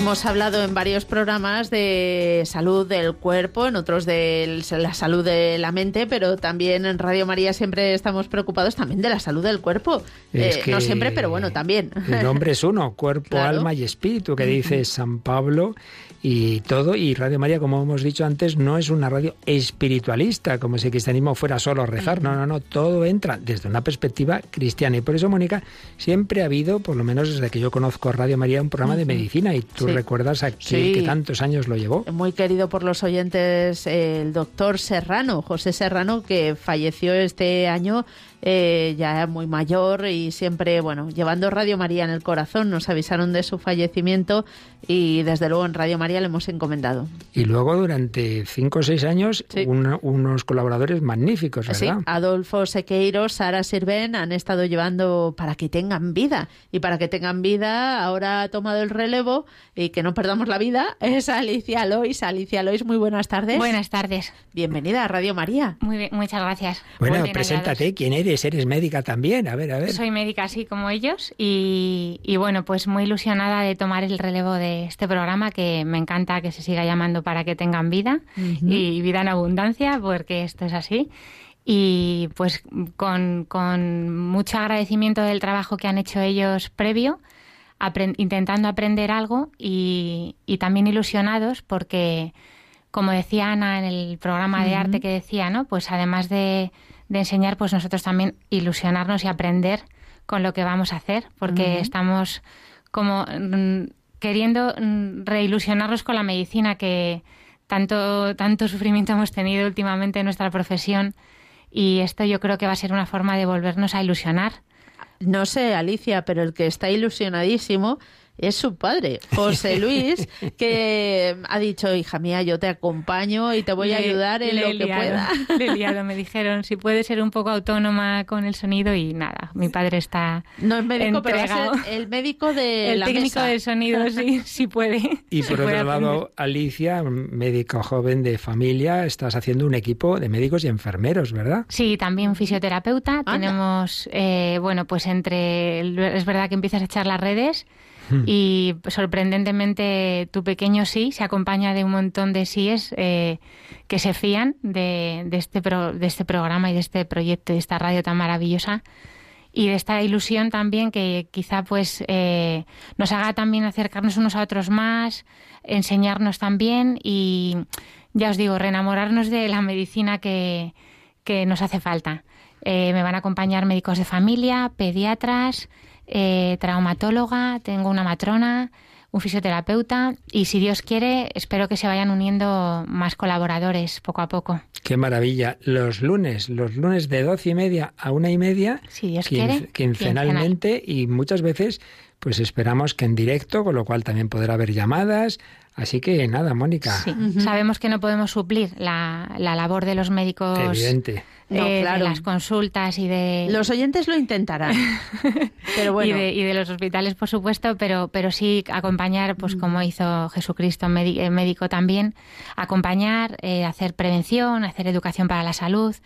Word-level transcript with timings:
Hemos 0.00 0.24
hablado 0.24 0.64
en 0.64 0.72
varios 0.72 1.04
programas 1.04 1.68
de 1.68 2.44
salud 2.46 2.86
del 2.88 3.12
cuerpo, 3.12 3.66
en 3.66 3.76
otros 3.76 4.06
de 4.06 4.62
la 4.70 4.94
salud 4.94 5.22
de 5.22 5.58
la 5.58 5.72
mente, 5.72 6.06
pero 6.06 6.38
también 6.38 6.86
en 6.86 6.98
Radio 6.98 7.26
María 7.26 7.52
siempre 7.52 7.92
estamos 7.92 8.26
preocupados 8.26 8.74
también 8.76 9.02
de 9.02 9.10
la 9.10 9.20
salud 9.20 9.42
del 9.42 9.60
cuerpo. 9.60 10.02
Eh, 10.32 10.62
no 10.68 10.80
siempre, 10.80 11.10
pero 11.10 11.28
bueno, 11.28 11.52
también. 11.52 11.90
El 12.08 12.24
hombre 12.24 12.52
es 12.52 12.64
uno, 12.64 12.94
cuerpo, 12.94 13.36
alma 13.40 13.74
y 13.74 13.84
espíritu, 13.84 14.36
que 14.36 14.46
dice 14.46 14.86
San 14.86 15.18
Pablo 15.18 15.74
y 16.22 16.60
todo. 16.60 16.94
Y 16.94 17.14
Radio 17.14 17.38
María, 17.38 17.58
como 17.58 17.82
hemos 17.82 18.02
dicho 18.02 18.24
antes, 18.24 18.56
no 18.56 18.76
es 18.78 18.90
una 18.90 19.08
radio 19.08 19.34
espiritualista, 19.46 20.58
como 20.58 20.78
si 20.78 20.88
el 20.88 20.90
cristianismo 20.90 21.34
fuera 21.34 21.58
solo 21.58 21.86
rezar. 21.86 22.22
No, 22.22 22.34
no, 22.34 22.46
no, 22.46 22.60
todo 22.60 23.04
entra 23.04 23.38
desde 23.40 23.68
una 23.68 23.80
perspectiva 23.82 24.40
cristiana. 24.50 24.98
Y 24.98 25.00
por 25.00 25.14
eso, 25.14 25.28
Mónica, 25.28 25.62
siempre 25.96 26.42
ha 26.42 26.46
habido, 26.46 26.80
por 26.80 26.96
lo 26.96 27.04
menos 27.04 27.30
desde 27.30 27.50
que 27.50 27.60
yo 27.60 27.70
conozco 27.70 28.12
Radio 28.12 28.36
María, 28.36 28.60
un 28.60 28.68
programa 28.68 28.96
de 28.96 29.06
medicina. 29.06 29.54
Y 29.54 29.62
tú 29.62 29.86
recuerdas 29.86 30.42
a 30.42 30.50
que 30.52 31.02
tantos 31.04 31.40
años 31.42 31.68
lo 31.68 31.76
llevó. 31.76 32.04
Muy 32.12 32.32
querido 32.32 32.68
por 32.68 32.82
los 32.82 33.02
oyentes, 33.02 33.86
el 33.86 34.32
doctor 34.32 34.78
Serrano, 34.78 35.42
José 35.42 35.72
Serrano, 35.72 36.22
que 36.22 36.54
falleció 36.54 37.14
este 37.14 37.68
año 37.68 38.04
eh, 38.42 38.94
ya 38.98 39.26
muy 39.26 39.46
mayor 39.46 40.06
y 40.06 40.32
siempre, 40.32 40.80
bueno, 40.80 41.10
llevando 41.10 41.50
Radio 41.50 41.76
María 41.76 42.04
en 42.04 42.10
el 42.10 42.22
corazón. 42.22 42.70
Nos 42.70 42.88
avisaron 42.88 43.32
de 43.32 43.42
su 43.42 43.58
fallecimiento 43.58 44.44
y 44.86 45.22
desde 45.22 45.48
luego 45.48 45.66
en 45.66 45.74
Radio 45.74 45.98
María 45.98 46.20
le 46.20 46.26
hemos 46.26 46.48
encomendado. 46.48 47.06
Y 47.34 47.44
luego 47.44 47.76
durante 47.76 48.44
cinco 48.46 48.78
o 48.78 48.82
seis 48.82 49.04
años 49.04 49.44
unos 50.02 50.44
colaboradores 50.44 51.02
magníficos, 51.02 51.66
¿verdad? 51.66 51.98
Sí, 51.98 52.04
Adolfo 52.06 52.66
Sequeiro, 52.66 53.28
Sara 53.28 53.62
Sirven 53.62 54.16
han 54.16 54.32
estado 54.32 54.64
llevando 54.64 55.34
para 55.36 55.54
que 55.54 55.68
tengan 55.68 56.14
vida. 56.14 56.48
Y 56.72 56.80
para 56.80 56.98
que 56.98 57.08
tengan 57.08 57.42
vida 57.42 58.02
ahora 58.02 58.42
ha 58.42 58.48
tomado 58.48 58.82
el 58.82 58.90
relevo 58.90 59.44
y 59.74 59.90
que 59.90 60.02
no 60.02 60.14
perdamos 60.14 60.48
la 60.48 60.58
vida 60.58 60.96
es 61.00 61.28
Alicia 61.28 61.84
Lois. 61.84 62.22
Alicia 62.22 62.62
Lois, 62.62 62.84
muy 62.84 62.96
buenas 62.96 63.28
tardes. 63.28 63.58
Buenas 63.58 63.90
tardes. 63.90 64.32
Bienvenida 64.52 65.04
a 65.04 65.08
Radio 65.08 65.34
María. 65.34 65.76
Muy 65.80 65.98
bien, 65.98 66.10
muchas 66.12 66.40
gracias. 66.40 66.82
Bueno, 66.98 67.24
preséntate, 67.32 67.94
¿quién 67.94 68.12
eres? 68.12 68.29
Eres, 68.32 68.66
médica 68.66 69.02
también, 69.02 69.48
a 69.48 69.56
ver, 69.56 69.72
a 69.72 69.78
ver. 69.78 69.92
Soy 69.92 70.10
médica 70.10 70.44
así 70.44 70.66
como 70.66 70.90
ellos 70.90 71.34
y, 71.38 72.36
bueno, 72.38 72.64
pues 72.64 72.86
muy 72.86 73.04
ilusionada 73.04 73.62
de 73.62 73.74
tomar 73.76 74.04
el 74.04 74.18
relevo 74.18 74.52
de 74.54 74.84
este 74.84 75.08
programa 75.08 75.50
que 75.50 75.84
me 75.84 75.98
encanta 75.98 76.40
que 76.40 76.52
se 76.52 76.62
siga 76.62 76.84
llamando 76.84 77.22
para 77.22 77.44
que 77.44 77.56
tengan 77.56 77.90
vida 77.90 78.20
y 78.36 79.00
vida 79.02 79.20
en 79.22 79.28
abundancia, 79.28 79.98
porque 80.00 80.44
esto 80.44 80.64
es 80.64 80.72
así. 80.72 81.10
Y 81.64 82.28
pues 82.34 82.62
con, 82.96 83.46
mucho 84.30 84.58
agradecimiento 84.58 85.22
del 85.22 85.40
trabajo 85.40 85.76
que 85.76 85.88
han 85.88 85.98
hecho 85.98 86.20
ellos 86.20 86.70
previo, 86.70 87.20
intentando 88.16 88.68
aprender 88.68 89.10
algo 89.10 89.50
y, 89.58 90.36
también 90.58 90.86
ilusionados 90.86 91.62
porque, 91.62 92.32
como 92.90 93.12
decía 93.12 93.52
Ana 93.52 93.78
en 93.78 93.84
el 93.84 94.18
programa 94.18 94.64
de 94.64 94.74
arte 94.74 95.00
que 95.00 95.08
decía, 95.08 95.50
¿no? 95.50 95.64
Pues 95.64 95.90
además 95.90 96.28
de 96.28 96.72
de 97.10 97.18
enseñar, 97.18 97.58
pues 97.58 97.74
nosotros 97.74 98.02
también 98.02 98.36
ilusionarnos 98.48 99.24
y 99.24 99.26
aprender 99.26 99.82
con 100.26 100.42
lo 100.42 100.54
que 100.54 100.64
vamos 100.64 100.92
a 100.92 100.96
hacer, 100.96 101.26
porque 101.38 101.80
estamos 101.80 102.40
como 102.92 103.26
mm, 103.26 103.88
queriendo 104.20 104.74
mm, 104.80 105.24
reilusionarnos 105.24 106.04
con 106.04 106.14
la 106.14 106.22
medicina 106.22 106.76
que 106.76 107.24
tanto, 107.66 108.36
tanto 108.36 108.68
sufrimiento 108.68 109.12
hemos 109.12 109.32
tenido 109.32 109.66
últimamente 109.66 110.20
en 110.20 110.24
nuestra 110.24 110.50
profesión 110.50 111.14
y 111.68 111.98
esto 111.98 112.24
yo 112.24 112.38
creo 112.38 112.58
que 112.58 112.66
va 112.66 112.72
a 112.72 112.76
ser 112.76 112.92
una 112.92 113.06
forma 113.06 113.36
de 113.36 113.44
volvernos 113.44 113.94
a 113.94 114.02
ilusionar. 114.02 114.52
No 115.18 115.46
sé, 115.46 115.74
Alicia, 115.74 116.24
pero 116.24 116.42
el 116.42 116.54
que 116.54 116.66
está 116.66 116.90
ilusionadísimo 116.90 117.98
es 118.40 118.56
su 118.56 118.76
padre, 118.76 119.20
José 119.34 119.78
Luis, 119.78 120.28
que 120.56 121.36
ha 121.48 121.58
dicho, 121.58 121.94
hija 121.94 122.18
mía, 122.18 122.42
yo 122.42 122.58
te 122.58 122.68
acompaño 122.68 123.54
y 123.54 123.62
te 123.62 123.72
voy 123.72 123.92
a 123.92 123.98
ayudar 123.98 124.42
en 124.42 124.60
lo 124.60 124.78
que 124.78 124.92
pueda. 124.92 125.28
Le 125.58 126.02
me 126.02 126.14
dijeron, 126.14 126.64
si 126.64 126.76
puede 126.76 127.04
ser 127.04 127.22
un 127.22 127.30
poco 127.30 127.50
autónoma 127.50 128.24
con 128.24 128.44
el 128.44 128.54
sonido 128.54 128.94
y 128.94 129.12
nada, 129.12 129.50
mi 129.54 129.68
padre 129.68 129.98
está 129.98 130.44
No 130.58 130.78
es 130.78 130.84
médico, 130.84 131.22
pero 131.22 131.40
el 131.88 132.08
médico 132.08 132.52
de 132.52 132.92
el 132.92 133.04
técnico 133.04 133.40
de 133.40 133.60
sonido, 133.60 134.08
sí, 134.10 134.40
sí 134.44 134.66
puede. 134.66 135.22
Y 135.30 135.42
por 135.42 135.60
otro 135.60 135.84
lado, 135.84 136.30
Alicia, 136.36 137.02
médico 137.02 137.82
joven 137.82 138.22
de 138.22 138.38
familia, 138.38 139.04
estás 139.06 139.34
haciendo 139.34 139.66
un 139.66 139.74
equipo 139.74 140.18
de 140.18 140.28
médicos 140.28 140.64
y 140.64 140.68
enfermeros, 140.68 141.32
¿verdad? 141.32 141.66
Sí, 141.68 141.96
también 141.96 142.34
fisioterapeuta. 142.34 143.22
Tenemos, 143.24 144.08
eh, 144.12 144.58
bueno, 144.60 144.86
pues 144.86 145.06
entre, 145.06 145.80
es 146.16 146.24
verdad 146.24 146.48
que 146.48 146.54
empiezas 146.54 146.82
a 146.82 146.84
echar 146.84 147.06
las 147.06 147.20
redes 147.20 147.66
Hmm. 148.10 148.24
Y 148.26 148.74
sorprendentemente 148.88 150.28
tu 150.32 150.44
pequeño 150.44 150.84
sí 150.84 151.12
se 151.12 151.24
acompaña 151.24 151.74
de 151.74 151.84
un 151.84 151.92
montón 151.92 152.32
de 152.32 152.44
síes 152.44 152.94
eh, 152.96 153.38
que 153.86 153.98
se 153.98 154.14
fían 154.14 154.56
de, 154.62 155.28
este 155.32 155.60
de 155.60 156.06
este 156.06 156.24
programa 156.24 156.70
y 156.70 156.74
de 156.74 156.80
este 156.80 157.04
proyecto, 157.04 157.52
de 157.52 157.58
esta 157.58 157.78
radio 157.78 158.02
tan 158.02 158.16
maravillosa 158.16 158.82
y 159.52 159.68
de 159.68 159.74
esta 159.74 160.02
ilusión 160.02 160.50
también 160.50 160.90
que 160.90 161.28
quizá 161.30 161.64
pues 161.64 162.04
eh, 162.08 162.64
nos 162.96 163.12
haga 163.12 163.32
también 163.32 163.64
acercarnos 163.64 164.16
unos 164.16 164.36
a 164.36 164.42
otros 164.42 164.70
más, 164.70 165.24
enseñarnos 165.62 166.38
también 166.38 166.98
y 167.02 167.56
ya 168.12 168.30
os 168.30 168.36
digo, 168.36 168.58
reenamorarnos 168.58 169.30
de 169.30 169.48
la 169.48 169.62
medicina 169.62 170.18
que, 170.18 170.74
que 171.24 171.46
nos 171.46 171.62
hace 171.62 171.80
falta. 171.80 172.24
Eh, 172.62 172.92
me 172.92 173.02
van 173.02 173.14
a 173.14 173.18
acompañar 173.18 173.66
médicos 173.66 173.98
de 173.98 174.04
familia, 174.04 174.72
pediatras, 174.76 175.68
eh, 176.10 176.58
traumatóloga, 176.60 177.60
tengo 177.62 177.88
una 177.88 178.04
matrona, 178.04 178.70
un 179.12 179.20
fisioterapeuta 179.20 180.14
y 180.30 180.44
si 180.44 180.60
Dios 180.60 180.82
quiere, 180.82 181.30
espero 181.34 181.68
que 181.68 181.76
se 181.76 181.86
vayan 181.86 182.10
uniendo 182.10 182.84
más 182.86 183.16
colaboradores 183.16 184.00
poco 184.00 184.20
a 184.20 184.28
poco. 184.28 184.60
Qué 184.82 184.96
maravilla. 184.96 185.58
Los 185.62 186.02
lunes, 186.02 186.48
los 186.48 186.76
lunes 186.76 187.08
de 187.08 187.22
doce 187.22 187.50
y 187.50 187.54
media 187.54 187.94
a 187.96 188.12
una 188.12 188.30
y 188.30 188.38
media, 188.38 188.80
si 188.88 189.08
Dios 189.08 189.28
quiere, 189.28 189.68
quincenalmente 189.72 190.82
y 190.84 191.06
muchas 191.06 191.42
veces 191.42 191.80
pues 192.18 192.38
esperamos 192.38 192.94
que 192.94 193.06
en 193.06 193.14
directo, 193.14 193.64
con 193.64 193.74
lo 193.74 193.84
cual 193.84 194.04
también 194.04 194.28
podrá 194.28 194.54
haber 194.54 194.72
llamadas. 194.72 195.38
Así 195.74 196.00
que 196.00 196.28
nada, 196.28 196.54
Mónica. 196.54 196.92
Sí. 196.92 197.14
Sabemos 197.40 197.78
que 197.78 197.88
no 197.88 197.98
podemos 198.00 198.30
suplir 198.30 198.70
la, 198.76 199.34
la 199.38 199.54
labor 199.54 199.86
de 199.86 199.94
los 199.94 200.10
médicos. 200.10 200.58
Evidente. 200.58 201.24
De, 201.50 201.82
las 201.82 202.20
consultas 202.20 202.98
y 202.98 203.08
de... 203.08 203.48
Los 203.50 203.70
oyentes 203.70 204.06
lo 204.06 204.16
intentarán, 204.16 204.72
pero 205.76 205.92
bueno. 205.92 206.16
y, 206.16 206.42
de, 206.42 206.54
los 206.54 206.70
hospitales, 206.70 207.16
por 207.16 207.28
supuesto, 207.28 207.76
pero, 207.76 208.08
pero 208.08 208.30
sí 208.30 208.64
acompañar, 208.72 209.34
pues 209.34 209.56
como 209.56 209.82
hizo 209.82 210.28
Jesucristo 210.28 210.88
médico 210.88 211.68
también, 211.68 212.14
acompañar, 212.54 213.36
eh, 213.42 213.64
hacer 213.64 213.94
prevención, 213.94 214.64
hacer 214.64 214.86
educación 214.86 215.26
para 215.26 215.42
la 215.42 215.52
salud. 215.52 215.96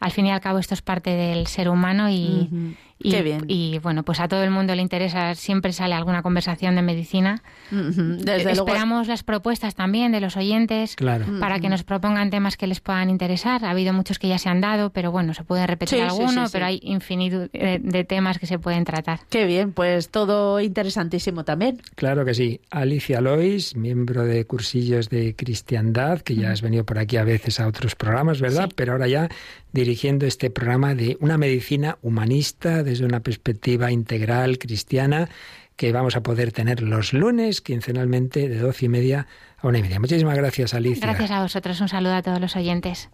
Al 0.00 0.10
fin 0.10 0.26
y 0.26 0.32
al 0.32 0.40
cabo 0.40 0.58
esto 0.58 0.74
es 0.74 0.82
parte 0.82 1.10
del 1.10 1.46
ser 1.46 1.68
humano 1.68 2.10
y... 2.10 2.76
Y, 3.00 3.22
bien. 3.22 3.44
y 3.46 3.78
bueno, 3.78 4.02
pues 4.02 4.18
a 4.18 4.26
todo 4.26 4.42
el 4.42 4.50
mundo 4.50 4.74
le 4.74 4.82
interesa, 4.82 5.34
siempre 5.34 5.72
sale 5.72 5.94
alguna 5.94 6.22
conversación 6.22 6.74
de 6.74 6.82
medicina. 6.82 7.42
Desde 7.70 8.50
Esperamos 8.52 9.06
las 9.06 9.22
propuestas 9.22 9.74
también 9.74 10.10
de 10.10 10.20
los 10.20 10.36
oyentes 10.36 10.96
para 11.40 11.60
que 11.60 11.68
nos 11.68 11.84
propongan 11.84 12.30
temas 12.30 12.56
que 12.56 12.66
les 12.66 12.80
puedan 12.80 13.10
interesar. 13.10 13.64
Ha 13.64 13.70
habido 13.70 13.92
muchos 13.92 14.18
que 14.18 14.28
ya 14.28 14.38
se 14.38 14.48
han 14.48 14.60
dado, 14.60 14.90
pero 14.90 15.12
bueno, 15.12 15.32
se 15.34 15.44
puede 15.44 15.66
repetir 15.66 16.02
alguno, 16.02 16.46
pero 16.50 16.66
hay 16.66 16.80
infinitud 16.82 17.48
de, 17.52 18.04
temas 18.08 18.38
que 18.38 18.46
se 18.46 18.58
pueden 18.58 18.84
tratar. 18.84 19.20
Qué 19.28 19.44
bien, 19.44 19.72
pues 19.72 20.08
todo 20.08 20.60
interesantísimo 20.60 21.44
también. 21.44 21.80
Claro 21.94 22.24
que 22.24 22.34
sí. 22.34 22.60
Alicia 22.70 23.20
Lois, 23.20 23.76
miembro 23.76 24.24
de 24.24 24.44
cursillos 24.44 25.08
de 25.08 25.34
cristiandad, 25.36 26.20
que 26.20 26.34
ya 26.34 26.50
has 26.50 26.62
venido 26.62 26.84
por 26.84 26.98
aquí 26.98 27.16
a 27.16 27.24
veces 27.24 27.60
a 27.60 27.66
otros 27.66 27.94
programas, 27.94 28.40
¿verdad? 28.40 28.70
Pero 28.74 28.92
ahora 28.92 29.08
ya 29.08 29.28
dirigiendo 29.72 30.26
este 30.26 30.50
programa 30.50 30.94
de 30.94 31.16
una 31.20 31.36
medicina 31.36 31.98
humanista 32.02 32.82
desde 32.88 33.04
una 33.04 33.20
perspectiva 33.20 33.90
integral 33.90 34.58
cristiana 34.58 35.28
que 35.76 35.92
vamos 35.92 36.16
a 36.16 36.22
poder 36.22 36.50
tener 36.52 36.82
los 36.82 37.12
lunes 37.12 37.60
quincenalmente 37.60 38.48
de 38.48 38.58
doce 38.58 38.86
y 38.86 38.88
media 38.88 39.26
a 39.58 39.68
una 39.68 39.78
y 39.78 39.82
media. 39.82 40.00
Muchísimas 40.00 40.36
gracias, 40.36 40.74
Alicia. 40.74 41.06
Gracias 41.06 41.30
a 41.30 41.42
vosotros. 41.42 41.80
Un 41.80 41.88
saludo 41.88 42.14
a 42.14 42.22
todos 42.22 42.40
los 42.40 42.56
oyentes. 42.56 43.08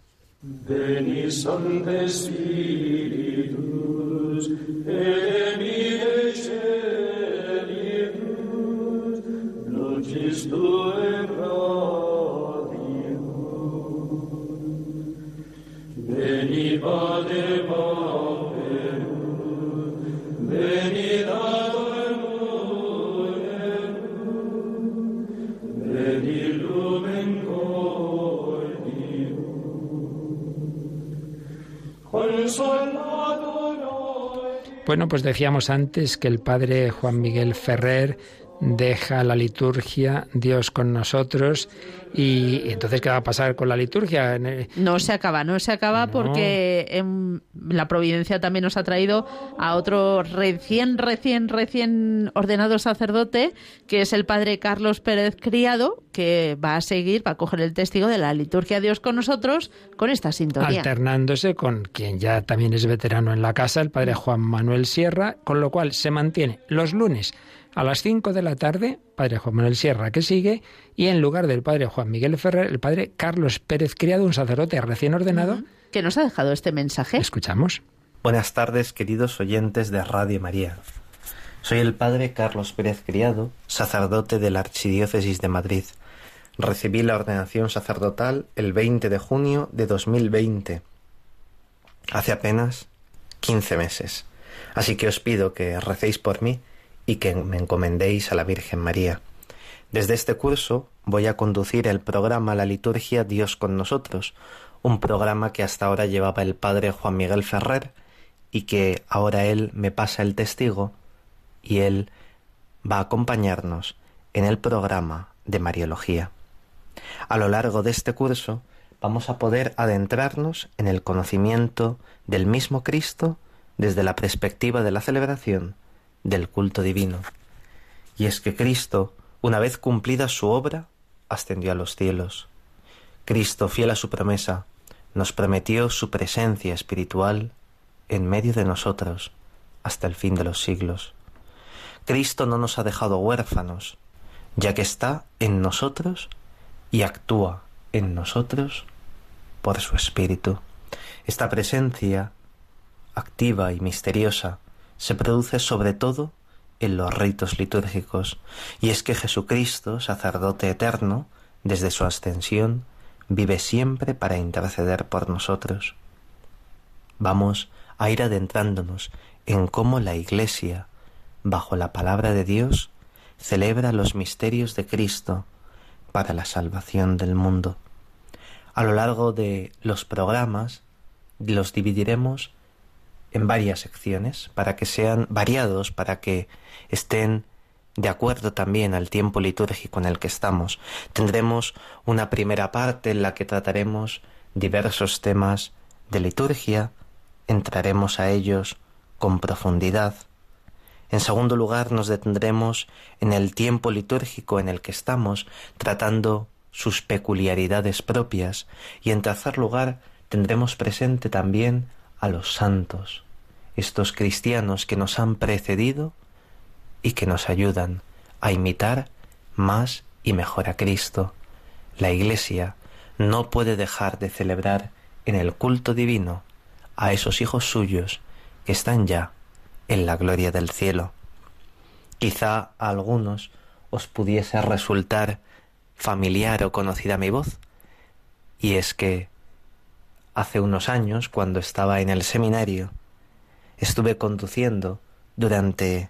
Bueno, 34.85 35.07
pues 35.07 35.23
decíamos 35.23 35.69
antes 35.69 36.17
que 36.17 36.27
el 36.27 36.39
padre 36.39 36.91
Juan 36.91 37.19
Miguel 37.19 37.55
Ferrer 37.55 38.17
deja 38.59 39.23
la 39.23 39.35
liturgia, 39.35 40.27
Dios 40.33 40.71
con 40.71 40.93
nosotros, 40.93 41.69
y, 42.13 42.69
entonces 42.69 43.01
¿qué 43.01 43.09
va 43.09 43.17
a 43.17 43.23
pasar 43.23 43.55
con 43.55 43.67
la 43.67 43.75
liturgia? 43.75 44.39
No 44.77 44.99
se 44.99 45.11
acaba, 45.11 45.43
no 45.43 45.59
se 45.59 45.73
acaba 45.73 46.07
porque 46.07 46.85
en 46.89 47.43
la 47.67 47.87
providencia 47.87 48.39
también 48.39 48.63
nos 48.63 48.77
ha 48.77 48.83
traído 48.83 49.27
a 49.57 49.75
otro 49.75 50.23
recién, 50.23 50.97
recién, 50.97 51.49
recién 51.49 52.31
ordenado 52.33 52.79
sacerdote, 52.79 53.53
que 53.87 54.01
es 54.01 54.13
el 54.13 54.25
padre 54.25 54.59
Carlos 54.59 55.01
Pérez 55.01 55.35
Criado, 55.35 56.03
que 56.13 56.57
va 56.63 56.77
a 56.77 56.81
seguir, 56.81 57.27
va 57.27 57.31
a 57.31 57.35
coger 57.35 57.59
el 57.59 57.73
testigo 57.73 58.07
de 58.07 58.17
la 58.17 58.33
liturgia 58.33 58.79
Dios 58.79 59.01
con 59.01 59.17
nosotros 59.17 59.71
con 59.97 60.09
esta 60.09 60.31
sintonía. 60.31 60.79
Alternándose 60.79 61.55
con 61.55 61.83
quien 61.83 62.19
ya 62.19 62.41
también 62.41 62.73
es 62.73 62.85
veterano 62.85 63.33
en 63.33 63.41
la 63.41 63.53
casa, 63.53 63.81
el 63.81 63.91
padre 63.91 64.13
Juan 64.13 64.39
Manuel 64.39 64.85
Sierra, 64.85 65.35
con 65.43 65.59
lo 65.59 65.69
cual 65.69 65.91
se 65.91 66.11
mantiene 66.11 66.59
los 66.69 66.93
lunes 66.93 67.33
a 67.75 67.83
las 67.83 68.01
5 68.01 68.31
de 68.31 68.41
la 68.41 68.55
tarde, 68.55 68.99
padre 69.15 69.37
Juan 69.37 69.55
Manuel 69.55 69.75
Sierra 69.75 70.09
que 70.09 70.21
sigue, 70.21 70.63
y 70.95 71.07
en 71.07 71.21
lugar 71.21 71.45
del 71.45 71.61
padre 71.61 71.85
Juan 71.87 72.09
Miguel 72.09 72.37
Ferrer, 72.37 72.67
el 72.67 72.79
padre 72.79 73.11
Carlos 73.15 73.59
Pérez 73.59 73.95
Criado, 73.95 74.23
un 74.23 74.33
sacerdote 74.33 74.79
recién 74.79 75.13
ordenado. 75.13 75.61
Que 75.91 76.01
nos 76.01 76.17
ha 76.17 76.23
dejado 76.23 76.53
este 76.53 76.71
mensaje. 76.71 77.17
Escuchamos. 77.17 77.81
Buenas 78.23 78.53
tardes, 78.53 78.93
queridos 78.93 79.39
oyentes 79.41 79.91
de 79.91 80.03
Radio 80.03 80.39
María. 80.39 80.77
Soy 81.61 81.79
el 81.79 81.93
padre 81.93 82.31
Carlos 82.31 82.71
Pérez 82.71 83.03
Criado, 83.05 83.51
sacerdote 83.67 84.39
de 84.39 84.51
la 84.51 84.61
Archidiócesis 84.61 85.41
de 85.41 85.49
Madrid. 85.49 85.83
Recibí 86.57 87.03
la 87.03 87.15
ordenación 87.15 87.69
sacerdotal 87.69 88.45
el 88.55 88.71
20 88.71 89.09
de 89.09 89.17
junio 89.17 89.67
de 89.73 89.85
2020, 89.85 90.81
hace 92.13 92.31
apenas 92.31 92.87
15 93.41 93.75
meses. 93.75 94.25
Así 94.73 94.95
que 94.95 95.09
os 95.09 95.19
pido 95.19 95.53
que 95.53 95.77
recéis 95.81 96.17
por 96.19 96.41
mí 96.41 96.61
y 97.05 97.17
que 97.17 97.35
me 97.35 97.57
encomendéis 97.57 98.31
a 98.31 98.35
la 98.35 98.43
Virgen 98.43 98.79
María. 98.79 99.21
Desde 99.91 100.13
este 100.13 100.35
curso 100.35 100.89
voy 101.05 101.27
a 101.27 101.37
conducir 101.37 101.87
el 101.87 101.99
programa 101.99 102.55
La 102.55 102.65
Liturgia 102.65 103.23
Dios 103.23 103.55
con 103.55 103.77
nosotros, 103.77 104.33
un 104.81 104.99
programa 104.99 105.53
que 105.53 105.63
hasta 105.63 105.85
ahora 105.85 106.05
llevaba 106.05 106.41
el 106.41 106.55
padre 106.55 106.91
Juan 106.91 107.17
Miguel 107.17 107.43
Ferrer 107.43 107.91
y 108.51 108.63
que 108.63 109.03
ahora 109.07 109.45
él 109.45 109.71
me 109.73 109.91
pasa 109.91 110.21
el 110.21 110.35
testigo 110.35 110.91
y 111.61 111.79
él 111.79 112.09
va 112.89 112.97
a 112.97 113.01
acompañarnos 113.01 113.95
en 114.33 114.45
el 114.45 114.57
programa 114.57 115.29
de 115.45 115.59
Mariología. 115.59 116.31
A 117.27 117.37
lo 117.37 117.49
largo 117.49 117.83
de 117.83 117.91
este 117.91 118.13
curso 118.13 118.61
vamos 119.01 119.29
a 119.29 119.37
poder 119.37 119.73
adentrarnos 119.77 120.69
en 120.77 120.87
el 120.87 121.03
conocimiento 121.03 121.99
del 122.27 122.45
mismo 122.45 122.83
Cristo 122.83 123.37
desde 123.77 124.03
la 124.03 124.15
perspectiva 124.15 124.83
de 124.83 124.91
la 124.91 125.01
celebración 125.01 125.75
del 126.25 126.49
culto 126.49 126.81
divino. 126.81 127.19
Y 128.17 128.25
es 128.25 128.41
que 128.41 128.55
Cristo, 128.55 129.13
una 129.41 129.59
vez 129.59 129.77
cumplida 129.77 130.27
su 130.27 130.49
obra, 130.49 130.87
ascendió 131.29 131.71
a 131.71 131.75
los 131.75 131.95
cielos. 131.95 132.47
Cristo, 133.23 133.69
fiel 133.69 133.91
a 133.91 133.95
su 133.95 134.09
promesa, 134.09 134.65
nos 135.13 135.31
prometió 135.31 135.89
su 135.89 136.09
presencia 136.09 136.73
espiritual 136.73 137.51
en 138.09 138.27
medio 138.27 138.53
de 138.53 138.65
nosotros 138.65 139.31
hasta 139.83 140.07
el 140.07 140.15
fin 140.15 140.35
de 140.35 140.43
los 140.43 140.61
siglos. 140.61 141.13
Cristo 142.05 142.45
no 142.45 142.57
nos 142.57 142.79
ha 142.79 142.83
dejado 142.83 143.19
huérfanos, 143.19 143.97
ya 144.55 144.73
que 144.73 144.81
está 144.81 145.25
en 145.39 145.61
nosotros 145.61 146.29
y 146.91 147.03
actúa 147.03 147.63
en 147.93 148.15
nosotros 148.15 148.85
por 149.61 149.79
su 149.79 149.95
Espíritu. 149.95 150.59
Esta 151.25 151.49
presencia 151.49 152.31
activa 153.13 153.73
y 153.73 153.79
misteriosa 153.79 154.59
se 154.97 155.15
produce 155.15 155.59
sobre 155.59 155.93
todo 155.93 156.31
en 156.79 156.97
los 156.97 157.13
ritos 157.13 157.57
litúrgicos, 157.59 158.39
y 158.81 158.89
es 158.89 159.03
que 159.03 159.15
Jesucristo, 159.15 159.99
sacerdote 159.99 160.69
eterno, 160.69 161.27
desde 161.63 161.91
su 161.91 162.05
ascensión, 162.05 162.85
vive 163.27 163.59
siempre 163.59 164.13
para 164.13 164.37
interceder 164.37 165.07
por 165.07 165.29
nosotros. 165.29 165.95
Vamos 167.17 167.69
a 167.97 168.09
ir 168.09 168.21
adentrándonos 168.21 169.11
en 169.45 169.67
cómo 169.67 169.99
la 169.99 170.15
Iglesia, 170.15 170.87
bajo 171.43 171.75
la 171.75 171.93
palabra 171.93 172.31
de 172.33 172.43
Dios, 172.43 172.89
celebra 173.37 173.91
los 173.91 174.15
misterios 174.15 174.75
de 174.75 174.85
Cristo 174.85 175.45
para 176.11 176.33
la 176.33 176.45
salvación 176.45 177.17
del 177.17 177.35
mundo. 177.35 177.77
A 178.73 178.83
lo 178.83 178.93
largo 178.93 179.31
de 179.31 179.71
los 179.81 180.05
programas 180.05 180.81
los 181.39 181.73
dividiremos 181.73 182.51
en 183.35 183.47
varias 183.47 183.81
secciones 183.81 184.49
para 184.53 184.77
que 184.77 184.85
sean 184.85 185.27
variados, 185.29 185.91
para 185.91 186.21
que 186.21 186.47
estén 186.87 187.43
de 187.97 188.07
acuerdo 188.07 188.53
también 188.53 188.93
al 188.93 189.09
tiempo 189.09 189.41
litúrgico 189.41 189.99
en 189.99 190.05
el 190.05 190.19
que 190.19 190.27
estamos. 190.27 190.79
Tendremos 191.11 191.73
una 192.05 192.29
primera 192.29 192.71
parte 192.71 193.11
en 193.11 193.21
la 193.21 193.33
que 193.33 193.43
trataremos 193.43 194.21
diversos 194.53 195.19
temas 195.19 195.73
de 196.09 196.21
liturgia, 196.21 196.91
entraremos 197.47 198.21
a 198.21 198.31
ellos 198.31 198.77
con 199.17 199.39
profundidad. 199.39 200.15
En 201.09 201.19
segundo 201.19 201.57
lugar, 201.57 201.91
nos 201.91 202.07
detendremos 202.07 202.87
en 203.19 203.33
el 203.33 203.53
tiempo 203.53 203.91
litúrgico 203.91 204.61
en 204.61 204.69
el 204.69 204.79
que 204.79 204.91
estamos, 204.91 205.45
tratando 205.77 206.47
sus 206.71 207.01
peculiaridades 207.01 208.01
propias, 208.01 208.67
y 209.01 209.11
en 209.11 209.21
tercer 209.21 209.57
lugar, 209.57 209.99
tendremos 210.29 210.75
presente 210.77 211.29
también 211.29 211.89
a 212.19 212.29
los 212.29 212.53
santos, 212.53 213.24
estos 213.75 214.13
cristianos 214.13 214.85
que 214.85 214.95
nos 214.95 215.19
han 215.19 215.35
precedido 215.35 216.13
y 217.01 217.13
que 217.13 217.25
nos 217.25 217.49
ayudan 217.49 218.01
a 218.41 218.51
imitar 218.51 219.09
más 219.55 220.03
y 220.23 220.33
mejor 220.33 220.69
a 220.69 220.75
Cristo. 220.75 221.33
La 221.97 222.11
Iglesia 222.11 222.75
no 223.17 223.49
puede 223.49 223.75
dejar 223.75 224.19
de 224.19 224.29
celebrar 224.29 224.91
en 225.25 225.35
el 225.35 225.53
culto 225.53 225.93
divino 225.93 226.43
a 226.95 227.13
esos 227.13 227.41
hijos 227.41 227.69
suyos 227.69 228.21
que 228.65 228.71
están 228.71 229.07
ya 229.07 229.31
en 229.87 230.05
la 230.05 230.17
gloria 230.17 230.51
del 230.51 230.69
cielo. 230.69 231.11
Quizá 232.17 232.71
a 232.77 232.89
algunos 232.89 233.51
os 233.89 234.07
pudiese 234.07 234.61
resultar 234.61 235.39
familiar 235.95 236.63
o 236.63 236.71
conocida 236.71 237.17
mi 237.17 237.29
voz, 237.29 237.59
y 238.59 238.75
es 238.75 238.93
que 238.93 239.29
hace 240.33 240.59
unos 240.59 240.89
años, 240.89 241.29
cuando 241.29 241.59
estaba 241.59 242.01
en 242.01 242.09
el 242.09 242.23
seminario, 242.23 242.91
estuve 243.77 244.17
conduciendo 244.17 244.99
durante 245.35 246.09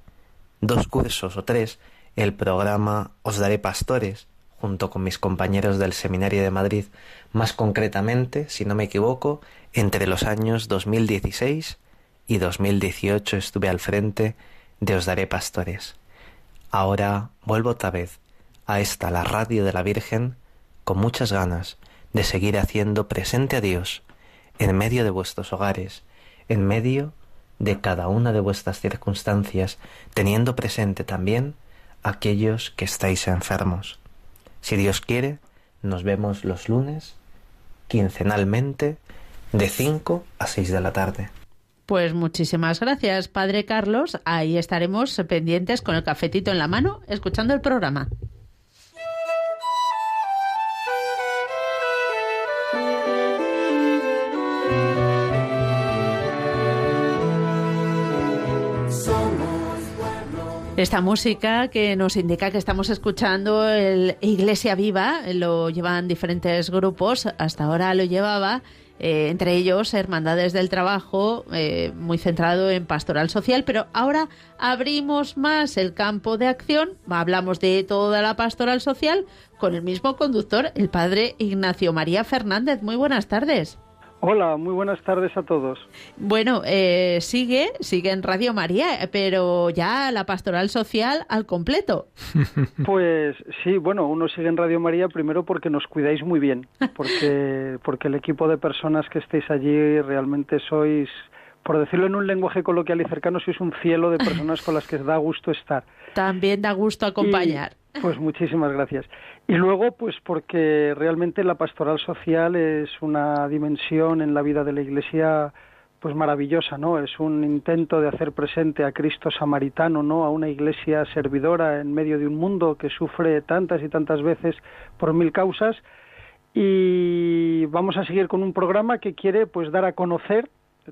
dos 0.62 0.88
cursos 0.88 1.38
o 1.38 1.44
tres 1.44 1.80
el 2.16 2.34
programa 2.34 3.12
Os 3.24 3.38
Daré 3.38 3.60
Pastores, 3.60 4.28
junto 4.60 4.90
con 4.90 5.04
mis 5.04 5.20
compañeros 5.20 5.78
del 5.78 5.94
Seminario 5.94 6.42
de 6.42 6.52
Madrid, 6.52 6.86
más 7.34 7.54
concretamente, 7.54 8.50
si 8.50 8.66
no 8.66 8.76
me 8.76 8.86
equivoco, 8.86 9.42
entre 9.74 10.08
los 10.08 10.24
años 10.24 10.68
2016 10.68 11.78
y 12.28 12.38
2018 12.38 13.38
estuve 13.38 13.70
al 13.70 13.80
frente 13.80 14.36
de 14.80 14.96
Os 14.96 15.06
Daré 15.06 15.28
Pastores. 15.28 15.96
Ahora 16.72 17.30
vuelvo 17.44 17.72
otra 17.72 17.92
vez 17.92 18.20
a 18.66 18.80
esta, 18.80 19.12
la 19.12 19.24
radio 19.24 19.66
de 19.66 19.74
la 19.74 19.84
Virgen, 19.84 20.36
con 20.84 20.98
muchas 20.98 21.32
ganas 21.32 21.78
de 22.14 22.24
seguir 22.24 22.58
haciendo 22.58 23.08
presente 23.08 23.58
a 23.58 23.62
Dios 23.62 24.04
en 24.58 24.76
medio 24.78 25.04
de 25.04 25.10
vuestros 25.10 25.52
hogares, 25.52 26.04
en 26.48 26.66
medio 26.66 27.14
de 27.60 27.80
cada 27.80 28.08
una 28.08 28.32
de 28.34 28.40
vuestras 28.40 28.80
circunstancias, 28.80 29.78
teniendo 30.14 30.56
presente 30.56 31.04
también 31.04 31.56
aquellos 32.04 32.72
que 32.72 32.86
estáis 32.86 33.28
enfermos. 33.28 34.00
Si 34.62 34.76
Dios 34.76 35.02
quiere, 35.02 35.40
nos 35.82 36.04
vemos 36.04 36.44
los 36.44 36.70
lunes, 36.70 37.16
quincenalmente, 37.88 38.98
de 39.52 39.70
5 39.70 40.24
a 40.40 40.48
6 40.48 40.72
de 40.72 40.82
la 40.82 40.94
tarde. 40.94 41.30
Pues 41.86 42.14
muchísimas 42.14 42.80
gracias, 42.80 43.28
Padre 43.28 43.66
Carlos. 43.66 44.20
Ahí 44.26 44.58
estaremos 44.58 45.16
pendientes 45.28 45.82
con 45.82 45.96
el 45.96 46.04
cafetito 46.04 46.52
en 46.52 46.58
la 46.58 46.68
mano, 46.68 47.02
escuchando 47.08 47.54
el 47.54 47.62
programa. 47.62 48.10
Esta 60.78 61.00
música 61.00 61.70
que 61.70 61.96
nos 61.96 62.18
indica 62.18 62.52
que 62.52 62.58
estamos 62.58 62.90
escuchando 62.90 63.66
el 63.66 64.18
Iglesia 64.20 64.76
Viva, 64.76 65.22
lo 65.34 65.70
llevan 65.70 66.10
diferentes 66.10 66.70
grupos, 66.70 67.30
hasta 67.38 67.64
ahora 67.64 67.94
lo 67.94 68.04
llevaba 68.04 68.62
eh, 69.00 69.30
entre 69.30 69.56
ellos 69.56 69.94
Hermandades 69.94 70.52
del 70.52 70.68
Trabajo, 70.68 71.46
eh, 71.54 71.94
muy 71.96 72.18
centrado 72.18 72.70
en 72.70 72.86
pastoral 72.86 73.30
social, 73.30 73.64
pero 73.64 73.88
ahora 73.94 74.28
abrimos 74.60 75.38
más 75.38 75.78
el 75.78 75.94
campo 75.94 76.38
de 76.38 76.48
acción, 76.48 76.98
hablamos 77.10 77.62
de 77.62 77.86
toda 77.86 78.22
la 78.22 78.36
pastoral 78.36 78.82
social 78.82 79.26
con 79.58 79.76
el 79.76 79.82
mismo 79.82 80.18
conductor, 80.18 80.74
el 80.76 80.90
padre 80.90 81.36
Ignacio 81.38 81.94
María 81.94 82.26
Fernández. 82.26 82.82
Muy 82.82 82.98
buenas 82.98 83.28
tardes. 83.28 83.78
Hola, 84.28 84.58
muy 84.58 84.74
buenas 84.74 85.00
tardes 85.04 85.38
a 85.38 85.44
todos. 85.44 85.78
Bueno, 86.18 86.64
eh, 86.66 87.20
sigue, 87.22 87.68
sigue 87.80 88.10
en 88.10 88.24
Radio 88.24 88.56
María, 88.56 89.08
pero 89.12 89.70
ya 89.70 90.12
la 90.12 90.26
pastoral 90.26 90.70
social 90.70 91.26
al 91.30 91.46
completo. 91.46 92.08
Pues 92.86 93.36
sí, 93.64 93.78
bueno, 93.78 94.08
uno 94.08 94.28
sigue 94.28 94.48
en 94.48 94.58
Radio 94.58 94.80
María 94.80 95.08
primero 95.10 95.46
porque 95.46 95.70
nos 95.70 95.86
cuidáis 95.88 96.24
muy 96.24 96.40
bien, 96.40 96.68
porque, 96.96 97.78
porque 97.84 98.08
el 98.08 98.16
equipo 98.16 98.48
de 98.48 98.58
personas 98.58 99.08
que 99.10 99.20
estáis 99.20 99.44
allí 99.50 100.02
realmente 100.02 100.60
sois, 100.70 101.10
por 101.64 101.78
decirlo 101.78 102.08
en 102.08 102.16
un 102.16 102.26
lenguaje 102.26 102.64
coloquial 102.64 103.02
y 103.02 103.06
cercano, 103.06 103.40
sois 103.40 103.60
un 103.60 103.74
cielo 103.82 104.10
de 104.10 104.18
personas 104.18 104.62
con 104.64 104.74
las 104.74 104.88
que 104.88 104.98
da 104.98 105.18
gusto 105.18 105.52
estar. 105.52 105.84
También 106.14 106.62
da 106.62 106.72
gusto 106.72 107.06
acompañar. 107.06 107.74
pues 108.02 108.18
muchísimas 108.18 108.72
gracias. 108.72 109.06
Y 109.48 109.54
luego, 109.54 109.92
pues 109.92 110.16
porque 110.24 110.94
realmente 110.96 111.44
la 111.44 111.56
pastoral 111.56 112.00
social 112.00 112.56
es 112.56 112.90
una 113.02 113.48
dimensión 113.48 114.22
en 114.22 114.34
la 114.34 114.42
vida 114.42 114.64
de 114.64 114.74
la 114.74 114.82
Iglesia 114.82 115.54
pues 116.06 116.16
maravillosa, 116.16 116.78
¿no? 116.78 117.00
Es 117.00 117.20
un 117.20 117.44
intento 117.44 118.00
de 118.00 118.08
hacer 118.08 118.32
presente 118.32 118.84
a 118.84 118.92
Cristo 118.92 119.32
samaritano, 119.32 120.04
¿no? 120.04 120.24
A 120.24 120.30
una 120.30 120.50
iglesia 120.50 121.04
servidora 121.16 121.82
en 121.82 121.94
medio 121.94 122.20
de 122.20 122.28
un 122.28 122.36
mundo 122.36 122.76
que 122.76 122.90
sufre 122.90 123.42
tantas 123.42 123.82
y 123.82 123.90
tantas 123.90 124.22
veces 124.22 124.56
por 125.00 125.14
mil 125.14 125.32
causas 125.32 125.76
y 126.54 127.66
vamos 127.66 127.98
a 127.98 128.06
seguir 128.06 128.28
con 128.28 128.44
un 128.44 128.54
programa 128.54 129.00
que 129.00 129.16
quiere 129.16 129.48
pues 129.48 129.72
dar 129.72 129.84
a 129.84 129.94
conocer 129.94 130.48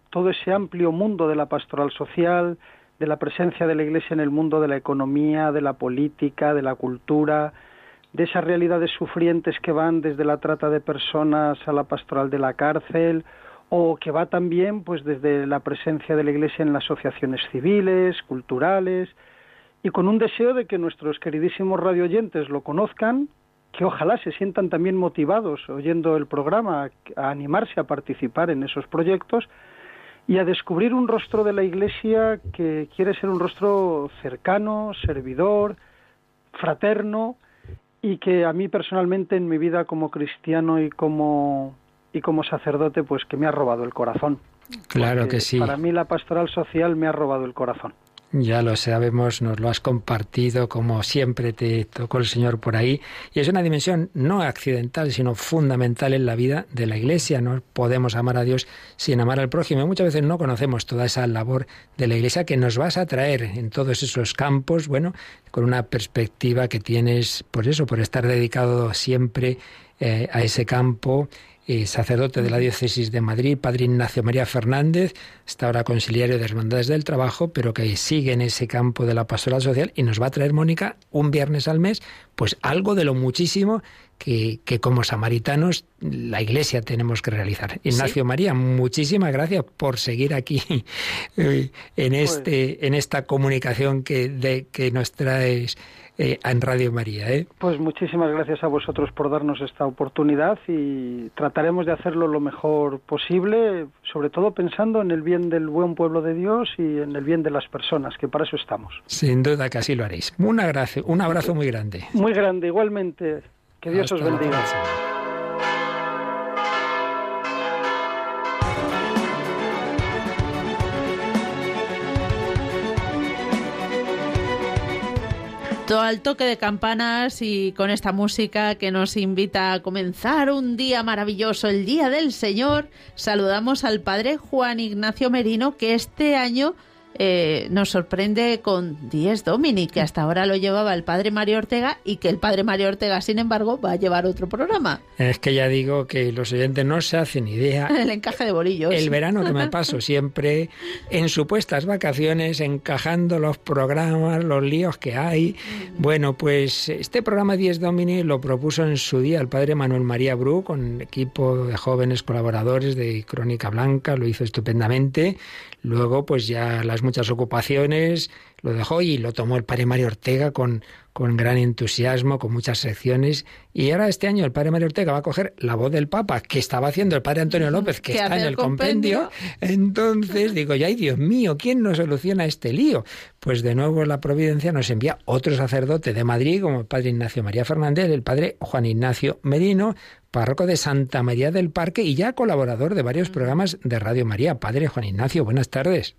todo 0.09 0.31
ese 0.31 0.51
amplio 0.51 0.91
mundo 0.91 1.27
de 1.27 1.35
la 1.35 1.45
pastoral 1.45 1.91
social, 1.91 2.57
de 2.99 3.05
la 3.05 3.17
presencia 3.17 3.67
de 3.67 3.75
la 3.75 3.83
Iglesia 3.83 4.15
en 4.15 4.19
el 4.19 4.31
mundo 4.31 4.61
de 4.61 4.67
la 4.67 4.77
economía, 4.77 5.51
de 5.51 5.61
la 5.61 5.73
política, 5.73 6.55
de 6.55 6.63
la 6.63 6.73
cultura, 6.73 7.53
de 8.13 8.23
esas 8.23 8.43
realidades 8.43 8.91
sufrientes 8.91 9.59
que 9.59 9.71
van 9.71 10.01
desde 10.01 10.23
la 10.23 10.37
trata 10.37 10.69
de 10.69 10.79
personas 10.79 11.57
a 11.67 11.73
la 11.73 11.83
pastoral 11.83 12.29
de 12.29 12.39
la 12.39 12.53
cárcel 12.53 13.25
o 13.69 13.97
que 13.97 14.11
va 14.11 14.27
también 14.27 14.83
pues 14.83 15.03
desde 15.03 15.47
la 15.47 15.61
presencia 15.61 16.15
de 16.15 16.23
la 16.23 16.29
Iglesia 16.29 16.63
en 16.63 16.73
las 16.73 16.83
asociaciones 16.83 17.41
civiles, 17.51 18.15
culturales 18.27 19.09
y 19.81 19.89
con 19.89 20.07
un 20.07 20.19
deseo 20.19 20.53
de 20.53 20.67
que 20.67 20.77
nuestros 20.77 21.19
queridísimos 21.19 21.79
radioyentes 21.79 22.49
lo 22.49 22.61
conozcan, 22.61 23.29
que 23.71 23.83
ojalá 23.83 24.17
se 24.19 24.31
sientan 24.33 24.69
también 24.69 24.95
motivados 24.95 25.67
oyendo 25.67 26.15
el 26.15 26.27
programa 26.27 26.91
a 27.15 27.29
animarse 27.29 27.79
a 27.79 27.85
participar 27.85 28.51
en 28.51 28.61
esos 28.61 28.85
proyectos 28.87 29.49
y 30.27 30.37
a 30.37 30.45
descubrir 30.45 30.93
un 30.93 31.07
rostro 31.07 31.43
de 31.43 31.53
la 31.53 31.63
Iglesia 31.63 32.39
que 32.53 32.87
quiere 32.95 33.15
ser 33.15 33.29
un 33.31 33.39
rostro 33.39 34.11
cercano, 34.21 34.91
servidor, 35.03 35.75
fraterno, 36.53 37.37
y 38.03 38.17
que 38.17 38.45
a 38.45 38.53
mí 38.53 38.67
personalmente 38.67 39.37
en 39.37 39.47
mi 39.47 39.57
vida 39.57 39.85
como 39.85 40.11
cristiano 40.11 40.79
y 40.79 40.89
como 40.89 41.75
y 42.11 42.21
como 42.21 42.43
sacerdote 42.43 43.01
pues 43.01 43.23
que 43.25 43.37
me 43.37 43.47
ha 43.47 43.51
robado 43.51 43.83
el 43.85 43.93
corazón. 43.93 44.37
Claro 44.87 45.27
que 45.27 45.39
sí. 45.39 45.57
Para 45.57 45.77
mí 45.77 45.91
la 45.91 46.05
pastoral 46.05 46.47
social 46.49 46.95
me 46.95 47.07
ha 47.07 47.11
robado 47.11 47.45
el 47.45 47.53
corazón. 47.53 47.93
Ya 48.35 48.63
lo 48.63 48.75
sabemos, 48.75 49.43
nos 49.43 49.59
lo 49.59 49.69
has 49.69 49.79
compartido, 49.79 50.67
como 50.67 51.03
siempre 51.03 51.53
te 51.53 51.85
tocó 51.85 52.17
el 52.17 52.25
Señor 52.25 52.59
por 52.59 52.75
ahí. 52.75 52.99
Y 53.31 53.39
es 53.39 53.47
una 53.47 53.61
dimensión 53.61 54.09
no 54.15 54.41
accidental, 54.41 55.11
sino 55.11 55.35
fundamental 55.35 56.15
en 56.15 56.25
la 56.25 56.35
vida 56.35 56.65
de 56.71 56.87
la 56.87 56.97
Iglesia. 56.97 57.41
No 57.41 57.61
podemos 57.73 58.15
amar 58.15 58.37
a 58.37 58.43
Dios 58.43 58.67
sin 58.97 59.21
amar 59.21 59.39
al 59.39 59.49
prójimo. 59.49 59.85
Muchas 59.85 60.05
veces 60.05 60.23
no 60.23 60.39
conocemos 60.39 60.87
toda 60.87 61.05
esa 61.05 61.27
labor 61.27 61.67
de 61.95 62.07
la 62.07 62.15
Iglesia 62.15 62.43
que 62.43 62.57
nos 62.57 62.75
vas 62.75 62.97
a 62.97 63.05
traer 63.05 63.43
en 63.43 63.69
todos 63.69 64.01
esos 64.01 64.33
campos, 64.33 64.87
bueno, 64.87 65.13
con 65.51 65.63
una 65.63 65.83
perspectiva 65.83 66.67
que 66.67 66.79
tienes, 66.79 67.45
por 67.51 67.67
eso, 67.67 67.85
por 67.85 67.99
estar 67.99 68.25
dedicado 68.25 68.95
siempre 68.95 69.59
eh, 69.99 70.27
a 70.31 70.41
ese 70.41 70.65
campo 70.65 71.29
eh, 71.67 71.85
sacerdote 71.85 72.41
de 72.41 72.49
la 72.49 72.57
diócesis 72.57 73.11
de 73.11 73.21
Madrid, 73.21 73.57
padre 73.57 73.85
Ignacio 73.85 74.23
María 74.23 74.45
Fernández, 74.45 75.13
está 75.47 75.67
ahora 75.67 75.83
conciliario 75.83 76.37
de 76.37 76.45
Hermandades 76.45 76.87
del 76.87 77.03
Trabajo, 77.03 77.53
pero 77.53 77.73
que 77.73 77.95
sigue 77.95 78.33
en 78.33 78.41
ese 78.41 78.67
campo 78.67 79.05
de 79.05 79.13
la 79.13 79.27
pastoral 79.27 79.61
social 79.61 79.91
y 79.95 80.03
nos 80.03 80.21
va 80.21 80.27
a 80.27 80.31
traer, 80.31 80.53
Mónica, 80.53 80.97
un 81.11 81.31
viernes 81.31 81.67
al 81.67 81.79
mes, 81.79 82.01
pues 82.35 82.57
algo 82.61 82.95
de 82.95 83.05
lo 83.05 83.13
muchísimo 83.13 83.81
que, 84.17 84.79
como 84.79 85.03
samaritanos 85.03 85.85
la 85.99 86.41
Iglesia 86.41 86.81
tenemos 86.81 87.21
que 87.21 87.31
realizar. 87.31 87.79
Ignacio 87.83 88.23
María, 88.23 88.53
muchísimas 88.53 89.33
gracias 89.33 89.65
por 89.77 89.99
seguir 89.99 90.33
aquí 90.33 90.61
eh, 91.37 91.71
en, 91.97 92.13
pues 92.13 92.31
este, 92.31 92.87
en 92.87 92.93
esta 92.93 93.23
comunicación 93.23 94.03
que, 94.03 94.29
de, 94.29 94.67
que 94.71 94.91
nos 94.91 95.11
traes 95.11 95.77
eh, 96.17 96.39
en 96.43 96.61
Radio 96.61 96.91
María. 96.91 97.29
¿eh? 97.31 97.47
Pues 97.57 97.79
muchísimas 97.79 98.31
gracias 98.31 98.63
a 98.63 98.67
vosotros 98.67 99.11
por 99.11 99.29
darnos 99.29 99.61
esta 99.61 99.85
oportunidad 99.85 100.59
y 100.67 101.29
trataremos 101.29 101.85
de 101.85 101.93
hacerlo 101.93 102.27
lo 102.27 102.39
mejor 102.39 102.99
posible, 102.99 103.87
sobre 104.11 104.29
todo 104.29 104.51
pensando 104.51 105.01
en 105.01 105.11
el 105.11 105.21
bien 105.21 105.49
del 105.49 105.67
buen 105.67 105.95
pueblo 105.95 106.21
de 106.21 106.33
Dios 106.33 106.69
y 106.77 106.99
en 106.99 107.15
el 107.15 107.23
bien 107.23 107.43
de 107.43 107.51
las 107.51 107.67
personas, 107.67 108.15
que 108.17 108.27
para 108.27 108.45
eso 108.45 108.55
estamos. 108.55 108.93
Sin 109.05 109.43
duda 109.43 109.69
que 109.69 109.79
así 109.79 109.95
lo 109.95 110.05
haréis. 110.05 110.33
Un 110.37 110.59
abrazo, 110.59 111.01
un 111.05 111.21
abrazo 111.21 111.55
muy 111.55 111.67
grande. 111.67 112.03
Muy 112.13 112.33
grande, 112.33 112.67
igualmente. 112.67 113.41
Que 113.79 113.91
Dios 113.91 114.11
os 114.11 114.23
bendiga. 114.23 114.63
Al 125.91 126.21
toque 126.21 126.45
de 126.45 126.57
campanas 126.57 127.41
y 127.41 127.73
con 127.73 127.89
esta 127.89 128.13
música 128.13 128.75
que 128.75 128.89
nos 128.89 129.17
invita 129.17 129.73
a 129.73 129.81
comenzar 129.81 130.49
un 130.49 130.77
día 130.77 131.03
maravilloso, 131.03 131.67
el 131.67 131.85
Día 131.85 132.09
del 132.09 132.31
Señor, 132.31 132.89
saludamos 133.15 133.83
al 133.83 133.99
Padre 133.99 134.37
Juan 134.37 134.79
Ignacio 134.79 135.29
Merino 135.29 135.75
que 135.75 135.93
este 135.93 136.37
año 136.37 136.73
eh, 137.15 137.67
nos 137.69 137.91
sorprende 137.91 138.61
con 138.61 139.09
Diez 139.09 139.43
Domini, 139.43 139.87
que 139.87 140.01
hasta 140.01 140.21
ahora 140.21 140.45
lo 140.45 140.55
llevaba 140.55 140.93
el 140.93 141.03
padre 141.03 141.31
Mario 141.31 141.57
Ortega 141.57 141.99
y 142.03 142.17
que 142.17 142.29
el 142.29 142.37
padre 142.37 142.63
Mario 142.63 142.87
Ortega, 142.87 143.21
sin 143.21 143.39
embargo, 143.39 143.79
va 143.79 143.91
a 143.91 143.95
llevar 143.95 144.25
otro 144.25 144.49
programa. 144.49 145.01
Es 145.17 145.39
que 145.39 145.53
ya 145.53 145.67
digo 145.67 146.07
que 146.07 146.31
los 146.31 146.51
oyentes 146.53 146.85
no 146.85 147.01
se 147.01 147.17
hacen 147.17 147.47
idea. 147.47 147.87
el 148.01 148.09
encaje 148.09 148.45
de 148.45 148.51
bolillos. 148.51 148.93
El 148.93 149.09
verano 149.09 149.43
que 149.43 149.53
me 149.53 149.67
paso 149.69 150.01
siempre 150.01 150.69
en 151.09 151.29
supuestas 151.29 151.85
vacaciones, 151.85 152.59
encajando 152.59 153.39
los 153.39 153.57
programas, 153.57 154.43
los 154.43 154.63
líos 154.63 154.97
que 154.97 155.15
hay. 155.15 155.55
Bueno, 155.97 156.37
pues 156.37 156.89
este 156.89 157.21
programa 157.21 157.55
Diez 157.55 157.79
Domini 157.79 158.23
lo 158.23 158.41
propuso 158.41 158.83
en 158.85 158.97
su 158.97 159.19
día 159.19 159.39
el 159.39 159.47
padre 159.47 159.75
Manuel 159.75 160.01
María 160.01 160.35
Bru 160.35 160.63
con 160.63 161.01
equipo 161.01 161.65
de 161.65 161.77
jóvenes 161.77 162.23
colaboradores 162.23 162.95
de 162.95 163.23
Crónica 163.23 163.69
Blanca, 163.69 164.15
lo 164.15 164.27
hizo 164.27 164.43
estupendamente. 164.43 165.37
Luego, 165.83 166.25
pues 166.25 166.47
ya 166.47 166.81
las 166.83 167.02
muchas 167.03 167.29
ocupaciones 167.29 168.29
lo 168.63 168.73
dejó 168.73 169.01
y 169.01 169.17
lo 169.17 169.33
tomó 169.33 169.57
el 169.57 169.65
padre 169.65 169.85
Mario 169.85 170.07
Ortega 170.07 170.51
con, 170.51 170.85
con 171.11 171.35
gran 171.35 171.57
entusiasmo, 171.57 172.39
con 172.39 172.53
muchas 172.53 172.79
secciones. 172.79 173.45
Y 173.73 173.91
ahora 173.91 174.07
este 174.07 174.27
año 174.27 174.45
el 174.45 174.53
padre 174.53 174.71
Mario 174.71 174.87
Ortega 174.87 175.11
va 175.11 175.17
a 175.17 175.21
coger 175.21 175.53
la 175.57 175.75
voz 175.75 175.91
del 175.91 176.07
Papa, 176.07 176.39
que 176.39 176.59
estaba 176.59 176.87
haciendo 176.87 177.17
el 177.17 177.21
padre 177.21 177.41
Antonio 177.41 177.69
López, 177.69 177.99
que 177.99 178.13
está 178.13 178.39
en 178.39 178.45
el 178.47 178.55
compendio. 178.55 179.29
Entonces 179.59 180.53
digo, 180.55 180.75
ya, 180.75 180.87
ay 180.87 180.95
Dios 180.95 181.17
mío, 181.17 181.57
¿quién 181.57 181.81
nos 181.81 181.97
soluciona 181.97 182.45
este 182.45 182.71
lío? 182.71 183.03
Pues 183.41 183.63
de 183.63 183.75
nuevo 183.75 184.05
la 184.05 184.21
providencia 184.21 184.71
nos 184.71 184.89
envía 184.89 185.19
otro 185.25 185.55
sacerdote 185.57 186.13
de 186.13 186.23
Madrid, 186.23 186.61
como 186.61 186.79
el 186.79 186.85
padre 186.85 187.09
Ignacio 187.09 187.43
María 187.43 187.65
Fernández, 187.65 188.09
el 188.09 188.23
padre 188.23 188.55
Juan 188.61 188.85
Ignacio 188.85 189.39
Merino, 189.43 189.93
párroco 190.31 190.65
de 190.65 190.77
Santa 190.77 191.21
María 191.21 191.51
del 191.51 191.69
Parque 191.69 192.01
y 192.03 192.15
ya 192.15 192.31
colaborador 192.31 192.95
de 192.95 193.01
varios 193.01 193.29
programas 193.29 193.77
de 193.83 193.99
Radio 193.99 194.25
María. 194.25 194.61
Padre 194.61 194.87
Juan 194.87 195.03
Ignacio, 195.03 195.43
buenas 195.43 195.69
tardes. 195.69 196.15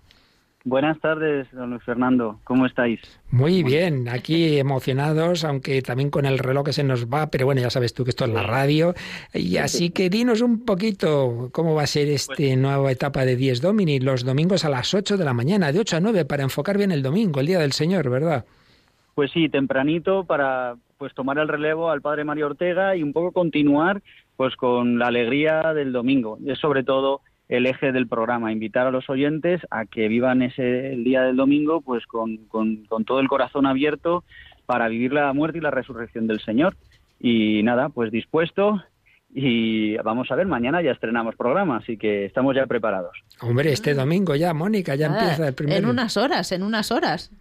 Buenas 0.66 0.98
tardes, 0.98 1.46
don 1.52 1.68
Luis 1.70 1.82
Fernando. 1.82 2.40
¿Cómo 2.42 2.64
estáis? 2.64 2.98
Muy 3.30 3.62
bien, 3.62 4.08
aquí 4.08 4.58
emocionados, 4.58 5.44
aunque 5.44 5.82
también 5.82 6.08
con 6.08 6.24
el 6.24 6.38
reloj 6.38 6.64
que 6.64 6.72
se 6.72 6.82
nos 6.82 7.06
va, 7.06 7.26
pero 7.26 7.44
bueno, 7.44 7.60
ya 7.60 7.68
sabes 7.68 7.92
tú 7.92 8.02
que 8.02 8.10
esto 8.10 8.24
es 8.24 8.30
la 8.30 8.44
radio. 8.44 8.94
Y 9.34 9.58
así 9.58 9.90
que 9.90 10.08
dinos 10.08 10.40
un 10.40 10.64
poquito 10.64 11.50
cómo 11.52 11.74
va 11.74 11.82
a 11.82 11.86
ser 11.86 12.08
esta 12.08 12.34
pues 12.34 12.56
nueva 12.56 12.90
etapa 12.90 13.26
de 13.26 13.36
10 13.36 13.60
Domini, 13.60 14.00
los 14.00 14.24
domingos 14.24 14.64
a 14.64 14.70
las 14.70 14.94
8 14.94 15.18
de 15.18 15.24
la 15.26 15.34
mañana, 15.34 15.70
de 15.70 15.80
8 15.80 15.98
a 15.98 16.00
9, 16.00 16.24
para 16.24 16.44
enfocar 16.44 16.78
bien 16.78 16.92
el 16.92 17.02
domingo, 17.02 17.40
el 17.40 17.46
Día 17.46 17.58
del 17.58 17.72
Señor, 17.72 18.08
¿verdad? 18.08 18.46
Pues 19.14 19.32
sí, 19.32 19.50
tempranito 19.50 20.24
para 20.24 20.76
pues 20.96 21.12
tomar 21.12 21.36
el 21.36 21.48
relevo 21.48 21.90
al 21.90 22.00
padre 22.00 22.24
Mario 22.24 22.46
Ortega 22.46 22.96
y 22.96 23.02
un 23.02 23.12
poco 23.12 23.32
continuar 23.32 24.00
pues 24.38 24.56
con 24.56 24.98
la 24.98 25.08
alegría 25.08 25.74
del 25.74 25.92
domingo. 25.92 26.38
Es 26.46 26.58
sobre 26.58 26.84
todo 26.84 27.20
el 27.48 27.66
eje 27.66 27.92
del 27.92 28.08
programa, 28.08 28.52
invitar 28.52 28.86
a 28.86 28.90
los 28.90 29.08
oyentes 29.10 29.60
a 29.70 29.84
que 29.84 30.08
vivan 30.08 30.42
ese 30.42 30.92
el 30.92 31.04
día 31.04 31.22
del 31.22 31.36
domingo 31.36 31.80
pues 31.80 32.06
con, 32.06 32.38
con, 32.48 32.84
con 32.86 33.04
todo 33.04 33.20
el 33.20 33.28
corazón 33.28 33.66
abierto 33.66 34.24
para 34.66 34.88
vivir 34.88 35.12
la 35.12 35.32
muerte 35.32 35.58
y 35.58 35.60
la 35.60 35.70
resurrección 35.70 36.26
del 36.26 36.40
Señor. 36.40 36.76
Y 37.20 37.62
nada, 37.62 37.88
pues 37.90 38.10
dispuesto 38.10 38.82
y 39.34 39.96
vamos 39.96 40.30
a 40.30 40.36
ver, 40.36 40.46
mañana 40.46 40.80
ya 40.80 40.92
estrenamos 40.92 41.34
programa, 41.34 41.78
así 41.78 41.96
que 41.96 42.24
estamos 42.24 42.54
ya 42.54 42.66
preparados. 42.66 43.16
Hombre, 43.40 43.72
este 43.72 43.92
domingo 43.92 44.36
ya, 44.36 44.54
Mónica, 44.54 44.94
ya 44.94 45.06
empieza 45.06 45.48
el 45.48 45.54
primer... 45.54 45.78
En 45.78 45.86
unas 45.86 46.16
horas, 46.16 46.52
en 46.52 46.62
unas 46.62 46.92
horas 46.92 47.32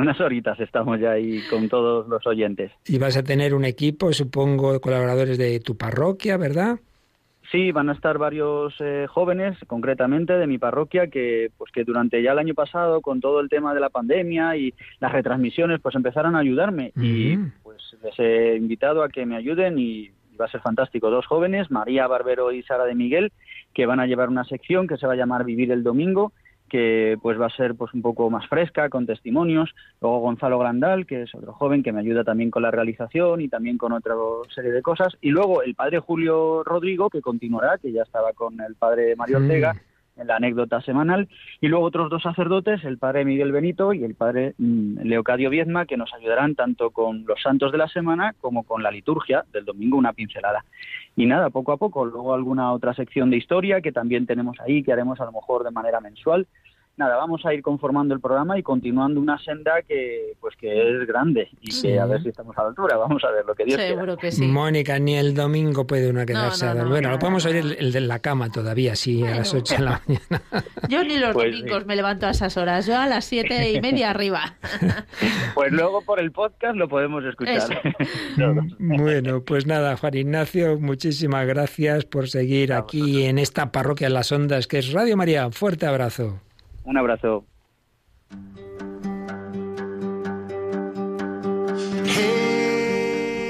unas 0.00 0.20
horitas 0.20 0.58
estamos 0.60 1.00
ya 1.00 1.12
ahí 1.12 1.40
con 1.48 1.68
todos 1.68 2.06
los 2.08 2.26
oyentes. 2.26 2.72
Y 2.86 2.98
vas 2.98 3.16
a 3.16 3.22
tener 3.22 3.54
un 3.54 3.64
equipo, 3.64 4.12
supongo, 4.12 4.80
colaboradores 4.80 5.38
de 5.38 5.60
tu 5.60 5.76
parroquia, 5.76 6.36
¿verdad? 6.36 6.78
Sí, 7.50 7.70
van 7.70 7.88
a 7.88 7.92
estar 7.92 8.18
varios 8.18 8.74
eh, 8.80 9.06
jóvenes, 9.08 9.56
concretamente 9.66 10.32
de 10.32 10.46
mi 10.46 10.58
parroquia, 10.58 11.08
que 11.08 11.50
pues 11.56 11.70
que 11.70 11.84
durante 11.84 12.22
ya 12.22 12.32
el 12.32 12.38
año 12.38 12.54
pasado, 12.54 13.00
con 13.00 13.20
todo 13.20 13.40
el 13.40 13.48
tema 13.48 13.72
de 13.72 13.80
la 13.80 13.90
pandemia 13.90 14.56
y 14.56 14.74
las 15.00 15.12
retransmisiones, 15.12 15.80
pues 15.80 15.94
empezaron 15.94 16.34
a 16.34 16.40
ayudarme. 16.40 16.92
Y 16.96 17.36
pues 17.62 17.96
les 18.02 18.18
he 18.18 18.56
invitado 18.56 19.02
a 19.02 19.08
que 19.08 19.26
me 19.26 19.36
ayuden 19.36 19.78
y 19.78 20.10
va 20.40 20.46
a 20.46 20.50
ser 20.50 20.60
fantástico. 20.60 21.10
Dos 21.10 21.26
jóvenes, 21.26 21.70
María 21.70 22.06
Barbero 22.06 22.52
y 22.52 22.62
Sara 22.62 22.84
de 22.84 22.94
Miguel, 22.94 23.32
que 23.74 23.86
van 23.86 24.00
a 24.00 24.06
llevar 24.06 24.28
una 24.28 24.44
sección 24.44 24.86
que 24.86 24.96
se 24.96 25.06
va 25.06 25.12
a 25.12 25.16
llamar 25.16 25.44
Vivir 25.44 25.70
el 25.70 25.82
Domingo 25.82 26.32
que 26.68 27.18
pues 27.22 27.40
va 27.40 27.46
a 27.46 27.56
ser 27.56 27.74
pues 27.74 27.94
un 27.94 28.02
poco 28.02 28.30
más 28.30 28.46
fresca 28.48 28.88
con 28.88 29.06
testimonios. 29.06 29.74
Luego 30.00 30.20
Gonzalo 30.20 30.58
Grandal 30.58 31.06
que 31.06 31.22
es 31.22 31.34
otro 31.34 31.52
joven 31.52 31.82
que 31.82 31.92
me 31.92 32.00
ayuda 32.00 32.24
también 32.24 32.50
con 32.50 32.62
la 32.62 32.70
realización 32.70 33.40
y 33.40 33.48
también 33.48 33.78
con 33.78 33.92
otra 33.92 34.14
serie 34.54 34.72
de 34.72 34.82
cosas. 34.82 35.16
Y 35.20 35.30
luego 35.30 35.62
el 35.62 35.74
padre 35.74 35.98
Julio 35.98 36.62
Rodrigo 36.64 37.10
que 37.10 37.20
continuará 37.20 37.78
que 37.78 37.92
ya 37.92 38.02
estaba 38.02 38.32
con 38.32 38.60
el 38.60 38.74
padre 38.74 39.16
Mario 39.16 39.38
Ortega 39.38 39.74
en 40.16 40.26
la 40.26 40.36
anécdota 40.36 40.80
semanal, 40.80 41.28
y 41.60 41.68
luego 41.68 41.84
otros 41.84 42.10
dos 42.10 42.22
sacerdotes, 42.22 42.84
el 42.84 42.98
padre 42.98 43.24
Miguel 43.24 43.52
Benito 43.52 43.92
y 43.92 44.04
el 44.04 44.14
padre 44.14 44.54
mm, 44.58 45.00
Leocadio 45.02 45.50
Viezma, 45.50 45.86
que 45.86 45.96
nos 45.96 46.12
ayudarán 46.14 46.54
tanto 46.54 46.90
con 46.90 47.24
los 47.26 47.40
santos 47.42 47.72
de 47.72 47.78
la 47.78 47.88
semana 47.88 48.34
como 48.40 48.64
con 48.64 48.82
la 48.82 48.90
liturgia 48.90 49.44
del 49.52 49.64
domingo, 49.64 49.98
una 49.98 50.12
pincelada. 50.12 50.64
Y 51.16 51.26
nada, 51.26 51.50
poco 51.50 51.72
a 51.72 51.76
poco, 51.76 52.04
luego 52.04 52.34
alguna 52.34 52.72
otra 52.72 52.94
sección 52.94 53.30
de 53.30 53.36
historia 53.36 53.80
que 53.80 53.92
también 53.92 54.26
tenemos 54.26 54.58
ahí, 54.60 54.82
que 54.82 54.92
haremos 54.92 55.20
a 55.20 55.24
lo 55.24 55.32
mejor 55.32 55.64
de 55.64 55.70
manera 55.70 56.00
mensual, 56.00 56.46
nada, 56.96 57.16
vamos 57.16 57.44
a 57.44 57.52
ir 57.52 57.62
conformando 57.62 58.14
el 58.14 58.20
programa 58.20 58.58
y 58.58 58.62
continuando 58.62 59.20
una 59.20 59.38
senda 59.38 59.82
que 59.82 60.34
pues 60.40 60.56
que 60.56 60.68
es 60.68 61.06
grande 61.06 61.48
y 61.60 61.80
que 61.80 61.98
a 61.98 62.06
ver 62.06 62.22
si 62.22 62.30
estamos 62.30 62.56
a 62.56 62.62
la 62.62 62.68
altura, 62.68 62.96
vamos 62.96 63.22
a 63.24 63.30
ver 63.30 63.44
lo 63.44 63.54
que 63.54 63.64
Dios 63.64 63.80
Seguro 63.80 64.16
que 64.16 64.32
sí. 64.32 64.46
Mónica, 64.46 64.98
ni 64.98 65.16
el 65.16 65.34
domingo 65.34 65.86
puede 65.86 66.08
una 66.08 66.24
quedarse 66.24 66.66
a 66.66 66.74
dormir. 66.74 66.92
Bueno, 66.92 67.10
lo 67.10 67.18
podemos 67.18 67.44
oír 67.44 67.76
el, 67.78 67.92
de 67.92 68.00
la 68.00 68.18
cama 68.20 68.50
todavía, 68.50 68.96
sí, 68.96 69.22
a 69.24 69.36
las 69.36 69.54
8 69.54 69.76
de 69.76 69.82
la 69.82 70.02
mañana. 70.06 70.42
Yo 70.88 71.04
ni 71.04 71.18
los 71.18 71.32
pues 71.32 71.52
domingos 71.52 71.86
me 71.86 71.96
levanto 71.96 72.26
a 72.26 72.30
esas 72.30 72.56
horas, 72.56 72.86
yo 72.86 72.98
a 72.98 73.06
las 73.06 73.24
siete 73.24 73.72
y 73.72 73.80
media 73.80 74.10
arriba. 74.10 74.56
Pues 75.54 75.72
luego 75.72 76.02
por 76.02 76.20
el 76.20 76.32
podcast 76.32 76.76
lo 76.76 76.86
podemos 76.86 77.24
escuchar. 77.24 77.80
bueno, 78.78 79.42
pues 79.42 79.66
nada, 79.66 79.96
Juan 79.96 80.14
Ignacio, 80.14 80.78
muchísimas 80.78 81.46
gracias 81.46 82.04
por 82.04 82.28
seguir 82.28 82.74
aquí 82.74 83.24
en 83.24 83.38
esta 83.38 83.72
parroquia 83.72 84.08
en 84.08 84.14
las 84.14 84.30
ondas 84.32 84.66
que 84.66 84.78
es 84.78 84.92
Radio 84.92 85.16
María. 85.16 85.50
Fuerte 85.50 85.86
abrazo. 85.86 86.40
Un 86.86 86.96
abrazo. 86.96 87.44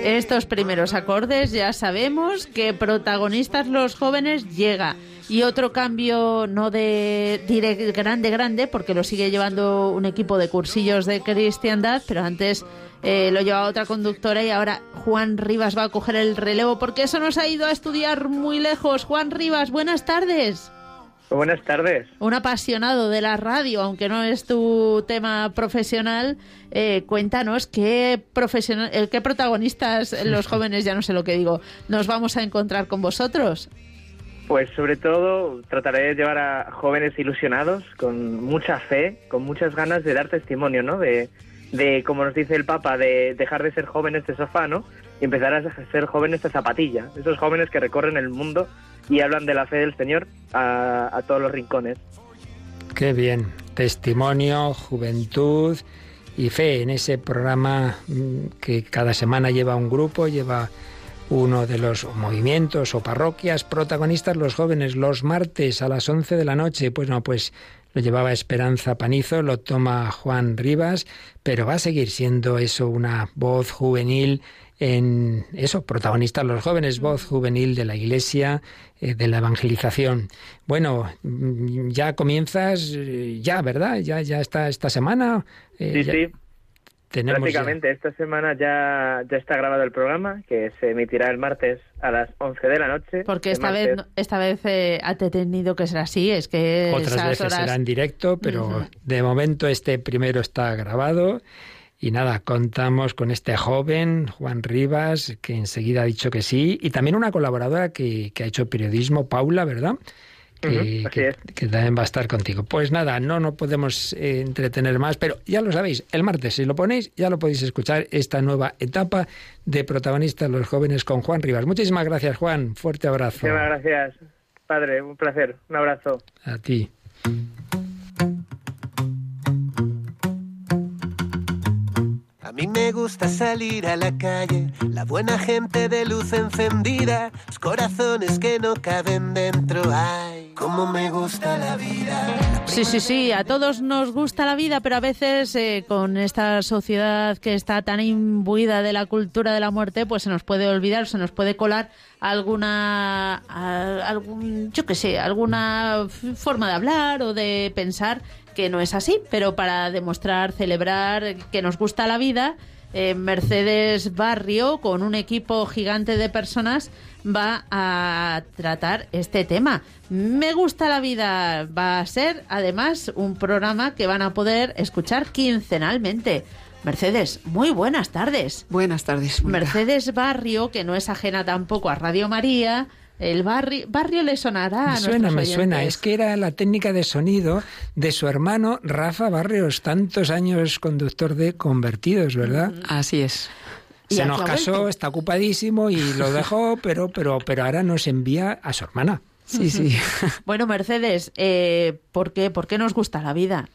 Estos 0.04 0.46
primeros 0.46 0.94
acordes 0.94 1.52
ya 1.52 1.74
sabemos 1.74 2.46
que 2.46 2.72
protagonistas 2.72 3.66
los 3.66 3.94
jóvenes 3.94 4.56
llega. 4.56 4.96
Y 5.28 5.42
otro 5.42 5.72
cambio 5.72 6.46
no 6.46 6.70
de 6.70 7.92
grande 7.94 8.30
grande 8.30 8.68
porque 8.68 8.94
lo 8.94 9.04
sigue 9.04 9.30
llevando 9.30 9.90
un 9.90 10.06
equipo 10.06 10.38
de 10.38 10.48
cursillos 10.48 11.04
de 11.04 11.20
cristiandad 11.20 12.02
pero 12.06 12.22
antes 12.22 12.64
eh, 13.02 13.30
lo 13.32 13.40
llevaba 13.40 13.68
otra 13.68 13.84
conductora 13.84 14.44
y 14.44 14.50
ahora 14.50 14.80
Juan 15.04 15.36
Rivas 15.36 15.76
va 15.76 15.82
a 15.82 15.88
coger 15.88 16.14
el 16.14 16.36
relevo 16.36 16.78
porque 16.78 17.02
eso 17.02 17.18
nos 17.18 17.36
ha 17.38 17.48
ido 17.48 17.66
a 17.66 17.72
estudiar 17.72 18.28
muy 18.28 18.60
lejos. 18.60 19.04
Juan 19.04 19.32
Rivas 19.32 19.72
buenas 19.72 20.04
tardes 20.04 20.70
Buenas 21.30 21.60
tardes. 21.62 22.06
Un 22.20 22.34
apasionado 22.34 23.10
de 23.10 23.20
la 23.20 23.36
radio, 23.36 23.82
aunque 23.82 24.08
no 24.08 24.22
es 24.22 24.44
tu 24.44 25.04
tema 25.08 25.52
profesional, 25.54 26.38
eh, 26.70 27.02
cuéntanos 27.06 27.66
qué, 27.66 28.22
profesional, 28.32 28.90
eh, 28.92 29.08
qué 29.10 29.20
protagonistas, 29.20 30.16
los 30.24 30.46
jóvenes, 30.46 30.84
ya 30.84 30.94
no 30.94 31.02
sé 31.02 31.12
lo 31.12 31.24
que 31.24 31.36
digo, 31.36 31.60
nos 31.88 32.06
vamos 32.06 32.36
a 32.36 32.42
encontrar 32.42 32.86
con 32.86 33.02
vosotros. 33.02 33.68
Pues 34.46 34.70
sobre 34.76 34.96
todo 34.96 35.60
trataré 35.68 36.08
de 36.08 36.14
llevar 36.14 36.38
a 36.38 36.70
jóvenes 36.70 37.18
ilusionados, 37.18 37.82
con 37.96 38.44
mucha 38.44 38.78
fe, 38.78 39.18
con 39.28 39.42
muchas 39.42 39.74
ganas 39.74 40.04
de 40.04 40.14
dar 40.14 40.28
testimonio, 40.28 40.84
¿no? 40.84 40.98
De, 40.98 41.28
de 41.72 42.04
como 42.04 42.24
nos 42.24 42.34
dice 42.34 42.54
el 42.54 42.64
Papa, 42.64 42.96
de 42.96 43.34
dejar 43.34 43.64
de 43.64 43.72
ser 43.72 43.86
jóvenes 43.86 44.24
de 44.26 44.36
sofá, 44.36 44.68
¿no? 44.68 44.84
Y 45.20 45.24
empezar 45.24 45.52
a 45.52 45.86
ser 45.90 46.06
jóvenes 46.06 46.42
de 46.42 46.50
zapatilla. 46.50 47.08
Esos 47.16 47.38
jóvenes 47.38 47.70
que 47.70 47.80
recorren 47.80 48.16
el 48.16 48.28
mundo 48.28 48.68
y 49.08 49.20
hablan 49.20 49.46
de 49.46 49.54
la 49.54 49.66
fe 49.66 49.76
del 49.76 49.96
Señor 49.96 50.26
a, 50.52 51.22
todos 51.26 51.40
los 51.40 51.52
rincones. 51.52 51.98
Qué 52.94 53.12
bien. 53.12 53.46
Testimonio, 53.74 54.72
juventud 54.72 55.76
y 56.36 56.50
fe 56.50 56.82
en 56.82 56.90
ese 56.90 57.18
programa 57.18 57.96
mm, 58.08 58.46
que 58.60 58.82
cada 58.84 59.14
semana 59.14 59.50
lleva 59.50 59.76
un 59.76 59.90
grupo, 59.90 60.28
lleva 60.28 60.70
uno 61.28 61.66
de 61.66 61.78
los 61.78 62.06
movimientos 62.14 62.94
o 62.94 63.00
parroquias 63.02 63.64
protagonistas, 63.64 64.36
los 64.36 64.54
jóvenes, 64.54 64.96
los 64.96 65.24
martes 65.24 65.82
a 65.82 65.88
las 65.88 66.08
11 66.08 66.36
de 66.36 66.44
la 66.44 66.56
noche. 66.56 66.90
Pues 66.90 67.08
no, 67.08 67.22
pues 67.22 67.52
lo 67.94 68.00
llevaba 68.00 68.32
Esperanza 68.32 68.96
Panizo, 68.96 69.42
lo 69.42 69.58
toma 69.58 70.10
Juan 70.10 70.56
Rivas, 70.56 71.06
pero 71.42 71.66
va 71.66 71.74
a 71.74 71.78
seguir 71.78 72.10
siendo 72.10 72.58
eso 72.58 72.88
una 72.88 73.30
voz 73.34 73.70
juvenil 73.70 74.42
en 74.78 75.46
eso, 75.54 75.84
protagonistas 75.84 76.44
los 76.44 76.62
jóvenes, 76.62 77.00
voz 77.00 77.24
juvenil 77.24 77.74
de 77.74 77.84
la 77.84 77.96
Iglesia, 77.96 78.60
eh, 79.00 79.14
de 79.14 79.28
la 79.28 79.38
evangelización. 79.38 80.28
Bueno, 80.66 81.10
ya 81.22 82.14
comienzas, 82.14 82.92
eh, 82.94 83.40
ya, 83.40 83.62
¿verdad? 83.62 83.98
Ya, 84.00 84.20
ya 84.20 84.40
está 84.40 84.68
esta 84.68 84.90
semana. 84.90 85.44
Eh, 85.78 85.92
sí, 86.04 86.04
sí. 86.04 86.26
Tenemos 87.08 87.38
Prácticamente, 87.40 87.90
esta 87.92 88.12
semana 88.14 88.54
ya, 88.58 89.22
ya 89.30 89.36
está 89.38 89.56
grabado 89.56 89.82
el 89.84 89.92
programa, 89.92 90.42
que 90.48 90.72
se 90.80 90.90
emitirá 90.90 91.30
el 91.30 91.38
martes 91.38 91.78
a 92.02 92.10
las 92.10 92.28
11 92.38 92.66
de 92.66 92.78
la 92.78 92.88
noche. 92.88 93.22
Porque 93.24 93.52
esta 93.52 93.70
martes- 93.70 93.96
vez, 93.96 94.06
esta 94.16 94.38
vez 94.38 94.60
eh, 94.64 94.98
ha 95.02 95.14
tenido 95.14 95.76
que 95.76 95.86
ser 95.86 95.98
así, 95.98 96.30
es 96.32 96.48
que 96.48 96.90
Otras 96.92 97.12
esas 97.12 97.28
veces 97.28 97.40
horas... 97.46 97.60
será 97.60 97.74
en 97.76 97.84
directo, 97.84 98.38
pero 98.38 98.86
de 99.04 99.22
momento 99.22 99.68
este 99.68 99.98
primero 100.00 100.40
está 100.40 100.74
grabado. 100.74 101.40
Y 101.98 102.10
nada, 102.10 102.40
contamos 102.40 103.14
con 103.14 103.30
este 103.30 103.56
joven, 103.56 104.26
Juan 104.26 104.62
Rivas, 104.62 105.36
que 105.40 105.54
enseguida 105.54 106.02
ha 106.02 106.04
dicho 106.04 106.30
que 106.30 106.42
sí, 106.42 106.78
y 106.82 106.90
también 106.90 107.16
una 107.16 107.32
colaboradora 107.32 107.88
que, 107.90 108.32
que 108.34 108.44
ha 108.44 108.46
hecho 108.46 108.66
periodismo, 108.68 109.28
Paula, 109.28 109.64
¿verdad? 109.64 109.94
Que, 110.60 110.68
así 110.68 111.04
que- 111.10 111.28
es. 111.28 111.36
que 111.54 111.66
también 111.68 111.94
va 111.96 112.00
a 112.02 112.04
estar 112.04 112.26
contigo. 112.28 112.64
Pues 112.64 112.90
nada, 112.92 113.18
no 113.20 113.40
no 113.40 113.54
podemos 113.56 114.12
eh, 114.14 114.40
entretener 114.40 114.98
más, 114.98 115.16
pero 115.16 115.36
ya 115.46 115.60
lo 115.62 115.70
sabéis, 115.72 116.04
el 116.12 116.22
martes, 116.22 116.54
si 116.54 116.64
lo 116.66 116.74
ponéis, 116.74 117.12
ya 117.16 117.30
lo 117.30 117.38
podéis 117.38 117.62
escuchar, 117.62 118.06
esta 118.10 118.40
nueva 118.42 118.74
etapa 118.78 119.26
de 119.64 119.84
protagonistas 119.84 120.50
los 120.50 120.66
jóvenes 120.66 121.04
con 121.04 121.22
Juan 121.22 121.40
Rivas. 121.42 121.66
Muchísimas 121.66 122.04
gracias, 122.04 122.36
Juan. 122.36 122.74
Fuerte 122.74 123.08
abrazo. 123.08 123.46
Muchísimas 123.46 123.68
gracias, 123.82 124.14
padre, 124.66 125.00
un 125.02 125.16
placer, 125.16 125.56
un 125.68 125.76
abrazo. 125.76 126.22
A 126.44 126.58
ti. 126.58 126.90
Mí 132.56 132.66
me 132.68 132.90
gusta 132.90 133.28
salir 133.28 133.86
a 133.86 133.96
la 133.96 134.16
calle, 134.16 134.72
la 134.88 135.04
buena 135.04 135.38
gente 135.38 135.90
de 135.90 136.06
luz 136.06 136.32
encendida, 136.32 137.30
los 137.46 137.58
corazones 137.58 138.38
que 138.38 138.58
no 138.58 138.72
caben 138.74 139.34
dentro. 139.34 139.82
Ay, 139.92 140.52
cómo 140.54 140.86
me 140.86 141.10
gusta 141.10 141.58
la 141.58 141.76
vida. 141.76 142.64
Sí, 142.64 142.86
sí, 142.86 143.00
sí, 143.00 143.30
a 143.30 143.44
todos 143.44 143.82
nos 143.82 144.10
gusta 144.12 144.46
la 144.46 144.54
vida, 144.54 144.80
pero 144.80 144.96
a 144.96 145.00
veces 145.00 145.54
eh, 145.54 145.84
con 145.86 146.16
esta 146.16 146.62
sociedad 146.62 147.36
que 147.36 147.52
está 147.52 147.82
tan 147.82 148.00
imbuida 148.00 148.80
de 148.80 148.94
la 148.94 149.04
cultura 149.04 149.52
de 149.52 149.60
la 149.60 149.70
muerte, 149.70 150.06
pues 150.06 150.22
se 150.22 150.30
nos 150.30 150.42
puede 150.42 150.66
olvidar, 150.66 151.06
se 151.06 151.18
nos 151.18 151.32
puede 151.32 151.56
colar 151.56 151.90
alguna, 152.20 153.42
yo 154.72 154.86
qué 154.86 154.94
sé, 154.94 155.18
alguna 155.18 156.06
forma 156.36 156.68
de 156.68 156.72
hablar 156.72 157.22
o 157.22 157.34
de 157.34 157.70
pensar 157.74 158.22
que 158.56 158.70
no 158.70 158.80
es 158.80 158.94
así, 158.94 159.20
pero 159.30 159.54
para 159.54 159.90
demostrar, 159.92 160.50
celebrar 160.50 161.36
que 161.52 161.62
nos 161.62 161.78
gusta 161.78 162.06
la 162.06 162.18
vida, 162.18 162.56
eh, 162.94 163.14
Mercedes 163.14 164.14
Barrio, 164.16 164.78
con 164.78 165.02
un 165.02 165.14
equipo 165.14 165.66
gigante 165.66 166.16
de 166.16 166.30
personas, 166.30 166.90
va 167.24 167.66
a 167.70 168.42
tratar 168.56 169.08
este 169.12 169.44
tema. 169.44 169.82
Me 170.08 170.54
gusta 170.54 170.88
la 170.88 171.00
vida. 171.00 171.66
Va 171.66 172.00
a 172.00 172.06
ser, 172.06 172.44
además, 172.48 173.12
un 173.14 173.36
programa 173.36 173.94
que 173.94 174.06
van 174.06 174.22
a 174.22 174.32
poder 174.32 174.72
escuchar 174.78 175.26
quincenalmente. 175.26 176.44
Mercedes, 176.84 177.40
muy 177.44 177.70
buenas 177.70 178.10
tardes. 178.10 178.64
Buenas 178.70 179.04
tardes. 179.04 179.44
Mercedes 179.44 180.14
Barrio, 180.14 180.70
que 180.70 180.84
no 180.84 180.94
es 180.94 181.10
ajena 181.10 181.44
tampoco 181.44 181.90
a 181.90 181.96
Radio 181.96 182.28
María. 182.28 182.86
El 183.18 183.42
barrio, 183.42 183.86
barrio 183.88 184.22
le 184.22 184.36
sonará. 184.36 184.92
Me 184.92 184.96
suena, 184.98 185.30
me 185.30 185.46
suena. 185.46 185.84
Es 185.84 185.96
que 185.96 186.12
era 186.12 186.36
la 186.36 186.50
técnica 186.50 186.92
de 186.92 187.02
sonido 187.02 187.62
de 187.94 188.12
su 188.12 188.28
hermano 188.28 188.78
Rafa 188.82 189.30
Barrios, 189.30 189.80
tantos 189.80 190.30
años 190.30 190.78
conductor 190.78 191.34
de 191.34 191.54
Convertidos, 191.54 192.36
¿verdad? 192.36 192.74
Así 192.88 193.22
es. 193.22 193.48
Se 194.10 194.24
nos 194.24 194.42
casó, 194.42 194.72
vuelto. 194.72 194.88
está 194.90 195.08
ocupadísimo 195.08 195.90
y 195.90 195.96
lo 196.14 196.30
dejó, 196.30 196.76
pero, 196.82 197.08
pero, 197.08 197.38
pero 197.38 197.64
ahora 197.64 197.82
nos 197.82 198.06
envía 198.06 198.52
a 198.62 198.72
su 198.72 198.84
hermana. 198.84 199.22
Sí, 199.46 199.70
sí. 199.70 199.96
Bueno, 200.44 200.66
Mercedes, 200.66 201.32
eh, 201.36 201.98
¿por, 202.12 202.32
qué, 202.32 202.50
¿por 202.50 202.66
qué 202.66 202.78
nos 202.78 202.94
gusta 202.94 203.22
la 203.22 203.32
vida? 203.32 203.68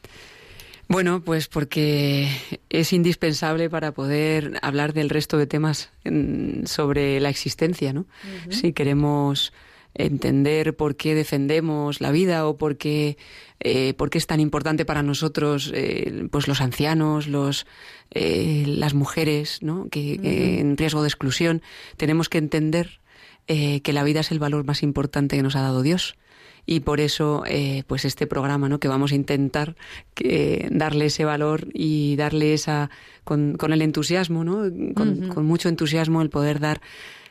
Bueno, 0.91 1.22
pues 1.23 1.47
porque 1.47 2.27
es 2.69 2.91
indispensable 2.91 3.69
para 3.69 3.93
poder 3.93 4.59
hablar 4.61 4.91
del 4.91 5.09
resto 5.09 5.38
de 5.38 5.47
temas 5.47 5.89
mm, 6.03 6.65
sobre 6.65 7.22
la 7.22 7.30
existencia, 7.30 7.93
¿no? 7.93 8.07
Si 8.49 8.73
queremos 8.73 9.53
entender 9.93 10.76
por 10.76 10.97
qué 10.97 11.15
defendemos 11.15 12.01
la 12.01 12.11
vida 12.11 12.45
o 12.45 12.57
por 12.57 12.76
qué, 12.76 13.18
eh, 13.61 13.93
por 13.93 14.09
qué 14.09 14.18
es 14.18 14.27
tan 14.27 14.41
importante 14.41 14.84
para 14.84 15.01
nosotros 15.01 15.72
eh, 15.73 16.27
pues 16.30 16.49
los 16.49 16.59
ancianos, 16.59 17.27
los, 17.27 17.65
eh, 18.11 18.65
las 18.68 18.93
mujeres 18.93 19.59
¿no? 19.61 19.88
que, 19.89 20.59
en 20.59 20.76
riesgo 20.76 21.03
de 21.03 21.07
exclusión, 21.07 21.61
tenemos 21.95 22.27
que 22.27 22.38
entender 22.38 22.99
eh, 23.47 23.81
que 23.81 23.93
la 23.93 24.03
vida 24.03 24.19
es 24.19 24.31
el 24.31 24.39
valor 24.39 24.65
más 24.65 24.84
importante 24.84 25.35
que 25.35 25.43
nos 25.43 25.55
ha 25.55 25.61
dado 25.61 25.81
Dios 25.81 26.15
y 26.65 26.81
por 26.81 26.99
eso 26.99 27.43
eh, 27.47 27.83
pues 27.88 28.05
este 28.05 28.27
programa 28.27 28.69
no 28.69 28.79
que 28.79 28.88
vamos 28.88 29.11
a 29.11 29.15
intentar 29.15 29.75
que, 30.13 30.67
darle 30.71 31.05
ese 31.07 31.25
valor 31.25 31.67
y 31.73 32.15
darle 32.15 32.53
esa 32.53 32.89
con, 33.23 33.55
con 33.57 33.73
el 33.73 33.81
entusiasmo 33.81 34.43
no 34.43 34.63
con, 34.93 35.45
mucho 35.45 35.69
entusiasmo 35.69 36.21
el 36.21 36.29
poder 36.29 36.59
dar 36.59 36.81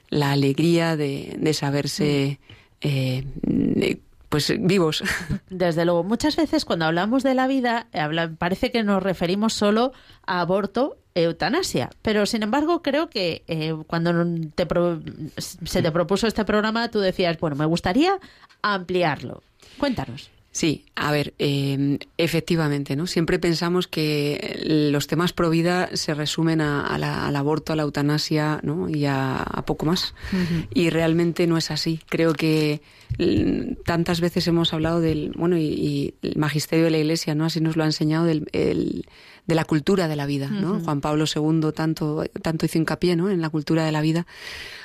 la 0.09 0.33
alegría 0.33 0.97
de, 0.97 1.37
de 1.39 1.55
saberse 1.55 2.41
eh, 2.81 3.25
eh, 3.53 4.01
pues 4.29 4.53
vivos. 4.61 5.03
Desde 5.51 5.85
luego, 5.85 6.05
muchas 6.05 6.37
veces 6.37 6.65
cuando 6.65 6.85
hablamos 6.85 7.23
de 7.25 7.35
la 7.35 7.47
vida, 7.49 7.89
habla- 7.93 8.31
parece 8.39 8.71
que 8.71 8.85
nos 8.85 9.03
referimos 9.03 9.55
solo 9.55 9.93
a 10.25 10.41
aborto, 10.41 10.97
eutanasia. 11.15 11.91
Pero 12.03 12.27
sin 12.27 12.43
embargo, 12.43 12.83
creo 12.83 13.11
que 13.11 13.43
eh, 13.49 13.75
cuando 13.87 14.13
te 14.55 14.67
pro- 14.67 15.01
se 15.39 15.83
te 15.83 15.91
propuso 15.93 16.27
este 16.27 16.45
programa, 16.45 16.91
tú 16.91 17.01
decías, 17.01 17.39
bueno, 17.39 17.57
me 17.57 17.67
gustaría 17.67 18.19
ampliarlo. 18.63 19.43
Cuéntanos. 19.79 20.31
Sí, 20.53 20.85
a 20.97 21.13
ver, 21.13 21.33
eh, 21.39 21.99
efectivamente, 22.19 22.97
¿no? 22.97 23.07
Siempre 23.07 23.39
pensamos 23.39 23.87
que 23.87 24.59
los 24.91 25.07
temas 25.07 25.33
pro 25.33 25.49
vida 25.49 25.91
se 25.95 26.13
resumen 26.13 26.61
a- 26.61 26.85
a 26.87 26.99
la- 26.99 27.27
al 27.29 27.37
aborto, 27.37 27.73
a 27.73 27.77
la 27.77 27.83
eutanasia, 27.85 28.59
¿no? 28.65 28.89
Y 28.89 29.05
a, 29.07 29.37
a 29.43 29.65
poco 29.65 29.87
más. 29.87 30.13
Y 30.75 30.91
realmente 30.91 31.47
no 31.47 31.57
es 31.57 31.71
así. 31.71 32.01
Creo 32.09 32.33
que 32.33 32.81
mm, 33.19 33.83
tantas 33.85 34.21
veces 34.21 34.47
hemos 34.49 34.73
hablado 34.75 35.01
del, 35.01 35.33
bueno, 35.37 35.57
y, 35.57 35.63
y 35.67 36.15
el 36.23 36.37
magisterio 36.37 36.85
de 36.87 36.91
la 36.91 36.99
Iglesia, 36.99 37.35
¿no? 37.37 37.45
Así 37.45 37.61
nos 37.61 37.77
lo 37.77 37.85
ha 37.85 37.87
enseñado 37.87 38.25
del, 38.25 38.49
el- 38.53 39.07
de 39.47 39.55
la 39.55 39.65
cultura 39.65 40.07
de 40.09 40.15
la 40.17 40.27
vida, 40.27 40.49
¿no? 40.49 40.79
Juan 40.81 41.01
Pablo 41.01 41.25
II 41.33 41.73
tanto, 41.75 42.25
tanto 42.43 42.67
hizo 42.67 42.79
hincapié, 42.79 43.15
¿no? 43.17 43.31
En 43.31 43.41
la 43.41 43.51
cultura 43.51 43.85
de 43.85 43.91
la 43.93 44.01
vida 44.01 44.27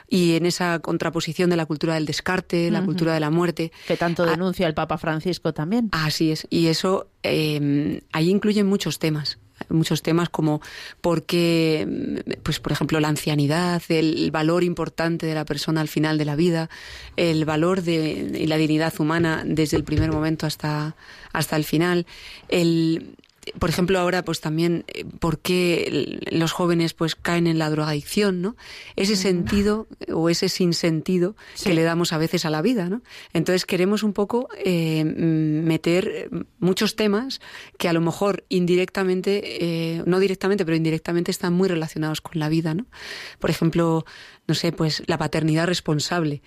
y 0.07 0.36
en 0.36 0.45
esa 0.45 0.80
contraposición 0.80 1.49
de 1.49 1.56
la 1.56 1.65
cultura 1.65 1.95
del 1.95 2.06
descarte, 2.06 2.69
la 2.72 2.84
cultura 2.84 3.14
de 3.14 3.19
la 3.19 3.30
muerte. 3.30 3.72
Que 3.88 3.98
tanto 3.98 4.26
denuncia 4.26 4.68
el 4.68 4.73
Papa 4.73 4.98
Francisco 4.98 5.53
también. 5.53 5.90
Así 5.91 6.32
es. 6.32 6.48
Y 6.49 6.68
eso 6.68 7.07
eh, 7.23 8.02
ahí 8.11 8.30
incluyen 8.30 8.68
muchos 8.68 8.99
temas. 8.99 9.40
Muchos 9.69 10.02
temas 10.02 10.30
como 10.30 10.61
por 10.99 11.23
qué, 11.23 11.88
mm, 11.88 12.41
pues 12.44 12.60
por 12.60 12.73
ejemplo, 12.73 12.99
la 12.99 13.07
ancianidad, 13.07 13.82
el 13.90 14.30
valor 14.30 14.64
importante 14.64 15.26
de 15.26 15.34
la 15.34 15.45
persona 15.45 15.82
al 15.82 15.88
final 15.88 16.18
de 16.18 16.26
la 16.26 16.36
vida, 16.36 16.69
el 17.15 17.45
valor 17.45 17.82
de, 17.82 18.38
y 18.38 18.48
la 18.48 18.57
dignidad 18.57 18.94
humana 18.99 19.44
desde 19.45 19.77
el 19.77 19.86
primer 19.86 20.11
momento 20.11 20.45
hasta, 20.45 20.95
hasta 21.32 21.56
el 21.56 21.64
final, 21.64 22.06
el, 22.49 23.15
por 23.59 23.69
ejemplo, 23.69 23.99
ahora 23.99 24.23
pues 24.23 24.41
también 24.41 24.85
eh, 24.88 25.05
por 25.19 25.39
qué 25.39 26.19
los 26.31 26.51
jóvenes 26.51 26.93
pues 26.93 27.15
caen 27.15 27.47
en 27.47 27.59
la 27.59 27.69
drogadicción, 27.69 28.41
¿no? 28.41 28.55
Ese 28.95 29.15
sentido 29.15 29.88
o 30.11 30.30
ese 30.30 30.49
sinsentido 30.49 31.35
que 31.63 31.73
le 31.73 31.84
damos 31.84 32.13
a 32.13 32.17
veces 32.17 32.45
a 32.45 32.49
la 32.49 32.61
vida, 32.61 32.89
¿no? 32.89 33.01
Entonces 33.34 33.65
queremos 33.65 34.03
un 34.03 34.13
poco 34.13 34.49
eh, 34.63 35.03
meter 35.03 36.30
muchos 36.59 36.95
temas 36.95 37.41
que 37.77 37.88
a 37.88 37.93
lo 37.93 38.01
mejor 38.01 38.43
indirectamente, 38.49 39.41
eh, 39.63 40.03
no 40.05 40.19
directamente, 40.19 40.65
pero 40.65 40.77
indirectamente 40.77 41.31
están 41.31 41.53
muy 41.53 41.69
relacionados 41.69 42.22
con 42.22 42.39
la 42.39 42.49
vida, 42.49 42.73
¿no? 42.73 42.85
Por 43.39 43.49
ejemplo, 43.49 44.05
no 44.47 44.53
sé, 44.55 44.72
pues 44.72 45.03
la 45.07 45.17
paternidad 45.17 45.65
responsable. 45.67 46.41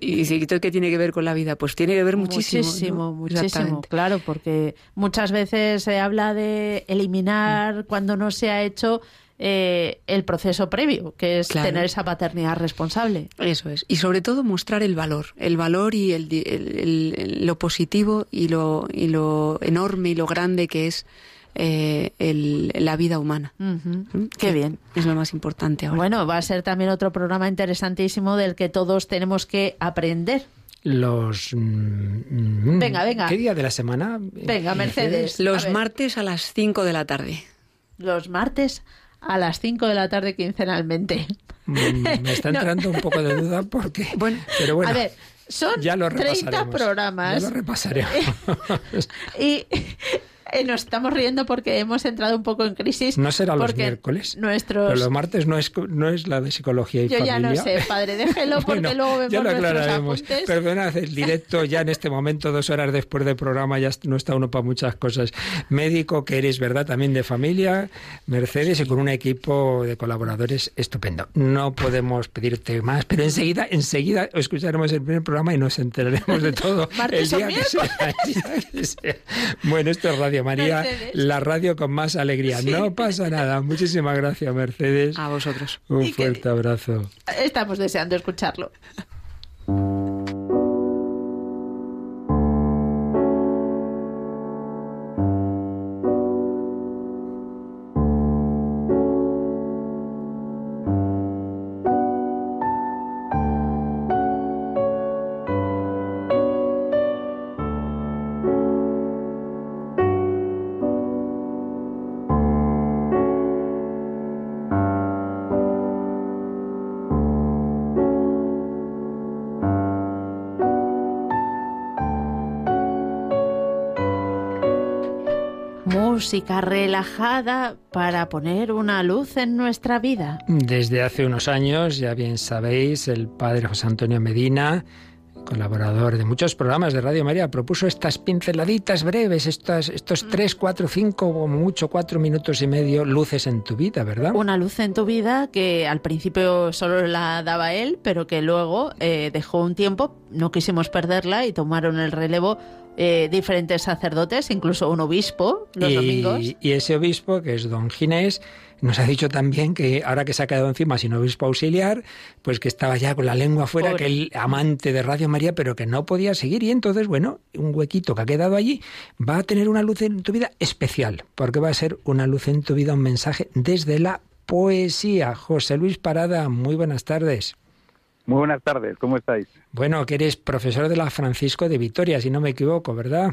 Y, 0.00 0.20
y 0.20 0.24
si 0.26 0.46
qué 0.46 0.70
tiene 0.70 0.90
que 0.90 0.98
ver 0.98 1.12
con 1.12 1.24
la 1.24 1.34
vida, 1.34 1.56
pues 1.56 1.74
tiene 1.74 1.94
que 1.94 2.04
ver 2.04 2.16
muchísimo. 2.16 2.62
¿no? 2.94 3.12
Muchísimo, 3.12 3.44
Exactamente. 3.46 3.88
claro, 3.88 4.20
porque 4.24 4.74
muchas 4.94 5.32
veces 5.32 5.82
se 5.82 5.98
habla 5.98 6.34
de 6.34 6.84
eliminar 6.88 7.84
cuando 7.86 8.16
no 8.16 8.30
se 8.30 8.50
ha 8.50 8.62
hecho 8.62 9.00
eh, 9.42 10.02
el 10.06 10.24
proceso 10.24 10.68
previo, 10.68 11.14
que 11.16 11.38
es 11.38 11.48
Claro. 11.48 11.68
tener 11.68 11.86
esa 11.86 12.04
paternidad 12.04 12.58
responsable. 12.58 13.30
Eso 13.38 13.70
es. 13.70 13.86
Y 13.88 13.96
sobre 13.96 14.20
todo 14.20 14.44
mostrar 14.44 14.82
el 14.82 14.94
valor, 14.94 15.28
el 15.38 15.56
valor 15.56 15.94
y 15.94 16.12
el- 16.12 16.28
el- 16.30 17.14
el- 17.18 17.46
lo 17.46 17.58
positivo 17.58 18.26
y 18.30 18.48
lo, 18.48 18.86
y 18.92 19.08
lo 19.08 19.58
enorme 19.62 20.10
y 20.10 20.14
lo 20.14 20.26
grande 20.26 20.68
que 20.68 20.86
es 20.88 21.06
eh, 21.54 22.12
el- 22.18 22.72
la 22.74 22.96
vida 22.96 23.18
humana. 23.18 23.52
¿Mm? 23.58 24.26
Qué 24.36 24.46
Que 24.46 24.52
bien. 24.52 24.78
Es 24.94 25.06
lo 25.06 25.14
más 25.14 25.32
importante 25.32 25.86
ahora. 25.86 25.96
Bueno, 25.96 26.26
va 26.26 26.36
a 26.38 26.42
ser 26.42 26.62
también 26.62 26.90
otro 26.90 27.12
programa 27.12 27.48
interesantísimo 27.48 28.36
del 28.36 28.54
que 28.54 28.68
todos 28.68 29.08
tenemos 29.08 29.46
que 29.46 29.76
aprender. 29.80 30.46
Los. 30.82 31.52
mm, 31.54 31.58
mm, 31.58 32.78
Venga, 32.78 33.04
venga. 33.04 33.26
¿Qué 33.28 33.36
día 33.36 33.54
de 33.54 33.62
la 33.62 33.70
semana? 33.70 34.18
Venga, 34.20 34.74
Mercedes. 34.74 35.38
Los 35.38 35.66
a 35.66 35.70
martes 35.70 36.16
a 36.16 36.22
las 36.22 36.52
5 36.54 36.84
de 36.84 36.92
la 36.94 37.04
tarde. 37.04 37.44
Los 37.98 38.28
martes 38.30 38.82
a 39.20 39.36
las 39.36 39.60
5 39.60 39.86
de 39.86 39.94
la 39.94 40.08
tarde 40.08 40.34
quincenalmente. 40.34 41.26
Mm, 41.66 41.74
Me 42.22 42.32
está 42.32 42.50
No. 42.52 42.60
entrando 42.60 42.90
un 42.90 43.00
poco 43.02 43.22
de 43.22 43.34
duda 43.42 43.62
porque. 43.64 44.08
Bueno, 44.16 44.38
pero 44.58 44.76
bueno. 44.76 44.90
a 44.90 44.94
ver, 44.94 45.12
son 45.48 45.78
ya 45.82 45.96
lo 45.96 46.08
30 46.08 46.24
repasaremos. 46.50 46.74
programas. 46.74 47.42
Ya 47.42 47.48
lo 47.50 47.54
repasaremos. 47.54 48.10
Y 49.38 49.66
Eh, 50.52 50.64
nos 50.64 50.82
estamos 50.82 51.12
riendo 51.12 51.46
porque 51.46 51.78
hemos 51.78 52.04
entrado 52.04 52.36
un 52.36 52.42
poco 52.42 52.64
en 52.64 52.74
crisis. 52.74 53.18
No 53.18 53.30
será 53.30 53.54
los 53.56 53.74
miércoles. 53.76 54.36
Nuestros... 54.36 54.88
Pero 54.88 54.98
los 54.98 55.10
martes 55.10 55.46
no 55.46 55.58
es, 55.58 55.72
no 55.88 56.08
es 56.08 56.26
la 56.26 56.40
de 56.40 56.50
psicología 56.50 57.02
y 57.02 57.08
Yo 57.08 57.18
familia. 57.18 57.38
ya 57.38 57.38
no 57.38 57.56
sé, 57.56 57.78
padre, 57.86 58.16
déjelo 58.16 58.60
porque 58.62 58.80
Bueno, 58.80 58.94
luego 58.94 59.18
vemos 59.18 59.32
ya 59.32 59.38
lo 59.42 59.50
nuestros 59.50 59.70
aclararemos. 59.70 60.22
apuntes. 60.22 60.46
Perdonad, 60.46 60.96
el 60.96 61.14
directo 61.14 61.64
ya 61.64 61.82
en 61.82 61.88
este 61.88 62.10
momento, 62.10 62.50
dos 62.52 62.68
horas 62.70 62.92
después 62.92 63.24
del 63.24 63.36
programa, 63.36 63.78
ya 63.78 63.90
no 64.04 64.16
está 64.16 64.34
uno 64.34 64.50
para 64.50 64.62
muchas 64.62 64.96
cosas. 64.96 65.32
Médico, 65.68 66.24
que 66.24 66.38
eres, 66.38 66.58
¿verdad? 66.58 66.86
También 66.86 67.12
de 67.14 67.22
familia, 67.22 67.88
Mercedes, 68.26 68.80
y 68.80 68.86
con 68.86 68.98
un 68.98 69.08
equipo 69.08 69.84
de 69.84 69.96
colaboradores 69.96 70.72
estupendo. 70.76 71.28
No 71.34 71.72
podemos 71.74 72.28
pedirte 72.28 72.82
más, 72.82 73.04
pero 73.04 73.22
enseguida, 73.22 73.66
enseguida 73.70 74.28
escucharemos 74.34 74.90
el 74.92 75.02
primer 75.02 75.22
programa 75.22 75.54
y 75.54 75.58
nos 75.58 75.78
enteraremos 75.78 76.42
de 76.42 76.52
todo. 76.52 76.88
Martes 76.98 77.32
el 77.32 77.42
o 77.42 77.46
día 77.46 77.58
que 77.58 77.64
sea, 77.64 77.90
el 78.24 78.32
día 78.34 78.70
que 78.72 78.84
sea. 78.84 79.16
Bueno, 79.64 79.90
esto 79.90 80.08
es 80.10 80.18
Radio 80.18 80.39
María, 80.42 80.82
Mercedes. 80.82 81.10
la 81.14 81.40
radio 81.40 81.76
con 81.76 81.90
más 81.92 82.16
alegría. 82.16 82.58
Sí. 82.58 82.70
No 82.70 82.94
pasa 82.94 83.28
nada. 83.30 83.60
Muchísimas 83.60 84.16
gracias, 84.16 84.54
Mercedes. 84.54 85.18
A 85.18 85.28
vosotros. 85.28 85.80
Un 85.88 86.02
Y 86.04 86.12
que- 86.12 86.22
fuerte 86.24 86.48
abrazo. 86.48 87.10
Estamos 87.42 87.78
deseando 87.78 88.16
escucharlo. 88.16 88.70
Música 126.20 126.60
relajada 126.60 127.76
para 127.92 128.28
poner 128.28 128.72
una 128.72 129.02
luz 129.02 129.38
en 129.38 129.56
nuestra 129.56 129.98
vida. 130.00 130.38
Desde 130.48 131.02
hace 131.02 131.24
unos 131.24 131.48
años, 131.48 131.96
ya 131.96 132.12
bien 132.12 132.36
sabéis, 132.36 133.08
el 133.08 133.26
padre 133.26 133.66
José 133.66 133.86
Antonio 133.86 134.20
Medina, 134.20 134.84
colaborador 135.46 136.18
de 136.18 136.26
muchos 136.26 136.54
programas 136.54 136.92
de 136.92 137.00
Radio 137.00 137.24
María, 137.24 137.50
propuso 137.50 137.86
estas 137.86 138.18
pinceladitas 138.18 139.02
breves, 139.02 139.46
estas, 139.46 139.88
estos 139.88 140.28
tres, 140.28 140.54
cuatro, 140.54 140.88
cinco, 140.88 141.26
o 141.26 141.48
mucho 141.48 141.88
cuatro 141.88 142.20
minutos 142.20 142.60
y 142.60 142.66
medio, 142.66 143.06
luces 143.06 143.46
en 143.46 143.64
tu 143.64 143.74
vida, 143.74 144.04
¿verdad? 144.04 144.34
Una 144.34 144.58
luz 144.58 144.78
en 144.78 144.92
tu 144.92 145.06
vida 145.06 145.48
que 145.50 145.88
al 145.88 146.02
principio 146.02 146.74
solo 146.74 147.06
la 147.06 147.42
daba 147.42 147.72
él, 147.72 147.98
pero 148.02 148.26
que 148.26 148.42
luego 148.42 148.92
eh, 149.00 149.30
dejó 149.32 149.62
un 149.62 149.74
tiempo, 149.74 150.14
no 150.30 150.52
quisimos 150.52 150.90
perderla 150.90 151.46
y 151.46 151.54
tomaron 151.54 151.98
el 151.98 152.12
relevo 152.12 152.58
eh, 152.96 153.28
diferentes 153.30 153.82
sacerdotes, 153.82 154.50
incluso 154.50 154.90
un 154.90 155.00
obispo 155.00 155.68
los 155.74 155.90
y, 155.90 155.94
domingos. 155.94 156.56
y 156.60 156.72
ese 156.72 156.96
obispo, 156.96 157.42
que 157.42 157.54
es 157.54 157.68
don 157.68 157.90
Ginés, 157.90 158.40
nos 158.80 158.98
ha 158.98 159.04
dicho 159.04 159.28
también 159.28 159.74
que 159.74 160.02
ahora 160.04 160.24
que 160.24 160.32
se 160.32 160.42
ha 160.42 160.46
quedado 160.46 160.68
encima 160.68 160.96
sin 160.98 161.12
obispo 161.12 161.46
auxiliar, 161.46 162.02
pues 162.42 162.60
que 162.60 162.68
estaba 162.68 162.96
ya 162.96 163.14
con 163.14 163.26
la 163.26 163.34
lengua 163.34 163.66
fuera, 163.66 163.90
Pobre. 163.90 164.04
que 164.04 164.10
el 164.10 164.30
amante 164.34 164.92
de 164.92 165.02
Radio 165.02 165.28
María, 165.28 165.54
pero 165.54 165.76
que 165.76 165.86
no 165.86 166.06
podía 166.06 166.34
seguir. 166.34 166.62
Y 166.62 166.70
entonces, 166.70 167.06
bueno, 167.06 167.40
un 167.54 167.74
huequito 167.74 168.14
que 168.14 168.22
ha 168.22 168.26
quedado 168.26 168.56
allí 168.56 168.82
va 169.20 169.38
a 169.38 169.42
tener 169.42 169.68
una 169.68 169.82
luz 169.82 170.02
en 170.02 170.22
tu 170.22 170.32
vida 170.32 170.52
especial, 170.58 171.24
porque 171.34 171.60
va 171.60 171.68
a 171.68 171.74
ser 171.74 171.98
una 172.04 172.26
luz 172.26 172.48
en 172.48 172.62
tu 172.62 172.74
vida, 172.74 172.94
un 172.94 173.00
mensaje 173.00 173.50
desde 173.54 173.98
la 173.98 174.22
poesía. 174.46 175.34
José 175.34 175.76
Luis 175.76 175.98
Parada, 175.98 176.48
muy 176.48 176.74
buenas 176.74 177.04
tardes. 177.04 177.56
Muy 178.30 178.38
buenas 178.38 178.62
tardes, 178.62 178.96
¿cómo 178.96 179.16
estáis? 179.16 179.48
Bueno, 179.72 180.06
que 180.06 180.14
eres 180.14 180.36
profesor 180.36 180.86
de 180.88 180.96
la 180.96 181.10
Francisco 181.10 181.68
de 181.68 181.78
Vitoria, 181.78 182.20
si 182.20 182.30
no 182.30 182.40
me 182.40 182.50
equivoco, 182.50 182.94
¿verdad? 182.94 183.32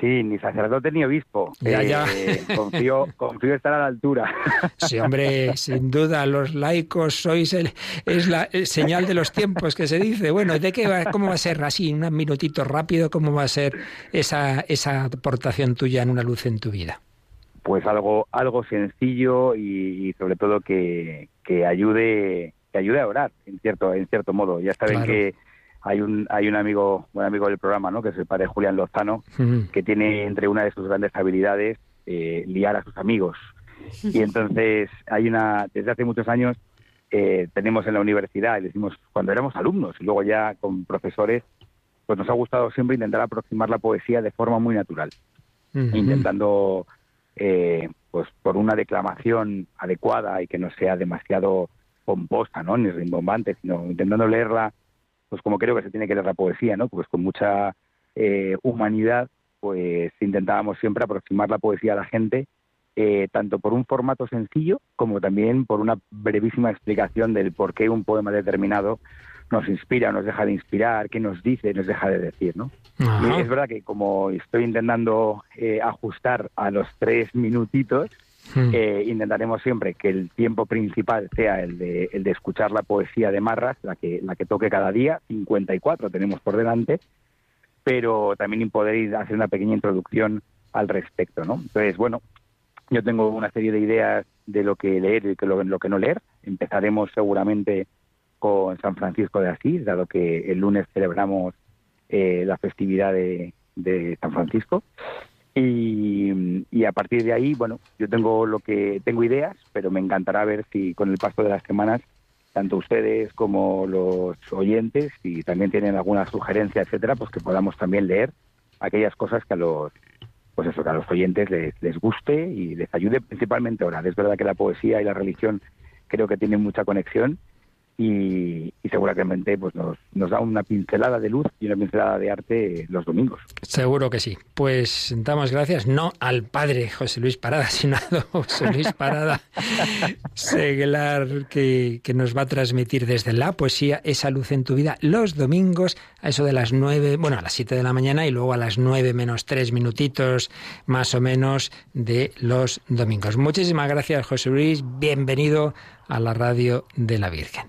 Sí, 0.00 0.24
ni 0.24 0.40
sacerdote 0.40 0.90
ni 0.90 1.04
obispo. 1.04 1.52
Ya, 1.60 1.82
Eh, 1.84 1.88
ya. 1.88 2.56
Confío, 2.56 3.06
confío 3.16 3.54
estar 3.54 3.72
a 3.74 3.78
la 3.78 3.86
altura. 3.86 4.34
Sí, 4.78 4.98
hombre, 4.98 5.56
sin 5.56 5.92
duda, 5.92 6.26
los 6.26 6.52
laicos 6.52 7.14
sois 7.14 7.52
el, 7.52 7.70
es 8.06 8.26
la 8.26 8.48
eh, 8.50 8.66
señal 8.66 9.06
de 9.06 9.14
los 9.14 9.30
tiempos 9.30 9.76
que 9.76 9.86
se 9.86 10.00
dice. 10.00 10.32
Bueno, 10.32 10.58
¿de 10.58 10.72
qué 10.72 10.88
va, 10.88 11.04
cómo 11.12 11.28
va 11.28 11.34
a 11.34 11.38
ser 11.38 11.62
así, 11.62 11.92
un 11.92 12.12
minutito 12.12 12.64
rápido, 12.64 13.10
cómo 13.10 13.32
va 13.32 13.44
a 13.44 13.48
ser 13.48 13.78
esa, 14.12 14.62
esa 14.62 15.04
aportación 15.04 15.76
tuya 15.76 16.02
en 16.02 16.10
una 16.10 16.24
luz 16.24 16.44
en 16.44 16.58
tu 16.58 16.72
vida? 16.72 17.00
Pues 17.62 17.86
algo, 17.86 18.26
algo 18.32 18.64
sencillo 18.64 19.54
y, 19.54 20.08
y 20.08 20.12
sobre 20.14 20.34
todo 20.34 20.60
que, 20.60 21.28
que 21.44 21.64
ayude, 21.66 22.54
que 22.72 22.78
ayude 22.78 23.00
a 23.00 23.06
orar, 23.06 23.32
en 23.46 23.58
cierto, 23.60 23.94
en 23.94 24.06
cierto 24.08 24.32
modo. 24.32 24.60
Ya 24.60 24.74
saben 24.74 24.96
Claro. 24.96 25.06
que 25.12 25.34
hay 25.82 26.00
un, 26.00 26.26
hay 26.30 26.48
un 26.48 26.56
amigo, 26.56 27.06
buen 27.12 27.26
amigo 27.26 27.46
del 27.48 27.58
programa, 27.58 27.90
¿no? 27.90 28.02
Que 28.02 28.10
es 28.10 28.18
el 28.18 28.26
padre 28.26 28.46
Julián 28.46 28.76
Lozano, 28.76 29.24
que 29.72 29.82
tiene 29.82 30.24
entre 30.24 30.48
una 30.48 30.64
de 30.64 30.72
sus 30.72 30.86
grandes 30.88 31.14
habilidades 31.14 31.78
eh, 32.06 32.44
liar 32.46 32.76
a 32.76 32.82
sus 32.84 32.96
amigos. 32.96 33.36
Y 34.02 34.20
entonces 34.22 34.90
hay 35.06 35.28
una, 35.28 35.66
desde 35.72 35.92
hace 35.92 36.04
muchos 36.04 36.28
años 36.28 36.56
eh, 37.10 37.48
tenemos 37.54 37.86
en 37.86 37.94
la 37.94 38.00
universidad, 38.00 38.58
y 38.58 38.64
decimos 38.64 38.92
cuando 39.12 39.32
éramos 39.32 39.56
alumnos 39.56 39.96
y 39.98 40.04
luego 40.04 40.22
ya 40.22 40.54
con 40.56 40.84
profesores, 40.84 41.42
pues 42.04 42.18
nos 42.18 42.28
ha 42.28 42.34
gustado 42.34 42.70
siempre 42.72 42.96
intentar 42.96 43.20
aproximar 43.22 43.70
la 43.70 43.78
poesía 43.78 44.20
de 44.20 44.30
forma 44.30 44.58
muy 44.58 44.74
natural, 44.74 45.08
intentando, 45.74 46.86
eh, 47.36 47.88
pues 48.10 48.28
por 48.42 48.56
una 48.56 48.74
declamación 48.74 49.66
adecuada 49.78 50.42
y 50.42 50.46
que 50.46 50.58
no 50.58 50.70
sea 50.72 50.96
demasiado 50.96 51.70
composta, 52.08 52.62
¿no? 52.62 52.78
Ni 52.78 52.90
rimbombante, 52.90 53.54
sino 53.60 53.84
intentando 53.84 54.26
leerla, 54.26 54.72
pues 55.28 55.42
como 55.42 55.58
creo 55.58 55.76
que 55.76 55.82
se 55.82 55.90
tiene 55.90 56.08
que 56.08 56.14
leer 56.14 56.24
la 56.24 56.32
poesía, 56.32 56.74
¿no? 56.74 56.88
Pues 56.88 57.06
con 57.06 57.22
mucha 57.22 57.76
eh, 58.14 58.56
humanidad, 58.62 59.28
pues 59.60 60.10
intentábamos 60.20 60.78
siempre 60.78 61.04
aproximar 61.04 61.50
la 61.50 61.58
poesía 61.58 61.92
a 61.92 61.96
la 61.96 62.06
gente, 62.06 62.46
eh, 62.96 63.28
tanto 63.30 63.58
por 63.58 63.74
un 63.74 63.84
formato 63.84 64.26
sencillo 64.26 64.80
como 64.96 65.20
también 65.20 65.66
por 65.66 65.80
una 65.80 65.98
brevísima 66.10 66.70
explicación 66.70 67.34
del 67.34 67.52
por 67.52 67.74
qué 67.74 67.90
un 67.90 68.04
poema 68.04 68.30
determinado 68.30 69.00
nos 69.50 69.68
inspira, 69.68 70.10
nos 70.10 70.24
deja 70.24 70.46
de 70.46 70.52
inspirar, 70.52 71.10
qué 71.10 71.20
nos 71.20 71.42
dice, 71.42 71.74
nos 71.74 71.86
deja 71.86 72.08
de 72.08 72.20
decir, 72.20 72.56
¿no? 72.56 72.70
Ajá. 73.00 73.36
Y 73.36 73.42
es 73.42 73.48
verdad 73.48 73.68
que 73.68 73.82
como 73.82 74.30
estoy 74.30 74.64
intentando 74.64 75.44
eh, 75.56 75.80
ajustar 75.82 76.50
a 76.56 76.70
los 76.70 76.88
tres 76.98 77.34
minutitos, 77.34 78.08
Mm. 78.54 78.70
eh, 78.72 79.04
intentaremos 79.06 79.62
siempre 79.62 79.94
que 79.94 80.08
el 80.08 80.30
tiempo 80.30 80.64
principal 80.64 81.28
sea 81.34 81.62
el 81.62 81.76
de, 81.78 82.08
el 82.12 82.22
de 82.22 82.30
escuchar 82.30 82.70
la 82.70 82.82
poesía 82.82 83.30
de 83.30 83.40
Marras, 83.40 83.76
la 83.82 83.94
que, 83.94 84.20
la 84.22 84.36
que 84.36 84.46
toque 84.46 84.70
cada 84.70 84.90
día, 84.90 85.20
54 85.28 86.10
tenemos 86.10 86.40
por 86.40 86.56
delante, 86.56 87.00
pero 87.84 88.36
también 88.36 88.70
a 88.72 89.20
hacer 89.20 89.34
una 89.34 89.48
pequeña 89.48 89.74
introducción 89.74 90.42
al 90.72 90.88
respecto, 90.88 91.44
¿no? 91.44 91.54
Entonces, 91.54 91.96
bueno, 91.96 92.22
yo 92.90 93.02
tengo 93.02 93.28
una 93.28 93.50
serie 93.50 93.72
de 93.72 93.80
ideas 93.80 94.26
de 94.46 94.62
lo 94.62 94.76
que 94.76 95.00
leer 95.00 95.24
y 95.24 95.28
de 95.34 95.46
lo, 95.46 95.78
que 95.78 95.88
no 95.88 95.98
leer. 95.98 96.20
Empezaremos 96.42 97.10
seguramente 97.14 97.86
con 98.38 98.78
San 98.80 98.96
Francisco 98.96 99.40
de 99.40 99.50
Asís, 99.50 99.84
dado 99.84 100.06
que 100.06 100.50
el 100.50 100.58
lunes 100.58 100.86
celebramos 100.94 101.54
eh, 102.08 102.44
la 102.46 102.56
festividad 102.56 103.12
de 103.12 103.52
San 104.20 104.32
Francisco. 104.32 104.82
Y, 105.54 106.84
a 106.84 106.92
partir 106.92 107.24
de 107.24 107.32
ahí, 107.32 107.54
bueno, 107.54 107.80
yo 107.98 108.08
tengo 108.08 108.46
lo 108.46 108.60
que 108.60 109.00
tengo 109.04 109.24
ideas, 109.24 109.56
pero 109.72 109.90
me 109.90 110.00
encantará 110.00 110.44
ver 110.44 110.64
si 110.72 110.94
con 110.94 111.10
el 111.10 111.18
paso 111.18 111.42
de 111.42 111.50
las 111.50 111.62
semanas, 111.64 112.00
tanto 112.52 112.76
ustedes 112.76 113.32
como 113.32 113.86
los 113.86 114.36
oyentes, 114.52 115.12
si 115.22 115.42
también 115.42 115.70
tienen 115.70 115.96
alguna 115.96 116.26
sugerencia, 116.26 116.82
etcétera, 116.82 117.16
pues 117.16 117.30
que 117.30 117.40
podamos 117.40 117.76
también 117.76 118.06
leer 118.06 118.32
aquellas 118.80 119.14
cosas 119.16 119.44
que 119.44 119.54
a 119.54 119.56
los 119.56 119.92
pues 120.54 120.68
eso, 120.68 120.82
que 120.82 120.90
a 120.90 120.94
los 120.94 121.08
oyentes 121.08 121.48
les, 121.50 121.80
les 121.80 121.96
guste 121.98 122.48
y 122.48 122.74
les 122.74 122.92
ayude 122.92 123.20
principalmente 123.20 123.84
a 123.84 123.86
orar. 123.86 124.06
Es 124.08 124.16
verdad 124.16 124.36
que 124.36 124.42
la 124.42 124.54
poesía 124.54 125.00
y 125.00 125.04
la 125.04 125.14
religión 125.14 125.62
creo 126.08 126.26
que 126.26 126.36
tienen 126.36 126.62
mucha 126.62 126.84
conexión 126.84 127.38
y, 128.00 128.72
seguramente 128.88 129.58
pues 129.58 129.74
nos, 129.74 129.98
nos 130.14 130.30
da 130.30 130.40
una 130.40 130.62
pincelada 130.62 131.18
de 131.18 131.28
luz 131.28 131.46
y 131.60 131.66
una 131.66 131.76
pincelada 131.76 132.18
de 132.18 132.30
arte 132.30 132.86
los 132.88 133.04
domingos. 133.04 133.40
Seguro 133.60 134.08
que 134.08 134.20
sí. 134.20 134.38
Pues 134.54 135.14
damos 135.18 135.50
gracias 135.50 135.86
no 135.86 136.12
al 136.20 136.44
padre 136.44 136.88
José 136.88 137.20
Luis 137.20 137.36
Parada, 137.36 137.66
sino 137.68 137.96
a 137.96 138.20
José 138.32 138.72
Luis 138.72 138.92
Parada 138.92 139.40
Seglar, 140.34 141.48
que, 141.48 142.00
que 142.02 142.14
nos 142.14 142.36
va 142.36 142.42
a 142.42 142.46
transmitir 142.46 143.04
desde 143.04 143.32
la 143.32 143.52
poesía 143.52 144.00
esa 144.04 144.30
luz 144.30 144.52
en 144.52 144.64
tu 144.64 144.76
vida 144.76 144.96
los 145.00 145.34
domingos 145.34 145.96
a 146.22 146.28
eso 146.28 146.44
de 146.44 146.52
las 146.52 146.72
nueve, 146.72 147.16
bueno, 147.16 147.38
a 147.38 147.42
las 147.42 147.52
siete 147.52 147.74
de 147.74 147.82
la 147.82 147.92
mañana 147.92 148.26
y 148.26 148.30
luego 148.30 148.52
a 148.52 148.56
las 148.56 148.78
nueve 148.78 149.12
menos 149.12 149.44
tres 149.44 149.72
minutitos 149.72 150.50
más 150.86 151.14
o 151.14 151.20
menos 151.20 151.72
de 151.94 152.32
los 152.38 152.80
domingos. 152.88 153.36
Muchísimas 153.36 153.88
gracias, 153.88 154.26
José 154.26 154.50
Luis. 154.50 154.84
Bienvenido 154.98 155.74
a 156.08 156.20
la 156.20 156.34
radio 156.34 156.86
de 156.96 157.18
la 157.18 157.30
Virgen. 157.30 157.66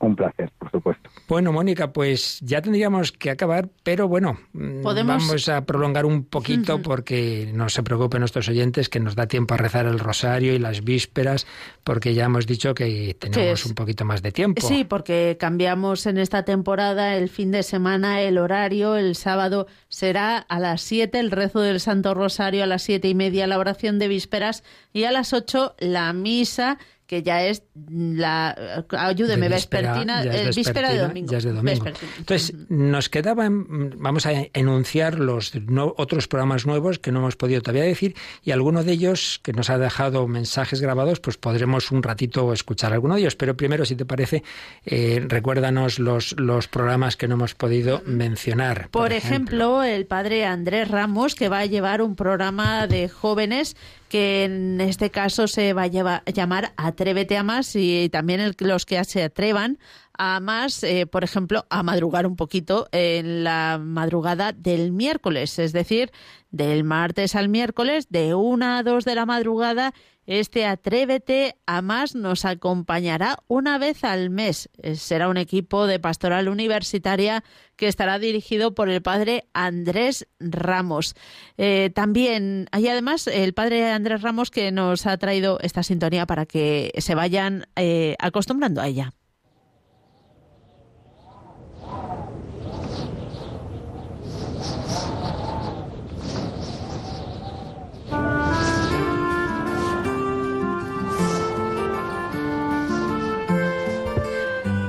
Un 0.00 0.16
placer, 0.16 0.50
por 0.58 0.70
supuesto. 0.70 1.10
Bueno, 1.28 1.52
Mónica, 1.52 1.92
pues 1.92 2.40
ya 2.40 2.62
tendríamos 2.62 3.12
que 3.12 3.28
acabar, 3.30 3.68
pero 3.82 4.08
bueno, 4.08 4.40
mm, 4.54 4.82
vamos 4.82 5.48
a 5.50 5.66
prolongar 5.66 6.06
un 6.06 6.24
poquito 6.24 6.80
porque 6.80 7.50
no 7.52 7.68
se 7.68 7.82
preocupen 7.82 8.20
nuestros 8.20 8.48
oyentes 8.48 8.88
que 8.88 8.98
nos 8.98 9.14
da 9.14 9.26
tiempo 9.26 9.52
a 9.52 9.58
rezar 9.58 9.84
el 9.84 9.98
rosario 9.98 10.54
y 10.54 10.58
las 10.58 10.84
vísperas, 10.84 11.46
porque 11.84 12.14
ya 12.14 12.24
hemos 12.24 12.46
dicho 12.46 12.72
que 12.72 13.14
tenemos 13.20 13.66
un 13.66 13.74
poquito 13.74 14.06
más 14.06 14.22
de 14.22 14.32
tiempo. 14.32 14.66
Sí, 14.66 14.84
porque 14.84 15.36
cambiamos 15.38 16.06
en 16.06 16.16
esta 16.16 16.46
temporada 16.46 17.16
el 17.16 17.28
fin 17.28 17.50
de 17.50 17.62
semana 17.62 18.22
el 18.22 18.38
horario. 18.38 18.96
El 18.96 19.14
sábado 19.16 19.66
será 19.88 20.38
a 20.38 20.58
las 20.58 20.80
7 20.80 21.20
el 21.20 21.30
rezo 21.30 21.60
del 21.60 21.78
Santo 21.78 22.14
Rosario, 22.14 22.64
a 22.64 22.66
las 22.66 22.82
siete 22.82 23.08
y 23.08 23.14
media 23.14 23.46
la 23.46 23.58
oración 23.58 23.98
de 23.98 24.08
vísperas 24.08 24.64
y 24.94 25.04
a 25.04 25.12
las 25.12 25.34
8 25.34 25.74
la 25.78 26.10
misa 26.14 26.78
que 27.10 27.24
ya 27.24 27.42
es 27.42 27.64
la 27.90 28.84
ayúdeme 28.90 29.48
vespertina, 29.48 30.22
el 30.22 30.54
víspera 30.54 30.92
de 30.92 30.98
domingo. 31.00 31.32
Ya 31.32 31.38
es 31.38 31.44
de 31.44 31.52
domingo. 31.52 31.86
Entonces, 32.18 32.54
nos 32.68 33.08
quedaban 33.08 33.98
vamos 33.98 34.26
a 34.26 34.46
enunciar 34.52 35.18
los 35.18 35.52
otros 35.96 36.28
programas 36.28 36.66
nuevos 36.66 37.00
que 37.00 37.10
no 37.10 37.18
hemos 37.18 37.34
podido 37.34 37.62
todavía 37.62 37.82
decir 37.82 38.14
y 38.44 38.52
alguno 38.52 38.84
de 38.84 38.92
ellos 38.92 39.40
que 39.42 39.52
nos 39.52 39.70
ha 39.70 39.78
dejado 39.78 40.28
mensajes 40.28 40.80
grabados, 40.80 41.18
pues 41.18 41.36
podremos 41.36 41.90
un 41.90 42.04
ratito 42.04 42.52
escuchar 42.52 42.92
alguno 42.92 43.16
de 43.16 43.22
ellos, 43.22 43.34
pero 43.34 43.56
primero 43.56 43.84
si 43.84 43.96
te 43.96 44.04
parece 44.04 44.44
eh, 44.84 45.20
recuérdanos 45.26 45.98
los 45.98 46.38
los 46.38 46.68
programas 46.68 47.16
que 47.16 47.26
no 47.26 47.34
hemos 47.34 47.56
podido 47.56 48.02
mencionar. 48.06 48.88
Por, 48.92 49.12
ejemplo, 49.12 49.82
el 49.82 50.06
padre 50.06 50.44
Andrés 50.44 50.86
Ramos 50.86 51.34
que 51.34 51.48
va 51.48 51.58
a 51.58 51.66
llevar 51.66 52.02
un 52.02 52.14
programa 52.14 52.86
de 52.86 53.08
jóvenes 53.08 53.74
que 54.10 54.44
en 54.44 54.80
este 54.82 55.10
caso 55.10 55.46
se 55.46 55.72
va 55.72 55.84
a 55.84 56.30
llamar 56.30 56.72
Atrévete 56.76 57.38
a 57.38 57.42
más 57.42 57.74
y 57.76 58.10
también 58.10 58.54
los 58.58 58.84
que 58.84 59.02
se 59.04 59.22
atrevan 59.22 59.78
a 60.22 60.38
más, 60.40 60.84
eh, 60.84 61.06
por 61.06 61.24
ejemplo, 61.24 61.64
a 61.70 61.82
madrugar 61.82 62.26
un 62.26 62.36
poquito 62.36 62.88
en 62.92 63.42
la 63.42 63.80
madrugada 63.82 64.52
del 64.52 64.92
miércoles, 64.92 65.58
es 65.58 65.72
decir, 65.72 66.12
del 66.50 66.84
martes 66.84 67.34
al 67.34 67.48
miércoles, 67.48 68.08
de 68.10 68.34
una 68.34 68.76
a 68.76 68.82
dos 68.82 69.06
de 69.06 69.14
la 69.14 69.24
madrugada 69.24 69.94
este 70.30 70.64
Atrévete 70.64 71.56
a 71.66 71.82
más 71.82 72.14
nos 72.14 72.44
acompañará 72.44 73.38
una 73.48 73.78
vez 73.78 74.04
al 74.04 74.30
mes. 74.30 74.68
Eh, 74.80 74.94
será 74.94 75.28
un 75.28 75.36
equipo 75.36 75.88
de 75.88 75.98
pastoral 75.98 76.48
universitaria 76.48 77.42
que 77.74 77.88
estará 77.88 78.20
dirigido 78.20 78.72
por 78.72 78.88
el 78.88 79.02
padre 79.02 79.48
Andrés 79.54 80.28
Ramos. 80.38 81.16
Eh, 81.58 81.90
también 81.94 82.68
hay 82.70 82.86
además 82.86 83.26
el 83.26 83.54
padre 83.54 83.90
Andrés 83.90 84.22
Ramos 84.22 84.52
que 84.52 84.70
nos 84.70 85.04
ha 85.06 85.16
traído 85.18 85.58
esta 85.62 85.82
sintonía 85.82 86.26
para 86.26 86.46
que 86.46 86.92
se 86.98 87.16
vayan 87.16 87.66
eh, 87.74 88.14
acostumbrando 88.20 88.80
a 88.80 88.86
ella. 88.86 89.12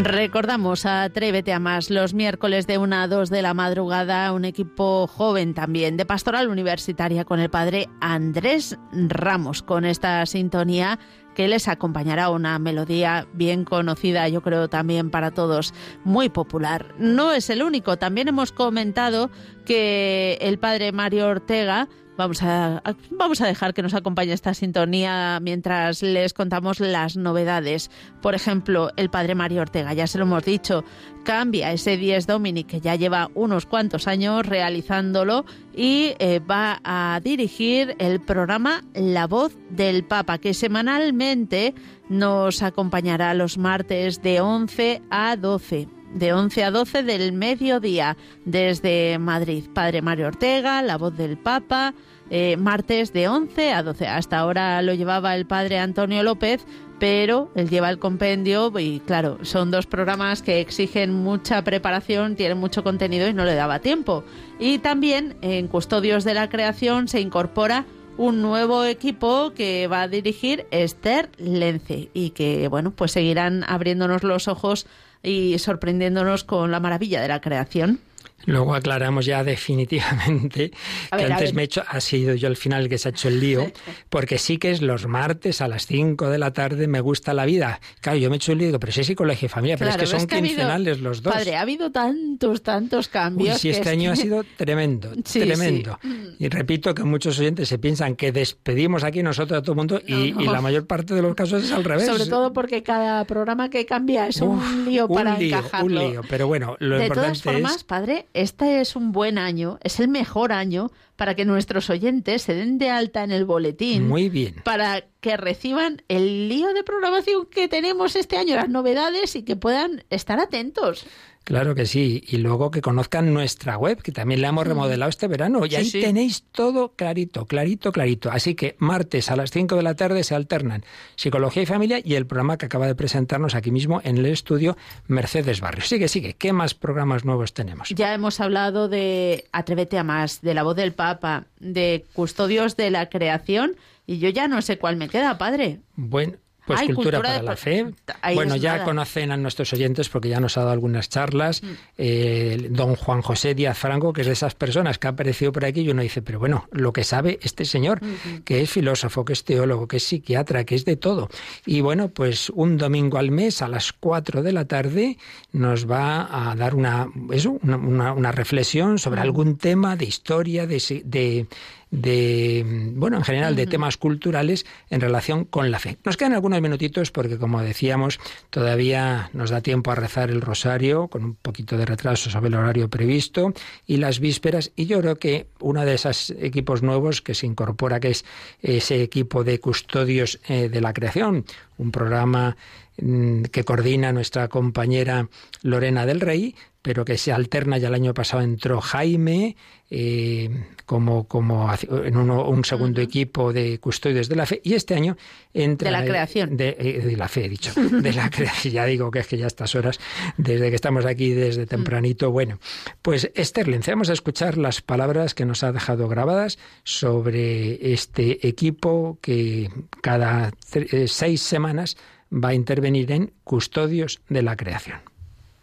Recordamos 0.03 0.88
Atrévete 0.88 1.53
a 1.53 1.60
más 1.60 1.91
los 1.91 2.15
miércoles 2.15 2.65
de 2.65 2.80
1 2.80 2.95
a 2.95 3.07
2 3.07 3.30
de 3.30 3.44
la 3.44 3.53
madrugada, 3.53 4.34
un 4.34 4.45
equipo 4.45 5.06
joven 5.06 5.53
también 5.53 5.95
de 5.95 6.07
pastoral 6.07 6.49
universitaria 6.49 7.23
con 7.23 7.40
el 7.40 7.52
padre 7.52 7.88
Andrés 7.99 8.80
Ramos, 8.91 9.61
con 9.61 9.86
esta 9.86 10.26
sintonía 10.26 10.98
que 11.36 11.48
les 11.48 11.68
acompañará 11.68 12.32
una 12.32 12.57
melodía 12.57 13.28
bien 13.34 13.64
conocida, 13.64 14.28
yo 14.28 14.41
creo 14.41 14.69
también 14.69 15.11
para 15.11 15.30
todos, 15.30 15.72
muy 16.03 16.30
popular. 16.30 16.95
No 16.98 17.32
es 17.32 17.52
el 17.52 17.61
único, 17.61 17.98
también 17.98 18.28
hemos 18.28 18.52
comentado 18.52 19.30
que 19.65 20.40
el 20.41 20.57
padre 20.57 20.91
Mario 20.91 21.28
Ortega 21.28 21.88
Vamos 22.18 22.44
a, 22.44 22.84
vamos 23.10 23.42
a 23.42 23.48
dejar 23.48 23.74
que 23.74 23.82
nos 23.82 23.94
acompañe 23.94 24.34
esta 24.34 24.54
sintonía 24.54 25.40
mientras 25.42 26.04
les 26.04 26.34
contamos 26.34 26.80
las 26.80 27.16
novedades. 27.16 27.90
Por 28.22 28.36
ejemplo, 28.36 28.92
el 28.98 29.10
padre 29.10 29.34
Mario 29.34 29.62
Ortega, 29.62 29.94
ya 29.94 30.08
se 30.08 30.18
lo 30.18 30.26
hemos 30.26 30.44
dicho, 30.44 30.84
cambia 31.24 31.72
ese 31.72 31.98
10 31.98 32.28
Dominic 32.28 32.68
que 32.68 32.82
ya 32.82 32.96
lleva 32.96 33.30
unos 33.34 33.66
cuantos 33.66 34.08
años 34.08 34.46
realizándolo 34.46 35.46
y 35.74 36.14
eh, 36.20 36.40
va 36.40 36.82
a 36.84 37.20
dirigir 37.24 37.96
el 37.98 38.20
programa 38.20 38.84
La 38.94 39.26
Voz 39.26 39.56
del 39.70 40.04
Papa, 40.04 40.38
que 40.38 40.54
semanalmente 40.54 41.74
nos 42.10 42.62
acompañará 42.62 43.34
los 43.34 43.58
martes 43.58 44.22
de 44.22 44.42
11 44.42 45.02
a 45.10 45.38
12 45.38 46.01
de 46.14 46.34
11 46.34 46.64
a 46.64 46.72
12 46.72 47.04
del 47.04 47.34
mediodía 47.34 48.18
desde 48.46 49.18
Madrid. 49.20 49.66
Padre 49.74 50.02
Mario 50.02 50.28
Ortega, 50.28 50.82
la 50.82 50.98
voz 50.98 51.16
del 51.16 51.38
Papa, 51.38 51.94
eh, 52.30 52.56
martes 52.58 53.14
de 53.14 53.28
11 53.28 53.74
a 53.74 53.84
12. 53.84 54.08
Hasta 54.08 54.40
ahora 54.40 54.82
lo 54.82 54.94
llevaba 54.94 55.36
el 55.36 55.46
padre 55.46 55.80
Antonio 55.80 56.24
López, 56.24 56.66
pero 57.00 57.52
él 57.56 57.70
lleva 57.70 57.90
el 57.90 58.00
compendio 58.00 58.72
y 58.80 59.00
claro, 59.02 59.40
son 59.42 59.72
dos 59.72 59.88
programas 59.88 60.42
que 60.42 60.62
exigen 60.62 61.14
mucha 61.14 61.64
preparación, 61.64 62.36
tienen 62.36 62.58
mucho 62.58 62.84
contenido 62.84 63.28
y 63.28 63.34
no 63.34 63.44
le 63.44 63.56
daba 63.56 63.80
tiempo. 63.80 64.24
Y 64.60 64.80
también 64.80 65.36
en 65.42 65.68
Custodios 65.68 66.24
de 66.24 66.36
la 66.36 66.50
Creación 66.50 67.08
se 67.08 67.20
incorpora 67.20 67.86
un 68.18 68.42
nuevo 68.42 68.86
equipo 68.86 69.52
que 69.56 69.88
va 69.88 70.04
a 70.04 70.08
dirigir 70.08 70.68
Esther 70.72 71.30
Lence 71.38 72.10
y 72.14 72.30
que 72.30 72.68
bueno, 72.68 72.92
pues 72.92 73.12
seguirán 73.14 73.64
abriéndonos 73.68 74.24
los 74.24 74.48
ojos 74.48 74.86
y 75.23 75.57
sorprendiéndonos 75.60 76.43
con 76.43 76.72
la 76.72 76.80
maravilla 76.80 77.22
de 77.22 77.27
la 77.27 77.41
creación. 77.41 77.99
Luego 78.45 78.76
aclaramos 78.76 79.26
ya 79.26 79.43
definitivamente 79.43 80.72
que 81.18 81.23
antes 81.23 81.53
me 81.53 81.63
he 81.63 81.65
hecho, 81.65 81.84
ha 81.88 81.99
sido 82.01 82.35
yo 82.35 82.47
al 82.47 82.55
final 82.55 82.84
el 82.84 82.89
que 82.89 82.97
se 82.97 83.09
ha 83.09 83.11
hecho 83.11 83.27
el 83.27 83.39
lío, 83.39 83.72
porque 84.09 84.38
sí 84.38 84.57
que 84.57 84.72
es 84.72 84.81
los 84.81 85.07
martes 85.07 85.61
a 85.61 85.68
las 85.68 85.85
5 85.85 86.30
de 86.30 86.38
la 86.38 86.53
tarde 86.53 86.88
me 86.88 86.99
gusta 87.01 87.34
la 87.34 87.45
vida. 87.45 87.80
Claro, 88.01 88.18
yo 88.18 88.30
me 88.30 88.35
he 88.35 88.38
hecho 88.38 88.51
el 88.51 88.59
lío, 88.59 88.80
pero 88.80 88.91
sí, 88.91 89.03
sí, 89.03 89.15
colegio 89.15 89.45
y 89.45 89.49
familia, 89.49 89.77
pero 89.77 89.91
es 89.91 89.97
que 89.97 90.05
son 90.05 90.27
quincenales 90.27 90.99
los 90.99 91.22
dos. 91.22 91.34
Padre, 91.34 91.55
ha 91.55 91.61
habido 91.61 91.91
tantos, 91.91 92.61
tantos 92.61 93.07
cambios. 93.07 93.55
Uy, 93.55 93.59
sí, 93.59 93.69
este 93.69 93.89
año 93.89 94.11
ha 94.11 94.15
sido 94.15 94.43
tremendo, 94.57 95.11
tremendo. 95.31 95.99
Y 96.39 96.49
repito 96.49 96.93
que 96.95 97.03
muchos 97.03 97.39
oyentes 97.39 97.69
se 97.69 97.77
piensan 97.77 98.15
que 98.15 98.31
despedimos 98.31 99.03
aquí 99.03 99.23
nosotros 99.23 99.59
a 99.59 99.61
todo 99.61 99.73
el 99.73 99.77
mundo 99.77 100.01
y, 100.05 100.31
la 100.51 100.61
mayor 100.61 100.85
parte 100.85 101.13
de 101.13 101.22
los 101.22 101.34
casos 101.34 101.63
es 101.63 101.72
al 101.72 101.84
revés. 101.84 102.05
Sobre 102.05 102.26
todo 102.26 102.51
porque 102.51 102.84
cada 102.84 103.23
programa 103.26 103.69
que 103.69 103.85
cambia 103.85 104.27
es 104.27 104.41
un 104.41 104.85
lío 104.85 105.07
para 105.07 105.38
lío, 105.38 105.57
encajarlo. 105.57 106.01
Un 106.01 106.11
lío, 106.11 106.22
pero 106.30 106.47
bueno, 106.47 106.76
lo 106.80 106.97
de 106.97 107.05
importante 107.05 107.39
todas 107.39 107.43
formas, 107.43 107.84
padre, 107.84 108.26
este 108.34 108.82
es 108.82 108.95
un 108.95 109.12
buen 109.12 109.38
año, 109.38 109.80
es 109.84 109.99
el 109.99 110.08
mejor 110.08 110.52
año 110.52 110.91
para 111.16 111.36
que 111.36 111.45
nuestros 111.45 111.90
oyentes 111.90 112.41
se 112.41 112.56
den 112.56 112.78
de 112.78 112.90
alta 112.90 113.24
en 113.24 113.32
el 113.32 113.45
boletín. 113.45 114.08
Muy 114.08 114.30
bien. 114.30 114.56
Para 114.64 115.06
que 115.20 115.38
reciban 115.38 116.02
el 116.08 116.49
lío 116.49 116.74
de 116.74 116.84
programación 116.84 117.45
que 117.45 117.68
tenemos 117.68 118.16
este 118.16 118.38
año, 118.38 118.56
las 118.56 118.70
novedades 118.70 119.36
y 119.36 119.44
que 119.44 119.56
puedan 119.56 120.03
estar 120.10 120.40
atentos. 120.40 121.06
Claro 121.43 121.73
que 121.73 121.85
sí. 121.85 122.23
Y 122.27 122.38
luego 122.38 122.69
que 122.69 122.81
conozcan 122.81 123.34
nuestra 123.34 123.77
web, 123.77 124.01
que 124.01 124.11
también 124.11 124.41
la 124.41 124.49
hemos 124.49 124.68
remodelado 124.68 125.09
este 125.09 125.27
verano. 125.27 125.65
Y 125.65 125.76
ahí 125.76 125.89
tenéis 125.89 126.43
todo 126.51 126.93
clarito, 126.93 127.45
clarito, 127.45 127.91
clarito. 127.91 128.31
Así 128.31 128.55
que 128.55 128.76
martes 128.77 129.31
a 129.31 129.35
las 129.35 129.51
5 129.51 129.76
de 129.76 129.84
la 129.84 129.95
tarde 129.95 130.23
se 130.23 130.35
alternan 130.35 130.84
Psicología 131.15 131.63
y 131.63 131.65
Familia 131.65 131.99
y 132.03 132.15
el 132.15 132.27
programa 132.27 132.57
que 132.57 132.68
acaba 132.68 132.88
de 132.88 132.95
presentarnos 132.95 133.55
aquí 133.55 133.72
mismo 133.72 134.01
en 134.03 134.18
el 134.18 134.27
estudio 134.27 134.77
Mercedes 135.07 135.61
Barrio. 135.61 135.84
Sigue, 135.84 136.07
sigue. 136.07 136.34
¿Qué 136.34 136.53
más 136.53 136.73
programas 136.73 137.26
nuevos 137.26 137.53
tenemos? 137.53 137.89
Ya 137.89 138.13
hemos 138.13 138.39
hablado 138.39 138.88
de 138.88 139.45
Atrévete 139.51 139.97
a 139.97 140.03
más, 140.03 140.41
de 140.41 140.53
La 140.53 140.63
Voz 140.63 140.76
del 140.76 140.93
Papa, 140.93 141.45
de 141.59 142.05
Custodios 142.13 142.77
de 142.77 142.91
la 142.91 143.09
Creación. 143.09 143.76
Y 144.05 144.19
yo 144.19 144.30
ya 144.30 144.47
no 144.47 144.61
sé 144.61 144.77
cuál 144.77 144.97
me 144.97 145.09
queda, 145.09 145.38
padre. 145.38 145.80
Bueno, 145.95 146.34
pues 146.77 146.95
cultura, 146.95 147.22
para 147.22 147.41
la 147.41 147.56
fe. 147.56 147.88
bueno, 148.34 148.56
ya 148.56 148.84
conocen 148.84 149.31
a 149.31 149.38
nuestros 149.38 149.72
oyentes 149.73 150.10
porque 150.10 150.30
ya 150.30 150.39
nos 150.39 150.57
ha 150.57 150.61
dado 150.61 150.72
algunas 150.72 151.10
charlas. 151.10 151.64
Mm. 151.64 151.68
Eh, 151.98 152.68
don 152.72 152.95
Juan 152.95 153.22
José 153.22 153.56
Díaz 153.56 153.77
Franco, 153.77 154.14
que 154.14 154.22
es 154.22 154.27
de 154.27 154.34
esas 154.34 154.56
personas 154.56 154.98
que 154.98 155.07
ha 155.07 155.11
aparecido 155.11 155.52
por 155.52 155.65
aquí, 155.65 155.81
y 155.81 155.89
uno 155.89 156.02
dice, 156.02 156.22
pero 156.22 156.39
bueno, 156.39 156.68
lo 156.72 156.93
que 156.93 157.03
sabe 157.03 157.39
este 157.41 157.65
señor, 157.65 158.02
que 158.45 158.61
es 158.61 158.69
filósofo, 158.69 159.26
que 159.26 159.34
es 159.34 159.43
teólogo, 159.43 159.88
que 159.88 159.98
es 159.98 160.03
psiquiatra, 160.03 160.64
que 160.64 160.76
es 160.76 160.85
de 160.85 160.95
todo. 160.95 161.30
Y 161.65 161.81
bueno, 161.81 162.10
pues 162.10 162.49
un 162.49 162.77
domingo 162.77 163.18
al 163.18 163.31
mes 163.31 163.61
a 163.61 163.68
las 163.68 163.93
4 163.93 164.43
de 164.43 164.52
la 164.52 164.65
tarde 164.65 165.18
nos 165.52 165.89
va 165.89 166.49
a 166.52 166.56
dar 166.56 166.76
una, 166.76 167.07
eso, 167.31 167.60
una, 167.61 168.31
reflexión 168.31 168.98
sobre 168.98 169.19
mm. 169.19 169.23
algún 169.23 169.57
tema 169.57 169.95
de 169.95 170.06
historia, 170.06 170.68
de 170.68 170.80
de, 171.06 171.48
bueno, 171.91 173.18
en 173.18 173.23
general 173.23 173.55
de 173.55 173.68
temas 173.68 173.97
culturales 173.97 174.65
en 174.89 175.01
relación 175.01 175.43
con 175.43 175.72
la 175.72 175.80
fe. 175.80 175.97
Nos 176.05 176.15
quedan 176.15 176.34
algunos 176.34 176.61
minutitos 176.61 177.11
porque, 177.11 177.38
como 177.38 177.61
decíamos, 177.61 178.19
todavía 178.49 179.30
nos 179.34 179.49
da 179.49 179.61
tiempo 179.61 179.91
a 179.91 179.95
rezar 179.95 180.30
el 180.30 180.39
rosario 180.39 181.09
con 181.09 181.26
un 181.26 181.35
poquito 181.35 181.77
de 181.77 181.85
retraso 181.85 182.30
sobre 182.30 182.47
el 182.47 182.55
horario 182.55 182.89
previsto 182.89 183.53
y 183.85 183.97
las 183.97 184.19
vísperas. 184.22 184.72
Y 184.76 184.85
yo 184.85 185.01
creo 185.01 185.18
que 185.18 185.47
uno 185.59 185.84
de 185.84 185.95
esos 185.95 186.30
equipos 186.39 186.81
nuevos 186.81 187.22
que 187.22 187.35
se 187.35 187.45
incorpora, 187.45 187.99
que 187.99 188.11
es 188.11 188.26
ese 188.61 189.03
equipo 189.03 189.43
de 189.43 189.59
custodios 189.59 190.39
eh, 190.47 190.69
de 190.69 190.81
la 190.81 190.93
creación, 190.93 191.43
un 191.77 191.91
programa 191.91 192.55
mm, 193.01 193.43
que 193.43 193.65
coordina 193.65 194.13
nuestra 194.13 194.47
compañera 194.47 195.27
Lorena 195.61 196.05
del 196.05 196.22
Rey, 196.22 196.55
pero 196.81 197.05
que 197.05 197.18
se 197.18 197.31
alterna. 197.31 197.77
Ya 197.77 197.89
el 197.89 197.95
año 197.95 198.13
pasado 198.13 198.43
entró 198.43 198.81
Jaime 198.81 199.55
eh, 199.89 200.49
como, 200.91 201.26
como 201.26 201.73
en 202.03 202.18
un 202.18 202.65
segundo 202.65 202.99
equipo 202.99 203.53
de 203.53 203.80
custodios 203.80 204.27
de 204.27 204.35
la 204.35 204.45
fe 204.45 204.59
y 204.61 204.73
este 204.73 204.93
año 204.93 205.15
entra... 205.53 205.89
De 205.89 205.97
la 205.97 206.03
creación. 206.03 206.57
De, 206.57 206.76
eh, 206.77 206.99
de 206.99 207.15
la 207.15 207.30
fe, 207.30 207.45
he 207.45 207.49
dicho. 207.49 207.72
De 207.89 208.11
la 208.11 208.30
creación. 208.30 208.73
Ya 208.73 208.85
digo 208.85 209.09
que 209.09 209.19
es 209.19 209.27
que 209.27 209.38
ya 209.38 209.45
a 209.45 209.47
estas 209.47 209.73
horas, 209.73 210.01
desde 210.35 210.69
que 210.69 210.76
estamos 210.76 211.05
aquí 211.05 211.30
desde 211.30 211.65
tempranito. 211.65 212.30
Bueno, 212.30 212.59
pues 213.01 213.31
Esther 213.35 213.69
Lince, 213.69 213.91
vamos 213.91 214.09
a 214.09 214.13
escuchar 214.13 214.57
las 214.57 214.81
palabras 214.81 215.34
que 215.34 215.45
nos 215.45 215.63
ha 215.63 215.72
dejado 215.72 216.09
grabadas 216.09 216.59
sobre 216.84 217.93
este 217.93 218.45
equipo 218.45 219.18
que 219.22 219.69
cada 220.01 220.51
eh, 220.73 221.07
seis 221.07 221.41
semanas 221.41 221.95
va 222.34 222.49
a 222.49 222.53
intervenir 222.53 223.13
en 223.13 223.31
custodios 223.45 224.19
de 224.27 224.41
la 224.41 224.57
creación. 224.57 224.99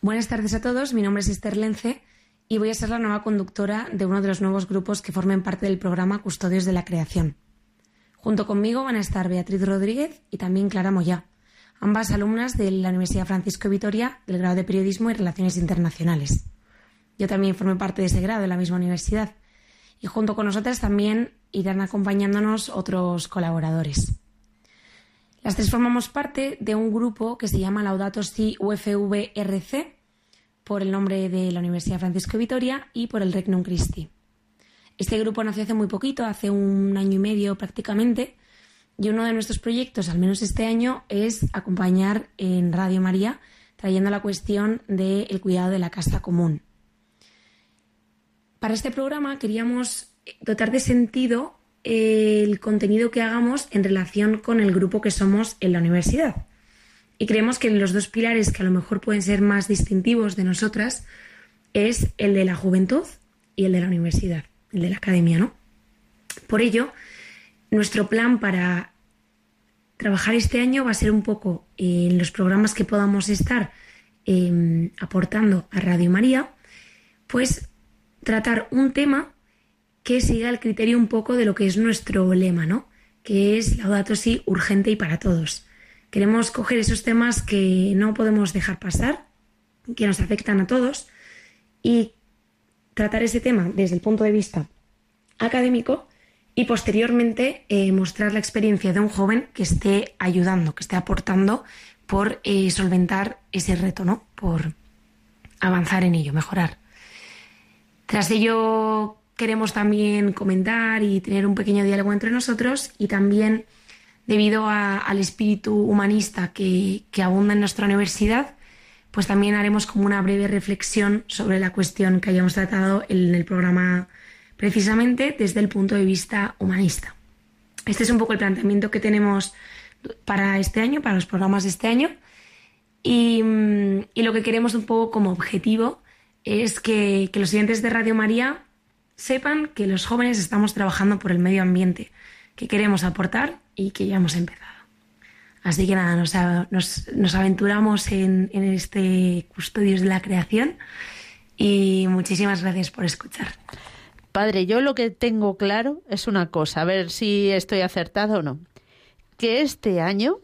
Buenas 0.00 0.28
tardes 0.28 0.54
a 0.54 0.62
todos, 0.62 0.94
mi 0.94 1.02
nombre 1.02 1.20
es 1.20 1.28
Esther 1.28 1.58
Lence 1.58 2.00
y 2.48 2.58
voy 2.58 2.70
a 2.70 2.74
ser 2.74 2.88
la 2.88 2.98
nueva 2.98 3.22
conductora 3.22 3.88
de 3.92 4.06
uno 4.06 4.22
de 4.22 4.28
los 4.28 4.40
nuevos 4.40 4.66
grupos 4.66 5.02
que 5.02 5.12
formen 5.12 5.42
parte 5.42 5.66
del 5.66 5.78
programa 5.78 6.22
Custodios 6.22 6.64
de 6.64 6.72
la 6.72 6.84
Creación. 6.84 7.36
Junto 8.16 8.46
conmigo 8.46 8.84
van 8.84 8.96
a 8.96 9.00
estar 9.00 9.28
Beatriz 9.28 9.64
Rodríguez 9.64 10.22
y 10.30 10.38
también 10.38 10.68
Clara 10.70 10.90
Moyá, 10.90 11.26
ambas 11.78 12.10
alumnas 12.10 12.56
de 12.56 12.70
la 12.70 12.88
Universidad 12.88 13.26
Francisco 13.26 13.68
Vitoria 13.68 14.20
del 14.26 14.38
grado 14.38 14.56
de 14.56 14.64
Periodismo 14.64 15.10
y 15.10 15.14
Relaciones 15.14 15.56
Internacionales. 15.56 16.46
Yo 17.18 17.28
también 17.28 17.54
formé 17.54 17.76
parte 17.76 18.02
de 18.02 18.06
ese 18.06 18.20
grado 18.20 18.44
en 18.44 18.48
la 18.48 18.56
misma 18.56 18.76
universidad 18.76 19.34
y 20.00 20.06
junto 20.06 20.34
con 20.34 20.46
nosotras 20.46 20.80
también 20.80 21.34
irán 21.52 21.80
acompañándonos 21.80 22.70
otros 22.70 23.28
colaboradores. 23.28 24.14
Las 25.42 25.56
tres 25.56 25.70
formamos 25.70 26.08
parte 26.08 26.56
de 26.60 26.74
un 26.74 26.92
grupo 26.92 27.38
que 27.38 27.48
se 27.48 27.58
llama 27.58 27.82
Laudato 27.82 28.22
Si 28.22 28.56
UFVRC, 28.58 29.97
por 30.68 30.82
el 30.82 30.90
nombre 30.90 31.30
de 31.30 31.50
la 31.50 31.60
Universidad 31.60 31.98
Francisco 31.98 32.36
Vitoria 32.36 32.88
y 32.92 33.06
por 33.06 33.22
el 33.22 33.32
Regnum 33.32 33.62
Christi. 33.62 34.10
Este 34.98 35.18
grupo 35.18 35.42
nació 35.42 35.62
hace 35.62 35.72
muy 35.72 35.86
poquito, 35.86 36.26
hace 36.26 36.50
un 36.50 36.94
año 36.98 37.14
y 37.14 37.18
medio 37.18 37.56
prácticamente, 37.56 38.36
y 38.98 39.08
uno 39.08 39.24
de 39.24 39.32
nuestros 39.32 39.58
proyectos, 39.58 40.10
al 40.10 40.18
menos 40.18 40.42
este 40.42 40.66
año, 40.66 41.04
es 41.08 41.46
acompañar 41.54 42.28
en 42.36 42.70
Radio 42.74 43.00
María, 43.00 43.40
trayendo 43.76 44.10
la 44.10 44.20
cuestión 44.20 44.82
del 44.88 45.40
cuidado 45.40 45.70
de 45.70 45.78
la 45.78 45.88
casa 45.88 46.20
común. 46.20 46.60
Para 48.58 48.74
este 48.74 48.90
programa 48.90 49.38
queríamos 49.38 50.10
dotar 50.42 50.70
de 50.70 50.80
sentido 50.80 51.58
el 51.82 52.60
contenido 52.60 53.10
que 53.10 53.22
hagamos 53.22 53.68
en 53.70 53.84
relación 53.84 54.36
con 54.36 54.60
el 54.60 54.74
grupo 54.74 55.00
que 55.00 55.10
somos 55.10 55.56
en 55.60 55.72
la 55.72 55.78
universidad. 55.78 56.47
Y 57.18 57.26
creemos 57.26 57.58
que 57.58 57.70
los 57.70 57.92
dos 57.92 58.08
pilares 58.08 58.52
que 58.52 58.62
a 58.62 58.64
lo 58.64 58.70
mejor 58.70 59.00
pueden 59.00 59.22
ser 59.22 59.42
más 59.42 59.66
distintivos 59.66 60.36
de 60.36 60.44
nosotras 60.44 61.04
es 61.74 62.08
el 62.16 62.34
de 62.34 62.44
la 62.44 62.54
juventud 62.54 63.04
y 63.56 63.64
el 63.64 63.72
de 63.72 63.80
la 63.80 63.88
universidad, 63.88 64.44
el 64.72 64.82
de 64.82 64.90
la 64.90 64.96
academia, 64.96 65.38
¿no? 65.38 65.52
Por 66.46 66.62
ello, 66.62 66.92
nuestro 67.70 68.08
plan 68.08 68.38
para 68.38 68.92
trabajar 69.96 70.34
este 70.34 70.60
año 70.60 70.84
va 70.84 70.92
a 70.92 70.94
ser 70.94 71.10
un 71.10 71.22
poco 71.22 71.66
en 71.76 72.18
los 72.18 72.30
programas 72.30 72.72
que 72.72 72.84
podamos 72.84 73.28
estar 73.28 73.72
em, 74.24 74.90
aportando 75.00 75.66
a 75.70 75.80
Radio 75.80 76.10
María, 76.10 76.50
pues 77.26 77.68
tratar 78.22 78.68
un 78.70 78.92
tema 78.92 79.32
que 80.02 80.20
siga 80.20 80.48
el 80.48 80.60
criterio 80.60 80.96
un 80.96 81.08
poco 81.08 81.36
de 81.36 81.44
lo 81.44 81.54
que 81.54 81.66
es 81.66 81.76
nuestro 81.76 82.32
lema, 82.32 82.64
¿no? 82.64 82.88
Que 83.22 83.58
es 83.58 83.76
Laudato 83.76 84.16
Si 84.16 84.42
urgente 84.46 84.90
y 84.90 84.96
para 84.96 85.18
todos. 85.18 85.67
Queremos 86.10 86.50
coger 86.50 86.78
esos 86.78 87.02
temas 87.02 87.42
que 87.42 87.92
no 87.94 88.14
podemos 88.14 88.52
dejar 88.52 88.78
pasar, 88.78 89.26
que 89.96 90.06
nos 90.06 90.20
afectan 90.20 90.60
a 90.60 90.66
todos, 90.66 91.08
y 91.82 92.12
tratar 92.94 93.22
ese 93.22 93.40
tema 93.40 93.70
desde 93.74 93.94
el 93.94 94.00
punto 94.00 94.24
de 94.24 94.32
vista 94.32 94.66
académico 95.38 96.08
y 96.54 96.64
posteriormente 96.64 97.64
eh, 97.68 97.92
mostrar 97.92 98.32
la 98.32 98.40
experiencia 98.40 98.92
de 98.92 99.00
un 99.00 99.08
joven 99.08 99.48
que 99.54 99.62
esté 99.62 100.16
ayudando, 100.18 100.74
que 100.74 100.82
esté 100.82 100.96
aportando 100.96 101.62
por 102.06 102.40
eh, 102.42 102.70
solventar 102.70 103.38
ese 103.52 103.76
reto, 103.76 104.04
¿no? 104.04 104.24
Por 104.34 104.72
avanzar 105.60 106.02
en 106.04 106.16
ello, 106.16 106.32
mejorar. 106.32 106.78
Tras 108.06 108.30
ello 108.30 109.18
queremos 109.36 109.72
también 109.72 110.32
comentar 110.32 111.02
y 111.02 111.20
tener 111.20 111.46
un 111.46 111.54
pequeño 111.54 111.84
diálogo 111.84 112.12
entre 112.12 112.30
nosotros 112.30 112.90
y 112.98 113.06
también 113.06 113.66
debido 114.28 114.68
al 114.68 115.18
espíritu 115.18 115.74
humanista 115.74 116.52
que, 116.52 117.02
abunda 117.20 117.54
en 117.54 117.60
nuestra 117.60 117.86
universidad, 117.86 118.54
pues 119.10 119.26
también 119.26 119.54
haremos 119.54 119.86
como 119.86 120.04
una 120.04 120.20
breve 120.20 120.46
reflexión 120.46 121.24
sobre 121.28 121.58
la 121.58 121.70
cuestión 121.70 122.20
que 122.20 122.30
hayamos 122.30 122.52
tratado 122.52 123.02
en 123.08 123.34
el 123.34 123.46
programa 123.46 124.06
precisamente 124.58 125.34
desde 125.36 125.60
el 125.60 125.70
punto 125.70 125.94
de 125.94 126.04
vista 126.04 126.56
humanista. 126.58 127.14
Este 127.86 128.02
es 128.02 128.10
un 128.10 128.18
poco 128.18 128.34
el 128.34 128.38
planteamiento 128.38 128.90
que 128.90 129.00
tenemos 129.00 129.54
para 130.26 130.58
este 130.58 130.82
año, 130.82 131.00
para 131.00 131.14
los 131.14 131.24
programas 131.24 131.62
de 131.62 131.70
este 131.70 131.88
año. 131.88 132.10
Y, 133.02 133.42
lo 134.14 134.32
que 134.34 134.42
queremos 134.42 134.74
un 134.74 134.84
poco 134.84 135.10
como 135.10 135.30
objetivo 135.30 136.02
es 136.44 136.80
que, 136.80 137.30
que 137.32 137.40
los 137.40 137.48
estudiantes 137.48 137.80
de 137.80 137.88
Radio 137.88 138.14
María 138.14 138.58
sepan 139.16 139.70
que 139.74 139.86
los 139.86 140.04
jóvenes 140.04 140.38
estamos 140.38 140.74
trabajando 140.74 141.18
por 141.18 141.32
el 141.32 141.38
medio 141.38 141.62
ambiente, 141.62 142.10
que 142.56 142.68
queremos 142.68 143.04
aportar 143.04 143.58
y 143.78 143.92
que 143.92 144.06
ya 144.06 144.16
hemos 144.16 144.34
empezado. 144.34 144.66
Así 145.62 145.86
que 145.86 145.94
nada, 145.94 146.16
nos, 146.70 147.34
aventuramos 147.34 148.10
en, 148.10 148.50
en, 148.52 148.64
este 148.64 149.46
Custodios 149.54 150.00
de 150.00 150.06
la 150.06 150.20
Creación 150.20 150.76
y 151.56 152.06
muchísimas 152.08 152.62
gracias 152.62 152.90
por 152.90 153.04
escuchar. 153.04 153.48
Padre, 154.32 154.66
yo 154.66 154.80
lo 154.80 154.94
que 154.94 155.10
tengo 155.10 155.56
claro 155.56 156.02
es 156.08 156.26
una 156.26 156.50
cosa, 156.50 156.82
a 156.82 156.84
ver 156.84 157.10
si 157.10 157.50
estoy 157.50 157.80
acertado 157.80 158.38
o 158.38 158.42
no. 158.42 158.58
Que 159.36 159.62
este 159.62 160.00
año 160.00 160.40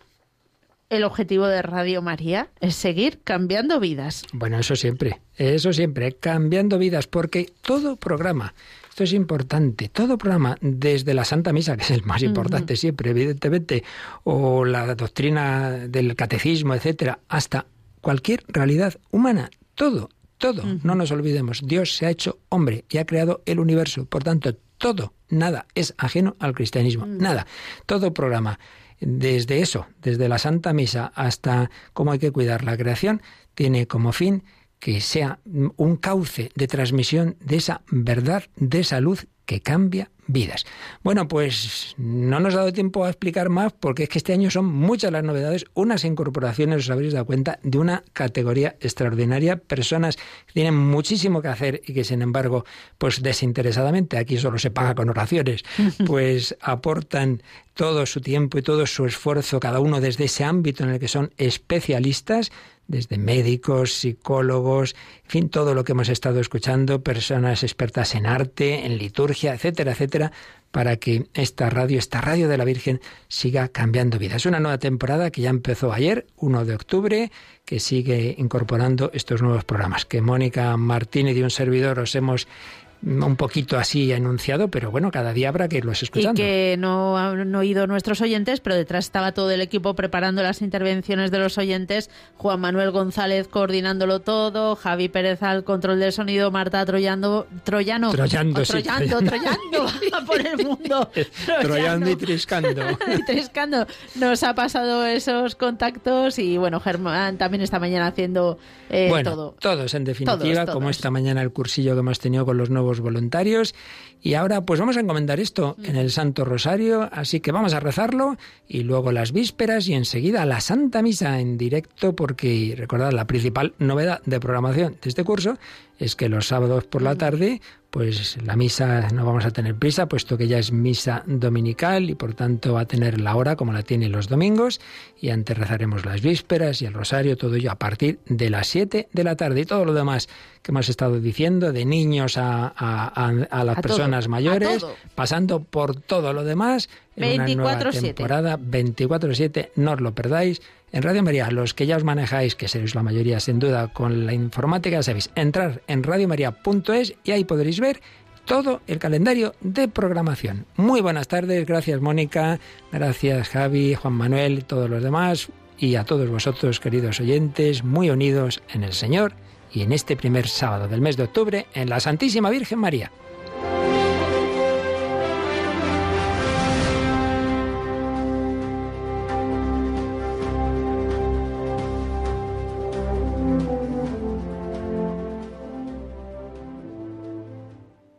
el 0.91 1.05
objetivo 1.05 1.47
de 1.47 1.63
Radio 1.63 2.03
María 2.03 2.49
es 2.61 2.77
seguir 2.77 3.21
cambiando 3.25 3.81
vidas. 3.81 4.25
Bueno, 4.33 4.59
eso 4.59 4.77
siempre, 4.77 5.21
eso 5.37 5.73
siempre, 5.73 6.13
cambiando 6.13 6.79
vidas, 6.79 7.07
porque 7.07 7.51
todo 7.63 7.97
programa, 7.97 8.55
esto 8.95 9.03
es 9.03 9.13
importante, 9.13 9.89
todo 9.89 10.17
programa, 10.17 10.57
desde 10.61 11.15
la 11.15 11.25
Santa 11.25 11.53
Misa, 11.53 11.77
que 11.77 11.83
es 11.83 11.91
el 11.91 12.05
más 12.05 12.23
importante 12.23 12.77
siempre, 12.77 13.11
evidentemente, 13.11 13.83
o 14.23 14.65
la 14.65 14.95
doctrina 14.95 15.73
del 15.73 16.15
catecismo, 16.15 16.77
etcétera, 16.77 17.19
hasta 17.29 17.67
cualquier 18.01 18.45
realidad 18.47 18.95
humana, 19.11 19.51
todo, 19.75 20.11
todo, 20.39 20.63
no 20.85 20.95
nos 20.95 21.11
olvidemos, 21.11 21.63
Dios 21.65 21.97
se 21.97 22.07
ha 22.07 22.11
hecho 22.11 22.39
hombre 22.51 22.85
y 22.89 22.99
ha 22.99 23.05
creado 23.05 23.43
el 23.47 23.59
universo, 23.59 24.05
por 24.05 24.23
tanto, 24.23 24.55
todo, 24.79 25.13
nada 25.29 25.67
es 25.75 25.95
ajeno 25.99 26.37
al 26.39 26.55
cristianismo, 26.55 27.05
nada, 27.05 27.49
todo 27.87 28.15
programa 28.15 28.61
desde 29.01 29.61
eso, 29.61 29.89
desde 30.03 30.29
la 30.29 30.39
Santa 30.39 30.73
Misa 30.73 31.11
hasta 31.17 31.69
cómo 31.95 32.13
hay 32.13 32.21
que 32.21 32.31
cuidar 32.31 32.63
la 32.63 32.77
creación, 32.77 33.23
tiene 33.57 33.89
como 33.89 34.13
fin 34.13 34.45
que 34.85 35.01
sea 35.01 35.39
un 35.77 35.97
cauce 35.97 36.51
de 36.55 36.69
transmisión 36.69 37.39
de 37.41 37.57
esa 37.57 37.81
verdad, 37.91 38.45
de 38.57 38.81
esa 38.81 39.01
luz 39.01 39.27
que 39.47 39.63
cambia 39.63 40.11
vidas. 40.27 40.67
Bueno, 41.03 41.27
pues 41.27 41.95
no 41.97 42.39
nos 42.39 42.55
ha 42.55 42.59
dado 42.59 42.73
tiempo 42.73 43.05
a 43.05 43.09
explicar 43.09 43.49
más 43.49 43.73
porque 43.73 44.03
es 44.03 44.09
que 44.11 44.19
este 44.19 44.35
año 44.35 44.51
son 44.51 44.67
muchas 44.67 45.11
las 45.11 45.25
novedades, 45.25 45.65
unas 45.73 46.05
incorporaciones, 46.05 46.81
os 46.81 46.91
habréis 46.91 47.15
dado 47.15 47.25
cuenta, 47.25 47.59
de 47.63 47.79
una 47.79 48.05
categoría 48.13 48.77
extraordinaria, 48.81 49.57
personas 49.57 50.17
que 50.17 50.53
tienen 50.53 50.77
muchísimo 50.77 51.41
que 51.41 51.49
hacer 51.49 51.81
y 51.87 51.95
que 51.95 52.05
sin 52.05 52.21
embargo, 52.21 52.67
pues 52.99 53.23
desinteresadamente, 53.23 54.19
aquí 54.19 54.37
solo 54.37 54.59
se 54.59 54.71
paga 54.71 54.95
con 54.95 55.09
oraciones, 55.09 55.63
pues 56.07 56.57
aportan 56.61 57.43
todo 57.73 58.05
su 58.05 58.21
tiempo 58.21 58.59
y 58.59 58.63
todo 58.63 58.87
su 58.87 59.07
esfuerzo, 59.07 59.61
cada 59.61 59.81
uno 59.81 60.01
desde 60.01 60.25
ese 60.25 60.45
ámbito 60.45 60.85
en 60.85 60.91
el 60.91 61.01
que 61.01 61.09
son 61.09 61.33
especialistas, 61.39 62.53
desde 62.87 63.19
médicos, 63.19 63.93
psicólogos, 63.95 64.95
en 65.25 65.31
fin, 65.31 65.49
todo 65.49 65.75
lo 65.75 65.85
que 65.85 65.93
hemos 65.93 66.09
estado 66.09 66.41
escuchando, 66.41 67.03
personas 67.03 67.63
expertas 67.63 68.15
en 68.15 68.27
arte, 68.27 68.87
en 68.87 68.99
liturgia, 68.99 69.55
etcétera, 69.55 69.93
etcétera, 69.93 70.33
para 70.71 70.97
que 70.97 71.29
esta 71.35 71.71
radio, 71.71 71.99
esta 71.99 72.21
radio 72.21 72.49
de 72.49 72.59
la 72.59 72.65
Virgen, 72.65 73.01
siga 73.29 73.69
cambiando 73.69 74.19
vidas. 74.19 74.39
Es 74.39 74.47
una 74.47 74.59
nueva 74.59 74.79
temporada 74.79 75.31
que 75.31 75.43
ya 75.43 75.51
empezó 75.51 75.93
ayer, 75.93 76.27
1 76.37 76.65
de 76.65 76.75
octubre, 76.75 77.31
que 77.65 77.79
sigue 77.79 78.35
incorporando 78.39 79.11
estos 79.15 79.41
nuevos 79.41 79.65
programas, 79.65 80.05
que 80.05 80.21
Mónica 80.21 80.77
Martínez 80.77 81.37
y 81.37 81.43
un 81.43 81.51
servidor 81.51 82.01
os 82.01 82.15
hemos 82.17 82.49
un 83.07 83.37
poquito 83.37 83.79
así 83.79 84.13
enunciado, 84.13 84.69
pero 84.69 84.91
bueno, 84.91 85.11
cada 85.11 85.33
día 85.33 85.49
habrá 85.49 85.69
que 85.69 85.79
irlos 85.79 86.03
escuchando. 86.03 86.41
Y 86.41 86.45
que 86.45 86.77
no 86.79 87.19
han 87.19 87.55
oído 87.55 87.87
nuestros 87.87 88.21
oyentes, 88.21 88.61
pero 88.61 88.77
detrás 88.77 89.05
estaba 89.05 89.33
todo 89.33 89.51
el 89.51 89.61
equipo 89.61 89.95
preparando 89.95 90.43
las 90.43 90.63
intervenciones 90.63 91.31
de 91.31 91.39
los 91.39 91.59
oyentes, 91.59 92.11
Juan 92.37 92.61
Manuel 92.61 92.91
González 92.91 93.49
coordinándolo 93.49 94.21
todo, 94.21 94.75
Javi 94.77 95.09
Pérez 95.09 95.43
al 95.43 95.65
control 95.65 96.01
del 96.01 96.13
sonido, 96.13 96.51
Marta 96.51 96.85
Troyando, 96.87 97.47
Troyano, 97.65 98.11
Troyando, 98.11 98.63
Troyando, 98.63 99.21
Troyando, 99.21 99.87
por 100.27 100.47
el 100.47 100.65
mundo. 100.65 101.11
Troyando 101.61 102.11
y 102.11 102.17
triscando. 102.17 102.83
y 103.17 103.25
triscando. 103.25 103.87
Nos 104.15 104.43
ha 104.43 104.55
pasado 104.55 105.05
esos 105.05 105.57
contactos 105.57 106.39
y 106.39 106.57
bueno, 106.57 106.81
Germán 106.81 107.37
también 107.37 107.63
esta 107.63 107.79
mañana 107.79 108.07
haciendo 108.07 108.59
eh, 108.91 109.09
bueno, 109.09 109.31
todo. 109.31 109.57
Todos, 109.61 109.95
en 109.95 110.05
definitiva, 110.05 110.39
Todos, 110.39 110.75
como 110.75 110.87
todos. 110.87 110.97
esta 110.97 111.11
mañana 111.11 111.43
el 111.43 111.53
cursillo 111.53 111.95
que 111.95 112.01
hemos 112.01 112.19
tenido 112.19 112.45
con 112.45 112.57
los 112.57 112.71
nuevos 112.71 112.94
voluntarios. 113.01 113.75
Y 114.23 114.35
ahora 114.35 114.65
pues 114.65 114.81
vamos 114.81 114.97
a 114.97 115.01
encomendar 115.01 115.39
esto 115.39 115.77
en 115.85 115.97
el 115.97 116.11
Santo 116.11 116.45
Rosario, 116.45 117.09
así 117.13 117.41
que 117.41 117.53
vamos 117.53 117.75
a 117.75 117.81
rezarlo 117.81 118.37
y 118.67 118.83
luego 118.83 119.13
las 119.13 119.33
vísperas 119.33 119.87
y 119.89 119.95
enseguida 119.95 120.47
la 120.47 120.61
Santa 120.61 121.03
Misa 121.03 121.41
en 121.41 121.59
directo 121.59 122.17
porque 122.17 122.75
recordad 122.77 123.13
la 123.13 123.27
principal 123.27 123.75
novedad 123.79 124.23
de 124.25 124.41
programación 124.41 124.97
de 125.03 125.09
este 125.09 125.25
curso 125.25 125.59
es 125.99 126.17
que 126.17 126.29
los 126.29 126.47
sábados 126.47 126.85
por 126.85 127.03
la 127.03 127.17
tarde 127.17 127.61
pues 127.95 128.39
la 128.45 128.57
misa 128.57 129.09
no 129.13 129.25
vamos 129.25 129.45
a 129.45 129.53
tener 129.53 129.77
prisa 129.77 130.07
puesto 130.09 130.37
que 130.37 130.49
ya 130.49 130.59
es 130.59 130.73
misa 130.73 131.23
dominical 131.27 132.11
y 132.11 132.17
por 132.17 132.35
tanto 132.35 132.73
va 132.75 132.81
a 132.81 132.85
tener 132.87 133.21
la 133.21 133.37
hora 133.37 133.55
como 133.55 133.73
la 133.73 133.85
tiene 133.85 134.09
los 134.09 134.27
domingos 134.29 134.81
y 135.21 135.31
antes 135.31 135.57
rezaremos 135.57 136.05
las 136.05 136.21
vísperas 136.21 136.83
y 136.83 136.87
el 136.87 136.93
rosario, 136.93 137.37
todo 137.37 137.55
ello 137.55 137.71
a 137.71 137.77
partir 137.77 138.19
de 138.27 138.51
las 138.51 138.67
7 138.67 139.09
de 139.13 139.23
la 139.25 139.37
tarde 139.37 139.61
y 139.61 139.65
todo 139.65 139.85
lo 139.85 139.95
demás 139.95 140.29
que 140.63 140.73
hemos 140.73 140.89
estado 140.89 141.21
diciendo, 141.21 141.73
de 141.73 141.85
niños 141.85 142.37
a, 142.37 142.67
a- 142.77 143.13
a- 143.15 143.29
a 143.61 143.65
las 143.65 143.77
todo, 143.77 143.83
personas 143.83 144.27
mayores, 144.27 144.85
pasando 145.15 145.61
por 145.63 145.95
todo 145.95 146.33
lo 146.33 146.43
demás 146.43 146.89
en 147.15 147.35
una 147.35 147.47
nueva 147.55 147.79
24/7. 147.79 148.01
temporada 148.15 148.59
24-7, 148.59 149.71
no 149.77 149.93
os 149.93 150.01
lo 150.01 150.15
perdáis. 150.17 150.61
En 150.95 151.03
Radio 151.03 151.25
María, 151.25 151.51
los 151.51 151.75
que 151.75 151.87
ya 151.87 151.97
os 151.97 152.05
manejáis, 152.05 152.55
que 152.55 152.69
seréis 152.69 152.95
la 152.95 153.03
mayoría 153.03 153.41
sin 153.41 153.59
duda 153.59 153.89
con 153.89 154.27
la 154.27 154.33
informática, 154.33 155.03
sabéis, 155.03 155.29
entrar 155.35 155.83
en 155.89 156.05
radiomaria.es 156.05 157.15
y 157.25 157.33
ahí 157.33 157.43
podréis 157.43 157.81
ver 157.81 158.01
todo 158.45 158.81
el 158.87 159.01
calendario 159.01 159.57
de 159.61 159.89
programación. 159.89 160.67
Muy 160.77 161.01
buenas 161.01 161.27
tardes, 161.27 161.67
gracias 161.67 162.01
Mónica, 162.01 162.61
gracias 162.93 163.49
Javi, 163.49 163.97
Juan 163.97 164.15
Manuel 164.15 164.67
todos 164.67 164.89
los 164.89 165.03
demás, 165.03 165.49
y 165.79 165.97
a 165.97 166.05
todos 166.05 166.31
vosotros, 166.31 166.79
queridos 166.79 167.19
oyentes, 167.19 167.83
muy 167.83 168.11
unidos 168.11 168.63
en 168.73 168.85
el 168.85 168.93
Señor 168.93 169.33
y 169.73 169.83
en 169.83 169.91
este 169.91 170.15
primer 170.15 170.47
sábado 170.47 170.87
del 170.87 171.01
mes 171.01 171.17
de 171.17 171.25
octubre 171.25 171.67
en 171.75 171.91
la 171.91 171.99
Santísima 171.99 172.51
Virgen 172.51 172.79
María. 172.79 173.11